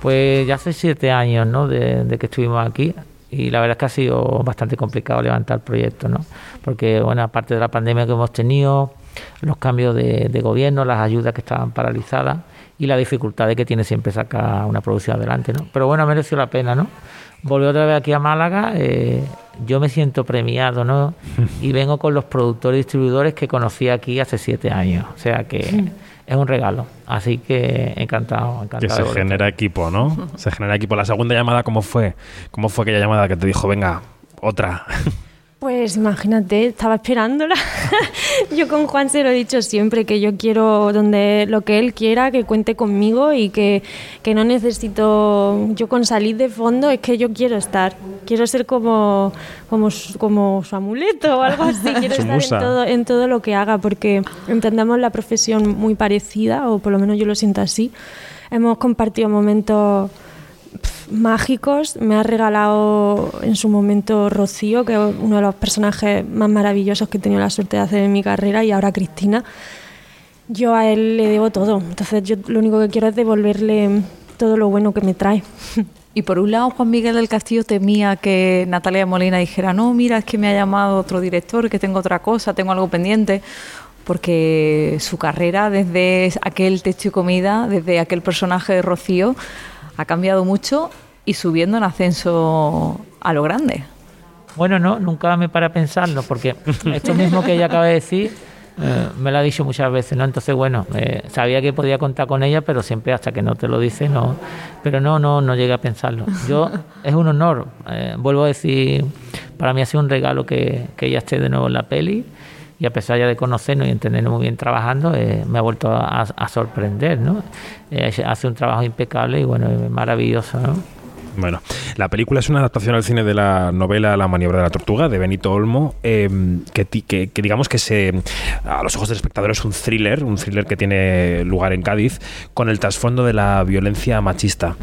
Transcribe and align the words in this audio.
Pues 0.00 0.46
ya 0.46 0.54
hace 0.54 0.72
siete 0.72 1.10
años, 1.10 1.48
¿no? 1.48 1.66
De, 1.66 2.04
de 2.04 2.18
que 2.18 2.26
estuvimos 2.26 2.64
aquí 2.64 2.94
y 3.32 3.50
la 3.50 3.60
verdad 3.60 3.76
es 3.76 3.78
que 3.78 3.84
ha 3.86 3.88
sido 3.88 4.42
bastante 4.44 4.76
complicado 4.76 5.22
levantar 5.22 5.56
el 5.56 5.62
proyecto, 5.62 6.06
¿no? 6.06 6.18
Porque, 6.62 7.00
bueno, 7.00 7.22
aparte 7.22 7.54
de 7.54 7.60
la 7.60 7.68
pandemia 7.68 8.04
que 8.04 8.12
hemos 8.12 8.30
tenido, 8.30 8.92
los 9.40 9.56
cambios 9.56 9.94
de, 9.94 10.28
de 10.30 10.40
gobierno, 10.42 10.84
las 10.84 11.00
ayudas 11.00 11.32
que 11.32 11.40
estaban 11.40 11.70
paralizadas 11.70 12.38
y 12.78 12.86
la 12.86 12.96
dificultad 12.96 13.46
de 13.46 13.56
que 13.56 13.64
tiene 13.64 13.84
siempre 13.84 14.12
sacar 14.12 14.66
una 14.66 14.82
producción 14.82 15.16
adelante, 15.16 15.54
¿no? 15.54 15.66
Pero 15.72 15.86
bueno, 15.86 16.06
mereció 16.06 16.36
la 16.36 16.48
pena, 16.48 16.74
¿no? 16.74 16.88
Volví 17.42 17.66
otra 17.66 17.86
vez 17.86 17.96
aquí 17.96 18.12
a 18.12 18.18
Málaga, 18.18 18.72
eh, 18.76 19.24
yo 19.66 19.80
me 19.80 19.88
siento 19.88 20.24
premiado, 20.24 20.84
¿no? 20.84 21.14
Y 21.62 21.72
vengo 21.72 21.98
con 21.98 22.12
los 22.12 22.24
productores 22.24 22.76
y 22.76 22.80
distribuidores 22.80 23.32
que 23.32 23.48
conocí 23.48 23.88
aquí 23.88 24.20
hace 24.20 24.36
siete 24.36 24.70
años, 24.70 25.06
o 25.14 25.18
sea 25.18 25.44
que 25.44 25.90
es 26.32 26.38
un 26.38 26.48
regalo, 26.48 26.86
así 27.06 27.38
que 27.38 27.92
encantado, 27.96 28.62
encantado. 28.62 28.80
Que 28.80 28.88
se 28.88 29.04
genera 29.04 29.48
equipo, 29.48 29.90
¿no? 29.90 30.28
Se 30.36 30.50
genera 30.50 30.74
equipo. 30.74 30.96
La 30.96 31.04
segunda 31.04 31.34
llamada, 31.34 31.62
¿cómo 31.62 31.82
fue? 31.82 32.14
¿Cómo 32.50 32.68
fue 32.68 32.84
aquella 32.84 32.98
llamada 32.98 33.28
que 33.28 33.36
te 33.36 33.46
dijo, 33.46 33.68
venga, 33.68 34.02
otra? 34.40 34.84
Pues 35.62 35.94
imagínate, 35.96 36.66
estaba 36.66 36.96
esperándola. 36.96 37.54
yo 38.56 38.66
con 38.66 38.88
Juan 38.88 39.08
se 39.08 39.22
lo 39.22 39.28
he 39.28 39.32
dicho 39.32 39.62
siempre, 39.62 40.04
que 40.04 40.18
yo 40.18 40.36
quiero 40.36 40.92
donde 40.92 41.46
lo 41.48 41.60
que 41.60 41.78
él 41.78 41.94
quiera, 41.94 42.32
que 42.32 42.42
cuente 42.42 42.74
conmigo 42.74 43.32
y 43.32 43.48
que, 43.50 43.84
que 44.24 44.34
no 44.34 44.42
necesito, 44.42 45.68
yo 45.76 45.88
con 45.88 46.04
salir 46.04 46.36
de 46.36 46.48
fondo 46.48 46.90
es 46.90 46.98
que 46.98 47.16
yo 47.16 47.32
quiero 47.32 47.56
estar. 47.56 47.94
Quiero 48.26 48.44
ser 48.48 48.66
como, 48.66 49.32
como, 49.70 49.92
su- 49.92 50.18
como 50.18 50.64
su 50.64 50.74
amuleto 50.74 51.38
o 51.38 51.42
algo 51.42 51.62
así. 51.62 51.94
Quiero 52.00 52.16
estar 52.16 52.42
en 52.42 52.48
todo, 52.48 52.84
en 52.84 53.04
todo 53.04 53.28
lo 53.28 53.40
que 53.40 53.54
haga 53.54 53.78
porque 53.78 54.22
entendemos 54.48 54.98
la 54.98 55.10
profesión 55.10 55.78
muy 55.78 55.94
parecida, 55.94 56.68
o 56.70 56.80
por 56.80 56.90
lo 56.90 56.98
menos 56.98 57.16
yo 57.18 57.24
lo 57.24 57.36
siento 57.36 57.60
así. 57.60 57.92
Hemos 58.50 58.78
compartido 58.78 59.28
momentos 59.28 60.10
mágicos. 61.10 61.96
Me 61.96 62.14
ha 62.16 62.22
regalado 62.22 63.32
en 63.42 63.56
su 63.56 63.68
momento 63.68 64.28
Rocío, 64.30 64.84
que 64.84 64.94
es 64.94 65.14
uno 65.20 65.36
de 65.36 65.42
los 65.42 65.54
personajes 65.54 66.26
más 66.28 66.48
maravillosos 66.48 67.08
que 67.08 67.18
he 67.18 67.20
tenido 67.20 67.40
la 67.40 67.50
suerte 67.50 67.76
de 67.76 67.82
hacer 67.82 68.00
en 68.00 68.12
mi 68.12 68.22
carrera, 68.22 68.64
y 68.64 68.72
ahora 68.72 68.92
Cristina. 68.92 69.44
Yo 70.48 70.74
a 70.74 70.88
él 70.88 71.16
le 71.16 71.28
debo 71.28 71.50
todo. 71.50 71.78
Entonces 71.78 72.22
yo 72.24 72.36
lo 72.46 72.58
único 72.58 72.78
que 72.80 72.88
quiero 72.88 73.08
es 73.08 73.14
devolverle 73.14 74.02
todo 74.36 74.56
lo 74.56 74.68
bueno 74.68 74.92
que 74.92 75.00
me 75.00 75.14
trae. 75.14 75.42
Y 76.14 76.22
por 76.22 76.38
un 76.38 76.50
lado, 76.50 76.68
Juan 76.70 76.90
Miguel 76.90 77.14
del 77.14 77.28
Castillo 77.28 77.64
temía 77.64 78.16
que 78.16 78.66
Natalia 78.68 79.06
Molina 79.06 79.38
dijera, 79.38 79.72
no, 79.72 79.94
mira, 79.94 80.18
es 80.18 80.26
que 80.26 80.36
me 80.36 80.48
ha 80.48 80.52
llamado 80.52 80.98
otro 80.98 81.20
director, 81.20 81.70
que 81.70 81.78
tengo 81.78 81.98
otra 81.98 82.18
cosa, 82.18 82.52
tengo 82.52 82.72
algo 82.72 82.88
pendiente, 82.88 83.40
porque 84.04 84.98
su 85.00 85.16
carrera 85.16 85.70
desde 85.70 86.32
aquel 86.42 86.82
techo 86.82 87.08
y 87.08 87.10
comida, 87.12 87.66
desde 87.66 87.98
aquel 87.98 88.20
personaje 88.20 88.74
de 88.74 88.82
Rocío, 88.82 89.36
ha 89.96 90.04
cambiado 90.04 90.44
mucho 90.44 90.90
y 91.24 91.34
subiendo 91.34 91.76
en 91.76 91.84
ascenso 91.84 93.00
a 93.20 93.32
lo 93.32 93.42
grande. 93.42 93.84
Bueno, 94.56 94.78
no, 94.78 94.98
nunca 94.98 95.36
me 95.36 95.48
para 95.48 95.72
pensarlo, 95.72 96.22
porque 96.22 96.54
esto 96.92 97.14
mismo 97.14 97.42
que 97.42 97.54
ella 97.54 97.66
acaba 97.66 97.86
de 97.86 97.94
decir, 97.94 98.32
eh, 98.80 99.08
me 99.18 99.30
lo 99.30 99.38
ha 99.38 99.42
dicho 99.42 99.64
muchas 99.64 99.90
veces, 99.90 100.18
¿no? 100.18 100.24
Entonces, 100.24 100.54
bueno, 100.54 100.86
eh, 100.94 101.22
sabía 101.28 101.62
que 101.62 101.72
podía 101.72 101.96
contar 101.98 102.26
con 102.26 102.42
ella, 102.42 102.60
pero 102.60 102.82
siempre 102.82 103.12
hasta 103.12 103.32
que 103.32 103.40
no 103.40 103.54
te 103.54 103.66
lo 103.68 103.78
dice, 103.78 104.08
no. 104.08 104.36
Pero 104.82 105.00
no, 105.00 105.18
no, 105.18 105.40
no 105.40 105.54
llegué 105.54 105.72
a 105.72 105.78
pensarlo. 105.78 106.26
Yo, 106.48 106.70
es 107.02 107.14
un 107.14 107.28
honor, 107.28 107.68
eh, 107.88 108.14
vuelvo 108.18 108.44
a 108.44 108.48
decir, 108.48 109.04
para 109.56 109.72
mí 109.72 109.80
ha 109.80 109.86
sido 109.86 110.02
un 110.02 110.10
regalo 110.10 110.44
que, 110.44 110.88
que 110.96 111.06
ella 111.06 111.18
esté 111.18 111.38
de 111.38 111.48
nuevo 111.48 111.68
en 111.68 111.72
la 111.72 111.84
peli 111.84 112.26
y 112.82 112.86
a 112.86 112.92
pesar 112.92 113.16
ya 113.16 113.28
de 113.28 113.36
conocernos 113.36 113.86
y 113.86 113.92
entendernos 113.92 114.32
muy 114.32 114.42
bien 114.42 114.56
trabajando, 114.56 115.14
eh, 115.14 115.44
me 115.46 115.60
ha 115.60 115.62
vuelto 115.62 115.88
a, 115.92 116.48
sorprender, 116.48 117.20
¿no? 117.20 117.44
Eh, 117.92 118.12
hace 118.26 118.48
un 118.48 118.54
trabajo 118.54 118.82
impecable 118.82 119.38
y 119.38 119.44
bueno, 119.44 119.68
maravilloso, 119.88 120.58
¿no? 120.58 120.74
Bueno, 121.36 121.62
la 121.96 122.08
película 122.08 122.40
es 122.40 122.48
una 122.48 122.58
adaptación 122.58 122.96
al 122.96 123.04
cine 123.04 123.22
de 123.22 123.34
la 123.34 123.70
novela 123.72 124.16
La 124.16 124.26
maniobra 124.26 124.58
de 124.58 124.64
la 124.64 124.70
tortuga 124.70 125.08
de 125.08 125.16
Benito 125.16 125.52
Olmo, 125.52 125.94
eh, 126.02 126.28
que, 126.74 127.30
digamos 127.32 127.68
que 127.68 128.22
a 128.64 128.82
los 128.82 128.96
ojos 128.96 129.08
del 129.08 129.16
espectador 129.16 129.52
es 129.52 129.64
un 129.64 129.70
thriller, 129.70 130.24
un 130.24 130.34
thriller 130.34 130.66
que 130.66 130.76
tiene 130.76 131.44
lugar 131.44 131.72
en 131.72 131.82
Cádiz, 131.82 132.18
con 132.52 132.68
el 132.68 132.80
trasfondo 132.80 133.24
de 133.24 133.32
la 133.32 133.62
violencia 133.62 134.20
machista. 134.20 134.74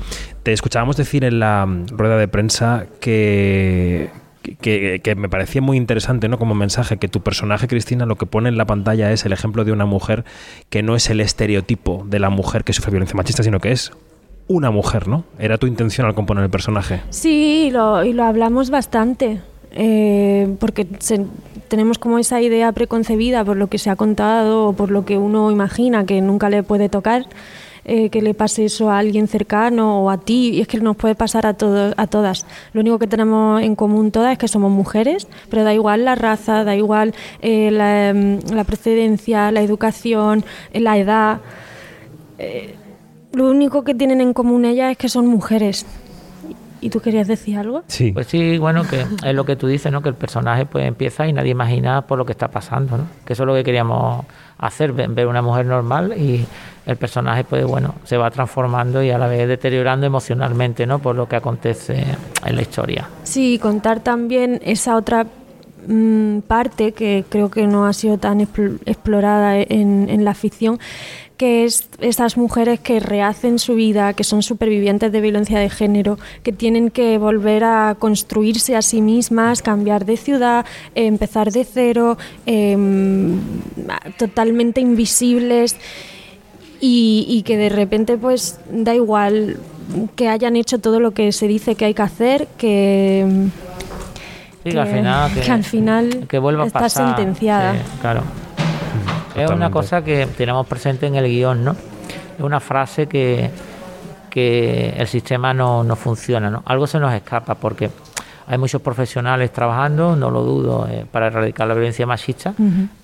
Te 0.43 0.53
escuchábamos 0.53 0.95
decir 0.95 1.25
en 1.25 1.39
la 1.39 1.67
rueda 1.91 2.17
de 2.17 2.29
prensa 2.29 2.85
que, 3.01 4.09
que, 4.41 5.15
me 5.17 5.29
parecía 5.29 5.61
muy 5.61 5.77
interesante 5.77 6.27
¿no? 6.27 6.37
como 6.37 6.55
mensaje 6.55 6.97
que 6.97 7.07
tu 7.07 7.21
personaje, 7.21 7.67
Cristina, 7.67 8.05
lo 8.05 8.15
que 8.15 8.25
pone 8.25 8.49
en 8.49 8.57
la 8.57 8.65
pantalla 8.65 9.11
es 9.11 9.25
el 9.25 9.33
ejemplo 9.33 9.65
de 9.65 9.71
una 9.71 9.85
mujer 9.85 10.25
que 10.69 10.83
no 10.83 10.95
es 10.95 11.09
el 11.09 11.21
estereotipo 11.21 12.05
de 12.07 12.19
la 12.19 12.29
mujer 12.29 12.63
que 12.63 12.73
sufre 12.73 12.91
violencia 12.91 13.15
machista, 13.15 13.43
sino 13.43 13.59
que 13.59 13.71
es 13.71 13.91
una 14.47 14.71
mujer, 14.71 15.07
¿no? 15.07 15.25
Era 15.37 15.57
tu 15.57 15.67
intención 15.67 16.07
al 16.07 16.15
componer 16.15 16.43
el 16.43 16.49
personaje. 16.49 17.01
Sí, 17.11 17.67
y 17.67 17.71
lo, 17.71 18.03
y 18.03 18.13
lo 18.13 18.23
hablamos 18.23 18.71
bastante, 18.71 19.41
eh, 19.71 20.55
porque 20.59 20.87
tenemos 21.67 21.99
como 21.99 22.17
esa 22.17 22.41
idea 22.41 22.71
preconcebida 22.71 23.45
por 23.45 23.57
lo 23.57 23.67
que 23.67 23.77
se 23.77 23.91
ha 23.91 23.95
contado 23.95 24.69
o 24.69 24.73
por 24.73 24.89
lo 24.89 25.05
que 25.05 25.17
uno 25.17 25.51
imagina 25.51 26.05
que 26.05 26.19
nunca 26.21 26.49
le 26.49 26.63
puede 26.63 26.89
tocar, 26.89 27.27
eh, 27.85 28.09
que 28.09 28.21
le 28.21 28.33
pase 28.33 28.65
eso 28.65 28.89
a 28.89 28.99
alguien 28.99 29.27
cercano 29.27 30.03
o 30.03 30.09
a 30.09 30.17
ti, 30.17 30.51
y 30.55 30.61
es 30.61 30.67
que 30.67 30.79
nos 30.79 30.95
puede 30.95 31.15
pasar 31.15 31.45
a, 31.45 31.53
todos, 31.53 31.93
a 31.97 32.07
todas. 32.07 32.45
Lo 32.73 32.81
único 32.81 32.99
que 32.99 33.07
tenemos 33.07 33.61
en 33.61 33.75
común 33.75 34.11
todas 34.11 34.31
es 34.33 34.37
que 34.37 34.47
somos 34.47 34.71
mujeres, 34.71 35.27
pero 35.49 35.63
da 35.63 35.73
igual 35.73 36.05
la 36.05 36.15
raza, 36.15 36.63
da 36.63 36.75
igual 36.75 37.13
eh, 37.41 37.71
la, 37.71 38.09
em, 38.09 38.39
la 38.51 38.63
procedencia, 38.63 39.51
la 39.51 39.61
educación, 39.61 40.43
eh, 40.73 40.79
la 40.79 40.97
edad. 40.97 41.39
Eh, 42.37 42.75
lo 43.33 43.49
único 43.49 43.83
que 43.83 43.93
tienen 43.93 44.21
en 44.21 44.33
común 44.33 44.65
ellas 44.65 44.91
es 44.91 44.97
que 44.97 45.09
son 45.09 45.27
mujeres. 45.27 45.85
¿Y 46.81 46.89
tú 46.89 47.01
querías 47.01 47.27
decir 47.27 47.57
algo? 47.57 47.83
Sí. 47.87 48.11
Pues 48.13 48.27
sí, 48.27 48.57
bueno, 48.57 48.83
que 48.87 49.01
es 49.01 49.35
lo 49.35 49.45
que 49.45 49.55
tú 49.55 49.67
dices, 49.67 49.91
¿no? 49.91 50.01
Que 50.01 50.09
el 50.09 50.15
personaje 50.15 50.65
pues 50.65 50.85
empieza 50.85 51.27
y 51.27 51.33
nadie 51.33 51.51
imagina 51.51 52.07
por 52.07 52.17
lo 52.17 52.25
que 52.25 52.31
está 52.31 52.47
pasando, 52.47 52.97
¿no? 52.97 53.03
Que 53.25 53.33
eso 53.33 53.43
es 53.43 53.47
lo 53.47 53.53
que 53.53 53.63
queríamos 53.63 54.25
hacer, 54.59 54.93
ve- 54.93 55.07
ver 55.07 55.27
una 55.27 55.41
mujer 55.41 55.65
normal 55.65 56.13
y 56.17 56.45
el 56.85 56.97
personaje 56.97 57.43
pues 57.43 57.65
bueno, 57.65 57.95
se 58.03 58.17
va 58.17 58.29
transformando 58.31 59.01
y 59.03 59.11
a 59.11 59.17
la 59.17 59.27
vez 59.27 59.47
deteriorando 59.47 60.05
emocionalmente, 60.05 60.85
¿no? 60.85 60.99
Por 60.99 61.15
lo 61.15 61.27
que 61.27 61.35
acontece 61.35 62.03
en 62.45 62.55
la 62.55 62.61
historia. 62.61 63.07
Sí, 63.23 63.59
contar 63.59 63.99
también 63.99 64.59
esa 64.63 64.95
otra 64.95 65.25
mm, 65.89 66.39
parte 66.47 66.93
que 66.93 67.25
creo 67.27 67.51
que 67.51 67.67
no 67.67 67.85
ha 67.85 67.93
sido 67.93 68.17
tan 68.17 68.39
expl- 68.39 68.79
explorada 68.85 69.59
en, 69.59 70.23
la 70.23 70.33
ficción, 70.33 70.79
que 71.35 71.65
es 71.65 71.89
esas 71.99 72.37
mujeres 72.37 72.79
que 72.79 72.99
rehacen 72.99 73.59
su 73.59 73.75
vida, 73.75 74.13
que 74.13 74.23
son 74.23 74.43
supervivientes 74.43 75.11
de 75.11 75.21
violencia 75.21 75.59
de 75.59 75.69
género, 75.69 76.17
que 76.43 76.51
tienen 76.51 76.89
que 76.91 77.17
volver 77.17 77.63
a 77.63 77.95
construirse 77.97 78.75
a 78.75 78.81
sí 78.81 79.01
mismas, 79.01 79.61
cambiar 79.61 80.05
de 80.05 80.17
ciudad, 80.17 80.65
empezar 80.95 81.51
de 81.51 81.63
cero, 81.63 82.17
em, 82.45 83.39
totalmente 84.17 84.81
invisibles 84.81 85.75
y, 86.79 87.25
y 87.27 87.43
que 87.43 87.57
de 87.57 87.69
repente 87.69 88.17
pues 88.17 88.59
da 88.71 88.93
igual 88.93 89.59
que 90.15 90.27
hayan 90.27 90.55
hecho 90.55 90.79
todo 90.79 90.99
lo 90.99 91.11
que 91.11 91.31
se 91.31 91.47
dice 91.47 91.75
que 91.75 91.85
hay 91.85 91.93
que 91.93 92.01
hacer, 92.01 92.47
que, 92.57 93.49
Sí, 94.69 94.75
que 94.75 94.79
al 94.79 94.87
final 94.87 95.31
que, 95.33 95.41
que 95.41 95.51
al 95.51 95.63
final 95.63 96.25
que 96.27 96.39
vuelva 96.39 96.63
a 96.63 96.67
está 96.67 96.79
pasar. 96.79 97.15
sentenciada. 97.15 97.73
Sí, 97.73 97.79
claro. 98.01 98.21
Es 99.35 99.49
una 99.49 99.71
cosa 99.71 100.03
que 100.03 100.25
tenemos 100.37 100.67
presente 100.67 101.07
en 101.07 101.15
el 101.15 101.25
guion, 101.25 101.63
¿no? 101.63 101.71
Es 101.71 102.43
una 102.43 102.59
frase 102.59 103.07
que, 103.07 103.49
que 104.29 104.93
el 104.97 105.07
sistema 105.07 105.53
no, 105.53 105.83
no 105.83 105.95
funciona, 105.95 106.49
¿no? 106.49 106.61
Algo 106.65 106.87
se 106.87 106.99
nos 106.99 107.13
escapa 107.13 107.55
porque 107.55 107.89
hay 108.47 108.57
muchos 108.57 108.81
profesionales 108.81 109.53
trabajando, 109.53 110.15
no 110.15 110.29
lo 110.31 110.41
dudo, 110.43 110.87
eh, 110.89 111.05
para 111.09 111.27
erradicar 111.27 111.67
la 111.67 111.73
violencia 111.75 112.05
machista, 112.05 112.53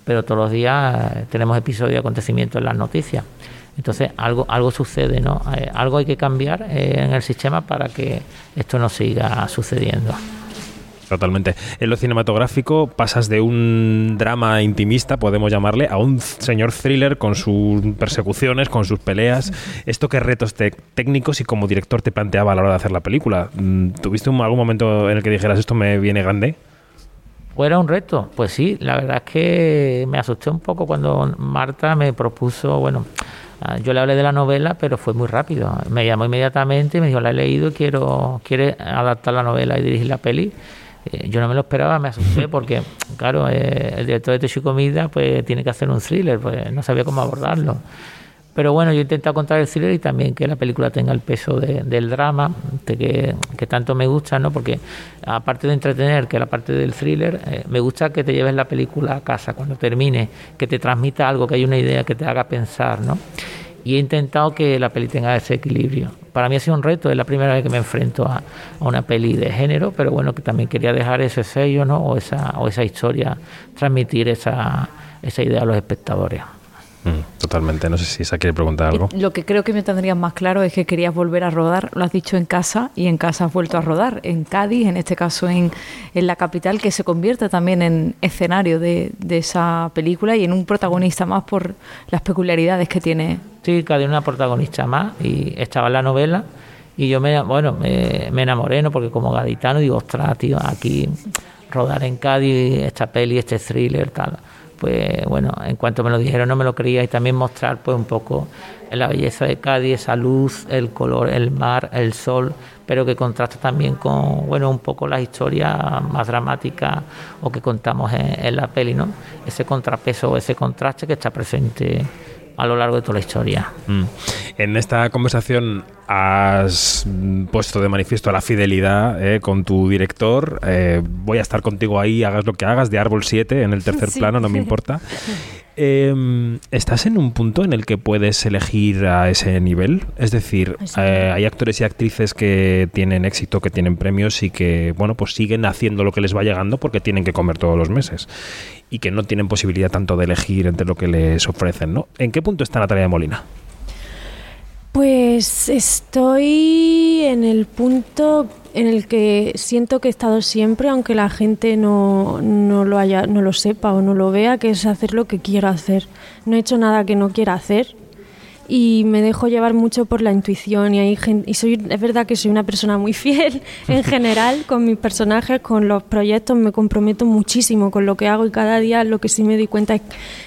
pero 0.04 0.24
todos 0.24 0.40
los 0.40 0.52
días 0.52 0.96
eh, 1.16 1.26
tenemos 1.30 1.58
episodios 1.58 1.94
de 1.94 2.00
acontecimientos 2.00 2.60
en 2.60 2.66
las 2.66 2.76
noticias. 2.76 3.24
Entonces 3.78 4.12
algo 4.18 4.46
algo 4.48 4.72
sucede, 4.72 5.20
¿no? 5.20 5.42
Eh, 5.56 5.70
algo 5.74 5.98
hay 5.98 6.06
que 6.06 6.18
cambiar 6.18 6.64
eh, 6.70 6.96
en 6.98 7.14
el 7.14 7.22
sistema 7.22 7.62
para 7.62 7.90
que 7.90 8.22
esto 8.56 8.80
no 8.80 8.90
siga 8.90 9.48
sucediendo. 9.48 10.14
Totalmente. 11.10 11.54
En 11.80 11.90
lo 11.90 11.98
cinematográfico 11.98 12.88
pasas 12.88 13.30
de 13.30 13.40
un 13.42 14.16
drama 14.18 14.62
intimista, 14.64 15.18
podemos 15.18 15.52
llamarle, 15.52 15.88
a 15.90 15.98
un 15.98 16.20
señor 16.20 16.72
thriller 16.72 17.18
con 17.18 17.36
sus 17.36 17.82
persecuciones, 18.00 18.70
con 18.70 18.86
sus 18.86 19.00
peleas. 19.00 19.54
¿Esto 19.86 20.10
qué 20.10 20.20
retos 20.20 20.56
técnicos 20.56 21.42
y 21.42 21.44
como 21.44 21.68
director 21.68 22.02
te 22.02 22.12
planteaba 22.12 22.54
a 22.54 22.56
la 22.56 22.62
hora 22.62 22.70
de 22.72 22.76
hacer 22.78 22.92
la 22.92 23.02
película? 23.02 23.50
Mm, 23.56 23.90
¿Tuviste 24.02 24.30
un- 24.30 24.42
algún 24.42 24.58
momento 24.58 25.10
en 25.10 25.18
el 25.18 25.24
que 25.24 25.30
dijeras 25.30 25.60
esto 25.60 25.76
me 25.76 26.00
viene 26.00 26.24
grande? 26.24 26.56
¿Fuera 27.56 27.80
un 27.80 27.88
reto? 27.88 28.30
Pues 28.36 28.52
sí, 28.52 28.78
la 28.82 28.96
verdad 28.96 29.18
es 29.26 29.32
que 29.32 30.06
me 30.10 30.18
asusté 30.18 30.50
un 30.50 30.60
poco 30.60 30.86
cuando 30.86 31.34
Marta 31.38 31.96
me 31.96 32.12
propuso, 32.12 32.80
bueno, 32.80 33.06
ah, 33.62 33.78
yo 33.78 33.94
le 33.94 34.02
hablé 34.02 34.16
de 34.16 34.24
la 34.24 34.34
novela, 34.34 34.74
pero 34.74 34.98
fue 34.98 35.14
muy 35.14 35.28
rápido. 35.28 35.72
Me 35.90 36.06
llamó 36.06 36.26
inmediatamente 36.26 36.98
y 36.98 37.02
me 37.02 37.08
dijo, 37.08 37.22
la 37.22 37.30
he 37.30 37.34
leído 37.34 37.72
quiero, 37.72 38.42
quiere 38.44 38.76
adaptar 38.78 39.34
la 39.36 39.44
novela 39.44 39.80
y 39.80 39.84
dirigir 39.84 40.08
la 40.08 40.18
peli. 40.18 40.52
Eh, 41.12 41.30
yo 41.30 41.40
no 41.42 41.48
me 41.48 41.54
lo 41.54 41.62
esperaba, 41.62 42.00
me 42.00 42.10
asusté 42.10 42.48
porque, 42.50 42.82
claro, 43.18 43.48
eh, 43.50 43.94
el 43.98 44.06
director 44.06 44.34
de 44.34 44.40
Techo 44.40 44.60
y 44.60 44.64
Comida 44.64 45.08
pues 45.08 45.46
tiene 45.46 45.64
que 45.64 45.70
hacer 45.70 45.90
un 45.90 46.00
thriller, 46.00 46.40
pues 46.40 46.72
no 46.72 46.82
sabía 46.84 47.04
cómo 47.04 47.22
abordarlo. 47.22 47.78
Pero 48.54 48.72
bueno, 48.72 48.94
yo 48.94 49.00
he 49.00 49.02
intentado 49.02 49.34
contar 49.34 49.60
el 49.60 49.68
thriller 49.68 49.92
y 49.92 50.00
también 50.00 50.34
que 50.34 50.48
la 50.48 50.56
película 50.56 50.90
tenga 50.90 51.12
el 51.12 51.20
peso 51.20 51.60
de- 51.60 51.84
del 51.84 52.10
drama, 52.10 52.50
de 52.86 52.96
que, 52.98 53.36
que 53.58 53.68
tanto 53.68 53.94
me 53.96 54.08
gusta, 54.08 54.40
¿no? 54.40 54.50
Porque 54.50 54.80
aparte 55.26 55.68
de 55.68 55.74
entretener, 55.74 56.28
que 56.30 56.40
la 56.40 56.46
parte 56.46 56.72
del 56.72 56.94
thriller, 56.94 57.42
eh, 57.48 57.64
me 57.70 57.82
gusta 57.82 58.12
que 58.12 58.24
te 58.24 58.32
lleves 58.32 58.56
la 58.56 58.64
película 58.64 59.18
a 59.18 59.20
casa 59.22 59.54
cuando 59.56 59.76
termine, 59.76 60.30
que 60.58 60.68
te 60.68 60.80
transmita 60.80 61.28
algo, 61.28 61.46
que 61.48 61.56
hay 61.56 61.66
una 61.66 61.78
idea 61.78 62.06
que 62.06 62.16
te 62.16 62.24
haga 62.26 62.46
pensar, 62.46 63.02
¿no? 63.02 63.18
Y 63.86 63.96
he 63.96 64.00
intentado 64.00 64.54
que 64.54 64.78
la 64.80 64.90
peli 64.90 65.08
tenga 65.08 65.36
ese 65.36 65.54
equilibrio. 65.54 66.12
Para 66.34 66.50
mí 66.50 66.58
ha 66.58 66.60
sido 66.60 66.76
un 66.76 66.84
reto, 66.84 67.10
es 67.10 67.16
la 67.16 67.24
primera 67.24 67.54
vez 67.54 67.64
que 67.64 67.70
me 67.70 67.78
enfrento 67.78 68.26
a, 68.26 68.38
a 68.38 68.84
una 68.84 69.04
peli 69.04 69.34
de 69.38 69.50
género, 69.50 69.94
pero 69.96 70.12
bueno, 70.12 70.34
que 70.34 70.42
también 70.42 70.68
quería 70.68 70.92
dejar 70.92 71.22
ese 71.22 71.44
sello, 71.44 71.86
¿no? 71.86 72.00
O 72.00 72.18
esa, 72.18 72.56
o 72.58 72.68
esa 72.68 72.84
historia, 72.84 73.38
transmitir 73.78 74.28
esa, 74.28 74.90
esa 75.22 75.44
idea 75.44 75.62
a 75.62 75.66
los 75.66 75.78
espectadores. 75.78 76.42
Mm, 77.06 77.38
totalmente. 77.40 77.88
No 77.90 77.98
sé 77.98 78.06
si 78.06 78.24
Isa 78.24 78.38
quiere 78.40 78.54
preguntar 78.54 78.92
algo. 78.92 79.10
Lo 79.16 79.32
que 79.32 79.46
creo 79.46 79.64
que 79.64 79.74
me 79.74 79.84
tendrías 79.84 80.18
más 80.18 80.34
claro 80.34 80.64
es 80.64 80.74
que 80.74 80.86
querías 80.86 81.14
volver 81.14 81.44
a 81.44 81.52
rodar, 81.52 81.92
lo 81.94 82.04
has 82.04 82.12
dicho 82.12 82.36
en 82.36 82.46
casa 82.46 82.90
y 82.96 83.06
en 83.06 83.18
casa 83.18 83.46
has 83.46 83.54
vuelto 83.54 83.78
a 83.78 83.82
rodar, 83.82 84.20
en 84.24 84.44
Cádiz, 84.44 84.88
en 84.88 84.98
este 84.98 85.16
caso 85.16 85.48
en, 85.48 85.72
en 86.16 86.28
la 86.28 86.36
capital, 86.36 86.82
que 86.82 86.90
se 86.90 87.04
convierte 87.04 87.48
también 87.48 87.84
en 87.84 88.16
escenario 88.22 88.80
de, 88.80 89.12
de 89.20 89.38
esa 89.38 89.92
película 89.94 90.36
y 90.36 90.44
en 90.44 90.52
un 90.52 90.66
protagonista 90.66 91.28
más 91.28 91.44
por 91.44 91.76
las 92.10 92.22
peculiaridades 92.22 92.90
que 92.90 93.00
tiene. 93.00 93.40
Sí, 93.62 93.84
cada 93.84 94.04
una 94.06 94.22
protagonista 94.22 94.88
más 94.88 95.14
y 95.22 95.54
estaba 95.58 95.88
en 95.88 95.94
la 95.94 96.02
novela 96.02 96.44
y 96.98 97.08
yo 97.08 97.20
me, 97.20 97.40
bueno, 97.44 97.74
me, 97.74 98.30
me 98.32 98.42
enamoré, 98.44 98.82
¿no? 98.82 98.90
Porque 98.90 99.12
como 99.12 99.32
gaditano 99.32 99.80
digo, 99.80 99.98
ostras, 99.98 100.38
tío, 100.40 100.58
aquí 100.60 101.08
rodar 101.70 102.04
en 102.04 102.18
Cádiz 102.18 102.84
esta 102.84 103.08
peli, 103.08 103.38
este 103.38 103.60
thriller, 103.60 104.10
tal. 104.10 104.38
Pues 104.78 105.26
bueno, 105.26 105.54
en 105.66 105.76
cuanto 105.76 106.04
me 106.04 106.10
lo 106.10 106.18
dijeron 106.18 106.50
no 106.50 106.56
me 106.56 106.64
lo 106.64 106.76
creía 106.76 107.04
y 107.04 107.08
también 107.08 107.36
mostrar 107.36 107.78
pues 107.78 107.96
un 107.96 108.06
poco 108.06 108.48
la 108.92 109.08
belleza 109.08 109.46
de 109.46 109.58
Cádiz, 109.58 110.02
esa 110.02 110.16
luz, 110.16 110.66
el 110.70 110.90
color, 110.92 111.30
el 111.30 111.52
mar, 111.52 111.90
el 111.94 112.14
sol, 112.14 112.54
pero 112.86 113.06
que 113.06 113.16
contrasta 113.16 113.58
también 113.58 113.96
con, 113.96 114.48
bueno, 114.48 114.70
un 114.70 114.80
poco 114.80 115.08
las 115.08 115.22
historias 115.22 115.78
más 116.12 116.28
dramáticas 116.28 117.04
o 117.42 117.52
que 117.52 117.62
contamos 117.62 118.14
en, 118.14 118.46
en 118.46 118.56
la 118.56 118.68
peli, 118.68 118.94
¿no? 118.94 119.08
Ese 119.46 119.66
contrapeso, 119.66 120.38
ese 120.38 120.56
contraste 120.56 121.08
que 121.08 121.14
está 121.14 121.32
presente 121.32 122.06
a 122.58 122.66
lo 122.68 122.76
largo 122.76 122.96
de 122.96 123.02
toda 123.02 123.14
la 123.16 123.20
historia. 123.20 123.70
Mm. 123.88 124.04
En 124.58 124.78
esta 124.78 125.10
conversación 125.10 125.84
has 126.08 127.06
puesto 127.52 127.82
de 127.82 127.90
manifiesto 127.90 128.32
la 128.32 128.42
fidelidad 128.42 129.22
eh, 129.22 129.40
con 129.42 129.64
tu 129.66 129.90
director. 129.90 130.60
Eh, 130.66 131.02
voy 131.04 131.40
a 131.40 131.42
estar 131.42 131.62
contigo 131.62 132.00
ahí, 132.00 132.24
hagas 132.24 132.46
lo 132.46 132.54
que 132.54 132.66
hagas, 132.66 132.90
de 132.90 133.00
Árbol 133.00 133.24
7 133.24 133.64
en 133.64 133.74
el 133.74 133.84
tercer 133.84 134.10
Sí. 134.12 134.20
plano, 134.20 134.40
no 134.40 134.48
me 134.50 134.58
importa. 134.66 135.00
Eh, 135.78 136.58
¿Estás 136.72 137.06
en 137.06 137.18
un 137.18 137.32
punto 137.32 137.64
en 137.64 137.74
el 137.74 137.86
que 137.86 137.98
puedes 137.98 138.46
elegir 138.46 139.06
a 139.06 139.30
ese 139.30 139.60
nivel? 139.60 140.04
Es 140.18 140.32
decir, 140.32 140.78
eh, 140.98 141.32
hay 141.34 141.46
actores 141.46 141.82
y 141.82 141.84
actrices 141.84 142.34
que 142.34 142.88
tienen 142.94 143.26
éxito, 143.26 143.60
que 143.60 143.70
tienen 143.70 143.98
premios 143.98 144.42
y 144.44 144.50
que, 144.50 144.94
bueno, 144.98 145.16
pues 145.16 145.34
siguen 145.34 145.66
haciendo 145.66 146.04
lo 146.04 146.12
que 146.12 146.22
les 146.22 146.36
va 146.36 146.44
llegando 146.44 146.78
porque 146.78 147.02
tienen 147.02 147.24
que 147.24 147.34
comer 147.34 147.58
todos 147.58 147.78
los 147.78 147.90
meses 147.90 148.30
y 148.90 149.00
que 149.00 149.12
no 149.12 149.24
tienen 149.24 149.48
posibilidad 149.48 149.92
tanto 149.92 150.16
de 150.16 150.26
elegir 150.26 150.68
entre 150.68 150.88
lo 150.88 150.96
que 150.96 151.08
les 151.08 151.48
ofrecen, 151.50 151.94
¿no? 151.94 152.08
¿En 152.18 152.32
qué 152.32 152.42
punto 152.42 152.64
está 152.64 152.80
Natalia 152.80 153.04
de 153.04 153.10
Molina? 153.10 153.44
Pues 154.94 155.68
estoy 155.68 157.24
en 157.26 157.44
el 157.44 157.66
punto 157.66 158.48
en 158.76 158.88
el 158.88 159.08
que 159.08 159.54
siento 159.56 160.00
que 160.00 160.10
he 160.10 160.12
estado 160.12 160.42
siempre, 160.42 160.90
aunque 160.90 161.16
la 161.16 161.30
gente 161.30 161.78
no, 161.78 162.42
no 162.42 162.86
lo 162.86 163.00
haya, 163.00 163.26
no 163.26 163.42
lo 163.42 163.54
sepa 163.54 163.94
o 163.94 164.02
no 164.02 164.14
lo 164.14 164.32
vea, 164.32 164.58
que 164.58 164.70
es 164.70 164.86
hacer 164.86 165.14
lo 165.14 165.26
que 165.26 165.40
quiero 165.40 165.70
hacer. 165.70 166.08
No 166.46 166.56
he 166.56 166.60
hecho 166.60 166.78
nada 166.78 167.06
que 167.06 167.16
no 167.16 167.30
quiera 167.30 167.54
hacer 167.54 167.96
y 168.68 169.04
me 169.06 169.22
dejo 169.22 169.48
llevar 169.48 169.74
mucho 169.76 170.06
por 170.06 170.22
la 170.22 170.32
intuición 170.32 170.96
y 170.96 171.00
hay 171.00 171.16
gen- 171.16 171.44
y 171.46 171.54
soy 171.54 171.80
es 171.90 172.02
verdad 172.02 172.26
que 172.26 172.36
soy 172.36 172.50
una 172.50 172.64
persona 172.64 172.98
muy 172.98 173.14
fiel 173.24 173.62
en 173.88 174.04
general 174.04 174.64
con 174.66 174.86
mis 174.86 174.98
personajes 174.98 175.60
con 175.62 175.88
los 175.88 176.02
proyectos 176.02 176.58
me 176.58 176.72
comprometo 176.72 177.26
muchísimo 177.26 177.92
con 177.92 178.06
lo 178.08 178.16
que 178.16 178.28
hago 178.28 178.46
y 178.46 178.52
cada 178.52 178.80
día 178.80 179.04
lo 179.04 179.20
que 179.20 179.30
sí 179.30 179.44
me 179.44 179.56
doy 179.56 179.68
cuenta 179.68 179.96
es 179.96 180.02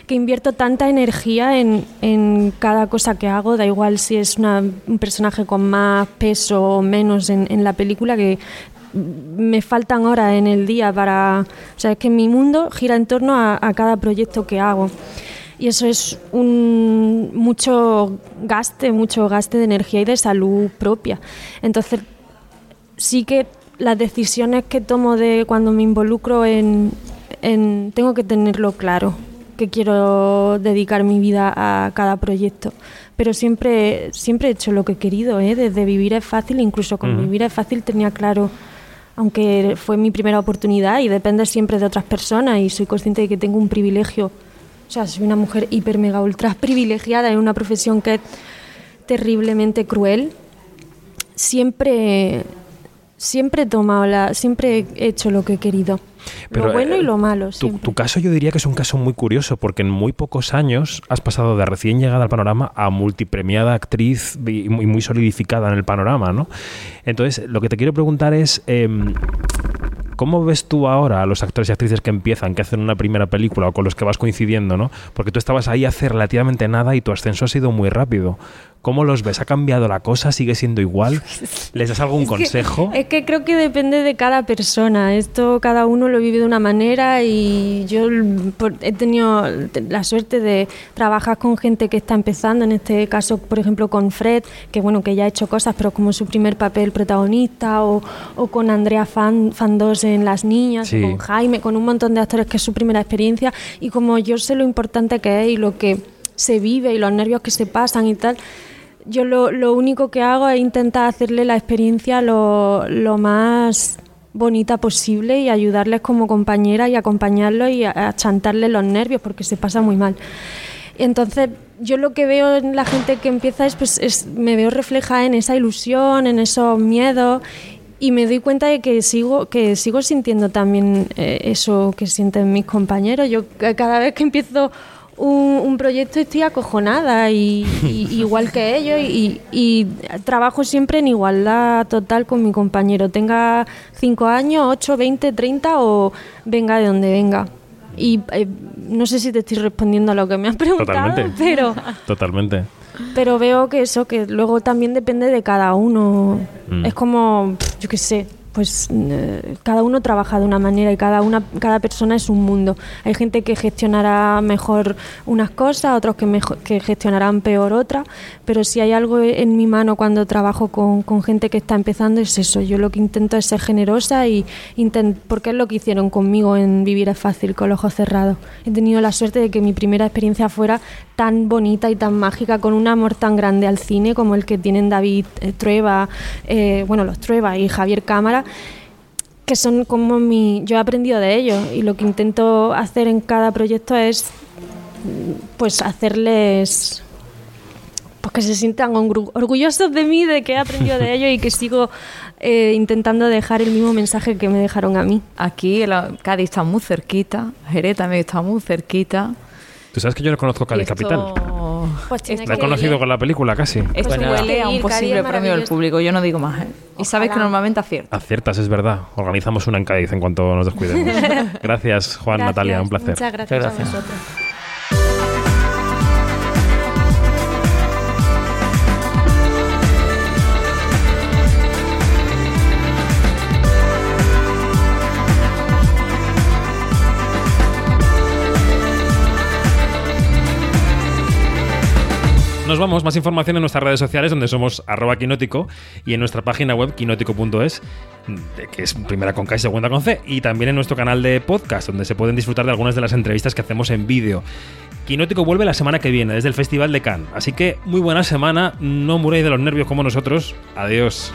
que 0.07 0.15
invierto 0.17 0.53
tanta 0.53 0.89
energía 0.89 1.59
en, 1.61 1.85
en 2.03 2.53
cada 2.59 2.89
cosa 2.89 3.17
que 3.19 3.29
hago 3.29 3.57
da 3.57 3.67
igual 3.67 3.99
si 3.99 4.17
es 4.17 4.37
una- 4.37 4.65
un 4.87 4.99
personaje 4.99 5.47
con 5.47 5.71
más 5.71 6.09
peso 6.19 6.63
o 6.63 6.83
menos 6.83 7.31
en, 7.31 7.47
en 7.51 7.63
la 7.63 7.73
película 7.75 8.17
que 8.17 8.39
me 8.95 9.63
faltan 9.63 10.07
horas 10.07 10.33
en 10.33 10.47
el 10.47 10.67
día 10.67 10.93
para 10.93 11.45
o 11.77 11.79
sea 11.81 11.93
es 11.93 11.99
que 11.99 12.11
mi 12.11 12.29
mundo 12.29 12.71
gira 12.71 12.97
en 12.97 13.07
torno 13.07 13.35
a 13.37 13.73
cada 13.75 13.97
proyecto 13.99 14.47
que 14.47 14.59
hago 14.59 14.91
y 15.59 15.67
eso 15.69 15.87
es 15.87 16.19
un 16.33 17.31
mucho 17.35 18.19
gaste, 18.45 18.93
mucho 18.93 19.29
gaste 19.29 19.59
de 19.59 19.65
energía 19.65 20.01
y 20.01 20.05
de 20.05 20.17
salud 20.17 20.69
propia. 20.79 21.21
Entonces, 21.63 22.01
sí 22.97 23.25
que 23.25 23.47
las 23.79 23.97
decisiones 23.99 24.65
que 24.69 24.81
tomo 24.81 25.17
de 25.17 25.45
cuando 25.47 25.71
me 25.73 25.83
involucro 25.83 26.45
en, 26.45 26.91
en- 27.43 27.93
tengo 27.95 28.15
que 28.15 28.25
tenerlo 28.25 28.73
claro 28.73 29.15
que 29.57 29.69
quiero 29.69 30.59
dedicar 30.61 31.03
mi 31.05 31.19
vida 31.21 31.53
a 31.57 31.91
cada 31.93 32.17
proyecto 32.17 32.73
pero 33.17 33.35
siempre 33.35 34.11
siempre 34.13 34.49
he 34.49 34.51
hecho 34.53 34.71
lo 34.71 34.85
que 34.85 34.93
he 34.93 34.97
querido 34.97 35.41
¿eh? 35.41 35.57
desde 35.57 35.85
vivir 35.85 36.13
es 36.15 36.25
fácil 36.25 36.61
incluso 36.61 36.97
con 36.99 37.21
vivir 37.21 37.43
es 37.43 37.53
fácil 37.53 37.83
tenía 37.83 38.11
claro 38.13 38.51
aunque 39.17 39.75
fue 39.77 39.97
mi 39.97 40.13
primera 40.13 40.39
oportunidad 40.39 41.01
y 41.01 41.09
depende 41.09 41.45
siempre 41.47 41.79
de 41.81 41.87
otras 41.87 42.05
personas 42.05 42.61
y 42.61 42.71
soy 42.71 42.87
consciente 42.87 43.23
de 43.23 43.29
que 43.29 43.37
tengo 43.37 43.59
un 43.59 43.69
privilegio 43.69 44.31
o 44.89 44.91
sea 44.91 45.07
soy 45.07 45.25
una 45.25 45.37
mujer 45.37 45.67
hiper 45.71 45.99
mega 45.99 46.23
ultra 46.23 46.55
privilegiada 46.55 47.31
en 47.31 47.39
una 47.39 47.53
profesión 47.53 48.01
que 48.01 48.15
es 48.15 48.21
terriblemente 49.07 49.85
cruel. 49.85 50.33
Siempre 51.35 52.45
siempre 53.19 53.63
he 53.63 53.67
tomado 53.67 54.07
la 54.07 54.33
siempre 54.33 54.87
he 54.97 55.09
hecho 55.09 55.31
lo 55.31 55.45
que 55.45 55.55
he 55.55 55.59
querido. 55.59 56.01
Lo 56.51 56.73
bueno 56.73 56.95
eh, 56.95 56.99
y 56.99 57.03
lo 57.03 57.17
malo 57.17 57.51
Tu, 57.51 57.79
tu 57.79 57.95
caso 57.95 58.21
yo 58.21 58.31
diría 58.31 58.51
que 58.51 58.59
es 58.59 58.67
un 58.67 58.75
caso 58.75 58.99
muy 58.99 59.15
curioso 59.15 59.57
porque 59.57 59.83
en 59.83 59.91
muy 59.91 60.13
pocos 60.13 60.53
años 60.53 61.03
has 61.09 61.21
pasado 61.21 61.57
de 61.57 61.65
recién 61.65 62.01
llegada 62.01 62.23
al 62.23 62.29
panorama 62.29 62.73
a 62.75 62.91
multipremiada 62.91 63.75
actriz 63.75 64.39
y 64.47 64.69
muy, 64.69 64.87
muy 64.87 65.01
solidificada 65.01 65.69
en 65.69 65.75
el 65.75 65.85
panorama, 65.85 66.33
¿no? 66.33 66.49
Entonces, 67.05 67.47
lo 67.49 67.61
que 67.61 67.69
te 67.69 67.77
quiero 67.77 67.95
preguntar 67.95 68.35
es... 68.35 68.63
em, 68.67 69.15
¿Cómo 70.19 70.45
ves 70.45 70.65
tú 70.67 70.89
ahora 70.89 71.23
a 71.23 71.27
los 71.27 71.43
actores 71.45 71.69
y 71.69 71.73
actrices 71.73 72.01
que 72.01 72.11
empiezan, 72.11 72.55
que 72.57 72.63
hacen 72.63 72.81
una 72.81 72.97
primera 72.97 73.29
película 73.29 73.69
o 73.69 73.73
con 73.73 73.85
los 73.85 73.95
que 73.95 74.05
vas 74.05 74.19
coincidiendo, 74.19 74.77
¿no? 74.77 74.91
Porque 75.15 75.31
tú 75.31 75.39
estabas 75.39 75.69
ahí 75.69 75.85
hace 75.85 76.09
relativamente 76.09 76.67
nada 76.67 76.97
y 76.97 77.01
tu 77.01 77.13
ascenso 77.13 77.45
ha 77.45 77.49
sido 77.49 77.71
muy 77.71 77.89
rápido. 77.89 78.37
¿Cómo 78.83 79.05
los 79.05 79.23
ves? 79.25 79.41
¿Ha 79.41 79.45
cambiado 79.45 79.89
la 79.89 80.01
cosa? 80.01 80.31
¿Sigue 80.33 80.55
siendo 80.55 80.81
igual? 80.81 81.21
¿Les 81.73 81.89
das 81.89 82.01
algún 82.01 82.23
Es 82.23 82.29
que- 82.29 82.35
consejo? 82.37 82.91
Es 82.95 83.07
que 83.07 83.25
creo 83.25 83.45
que 83.45 83.55
depende 83.57 84.03
de 84.03 84.15
cada 84.17 84.45
persona. 84.45 85.15
Esto 85.15 85.61
cada 85.61 85.87
uno 85.87 86.09
lo 86.09 86.19
vive 86.19 86.39
de 86.39 86.45
una 86.47 86.59
manera 86.61 87.23
y 87.23 87.85
yo 87.87 88.09
he 88.81 88.93
tenido 88.93 89.45
la 89.89 90.05
suerte 90.05 90.41
de 90.41 90.69
trabajar 90.95 91.39
con 91.39 91.57
gente 91.57 91.89
que 91.89 91.97
está 91.97 92.15
empezando. 92.15 92.65
En 92.65 92.73
este 92.73 93.07
caso, 93.09 93.39
por 93.39 93.59
ejemplo, 93.59 93.89
con 93.89 94.11
Fred, 94.13 94.45
que 94.71 94.81
bueno, 94.81 95.03
que 95.03 95.15
ya 95.17 95.25
ha 95.25 95.29
hecho 95.29 95.49
cosas, 95.49 95.75
pero 95.77 95.91
como 95.91 96.13
su 96.13 96.27
primer 96.27 96.57
papel 96.57 96.93
protagonista, 96.93 97.83
o, 97.85 98.01
o 98.37 98.47
con 98.47 98.71
Andrea 98.71 99.07
Fan, 99.07 99.51
Fandos 99.53 100.05
en 100.09 100.25
Las 100.25 100.45
Niñas, 100.45 100.89
Sí. 100.89 101.01
con 101.01 101.17
Jaime, 101.19 101.61
con 101.61 101.77
un 101.77 101.85
montón 101.85 102.15
de 102.15 102.21
actores 102.21 102.47
que 102.47 102.57
es 102.57 102.63
su 102.63 102.73
primera 102.73 103.01
experiencia. 103.01 103.53
Y 103.81 103.91
como 103.91 104.19
yo 104.19 104.39
sé 104.39 104.55
lo 104.55 104.65
importante 104.65 105.21
que 105.21 105.43
es 105.45 105.49
y 105.51 105.57
lo 105.57 105.79
que 105.79 105.99
se 106.35 106.59
vive 106.61 106.93
y 106.95 106.99
los 106.99 107.13
nervios 107.13 107.41
que 107.41 107.51
se 107.51 107.67
pasan 107.67 108.07
y 108.07 108.15
tal, 108.15 108.37
yo 109.05 109.25
lo, 109.25 109.51
lo 109.51 109.73
único 109.73 110.11
que 110.11 110.23
hago 110.23 110.49
es 110.49 110.59
intentar 110.61 111.07
hacerle 111.07 111.45
la 111.45 111.57
experiencia 111.57 112.21
lo, 112.21 112.87
lo 112.89 113.17
más 113.19 113.99
bonita 114.35 114.77
posible 114.77 115.41
y 115.41 115.49
ayudarles 115.49 116.01
como 116.03 116.27
compañera 116.27 116.89
y 116.89 116.95
acompañarlos 116.95 117.71
y 117.71 117.85
a, 117.85 118.09
a 118.09 118.15
chantarles 118.15 118.71
los 118.71 118.85
nervios 118.85 119.21
porque 119.23 119.43
se 119.45 119.57
pasa 119.57 119.81
muy 119.81 119.97
mal. 119.97 120.15
Entonces, 120.99 121.51
yo 121.81 121.97
lo 121.97 122.13
que 122.13 122.27
veo 122.27 122.57
en 122.57 122.75
la 122.75 122.85
gente 122.85 123.17
que 123.17 123.29
empieza 123.29 123.67
es, 123.67 123.77
pues, 123.77 123.99
es- 123.99 124.27
me 124.27 124.57
veo 124.57 124.71
reflejada 124.71 125.25
en 125.27 125.35
esa 125.35 125.55
ilusión, 125.57 126.27
en 126.27 126.39
esos 126.41 126.79
miedos 126.79 127.43
y 128.01 128.13
me 128.13 128.27
doy 128.27 128.39
cuenta 128.41 128.67
de 128.67 128.81
que 128.81 129.03
sigo, 129.03 129.47
que 129.47 129.75
sigo 129.77 130.03
sintiendo 130.03 130.49
también 130.51 131.07
eh, 131.17 131.41
eso 131.45 131.93
que 131.97 132.07
sienten 132.07 132.53
mis 132.53 132.65
compañeros. 132.65 133.29
Yo 133.29 133.45
ca- 133.57 133.75
cada 133.75 133.99
vez 133.99 134.15
que 134.15 134.23
empiezo 134.23 134.71
un, 135.17 135.61
un 135.65 135.77
proyecto 135.79 136.21
estoy 136.21 136.43
acojonada 136.43 137.29
y, 137.33 137.67
y- 137.83 138.07
igual 138.21 138.53
que 138.53 138.77
ellos 138.77 139.01
y, 139.01 139.41
y 139.51 139.87
trabajo 140.25 140.63
siempre 140.63 141.01
en 141.01 141.09
igualdad 141.09 141.89
total 141.89 142.25
con 142.25 142.45
mi 142.45 142.53
compañero, 142.53 143.09
tenga 143.09 143.67
5 143.95 144.27
años, 144.27 144.67
8, 144.69 144.97
20, 144.97 145.33
30 145.33 145.81
o 145.81 146.13
venga 146.45 146.79
de 146.79 146.87
donde 146.87 147.11
venga. 147.11 147.49
Y 147.97 148.21
eh, 148.31 148.47
no 148.77 149.07
sé 149.07 149.19
si 149.19 149.33
te 149.33 149.41
estoy 149.41 149.57
respondiendo 149.59 150.13
a 150.13 150.15
lo 150.15 150.29
que 150.29 150.39
me 150.39 150.47
has 150.47 150.55
preguntado, 150.55 150.87
Totalmente. 150.87 151.35
pero 151.37 151.75
Totalmente. 152.07 152.63
Pero 153.15 153.39
veo 153.39 153.69
que 153.69 153.83
eso, 153.83 154.07
que 154.07 154.27
luego 154.27 154.61
también 154.61 154.95
depende 154.95 155.27
de 155.27 155.43
cada 155.43 155.75
uno. 155.75 156.41
Mm. 156.69 156.87
Es 156.87 156.95
como, 156.95 157.57
yo 157.81 157.89
qué 157.89 157.97
sé, 157.97 158.27
pues 158.59 158.89
cada 159.63 159.85
uno 159.85 160.01
trabaja 160.01 160.41
de 160.41 160.45
una 160.45 160.59
manera 160.59 160.91
y 160.91 160.97
cada, 160.97 161.23
una, 161.23 161.45
cada 161.61 161.79
persona 161.79 162.17
es 162.17 162.29
un 162.29 162.43
mundo. 162.43 162.77
Hay 163.05 163.15
gente 163.15 163.43
que 163.43 163.55
gestionará 163.55 164.41
mejor 164.41 164.97
unas 165.27 165.51
cosas, 165.51 165.97
otros 165.97 166.17
que, 166.17 166.27
mejo- 166.27 166.57
que 166.65 166.81
gestionarán 166.81 167.41
peor 167.41 167.73
otras, 167.73 168.05
pero 168.45 168.65
si 168.65 168.81
hay 168.81 168.91
algo 168.91 169.21
en 169.21 169.57
mi 169.57 169.69
mano 169.69 169.95
cuando 169.95 170.27
trabajo 170.27 170.67
con, 170.67 171.03
con 171.03 171.23
gente 171.23 171.51
que 171.51 171.59
está 171.59 171.77
empezando 171.77 172.21
es 172.21 172.37
eso. 172.37 172.61
Yo 172.61 172.79
lo 172.79 172.91
que 172.91 172.99
intento 172.99 173.37
es 173.37 173.47
ser 173.47 173.61
generosa 173.61 174.27
y 174.27 174.45
intent- 174.77 175.15
porque 175.29 175.51
es 175.51 175.55
lo 175.57 175.69
que 175.69 175.77
hicieron 175.77 176.11
conmigo 176.11 176.57
en 176.57 176.83
Vivir 176.83 177.09
es 177.11 177.19
fácil 177.19 177.55
con 177.55 177.69
los 177.69 177.79
ojos 177.79 177.95
cerrados. 177.95 178.39
He 178.67 178.73
tenido 178.73 179.01
la 179.01 179.13
suerte 179.13 179.39
de 179.39 179.51
que 179.53 179.61
mi 179.61 179.73
primera 179.73 180.05
experiencia 180.07 180.49
fuera 180.49 180.81
tan 181.15 181.49
bonita 181.49 181.91
y 181.91 181.97
tan 181.97 182.15
mágica, 182.15 182.59
con 182.59 182.73
un 182.75 182.87
amor 182.89 183.15
tan 183.15 183.35
grande 183.37 183.67
al 183.69 183.79
cine 183.79 184.15
como 184.15 184.35
el 184.37 184.45
que 184.45 184.57
tienen 184.57 184.89
David 184.89 185.27
eh, 185.41 185.53
Trueba, 185.57 186.09
eh, 186.47 186.85
bueno, 186.87 187.03
los 187.05 187.19
Trueba 187.19 187.57
y 187.59 187.69
Javier 187.69 188.05
Cámara, 188.05 188.45
que 189.45 189.57
son 189.57 189.85
como 189.85 190.19
mi... 190.19 190.63
Yo 190.67 190.77
he 190.77 190.79
aprendido 190.79 191.21
de 191.21 191.35
ellos 191.37 191.73
y 191.75 191.83
lo 191.83 191.95
que 191.97 192.05
intento 192.05 192.73
hacer 192.75 193.09
en 193.09 193.21
cada 193.21 193.51
proyecto 193.53 193.97
es 193.97 194.27
pues 195.57 195.81
hacerles 195.81 197.03
pues 198.21 198.33
que 198.33 198.43
se 198.43 198.55
sientan 198.57 198.93
orgu- 198.95 199.31
orgullosos 199.33 199.93
de 199.93 200.05
mí, 200.05 200.25
de 200.27 200.43
que 200.43 200.53
he 200.53 200.59
aprendido 200.59 200.99
de 200.99 201.15
ellos 201.15 201.31
y 201.31 201.39
que 201.39 201.51
sigo 201.51 201.89
eh, 202.41 202.73
intentando 202.75 203.27
dejar 203.27 203.63
el 203.63 203.71
mismo 203.71 203.93
mensaje 203.93 204.37
que 204.37 204.49
me 204.49 204.59
dejaron 204.59 204.97
a 204.97 205.03
mí. 205.05 205.23
Aquí 205.37 205.83
el- 205.83 206.19
Cádiz 206.23 206.45
está 206.51 206.63
muy 206.65 206.81
cerquita, 206.81 207.53
Jerez 207.71 207.97
también 207.97 208.21
está 208.21 208.43
muy 208.43 208.61
cerquita. 208.61 209.35
Tú 209.95 210.01
sabes 210.01 210.15
que 210.15 210.23
yo 210.23 210.31
no 210.31 210.37
conozco 210.37 210.67
Cádiz 210.67 210.83
esto- 210.91 210.95
Capital. 210.95 211.35
No. 211.87 212.01
Pues 212.09 212.23
tiene 212.23 212.47
La 212.47 212.55
he 212.55 212.59
conocido 212.59 212.95
ir. 212.95 212.99
con 212.99 213.09
la 213.09 213.19
película 213.19 213.55
casi. 213.57 213.79
Esto 213.81 214.09
Pues 214.09 214.21
nada. 214.21 214.41
huele 214.41 214.63
a 214.63 214.69
un 214.69 214.81
posible 214.81 215.23
premio 215.23 215.53
del 215.53 215.65
público, 215.65 216.01
yo 216.01 216.13
no 216.13 216.21
digo 216.21 216.39
más. 216.39 216.63
¿eh? 216.63 216.69
Y 216.99 217.05
sabes 217.05 217.31
que 217.31 217.37
normalmente 217.39 217.81
acierta. 217.81 218.17
Aciertas, 218.17 218.59
es 218.59 218.69
verdad. 218.69 219.01
Organizamos 219.17 219.67
una 219.67 219.79
en 219.79 219.85
Cádiz 219.85 220.13
en 220.13 220.21
cuanto 220.21 220.55
nos 220.57 220.67
descuidemos. 220.67 221.15
Gracias, 221.63 222.17
Juan, 222.17 222.39
Gracias, 222.39 222.57
Natalia, 222.57 222.83
un 222.83 222.89
placer. 222.89 223.11
Muchas 223.11 223.33
gracias, 223.33 223.59
Muchas 223.65 223.77
gracias. 223.79 223.95
a 223.95 223.99
vosotros. 223.99 224.48
Nos 242.69 242.79
vamos, 242.79 243.03
más 243.03 243.17
información 243.17 243.57
en 243.57 243.63
nuestras 243.63 243.83
redes 243.83 243.99
sociales 243.99 244.31
donde 244.31 244.47
somos 244.47 244.83
arroba 244.87 245.17
quinótico 245.17 245.69
y 246.05 246.13
en 246.13 246.21
nuestra 246.21 246.43
página 246.43 246.75
web 246.75 246.95
quinótico.es, 246.95 247.81
que 248.71 248.83
es 248.83 248.93
primera 248.93 249.33
con 249.33 249.47
K 249.47 249.57
y 249.57 249.59
segunda 249.59 249.89
con 249.89 250.03
C, 250.03 250.21
y 250.27 250.43
también 250.43 250.69
en 250.69 250.75
nuestro 250.75 250.95
canal 250.95 251.23
de 251.23 251.41
podcast 251.41 251.89
donde 251.89 252.05
se 252.05 252.15
pueden 252.15 252.37
disfrutar 252.37 252.67
de 252.67 252.73
algunas 252.73 252.95
de 252.95 253.01
las 253.01 253.15
entrevistas 253.15 253.55
que 253.55 253.63
hacemos 253.63 253.89
en 253.89 254.07
vídeo. 254.07 254.43
Quinótico 255.07 255.47
vuelve 255.47 255.65
la 255.65 255.73
semana 255.73 255.99
que 255.99 256.11
viene 256.11 256.35
desde 256.35 256.49
el 256.49 256.55
Festival 256.55 256.93
de 256.93 257.01
Cannes, 257.01 257.29
así 257.35 257.53
que 257.53 257.79
muy 257.87 258.03
buena 258.03 258.23
semana, 258.23 258.75
no 258.81 259.17
muréis 259.17 259.45
de 259.45 259.51
los 259.51 259.61
nervios 259.61 259.87
como 259.87 260.03
nosotros, 260.03 260.55
adiós. 260.77 261.33